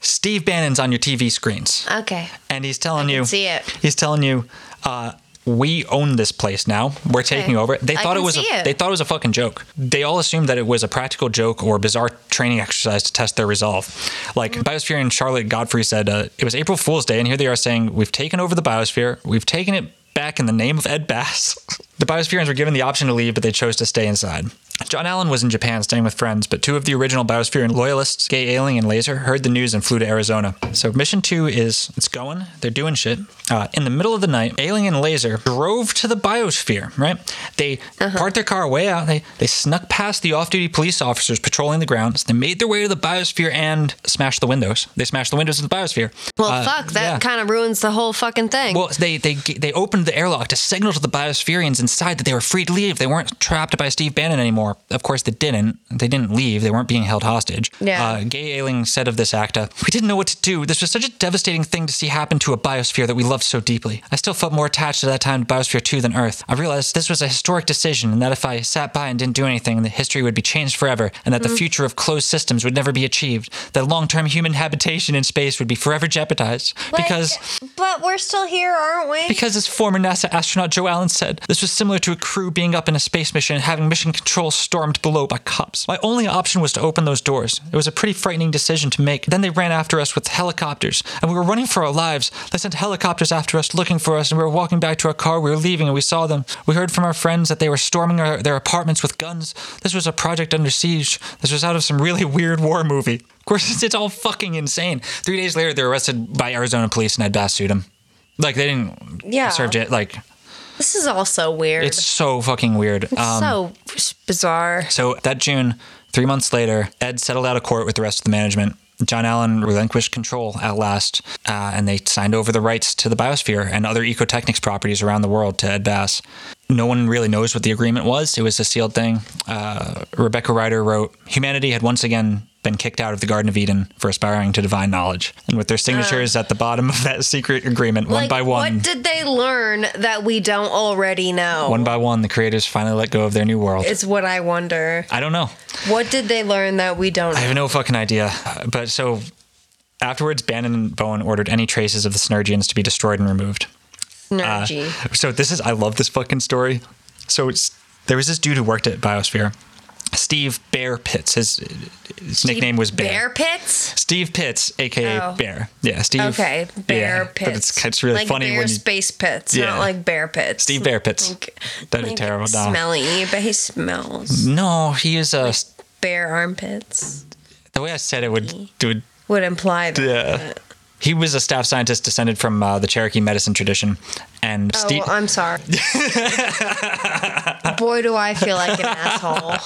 Steve 0.00 0.44
Bannon's 0.44 0.78
on 0.78 0.92
your 0.92 1.00
TV 1.00 1.28
screens, 1.32 1.86
Okay. 1.90 2.28
and 2.48 2.64
he's 2.64 2.78
telling 2.78 3.08
can 3.08 3.16
you, 3.16 3.24
see 3.24 3.46
it. 3.46 3.68
he's 3.82 3.96
telling 3.96 4.22
you, 4.22 4.44
uh, 4.84 5.12
we 5.46 5.84
own 5.86 6.16
this 6.16 6.32
place 6.32 6.66
now. 6.66 6.92
We're 7.10 7.22
taking 7.22 7.56
over. 7.56 7.76
They 7.78 7.96
I 7.96 8.02
thought 8.02 8.16
it 8.16 8.22
was 8.22 8.36
a, 8.36 8.40
it. 8.40 8.64
they 8.64 8.72
thought 8.72 8.88
it 8.88 8.92
was 8.92 9.00
a 9.00 9.04
fucking 9.04 9.32
joke. 9.32 9.66
They 9.76 10.02
all 10.02 10.18
assumed 10.18 10.48
that 10.48 10.56
it 10.58 10.66
was 10.66 10.82
a 10.82 10.88
practical 10.88 11.28
joke 11.28 11.62
or 11.62 11.78
bizarre 11.78 12.10
training 12.30 12.60
exercise 12.60 13.02
to 13.04 13.12
test 13.12 13.36
their 13.36 13.46
resolve. 13.46 13.86
Like 14.34 14.52
Mm-hmm. 14.54 14.62
Biosphere 14.62 15.00
and 15.00 15.12
Charlotte 15.12 15.48
Godfrey 15.48 15.82
said, 15.84 16.08
uh, 16.08 16.28
it 16.38 16.44
was 16.44 16.54
April 16.54 16.76
Fool's 16.76 17.04
Day, 17.04 17.18
and 17.18 17.26
here 17.26 17.36
they 17.36 17.46
are 17.46 17.56
saying 17.56 17.92
we've 17.94 18.12
taken 18.12 18.38
over 18.40 18.54
the 18.54 18.62
Biosphere. 18.62 19.22
We've 19.24 19.44
taken 19.44 19.74
it 19.74 19.86
back 20.14 20.38
in 20.38 20.46
the 20.46 20.52
name 20.52 20.78
of 20.78 20.86
Ed 20.86 21.06
Bass. 21.06 21.54
the 21.98 22.06
Biospherians 22.06 22.46
were 22.46 22.54
given 22.54 22.72
the 22.72 22.82
option 22.82 23.08
to 23.08 23.14
leave, 23.14 23.34
but 23.34 23.42
they 23.42 23.50
chose 23.52 23.74
to 23.76 23.86
stay 23.86 24.06
inside. 24.06 24.46
John 24.88 25.06
Allen 25.06 25.28
was 25.28 25.42
in 25.44 25.50
Japan 25.50 25.82
staying 25.84 26.02
with 26.02 26.14
friends, 26.14 26.46
but 26.48 26.60
two 26.60 26.74
of 26.76 26.84
the 26.84 26.94
original 26.94 27.24
Biospherian 27.24 27.72
loyalists, 27.72 28.26
Gaie 28.28 28.56
Alling 28.56 28.76
and 28.76 28.86
Laser, 28.88 29.16
heard 29.18 29.44
the 29.44 29.48
news 29.48 29.72
and 29.72 29.84
flew 29.84 30.00
to 30.00 30.06
Arizona. 30.06 30.56
So 30.72 30.92
mission 30.92 31.22
two 31.22 31.46
is 31.46 31.90
it's 31.96 32.08
going. 32.08 32.44
They're 32.60 32.72
doing 32.72 32.94
shit. 32.94 33.20
Uh, 33.50 33.68
in 33.72 33.84
the 33.84 33.90
middle 33.90 34.14
of 34.14 34.20
the 34.20 34.26
night, 34.26 34.58
Alling 34.58 34.86
and 34.88 35.00
Laser 35.00 35.36
drove 35.38 35.94
to 35.94 36.08
the 36.08 36.16
Biosphere. 36.16 36.96
Right? 36.98 37.18
They 37.56 37.78
parked 37.98 38.34
their 38.34 38.42
car 38.44 38.66
way 38.68 38.88
out. 38.88 39.06
They 39.06 39.22
they 39.38 39.46
snuck 39.46 39.88
past 39.88 40.22
the 40.22 40.32
off-duty 40.32 40.68
police 40.68 41.00
officers 41.00 41.38
patrolling 41.38 41.78
the 41.78 41.86
grounds. 41.86 42.24
They 42.24 42.34
made 42.34 42.58
their 42.58 42.68
way 42.68 42.82
to 42.82 42.88
the 42.88 42.96
Biosphere 42.96 43.52
and 43.52 43.94
smashed 44.04 44.40
the 44.40 44.46
windows. 44.48 44.88
They 44.96 45.04
smashed 45.04 45.30
the 45.30 45.36
windows 45.36 45.60
of 45.62 45.68
the 45.68 45.74
Biosphere. 45.74 46.10
Well, 46.36 46.48
Uh, 46.50 46.64
fuck. 46.64 46.92
That 46.92 47.02
yeah. 47.02 47.18
kind 47.20 47.40
of 47.40 47.48
ruins 47.48 47.80
the 47.80 47.92
whole 47.92 48.12
fucking 48.12 48.48
thing. 48.48 48.74
Well, 48.76 48.90
they 48.98 49.18
they 49.18 49.34
they 49.34 49.72
opened 49.72 50.06
the 50.06 50.16
airlock 50.16 50.48
to 50.48 50.56
signal 50.56 50.92
to 50.92 51.00
the 51.00 51.08
Biospherians 51.08 51.78
inside 51.80 52.18
that 52.18 52.24
they 52.24 52.34
were 52.34 52.40
free 52.40 52.64
to 52.64 52.72
leave. 52.72 52.98
They 52.98 53.06
weren't 53.06 53.38
trapped 53.40 53.76
by 53.78 53.88
Steve 53.88 54.14
Bannon 54.16 54.40
anymore. 54.40 54.63
Of 54.90 55.02
course, 55.02 55.22
they 55.22 55.32
didn't. 55.32 55.78
They 55.90 56.08
didn't 56.08 56.30
leave. 56.32 56.62
They 56.62 56.70
weren't 56.70 56.88
being 56.88 57.04
held 57.04 57.22
hostage. 57.22 57.70
Yeah. 57.80 58.02
Uh, 58.04 58.24
Gaie 58.24 58.60
Alling 58.60 58.84
said 58.84 59.08
of 59.08 59.16
this 59.16 59.32
act, 59.34 59.56
uh, 59.56 59.68
"We 59.84 59.90
didn't 59.90 60.08
know 60.08 60.16
what 60.16 60.26
to 60.28 60.40
do. 60.40 60.66
This 60.66 60.80
was 60.80 60.90
such 60.90 61.06
a 61.06 61.10
devastating 61.10 61.64
thing 61.64 61.86
to 61.86 61.92
see 61.92 62.08
happen 62.08 62.38
to 62.40 62.52
a 62.52 62.58
biosphere 62.58 63.06
that 63.06 63.14
we 63.14 63.24
loved 63.24 63.44
so 63.44 63.60
deeply. 63.60 64.02
I 64.10 64.16
still 64.16 64.34
felt 64.34 64.52
more 64.52 64.66
attached 64.66 65.00
to 65.00 65.06
that 65.06 65.20
time 65.20 65.44
to 65.44 65.54
Biosphere 65.54 65.82
2 65.82 66.00
than 66.00 66.16
Earth. 66.16 66.42
I 66.48 66.54
realized 66.54 66.94
this 66.94 67.10
was 67.10 67.22
a 67.22 67.28
historic 67.28 67.66
decision, 67.66 68.12
and 68.12 68.22
that 68.22 68.32
if 68.32 68.44
I 68.44 68.60
sat 68.60 68.92
by 68.92 69.08
and 69.08 69.18
didn't 69.18 69.36
do 69.36 69.46
anything, 69.46 69.82
the 69.82 69.88
history 69.88 70.22
would 70.22 70.34
be 70.34 70.42
changed 70.42 70.76
forever, 70.76 71.12
and 71.24 71.34
that 71.34 71.42
the 71.42 71.48
future 71.48 71.84
of 71.84 71.96
closed 71.96 72.26
systems 72.26 72.64
would 72.64 72.74
never 72.74 72.92
be 72.92 73.04
achieved. 73.04 73.52
That 73.72 73.88
long-term 73.88 74.26
human 74.26 74.54
habitation 74.54 75.14
in 75.14 75.24
space 75.24 75.58
would 75.58 75.68
be 75.68 75.74
forever 75.74 76.06
jeopardized 76.06 76.74
because." 76.96 77.38
but 77.76 78.02
we're 78.02 78.18
still 78.18 78.46
here, 78.46 78.72
aren't 78.72 79.10
we? 79.10 79.28
Because 79.28 79.56
as 79.56 79.66
former 79.66 79.98
NASA 79.98 80.28
astronaut 80.32 80.70
Joe 80.70 80.88
Allen 80.88 81.08
said, 81.08 81.40
this 81.48 81.60
was 81.62 81.70
similar 81.70 81.98
to 82.00 82.12
a 82.12 82.16
crew 82.16 82.50
being 82.50 82.74
up 82.74 82.88
in 82.88 82.96
a 82.96 83.00
space 83.00 83.34
mission 83.34 83.56
and 83.56 83.64
having 83.64 83.88
mission 83.88 84.12
control 84.12 84.50
stormed 84.54 85.00
below 85.02 85.26
by 85.26 85.38
cops. 85.38 85.86
My 85.88 85.98
only 86.02 86.26
option 86.26 86.60
was 86.60 86.72
to 86.74 86.80
open 86.80 87.04
those 87.04 87.20
doors. 87.20 87.60
It 87.72 87.76
was 87.76 87.86
a 87.86 87.92
pretty 87.92 88.12
frightening 88.12 88.50
decision 88.50 88.90
to 88.90 89.02
make. 89.02 89.26
Then 89.26 89.40
they 89.40 89.50
ran 89.50 89.72
after 89.72 90.00
us 90.00 90.14
with 90.14 90.28
helicopters, 90.28 91.02
and 91.20 91.30
we 91.30 91.36
were 91.36 91.42
running 91.42 91.66
for 91.66 91.84
our 91.84 91.92
lives. 91.92 92.30
They 92.50 92.58
sent 92.58 92.74
helicopters 92.74 93.32
after 93.32 93.58
us 93.58 93.74
looking 93.74 93.98
for 93.98 94.16
us, 94.16 94.30
and 94.30 94.38
we 94.38 94.44
were 94.44 94.50
walking 94.50 94.80
back 94.80 94.98
to 94.98 95.08
our 95.08 95.14
car. 95.14 95.40
We 95.40 95.50
were 95.50 95.56
leaving, 95.56 95.86
and 95.88 95.94
we 95.94 96.00
saw 96.00 96.26
them. 96.26 96.44
We 96.66 96.74
heard 96.74 96.92
from 96.92 97.04
our 97.04 97.14
friends 97.14 97.48
that 97.48 97.58
they 97.58 97.68
were 97.68 97.76
storming 97.76 98.20
our, 98.20 98.42
their 98.42 98.56
apartments 98.56 99.02
with 99.02 99.18
guns. 99.18 99.54
This 99.82 99.94
was 99.94 100.06
a 100.06 100.12
project 100.12 100.54
under 100.54 100.70
siege. 100.70 101.18
This 101.40 101.52
was 101.52 101.64
out 101.64 101.76
of 101.76 101.84
some 101.84 102.00
really 102.00 102.24
weird 102.38 102.60
war 102.60 102.84
movie. 102.84 103.16
Of 103.38 103.44
course, 103.46 103.70
it's, 103.70 103.82
it's 103.82 103.94
all 103.94 104.08
fucking 104.08 104.54
insane. 104.54 105.00
Three 105.00 105.36
days 105.36 105.56
later, 105.56 105.72
they're 105.74 105.88
arrested 105.90 106.36
by 106.36 106.52
Arizona 106.54 106.88
police, 106.88 107.16
and 107.16 107.24
Ed 107.24 107.32
Bass 107.32 107.54
sued 107.54 107.70
them. 107.70 107.84
Like 108.38 108.56
they 108.56 108.66
didn't 108.66 109.22
Yeah. 109.26 109.50
serve 109.50 109.76
it. 109.76 109.90
Like 109.90 110.16
This 110.78 110.94
is 110.94 111.06
all 111.06 111.24
so 111.24 111.50
weird. 111.50 111.84
it's 111.84 112.04
so 112.04 112.40
fucking 112.40 112.74
weird. 112.76 113.04
Um, 113.16 113.40
so 113.40 113.72
bizarre. 114.26 114.88
so 114.90 115.16
that 115.22 115.38
June, 115.38 115.76
three 116.12 116.26
months 116.26 116.52
later, 116.52 116.88
Ed 117.00 117.20
settled 117.20 117.46
out 117.46 117.56
of 117.56 117.62
court 117.62 117.86
with 117.86 117.94
the 117.96 118.02
rest 118.02 118.20
of 118.20 118.24
the 118.24 118.30
management. 118.30 118.76
John 119.04 119.24
Allen 119.26 119.62
relinquished 119.62 120.12
control 120.12 120.56
at 120.60 120.76
last, 120.76 121.20
uh, 121.48 121.72
and 121.74 121.86
they 121.88 121.98
signed 121.98 122.32
over 122.34 122.52
the 122.52 122.60
rights 122.60 122.94
to 122.96 123.08
the 123.08 123.16
biosphere 123.16 123.68
and 123.68 123.84
other 123.84 124.02
ecotechnics 124.02 124.62
properties 124.62 125.02
around 125.02 125.22
the 125.22 125.28
world 125.28 125.58
to 125.58 125.68
Ed 125.68 125.82
Bass. 125.82 126.22
No 126.70 126.86
one 126.86 127.08
really 127.08 127.26
knows 127.28 127.54
what 127.54 127.64
the 127.64 127.72
agreement 127.72 128.06
was. 128.06 128.38
It 128.38 128.42
was 128.42 128.58
a 128.60 128.64
sealed 128.64 128.94
thing. 128.94 129.20
Uh, 129.48 130.04
Rebecca 130.16 130.52
Reider 130.52 130.84
wrote 130.84 131.14
Humanity 131.26 131.72
had 131.72 131.82
once 131.82 132.04
again 132.04 132.46
been 132.64 132.76
kicked 132.76 133.00
out 133.00 133.14
of 133.14 133.20
the 133.20 133.26
Garden 133.26 133.48
of 133.48 133.56
Eden 133.56 133.92
for 133.96 134.08
aspiring 134.08 134.52
to 134.54 134.62
divine 134.62 134.90
knowledge. 134.90 135.32
And 135.46 135.56
with 135.56 135.68
their 135.68 135.76
ah. 135.76 135.78
signatures 135.78 136.34
at 136.34 136.48
the 136.48 136.54
bottom 136.56 136.88
of 136.90 137.04
that 137.04 137.24
secret 137.24 137.64
agreement, 137.64 138.08
one 138.08 138.28
by 138.28 138.42
one, 138.42 138.74
what 138.74 138.82
did 138.82 139.04
they 139.04 139.22
learn 139.22 139.86
that 139.94 140.24
we 140.24 140.40
don't 140.40 140.70
already 140.70 141.32
know? 141.32 141.70
one 141.70 141.84
by 141.84 141.96
one, 141.96 142.22
the 142.22 142.28
creators 142.28 142.66
finally 142.66 142.96
let 142.96 143.10
go 143.10 143.24
of 143.24 143.32
their 143.32 143.44
new 143.44 143.58
world. 143.58 143.84
It's 143.86 144.04
what 144.04 144.24
I 144.24 144.40
wonder. 144.40 145.06
I 145.10 145.20
don't 145.20 145.32
know. 145.32 145.50
What 145.86 146.10
did 146.10 146.26
they 146.26 146.42
learn 146.42 146.78
that 146.78 146.96
we 146.96 147.10
don't 147.10 147.36
I 147.36 147.40
know? 147.40 147.46
have 147.46 147.54
no 147.54 147.68
fucking 147.68 147.94
idea. 147.94 148.32
But 148.70 148.88
so 148.88 149.20
afterwards, 150.00 150.42
Bannon 150.42 150.74
and 150.74 150.96
Bowen 150.96 151.22
ordered 151.22 151.48
any 151.48 151.66
traces 151.66 152.06
of 152.06 152.12
the 152.12 152.18
Synergians 152.18 152.66
to 152.68 152.74
be 152.74 152.82
destroyed 152.82 153.20
and 153.20 153.28
removed. 153.28 153.66
Uh, 154.30 154.36
Energy. 154.42 154.88
So 155.12 155.30
this 155.32 155.52
is 155.52 155.60
I 155.60 155.72
love 155.72 155.96
this 155.96 156.08
fucking 156.08 156.40
story. 156.40 156.80
So 157.28 157.48
it's 157.48 157.78
there 158.06 158.16
was 158.16 158.26
this 158.26 158.38
dude 158.38 158.56
who 158.56 158.62
worked 158.62 158.86
at 158.86 158.98
Biosphere, 158.98 159.54
Steve 160.14 160.58
Bear 160.70 160.96
Pitts. 160.98 161.34
His, 161.34 161.56
his 162.18 162.44
nickname 162.44 162.76
was 162.76 162.90
Bear. 162.90 163.06
Bear 163.08 163.30
pits? 163.30 163.72
Steve 164.00 164.32
Pitts, 164.32 164.72
aka 164.78 165.20
Oh. 165.20 165.34
Bear. 165.36 165.68
Yeah, 165.82 166.02
Steve. 166.02 166.22
Okay, 166.22 166.66
bear 166.86 167.24
yeah, 167.24 167.28
pits. 167.34 167.44
But 167.50 167.56
it's, 167.56 167.84
it's 167.84 168.02
really 168.02 168.18
like 168.18 168.28
funny 168.28 168.46
bear 168.50 168.58
when 168.58 168.68
you 168.68 168.74
space 168.74 169.10
pits, 169.10 169.54
Yeah. 169.54 169.66
not 169.66 169.78
like 169.78 170.04
bear 170.04 170.28
pits. 170.28 170.62
Steve 170.64 170.82
Bear 170.84 171.00
Pitts. 171.00 171.30
Like, 171.30 171.58
That'd 171.90 172.04
be 172.04 172.10
like 172.10 172.18
terrible. 172.18 172.46
No. 172.52 172.70
Smelly, 172.70 173.24
but 173.30 173.40
he 173.42 173.52
smells. 173.52 174.46
No, 174.46 174.92
he 174.92 175.16
is 175.16 175.34
a. 175.34 175.52
Bear 176.00 176.28
armpits 176.28 177.24
the 177.74 177.82
way 177.82 177.92
I 177.92 177.96
said 177.96 178.24
it 178.24 178.32
would 178.32 178.52
would 178.82 179.02
would 179.28 179.42
imply 179.42 179.90
that. 179.90 180.02
Yeah. 180.02 180.52
He 181.04 181.12
was 181.12 181.34
a 181.34 181.40
staff 181.40 181.66
scientist 181.66 182.02
descended 182.02 182.38
from 182.38 182.62
uh, 182.62 182.78
the 182.78 182.86
Cherokee 182.86 183.20
medicine 183.20 183.52
tradition, 183.52 183.98
and 184.42 184.74
Oh, 184.74 184.78
Steve. 184.78 185.02
I'm 185.06 185.28
sorry. 185.28 185.58
Boy, 187.76 188.00
do 188.00 188.16
I 188.16 188.32
feel 188.32 188.56
like 188.56 188.80
an 188.80 188.86
asshole. 188.86 189.58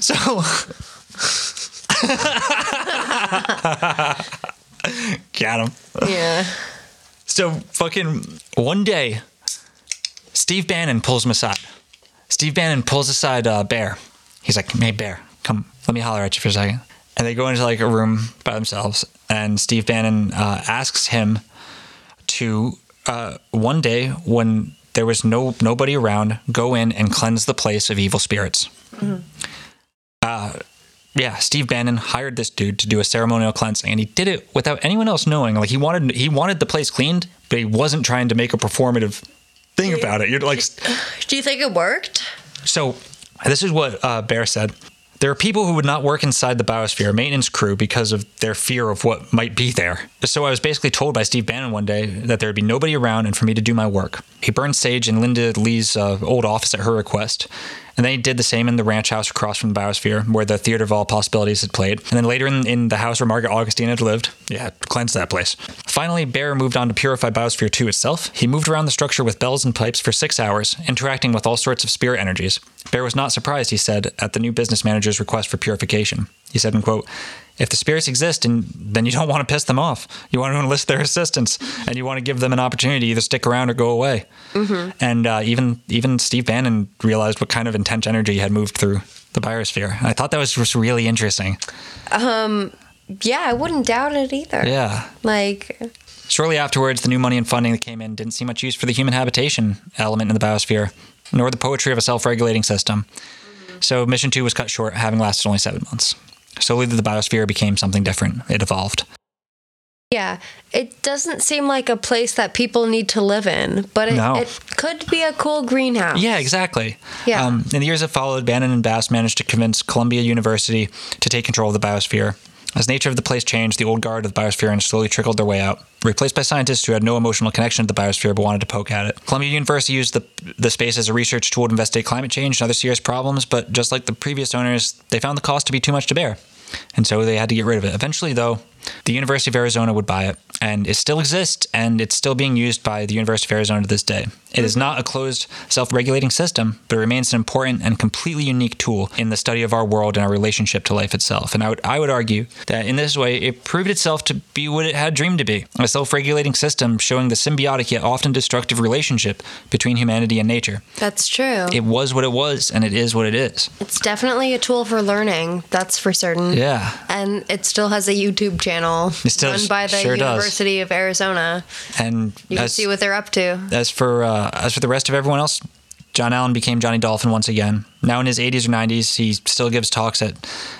So. 0.00 0.14
Got 5.38 5.68
him. 5.68 5.72
Yeah. 6.08 6.44
So 7.26 7.52
fucking 7.72 8.24
one 8.56 8.82
day, 8.82 9.20
Steve 10.32 10.66
Bannon 10.66 11.02
pulls 11.02 11.24
him 11.24 11.30
aside. 11.30 11.58
Steve 12.28 12.54
Bannon 12.54 12.82
pulls 12.82 13.08
aside 13.08 13.46
uh, 13.46 13.62
Bear. 13.62 13.96
He's 14.42 14.56
like, 14.56 14.72
"Hey, 14.72 14.90
Bear, 14.90 15.20
come, 15.44 15.66
let 15.86 15.94
me 15.94 16.00
holler 16.00 16.22
at 16.22 16.34
you 16.36 16.40
for 16.40 16.48
a 16.48 16.52
second. 16.52 16.80
And 17.16 17.26
they 17.26 17.34
go 17.34 17.48
into 17.48 17.64
like 17.64 17.80
a 17.80 17.86
room 17.88 18.28
by 18.44 18.54
themselves, 18.54 19.04
and 19.30 19.58
Steve 19.58 19.86
Bannon 19.86 20.32
uh, 20.32 20.62
asks 20.68 21.06
him 21.06 21.38
to 22.26 22.72
uh, 23.06 23.38
one 23.52 23.80
day 23.80 24.08
when 24.08 24.72
there 24.92 25.06
was 25.06 25.24
no 25.24 25.54
nobody 25.62 25.96
around, 25.96 26.38
go 26.52 26.74
in 26.74 26.92
and 26.92 27.10
cleanse 27.10 27.46
the 27.46 27.54
place 27.54 27.88
of 27.90 27.98
evil 27.98 28.18
spirits. 28.18 28.68
Uh, 30.22 30.52
yeah, 31.14 31.36
Steve 31.36 31.66
Bannon 31.68 31.96
hired 31.96 32.36
this 32.36 32.50
dude 32.50 32.78
to 32.80 32.88
do 32.88 33.00
a 33.00 33.04
ceremonial 33.04 33.52
cleansing, 33.52 33.90
and 33.90 33.98
he 33.98 34.06
did 34.06 34.28
it 34.28 34.48
without 34.54 34.78
anyone 34.84 35.08
else 35.08 35.26
knowing. 35.26 35.54
Like 35.54 35.70
he 35.70 35.76
wanted, 35.78 36.14
he 36.14 36.28
wanted 36.28 36.60
the 36.60 36.66
place 36.66 36.90
cleaned, 36.90 37.26
but 37.48 37.58
he 37.58 37.64
wasn't 37.64 38.04
trying 38.04 38.28
to 38.28 38.34
make 38.34 38.52
a 38.52 38.58
performative 38.58 39.22
thing 39.76 39.94
about 39.94 40.20
it. 40.20 40.28
You're 40.28 40.40
like, 40.40 40.60
Do 41.26 41.36
you 41.36 41.42
think 41.42 41.60
it 41.62 41.72
worked? 41.72 42.22
so 42.64 42.96
this 43.44 43.62
is 43.62 43.70
what 43.72 44.04
uh, 44.04 44.22
Bear 44.22 44.44
said. 44.44 44.72
There 45.26 45.32
are 45.32 45.34
people 45.34 45.66
who 45.66 45.74
would 45.74 45.84
not 45.84 46.04
work 46.04 46.22
inside 46.22 46.56
the 46.56 46.62
biosphere 46.62 47.12
maintenance 47.12 47.48
crew 47.48 47.74
because 47.74 48.12
of 48.12 48.24
their 48.36 48.54
fear 48.54 48.90
of 48.90 49.02
what 49.02 49.32
might 49.32 49.56
be 49.56 49.72
there. 49.72 50.08
So 50.22 50.44
I 50.44 50.50
was 50.50 50.60
basically 50.60 50.92
told 50.92 51.14
by 51.14 51.24
Steve 51.24 51.46
Bannon 51.46 51.72
one 51.72 51.84
day 51.84 52.06
that 52.06 52.38
there 52.38 52.48
would 52.48 52.54
be 52.54 52.62
nobody 52.62 52.94
around 52.94 53.26
and 53.26 53.36
for 53.36 53.44
me 53.44 53.52
to 53.52 53.60
do 53.60 53.74
my 53.74 53.88
work. 53.88 54.20
He 54.40 54.52
burned 54.52 54.76
sage 54.76 55.08
in 55.08 55.20
Linda 55.20 55.52
Leigh's 55.58 55.96
uh, 55.96 56.20
old 56.22 56.44
office 56.44 56.74
at 56.74 56.80
her 56.80 56.94
request. 56.94 57.48
And 57.96 58.04
then 58.04 58.12
he 58.12 58.18
did 58.18 58.36
the 58.36 58.42
same 58.42 58.68
in 58.68 58.76
the 58.76 58.84
ranch 58.84 59.10
house 59.10 59.30
across 59.30 59.58
from 59.58 59.72
the 59.72 59.80
biosphere 59.80 60.28
where 60.30 60.44
the 60.44 60.58
Theater 60.58 60.84
of 60.84 60.92
All 60.92 61.04
Possibilities 61.04 61.62
had 61.62 61.72
played. 61.72 62.00
And 62.00 62.10
then 62.10 62.24
later 62.24 62.46
in, 62.46 62.66
in 62.66 62.88
the 62.88 62.98
house 62.98 63.20
where 63.20 63.26
Margaret 63.26 63.52
Augustine 63.52 63.88
had 63.88 64.00
lived, 64.00 64.30
yeah, 64.48 64.70
cleansed 64.80 65.14
that 65.14 65.30
place. 65.30 65.54
Finally, 65.86 66.26
Bear 66.26 66.54
moved 66.54 66.76
on 66.76 66.88
to 66.88 66.94
purify 66.94 67.30
Biosphere 67.30 67.70
2 67.70 67.88
itself. 67.88 68.30
He 68.34 68.46
moved 68.46 68.68
around 68.68 68.84
the 68.84 68.90
structure 68.90 69.24
with 69.24 69.38
bells 69.38 69.64
and 69.64 69.74
pipes 69.74 70.00
for 70.00 70.12
six 70.12 70.38
hours, 70.38 70.76
interacting 70.86 71.32
with 71.32 71.46
all 71.46 71.56
sorts 71.56 71.84
of 71.84 71.90
spirit 71.90 72.20
energies. 72.20 72.60
Bear 72.92 73.02
was 73.02 73.16
not 73.16 73.32
surprised, 73.32 73.70
he 73.70 73.76
said, 73.76 74.12
at 74.18 74.34
the 74.34 74.40
new 74.40 74.52
business 74.52 74.84
manager's 74.84 75.18
request 75.18 75.48
for 75.48 75.56
purification. 75.56 76.28
He 76.52 76.58
said, 76.58 76.74
in 76.74 76.82
quote, 76.82 77.06
if 77.58 77.68
the 77.68 77.76
spirits 77.76 78.08
exist, 78.08 78.44
and 78.44 78.64
then 78.74 79.06
you 79.06 79.12
don't 79.12 79.28
want 79.28 79.46
to 79.46 79.52
piss 79.52 79.64
them 79.64 79.78
off. 79.78 80.06
You 80.30 80.40
want 80.40 80.54
to 80.54 80.58
enlist 80.58 80.88
their 80.88 81.00
assistance, 81.00 81.58
and 81.86 81.96
you 81.96 82.04
want 82.04 82.18
to 82.18 82.22
give 82.22 82.40
them 82.40 82.52
an 82.52 82.60
opportunity 82.60 83.00
to 83.00 83.06
either 83.06 83.20
stick 83.20 83.46
around 83.46 83.70
or 83.70 83.74
go 83.74 83.90
away. 83.90 84.26
Mm-hmm. 84.52 84.90
And 85.00 85.26
uh, 85.26 85.40
even 85.44 85.80
even 85.88 86.18
Steve 86.18 86.46
Bannon 86.46 86.88
realized 87.02 87.40
what 87.40 87.48
kind 87.48 87.68
of 87.68 87.74
intense 87.74 88.06
energy 88.06 88.38
had 88.38 88.52
moved 88.52 88.76
through 88.76 89.00
the 89.32 89.40
biosphere. 89.40 90.02
I 90.02 90.12
thought 90.12 90.30
that 90.30 90.38
was 90.38 90.52
just 90.52 90.74
really 90.74 91.06
interesting. 91.06 91.58
Um, 92.10 92.72
yeah, 93.22 93.44
I 93.46 93.52
wouldn't 93.52 93.86
doubt 93.86 94.14
it 94.14 94.32
either. 94.32 94.62
Yeah. 94.66 95.08
Like, 95.22 95.78
Shortly 96.28 96.58
afterwards, 96.58 97.02
the 97.02 97.08
new 97.08 97.20
money 97.20 97.36
and 97.36 97.48
funding 97.48 97.72
that 97.72 97.80
came 97.80 98.00
in 98.00 98.16
didn't 98.16 98.32
see 98.32 98.44
much 98.44 98.62
use 98.62 98.74
for 98.74 98.86
the 98.86 98.92
human 98.92 99.14
habitation 99.14 99.76
element 99.96 100.30
in 100.30 100.34
the 100.34 100.44
biosphere, 100.44 100.92
nor 101.32 101.50
the 101.50 101.56
poetry 101.56 101.92
of 101.92 101.98
a 101.98 102.00
self 102.00 102.26
regulating 102.26 102.64
system. 102.64 103.04
Mm-hmm. 103.04 103.80
So 103.80 104.06
Mission 104.06 104.30
2 104.30 104.42
was 104.42 104.52
cut 104.52 104.68
short, 104.68 104.94
having 104.94 105.20
lasted 105.20 105.46
only 105.46 105.58
seven 105.58 105.82
months. 105.86 106.16
Slowly, 106.60 106.86
the 106.86 107.02
biosphere 107.02 107.46
became 107.46 107.76
something 107.76 108.02
different. 108.02 108.42
It 108.50 108.62
evolved. 108.62 109.04
Yeah, 110.12 110.38
it 110.72 111.02
doesn't 111.02 111.42
seem 111.42 111.66
like 111.66 111.88
a 111.88 111.96
place 111.96 112.32
that 112.34 112.54
people 112.54 112.86
need 112.86 113.08
to 113.10 113.20
live 113.20 113.46
in, 113.46 113.88
but 113.92 114.08
it, 114.08 114.14
No. 114.14 114.36
it 114.36 114.60
could 114.76 115.04
be 115.10 115.22
a 115.24 115.32
cool 115.32 115.62
greenhouse. 115.64 116.20
Yeah, 116.20 116.38
exactly. 116.38 116.96
Yeah. 117.26 117.44
Um, 117.44 117.64
in 117.74 117.80
the 117.80 117.86
years 117.86 118.00
that 118.02 118.08
followed, 118.08 118.46
Bannon 118.46 118.70
and 118.70 118.82
Bass 118.84 119.10
managed 119.10 119.36
to 119.38 119.44
convince 119.44 119.82
Columbia 119.82 120.22
University 120.22 120.88
to 121.20 121.28
take 121.28 121.44
control 121.44 121.74
of 121.74 121.80
the 121.80 121.84
biosphere. 121.84 122.36
As 122.76 122.88
nature 122.88 123.08
of 123.08 123.16
the 123.16 123.22
place 123.22 123.42
changed, 123.42 123.78
the 123.78 123.86
old 123.86 124.02
guard 124.02 124.26
of 124.26 124.34
the 124.34 124.38
biosphere 124.40 124.80
slowly 124.82 125.08
trickled 125.08 125.38
their 125.38 125.46
way 125.46 125.60
out, 125.60 125.82
replaced 126.04 126.34
by 126.34 126.42
scientists 126.42 126.84
who 126.84 126.92
had 126.92 127.02
no 127.02 127.16
emotional 127.16 127.50
connection 127.50 127.86
to 127.86 127.92
the 127.92 127.98
biosphere 127.98 128.34
but 128.36 128.42
wanted 128.42 128.60
to 128.60 128.66
poke 128.66 128.90
at 128.90 129.06
it. 129.06 129.18
Columbia 129.24 129.50
University 129.50 129.94
used 129.94 130.12
the, 130.12 130.22
the 130.58 130.68
space 130.68 130.98
as 130.98 131.08
a 131.08 131.14
research 131.14 131.50
tool 131.50 131.66
to 131.66 131.72
investigate 131.72 132.04
climate 132.04 132.30
change 132.30 132.60
and 132.60 132.66
other 132.66 132.74
serious 132.74 133.00
problems, 133.00 133.46
but 133.46 133.72
just 133.72 133.92
like 133.92 134.04
the 134.04 134.12
previous 134.12 134.54
owners, 134.54 135.02
they 135.08 135.18
found 135.18 135.38
the 135.38 135.42
cost 135.42 135.66
to 135.66 135.72
be 135.72 135.80
too 135.80 135.90
much 135.92 136.06
to 136.08 136.14
bear. 136.14 136.36
And 136.96 137.06
so 137.06 137.24
they 137.24 137.38
had 137.38 137.48
to 137.48 137.54
get 137.54 137.64
rid 137.64 137.78
of 137.78 137.84
it. 137.86 137.94
Eventually, 137.94 138.34
though, 138.34 138.58
the 139.04 139.12
University 139.12 139.50
of 139.50 139.56
Arizona 139.56 139.92
would 139.92 140.06
buy 140.06 140.24
it, 140.24 140.36
and 140.60 140.86
it 140.86 140.94
still 140.94 141.20
exists, 141.20 141.66
and 141.72 142.00
it's 142.00 142.14
still 142.14 142.34
being 142.34 142.56
used 142.56 142.82
by 142.82 143.06
the 143.06 143.14
University 143.14 143.52
of 143.52 143.56
Arizona 143.56 143.82
to 143.82 143.88
this 143.88 144.02
day. 144.02 144.26
It 144.52 144.64
is 144.64 144.72
mm-hmm. 144.72 144.80
not 144.80 144.98
a 144.98 145.02
closed, 145.02 145.46
self 145.68 145.92
regulating 145.92 146.30
system, 146.30 146.80
but 146.88 146.96
it 146.96 147.00
remains 147.00 147.32
an 147.32 147.36
important 147.36 147.82
and 147.82 147.98
completely 147.98 148.44
unique 148.44 148.78
tool 148.78 149.10
in 149.16 149.28
the 149.28 149.36
study 149.36 149.62
of 149.62 149.72
our 149.72 149.84
world 149.84 150.16
and 150.16 150.24
our 150.24 150.30
relationship 150.32 150.84
to 150.84 150.94
life 150.94 151.14
itself. 151.14 151.54
And 151.54 151.62
I 151.62 151.68
would, 151.68 151.80
I 151.84 151.98
would 151.98 152.10
argue 152.10 152.46
that 152.66 152.86
in 152.86 152.96
this 152.96 153.16
way, 153.16 153.36
it 153.36 153.64
proved 153.64 153.90
itself 153.90 154.24
to 154.24 154.34
be 154.34 154.68
what 154.68 154.86
it 154.86 154.94
had 154.94 155.14
dreamed 155.14 155.38
to 155.38 155.44
be 155.44 155.66
a 155.78 155.88
self 155.88 156.12
regulating 156.12 156.54
system 156.54 156.98
showing 156.98 157.28
the 157.28 157.34
symbiotic 157.34 157.90
yet 157.90 158.02
often 158.02 158.32
destructive 158.32 158.80
relationship 158.80 159.42
between 159.70 159.96
humanity 159.96 160.38
and 160.38 160.48
nature. 160.48 160.82
That's 160.96 161.28
true. 161.28 161.66
It 161.72 161.84
was 161.84 162.14
what 162.14 162.24
it 162.24 162.32
was, 162.32 162.70
and 162.70 162.84
it 162.84 162.94
is 162.94 163.14
what 163.14 163.26
it 163.26 163.34
is. 163.34 163.68
it's 163.80 164.00
definitely 164.00 164.54
a 164.54 164.58
tool 164.58 164.84
for 164.84 165.02
learning, 165.02 165.64
that's 165.70 165.98
for 165.98 166.12
certain. 166.12 166.54
Yeah. 166.54 166.96
And 167.08 167.44
it 167.50 167.66
still 167.66 167.88
has 167.88 168.08
a 168.08 168.14
YouTube 168.14 168.60
channel 168.60 168.75
It 169.24 169.30
still 169.30 169.50
run 169.52 169.66
by 169.68 169.86
the 169.86 169.96
sure 169.96 170.16
does. 170.16 170.34
University 170.36 170.80
of 170.80 170.90
Arizona. 170.92 171.64
And 171.98 172.32
You 172.48 172.56
can 172.56 172.64
as- 172.66 172.72
see 172.74 172.86
what 172.86 173.00
they're 173.00 173.14
up 173.14 173.30
to. 173.30 173.58
as 173.72 173.90
for 173.90 174.24
uh, 174.24 174.50
as 174.52 174.72
for 174.74 174.80
the 174.80 174.88
rest 174.88 175.08
of 175.08 175.14
everyone 175.14 175.38
else, 175.40 175.60
John 176.14 176.32
Allen 176.32 176.52
became 176.54 176.80
Johnny 176.80 176.96
Dolphin 176.98 177.30
once 177.30 177.46
again. 177.48 177.84
Now 178.02 178.20
in 178.20 178.26
his 178.26 178.38
80s 178.38 178.66
or 178.66 178.70
90s, 178.72 179.16
he 179.16 179.34
still 179.34 179.68
gives 179.68 179.90
talks 179.90 180.22
at 180.22 180.34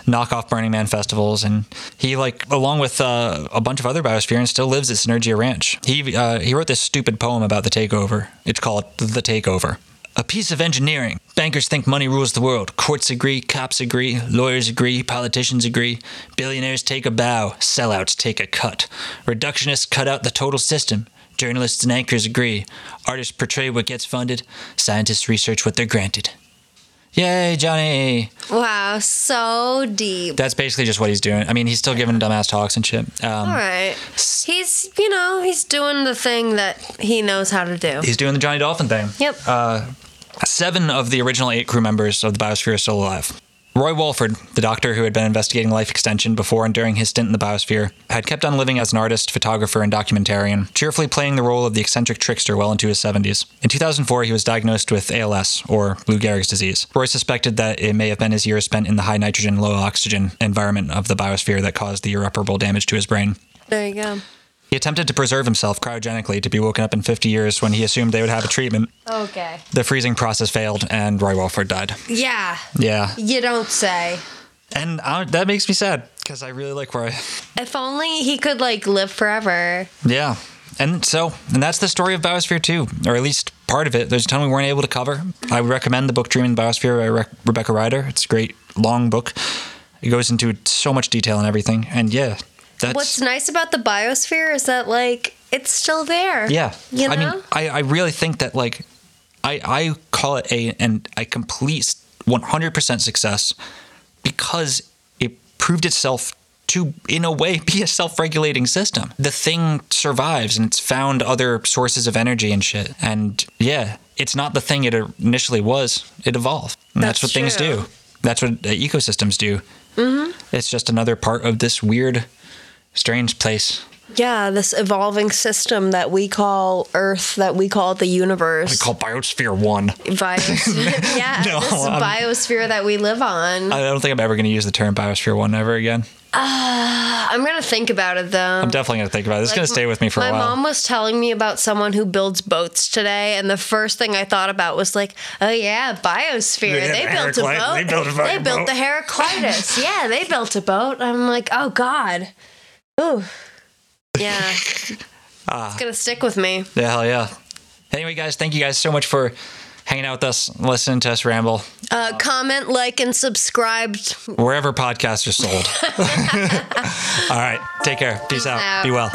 knockoff 0.06 0.48
Burning 0.48 0.70
Man 0.70 0.86
festivals, 0.86 1.44
and 1.44 1.64
he 1.98 2.16
like 2.16 2.50
along 2.50 2.78
with 2.78 3.00
uh, 3.00 3.46
a 3.52 3.60
bunch 3.60 3.78
of 3.80 3.86
other 3.86 4.02
biospheres 4.02 4.48
still 4.48 4.66
lives 4.66 4.90
at 4.90 4.96
Synergia 4.96 5.36
Ranch. 5.36 5.78
He 5.84 6.16
uh, 6.16 6.40
he 6.40 6.54
wrote 6.54 6.68
this 6.68 6.80
stupid 6.80 7.20
poem 7.20 7.42
about 7.42 7.64
the 7.64 7.70
takeover. 7.70 8.28
It's 8.46 8.60
called 8.60 8.84
The 8.98 9.20
Takeover. 9.22 9.76
A 10.18 10.24
piece 10.24 10.50
of 10.50 10.62
engineering. 10.62 11.20
Bankers 11.34 11.68
think 11.68 11.86
money 11.86 12.08
rules 12.08 12.32
the 12.32 12.40
world. 12.40 12.74
Courts 12.76 13.10
agree, 13.10 13.42
cops 13.42 13.80
agree, 13.80 14.18
lawyers 14.30 14.66
agree, 14.66 15.02
politicians 15.02 15.66
agree. 15.66 15.98
Billionaires 16.36 16.82
take 16.82 17.04
a 17.04 17.10
bow, 17.10 17.54
sellouts 17.60 18.16
take 18.16 18.40
a 18.40 18.46
cut. 18.46 18.88
Reductionists 19.26 19.88
cut 19.88 20.08
out 20.08 20.22
the 20.22 20.30
total 20.30 20.58
system. 20.58 21.06
Journalists 21.36 21.82
and 21.82 21.92
anchors 21.92 22.24
agree. 22.24 22.64
Artists 23.06 23.30
portray 23.30 23.68
what 23.68 23.84
gets 23.84 24.06
funded. 24.06 24.42
Scientists 24.74 25.28
research 25.28 25.66
what 25.66 25.76
they're 25.76 25.84
granted. 25.84 26.30
Yay, 27.12 27.56
Johnny! 27.56 28.30
Wow, 28.50 28.98
so 28.98 29.86
deep. 29.94 30.36
That's 30.36 30.54
basically 30.54 30.84
just 30.84 31.00
what 31.00 31.08
he's 31.08 31.20
doing. 31.20 31.48
I 31.48 31.52
mean, 31.54 31.66
he's 31.66 31.78
still 31.78 31.94
giving 31.94 32.18
dumbass 32.18 32.48
talks 32.48 32.76
and 32.76 32.84
shit. 32.84 33.06
Um, 33.24 33.48
All 33.48 33.54
right. 33.54 33.96
He's, 34.44 34.90
you 34.98 35.08
know, 35.08 35.42
he's 35.42 35.64
doing 35.64 36.04
the 36.04 36.14
thing 36.14 36.56
that 36.56 36.78
he 37.00 37.22
knows 37.22 37.50
how 37.50 37.64
to 37.64 37.78
do. 37.78 38.00
He's 38.02 38.18
doing 38.18 38.34
the 38.34 38.38
Johnny 38.38 38.58
Dolphin 38.58 38.88
thing. 38.88 39.08
Yep. 39.18 39.36
Uh, 39.46 39.86
seven 40.44 40.90
of 40.90 41.10
the 41.10 41.22
original 41.22 41.50
eight 41.50 41.66
crew 41.66 41.80
members 41.80 42.24
of 42.24 42.32
the 42.32 42.44
Biosphere 42.44 42.74
are 42.74 42.78
still 42.78 42.96
alive. 42.96 43.40
Roy 43.76 43.92
Walford, 43.92 44.36
the 44.54 44.62
doctor 44.62 44.94
who 44.94 45.02
had 45.02 45.12
been 45.12 45.26
investigating 45.26 45.70
life 45.70 45.90
extension 45.90 46.34
before 46.34 46.64
and 46.64 46.72
during 46.72 46.96
his 46.96 47.10
stint 47.10 47.26
in 47.26 47.32
the 47.32 47.38
biosphere, 47.38 47.92
had 48.08 48.26
kept 48.26 48.42
on 48.42 48.56
living 48.56 48.78
as 48.78 48.90
an 48.90 48.98
artist, 48.98 49.30
photographer, 49.30 49.82
and 49.82 49.92
documentarian, 49.92 50.72
cheerfully 50.72 51.06
playing 51.06 51.36
the 51.36 51.42
role 51.42 51.66
of 51.66 51.74
the 51.74 51.82
eccentric 51.82 52.16
trickster 52.16 52.56
well 52.56 52.72
into 52.72 52.88
his 52.88 52.98
70s. 52.98 53.44
In 53.60 53.68
2004, 53.68 54.24
he 54.24 54.32
was 54.32 54.44
diagnosed 54.44 54.90
with 54.90 55.10
ALS, 55.10 55.62
or 55.68 55.98
Lou 56.06 56.18
Gehrig's 56.18 56.48
disease. 56.48 56.86
Roy 56.94 57.04
suspected 57.04 57.58
that 57.58 57.78
it 57.78 57.92
may 57.92 58.08
have 58.08 58.18
been 58.18 58.32
his 58.32 58.46
years 58.46 58.64
spent 58.64 58.88
in 58.88 58.96
the 58.96 59.02
high 59.02 59.18
nitrogen, 59.18 59.58
low 59.58 59.74
oxygen 59.74 60.32
environment 60.40 60.90
of 60.90 61.08
the 61.08 61.14
biosphere 61.14 61.60
that 61.60 61.74
caused 61.74 62.02
the 62.02 62.14
irreparable 62.14 62.56
damage 62.56 62.86
to 62.86 62.96
his 62.96 63.04
brain. 63.04 63.36
There 63.68 63.86
you 63.86 63.94
go. 63.94 64.20
He 64.70 64.76
attempted 64.76 65.06
to 65.08 65.14
preserve 65.14 65.44
himself 65.46 65.80
cryogenically 65.80 66.42
to 66.42 66.50
be 66.50 66.58
woken 66.58 66.82
up 66.84 66.92
in 66.92 67.02
50 67.02 67.28
years 67.28 67.62
when 67.62 67.72
he 67.72 67.84
assumed 67.84 68.12
they 68.12 68.20
would 68.20 68.30
have 68.30 68.44
a 68.44 68.48
treatment. 68.48 68.90
Okay. 69.08 69.60
The 69.72 69.84
freezing 69.84 70.14
process 70.16 70.50
failed, 70.50 70.84
and 70.90 71.22
Roy 71.22 71.36
Walford 71.36 71.68
died. 71.68 71.94
Yeah. 72.08 72.58
Yeah, 72.78 73.14
You 73.16 73.40
don't 73.40 73.68
say. 73.68 74.18
and 74.72 75.00
uh, 75.04 75.24
that 75.24 75.46
makes 75.46 75.68
me 75.68 75.74
sad 75.74 76.08
because 76.18 76.42
I 76.42 76.48
really 76.48 76.72
like 76.72 76.92
Roy. 76.94 77.08
If 77.56 77.76
only 77.76 78.22
he 78.24 78.36
could 78.38 78.60
like 78.60 78.86
live 78.88 79.10
forever. 79.12 79.88
Yeah, 80.04 80.34
and 80.80 81.04
so 81.04 81.32
and 81.54 81.62
that's 81.62 81.78
the 81.78 81.86
story 81.88 82.14
of 82.14 82.20
Biosphere 82.20 82.60
2, 82.60 82.88
or 83.08 83.14
at 83.14 83.22
least 83.22 83.52
part 83.68 83.86
of 83.86 83.94
it. 83.94 84.10
There's 84.10 84.24
a 84.24 84.28
ton 84.28 84.42
we 84.42 84.48
weren't 84.48 84.66
able 84.66 84.82
to 84.82 84.88
cover. 84.88 85.22
I 85.52 85.60
would 85.60 85.70
recommend 85.70 86.08
the 86.08 86.12
book 86.12 86.28
Dreaming 86.28 86.56
Biosphere 86.56 86.98
by 86.98 87.06
Re- 87.06 87.24
Rebecca 87.44 87.70
Reider. 87.72 88.08
It's 88.08 88.24
a 88.24 88.28
great 88.28 88.56
long 88.76 89.08
book. 89.10 89.32
It 90.02 90.10
goes 90.10 90.28
into 90.30 90.56
so 90.64 90.92
much 90.92 91.08
detail 91.08 91.38
and 91.38 91.46
everything, 91.46 91.86
and 91.88 92.12
yeah, 92.12 92.36
that's 92.80 92.94
What's 92.94 93.20
nice 93.20 93.48
about 93.48 93.70
the 93.70 93.78
biosphere 93.78 94.54
is 94.54 94.64
that 94.64 94.88
like 94.88 95.36
it's 95.52 95.70
still 95.70 96.04
there. 96.04 96.50
Yeah. 96.50 96.74
You 96.92 97.08
know? 97.08 97.14
I 97.14 97.16
mean, 97.16 97.42
I, 97.52 97.68
I 97.68 97.78
really 97.80 98.10
think 98.10 98.38
that 98.38 98.54
like 98.54 98.84
I 99.44 99.60
I 99.64 99.94
call 100.10 100.36
it 100.36 100.50
a 100.52 100.70
an 100.80 101.06
a 101.16 101.24
complete 101.24 101.94
100% 102.26 103.00
success 103.00 103.54
because 104.22 104.82
it 105.20 105.32
proved 105.58 105.86
itself 105.86 106.34
to 106.68 106.92
in 107.08 107.24
a 107.24 107.30
way 107.30 107.58
be 107.66 107.82
a 107.82 107.86
self-regulating 107.86 108.66
system. 108.66 109.14
The 109.18 109.30
thing 109.30 109.80
survives 109.90 110.56
and 110.56 110.66
it's 110.66 110.80
found 110.80 111.22
other 111.22 111.64
sources 111.64 112.06
of 112.06 112.16
energy 112.16 112.52
and 112.52 112.62
shit. 112.62 112.92
And 113.00 113.44
yeah, 113.58 113.98
it's 114.16 114.34
not 114.34 114.54
the 114.54 114.60
thing 114.60 114.84
it 114.84 114.94
initially 114.94 115.60
was. 115.60 116.10
It 116.24 116.36
evolved. 116.36 116.78
And 116.94 117.02
that's, 117.02 117.20
That's 117.20 117.34
what 117.34 117.40
things 117.40 117.56
do. 117.56 117.84
That's 118.22 118.42
what 118.42 118.52
uh, 118.52 118.70
ecosystems 118.70 119.36
do. 119.36 119.60
Mm-hmm. 119.96 120.32
It's 120.54 120.68
just 120.68 120.90
another 120.90 121.16
part 121.16 121.44
of 121.44 121.58
this 121.58 121.82
weird 121.82 122.26
strange 122.96 123.38
place. 123.38 123.84
yeah, 124.16 124.50
this 124.50 124.72
evolving 124.72 125.30
system 125.30 125.90
that 125.92 126.10
we 126.10 126.26
call 126.28 126.88
Earth, 126.94 127.36
that 127.36 127.54
we 127.54 127.68
call 127.68 127.94
the 127.94 128.06
universe. 128.06 128.70
We 128.72 128.76
call 128.78 128.94
Biosphere 128.94 129.56
1. 129.56 129.88
Biosphere. 129.88 131.16
yeah, 131.16 131.42
No, 131.46 131.60
this 131.60 131.72
I'm- 131.72 131.94
um, 131.94 132.02
biosphere 132.02 132.66
that 132.68 132.84
we 132.84 132.96
live 132.96 133.20
on. 133.22 133.72
I 133.72 133.80
don't 133.80 134.00
think 134.00 134.12
I'm 134.12 134.20
ever 134.20 134.34
going 134.36 134.44
to 134.44 134.50
use 134.50 134.64
the 134.64 134.70
term 134.72 134.94
biosphere 134.94 135.36
one 135.36 135.54
ever 135.54 135.74
again. 135.74 136.04
Uh, 136.38 137.28
I'm 137.30 137.44
gonna 137.46 137.62
think 137.62 137.88
about 137.88 138.18
it 138.18 138.30
though. 138.30 138.38
I'm 138.62 138.68
definitely 138.68 138.98
going 138.98 139.08
to 139.08 139.12
think 139.12 139.26
about 139.26 139.38
it. 139.40 139.42
It's 139.44 139.52
Like, 139.52 139.56
going 139.56 139.66
to 139.68 139.72
stay 139.72 139.86
with 139.86 140.02
me 140.02 140.10
for 140.10 140.20
a 140.20 140.24
while. 140.24 140.32
My 140.32 140.38
mom 140.38 140.62
was 140.64 140.82
telling 140.82 141.18
me 141.18 141.30
about 141.30 141.58
someone 141.58 141.94
who 141.94 142.04
builds 142.04 142.42
boats 142.42 142.88
today, 142.90 143.38
and 143.38 143.48
the 143.48 143.56
first 143.56 143.96
thing 143.98 144.14
I 144.14 144.24
thought 144.24 144.50
about 144.50 144.76
was 144.76 144.94
like, 144.94 145.14
oh 145.40 145.48
yeah, 145.48 145.94
biosphere. 145.94 146.78
Yeah, 146.78 146.92
they 146.92 147.06
the 147.06 147.12
built 147.12 147.38
a 147.38 147.40
boat. 147.58 147.74
they 147.74 147.84
built 147.84 148.06
a 148.06 148.12
They 148.12 148.38
built 148.38 148.58
boat." 148.58 148.66
the 148.66 148.74
Heraclitus. 148.74 149.78
yeah, 149.82 150.08
they 150.08 150.24
built 150.24 150.54
a 150.56 150.60
boat. 150.60 151.00
I'm 151.00 151.26
like, 151.26 151.48
oh 151.52 151.70
god. 151.70 152.28
Ooh. 153.00 153.22
Yeah. 154.18 154.52
Ah. 155.48 155.68
it's 155.70 155.78
gonna 155.78 155.92
stick 155.94 156.24
with 156.24 156.36
me. 156.36 156.64
yeah, 156.74 156.90
hell 156.90 157.06
yeah. 157.06 157.28
Anyway, 157.92 158.14
guys, 158.14 158.34
thank 158.34 158.52
you 158.52 158.58
guys 158.58 158.76
so 158.76 158.90
much 158.90 159.06
for 159.06 159.32
hanging 159.84 160.04
out 160.04 160.16
with 160.16 160.24
us, 160.24 160.50
listening 160.58 160.98
to 160.98 161.12
us 161.12 161.24
ramble, 161.24 161.62
Uh, 161.88 162.16
comment, 162.18 162.68
like, 162.68 162.98
and 162.98 163.14
subscribe. 163.14 163.96
wherever 164.36 164.72
podcasts 164.72 165.24
are 165.28 165.30
sold. 165.30 165.52
All 167.30 167.38
right, 167.38 167.60
take 167.84 167.98
care. 168.00 168.20
Peace 168.28 168.44
out. 168.44 168.60
out. 168.60 168.82
Be 168.82 168.90
well. 168.90 169.08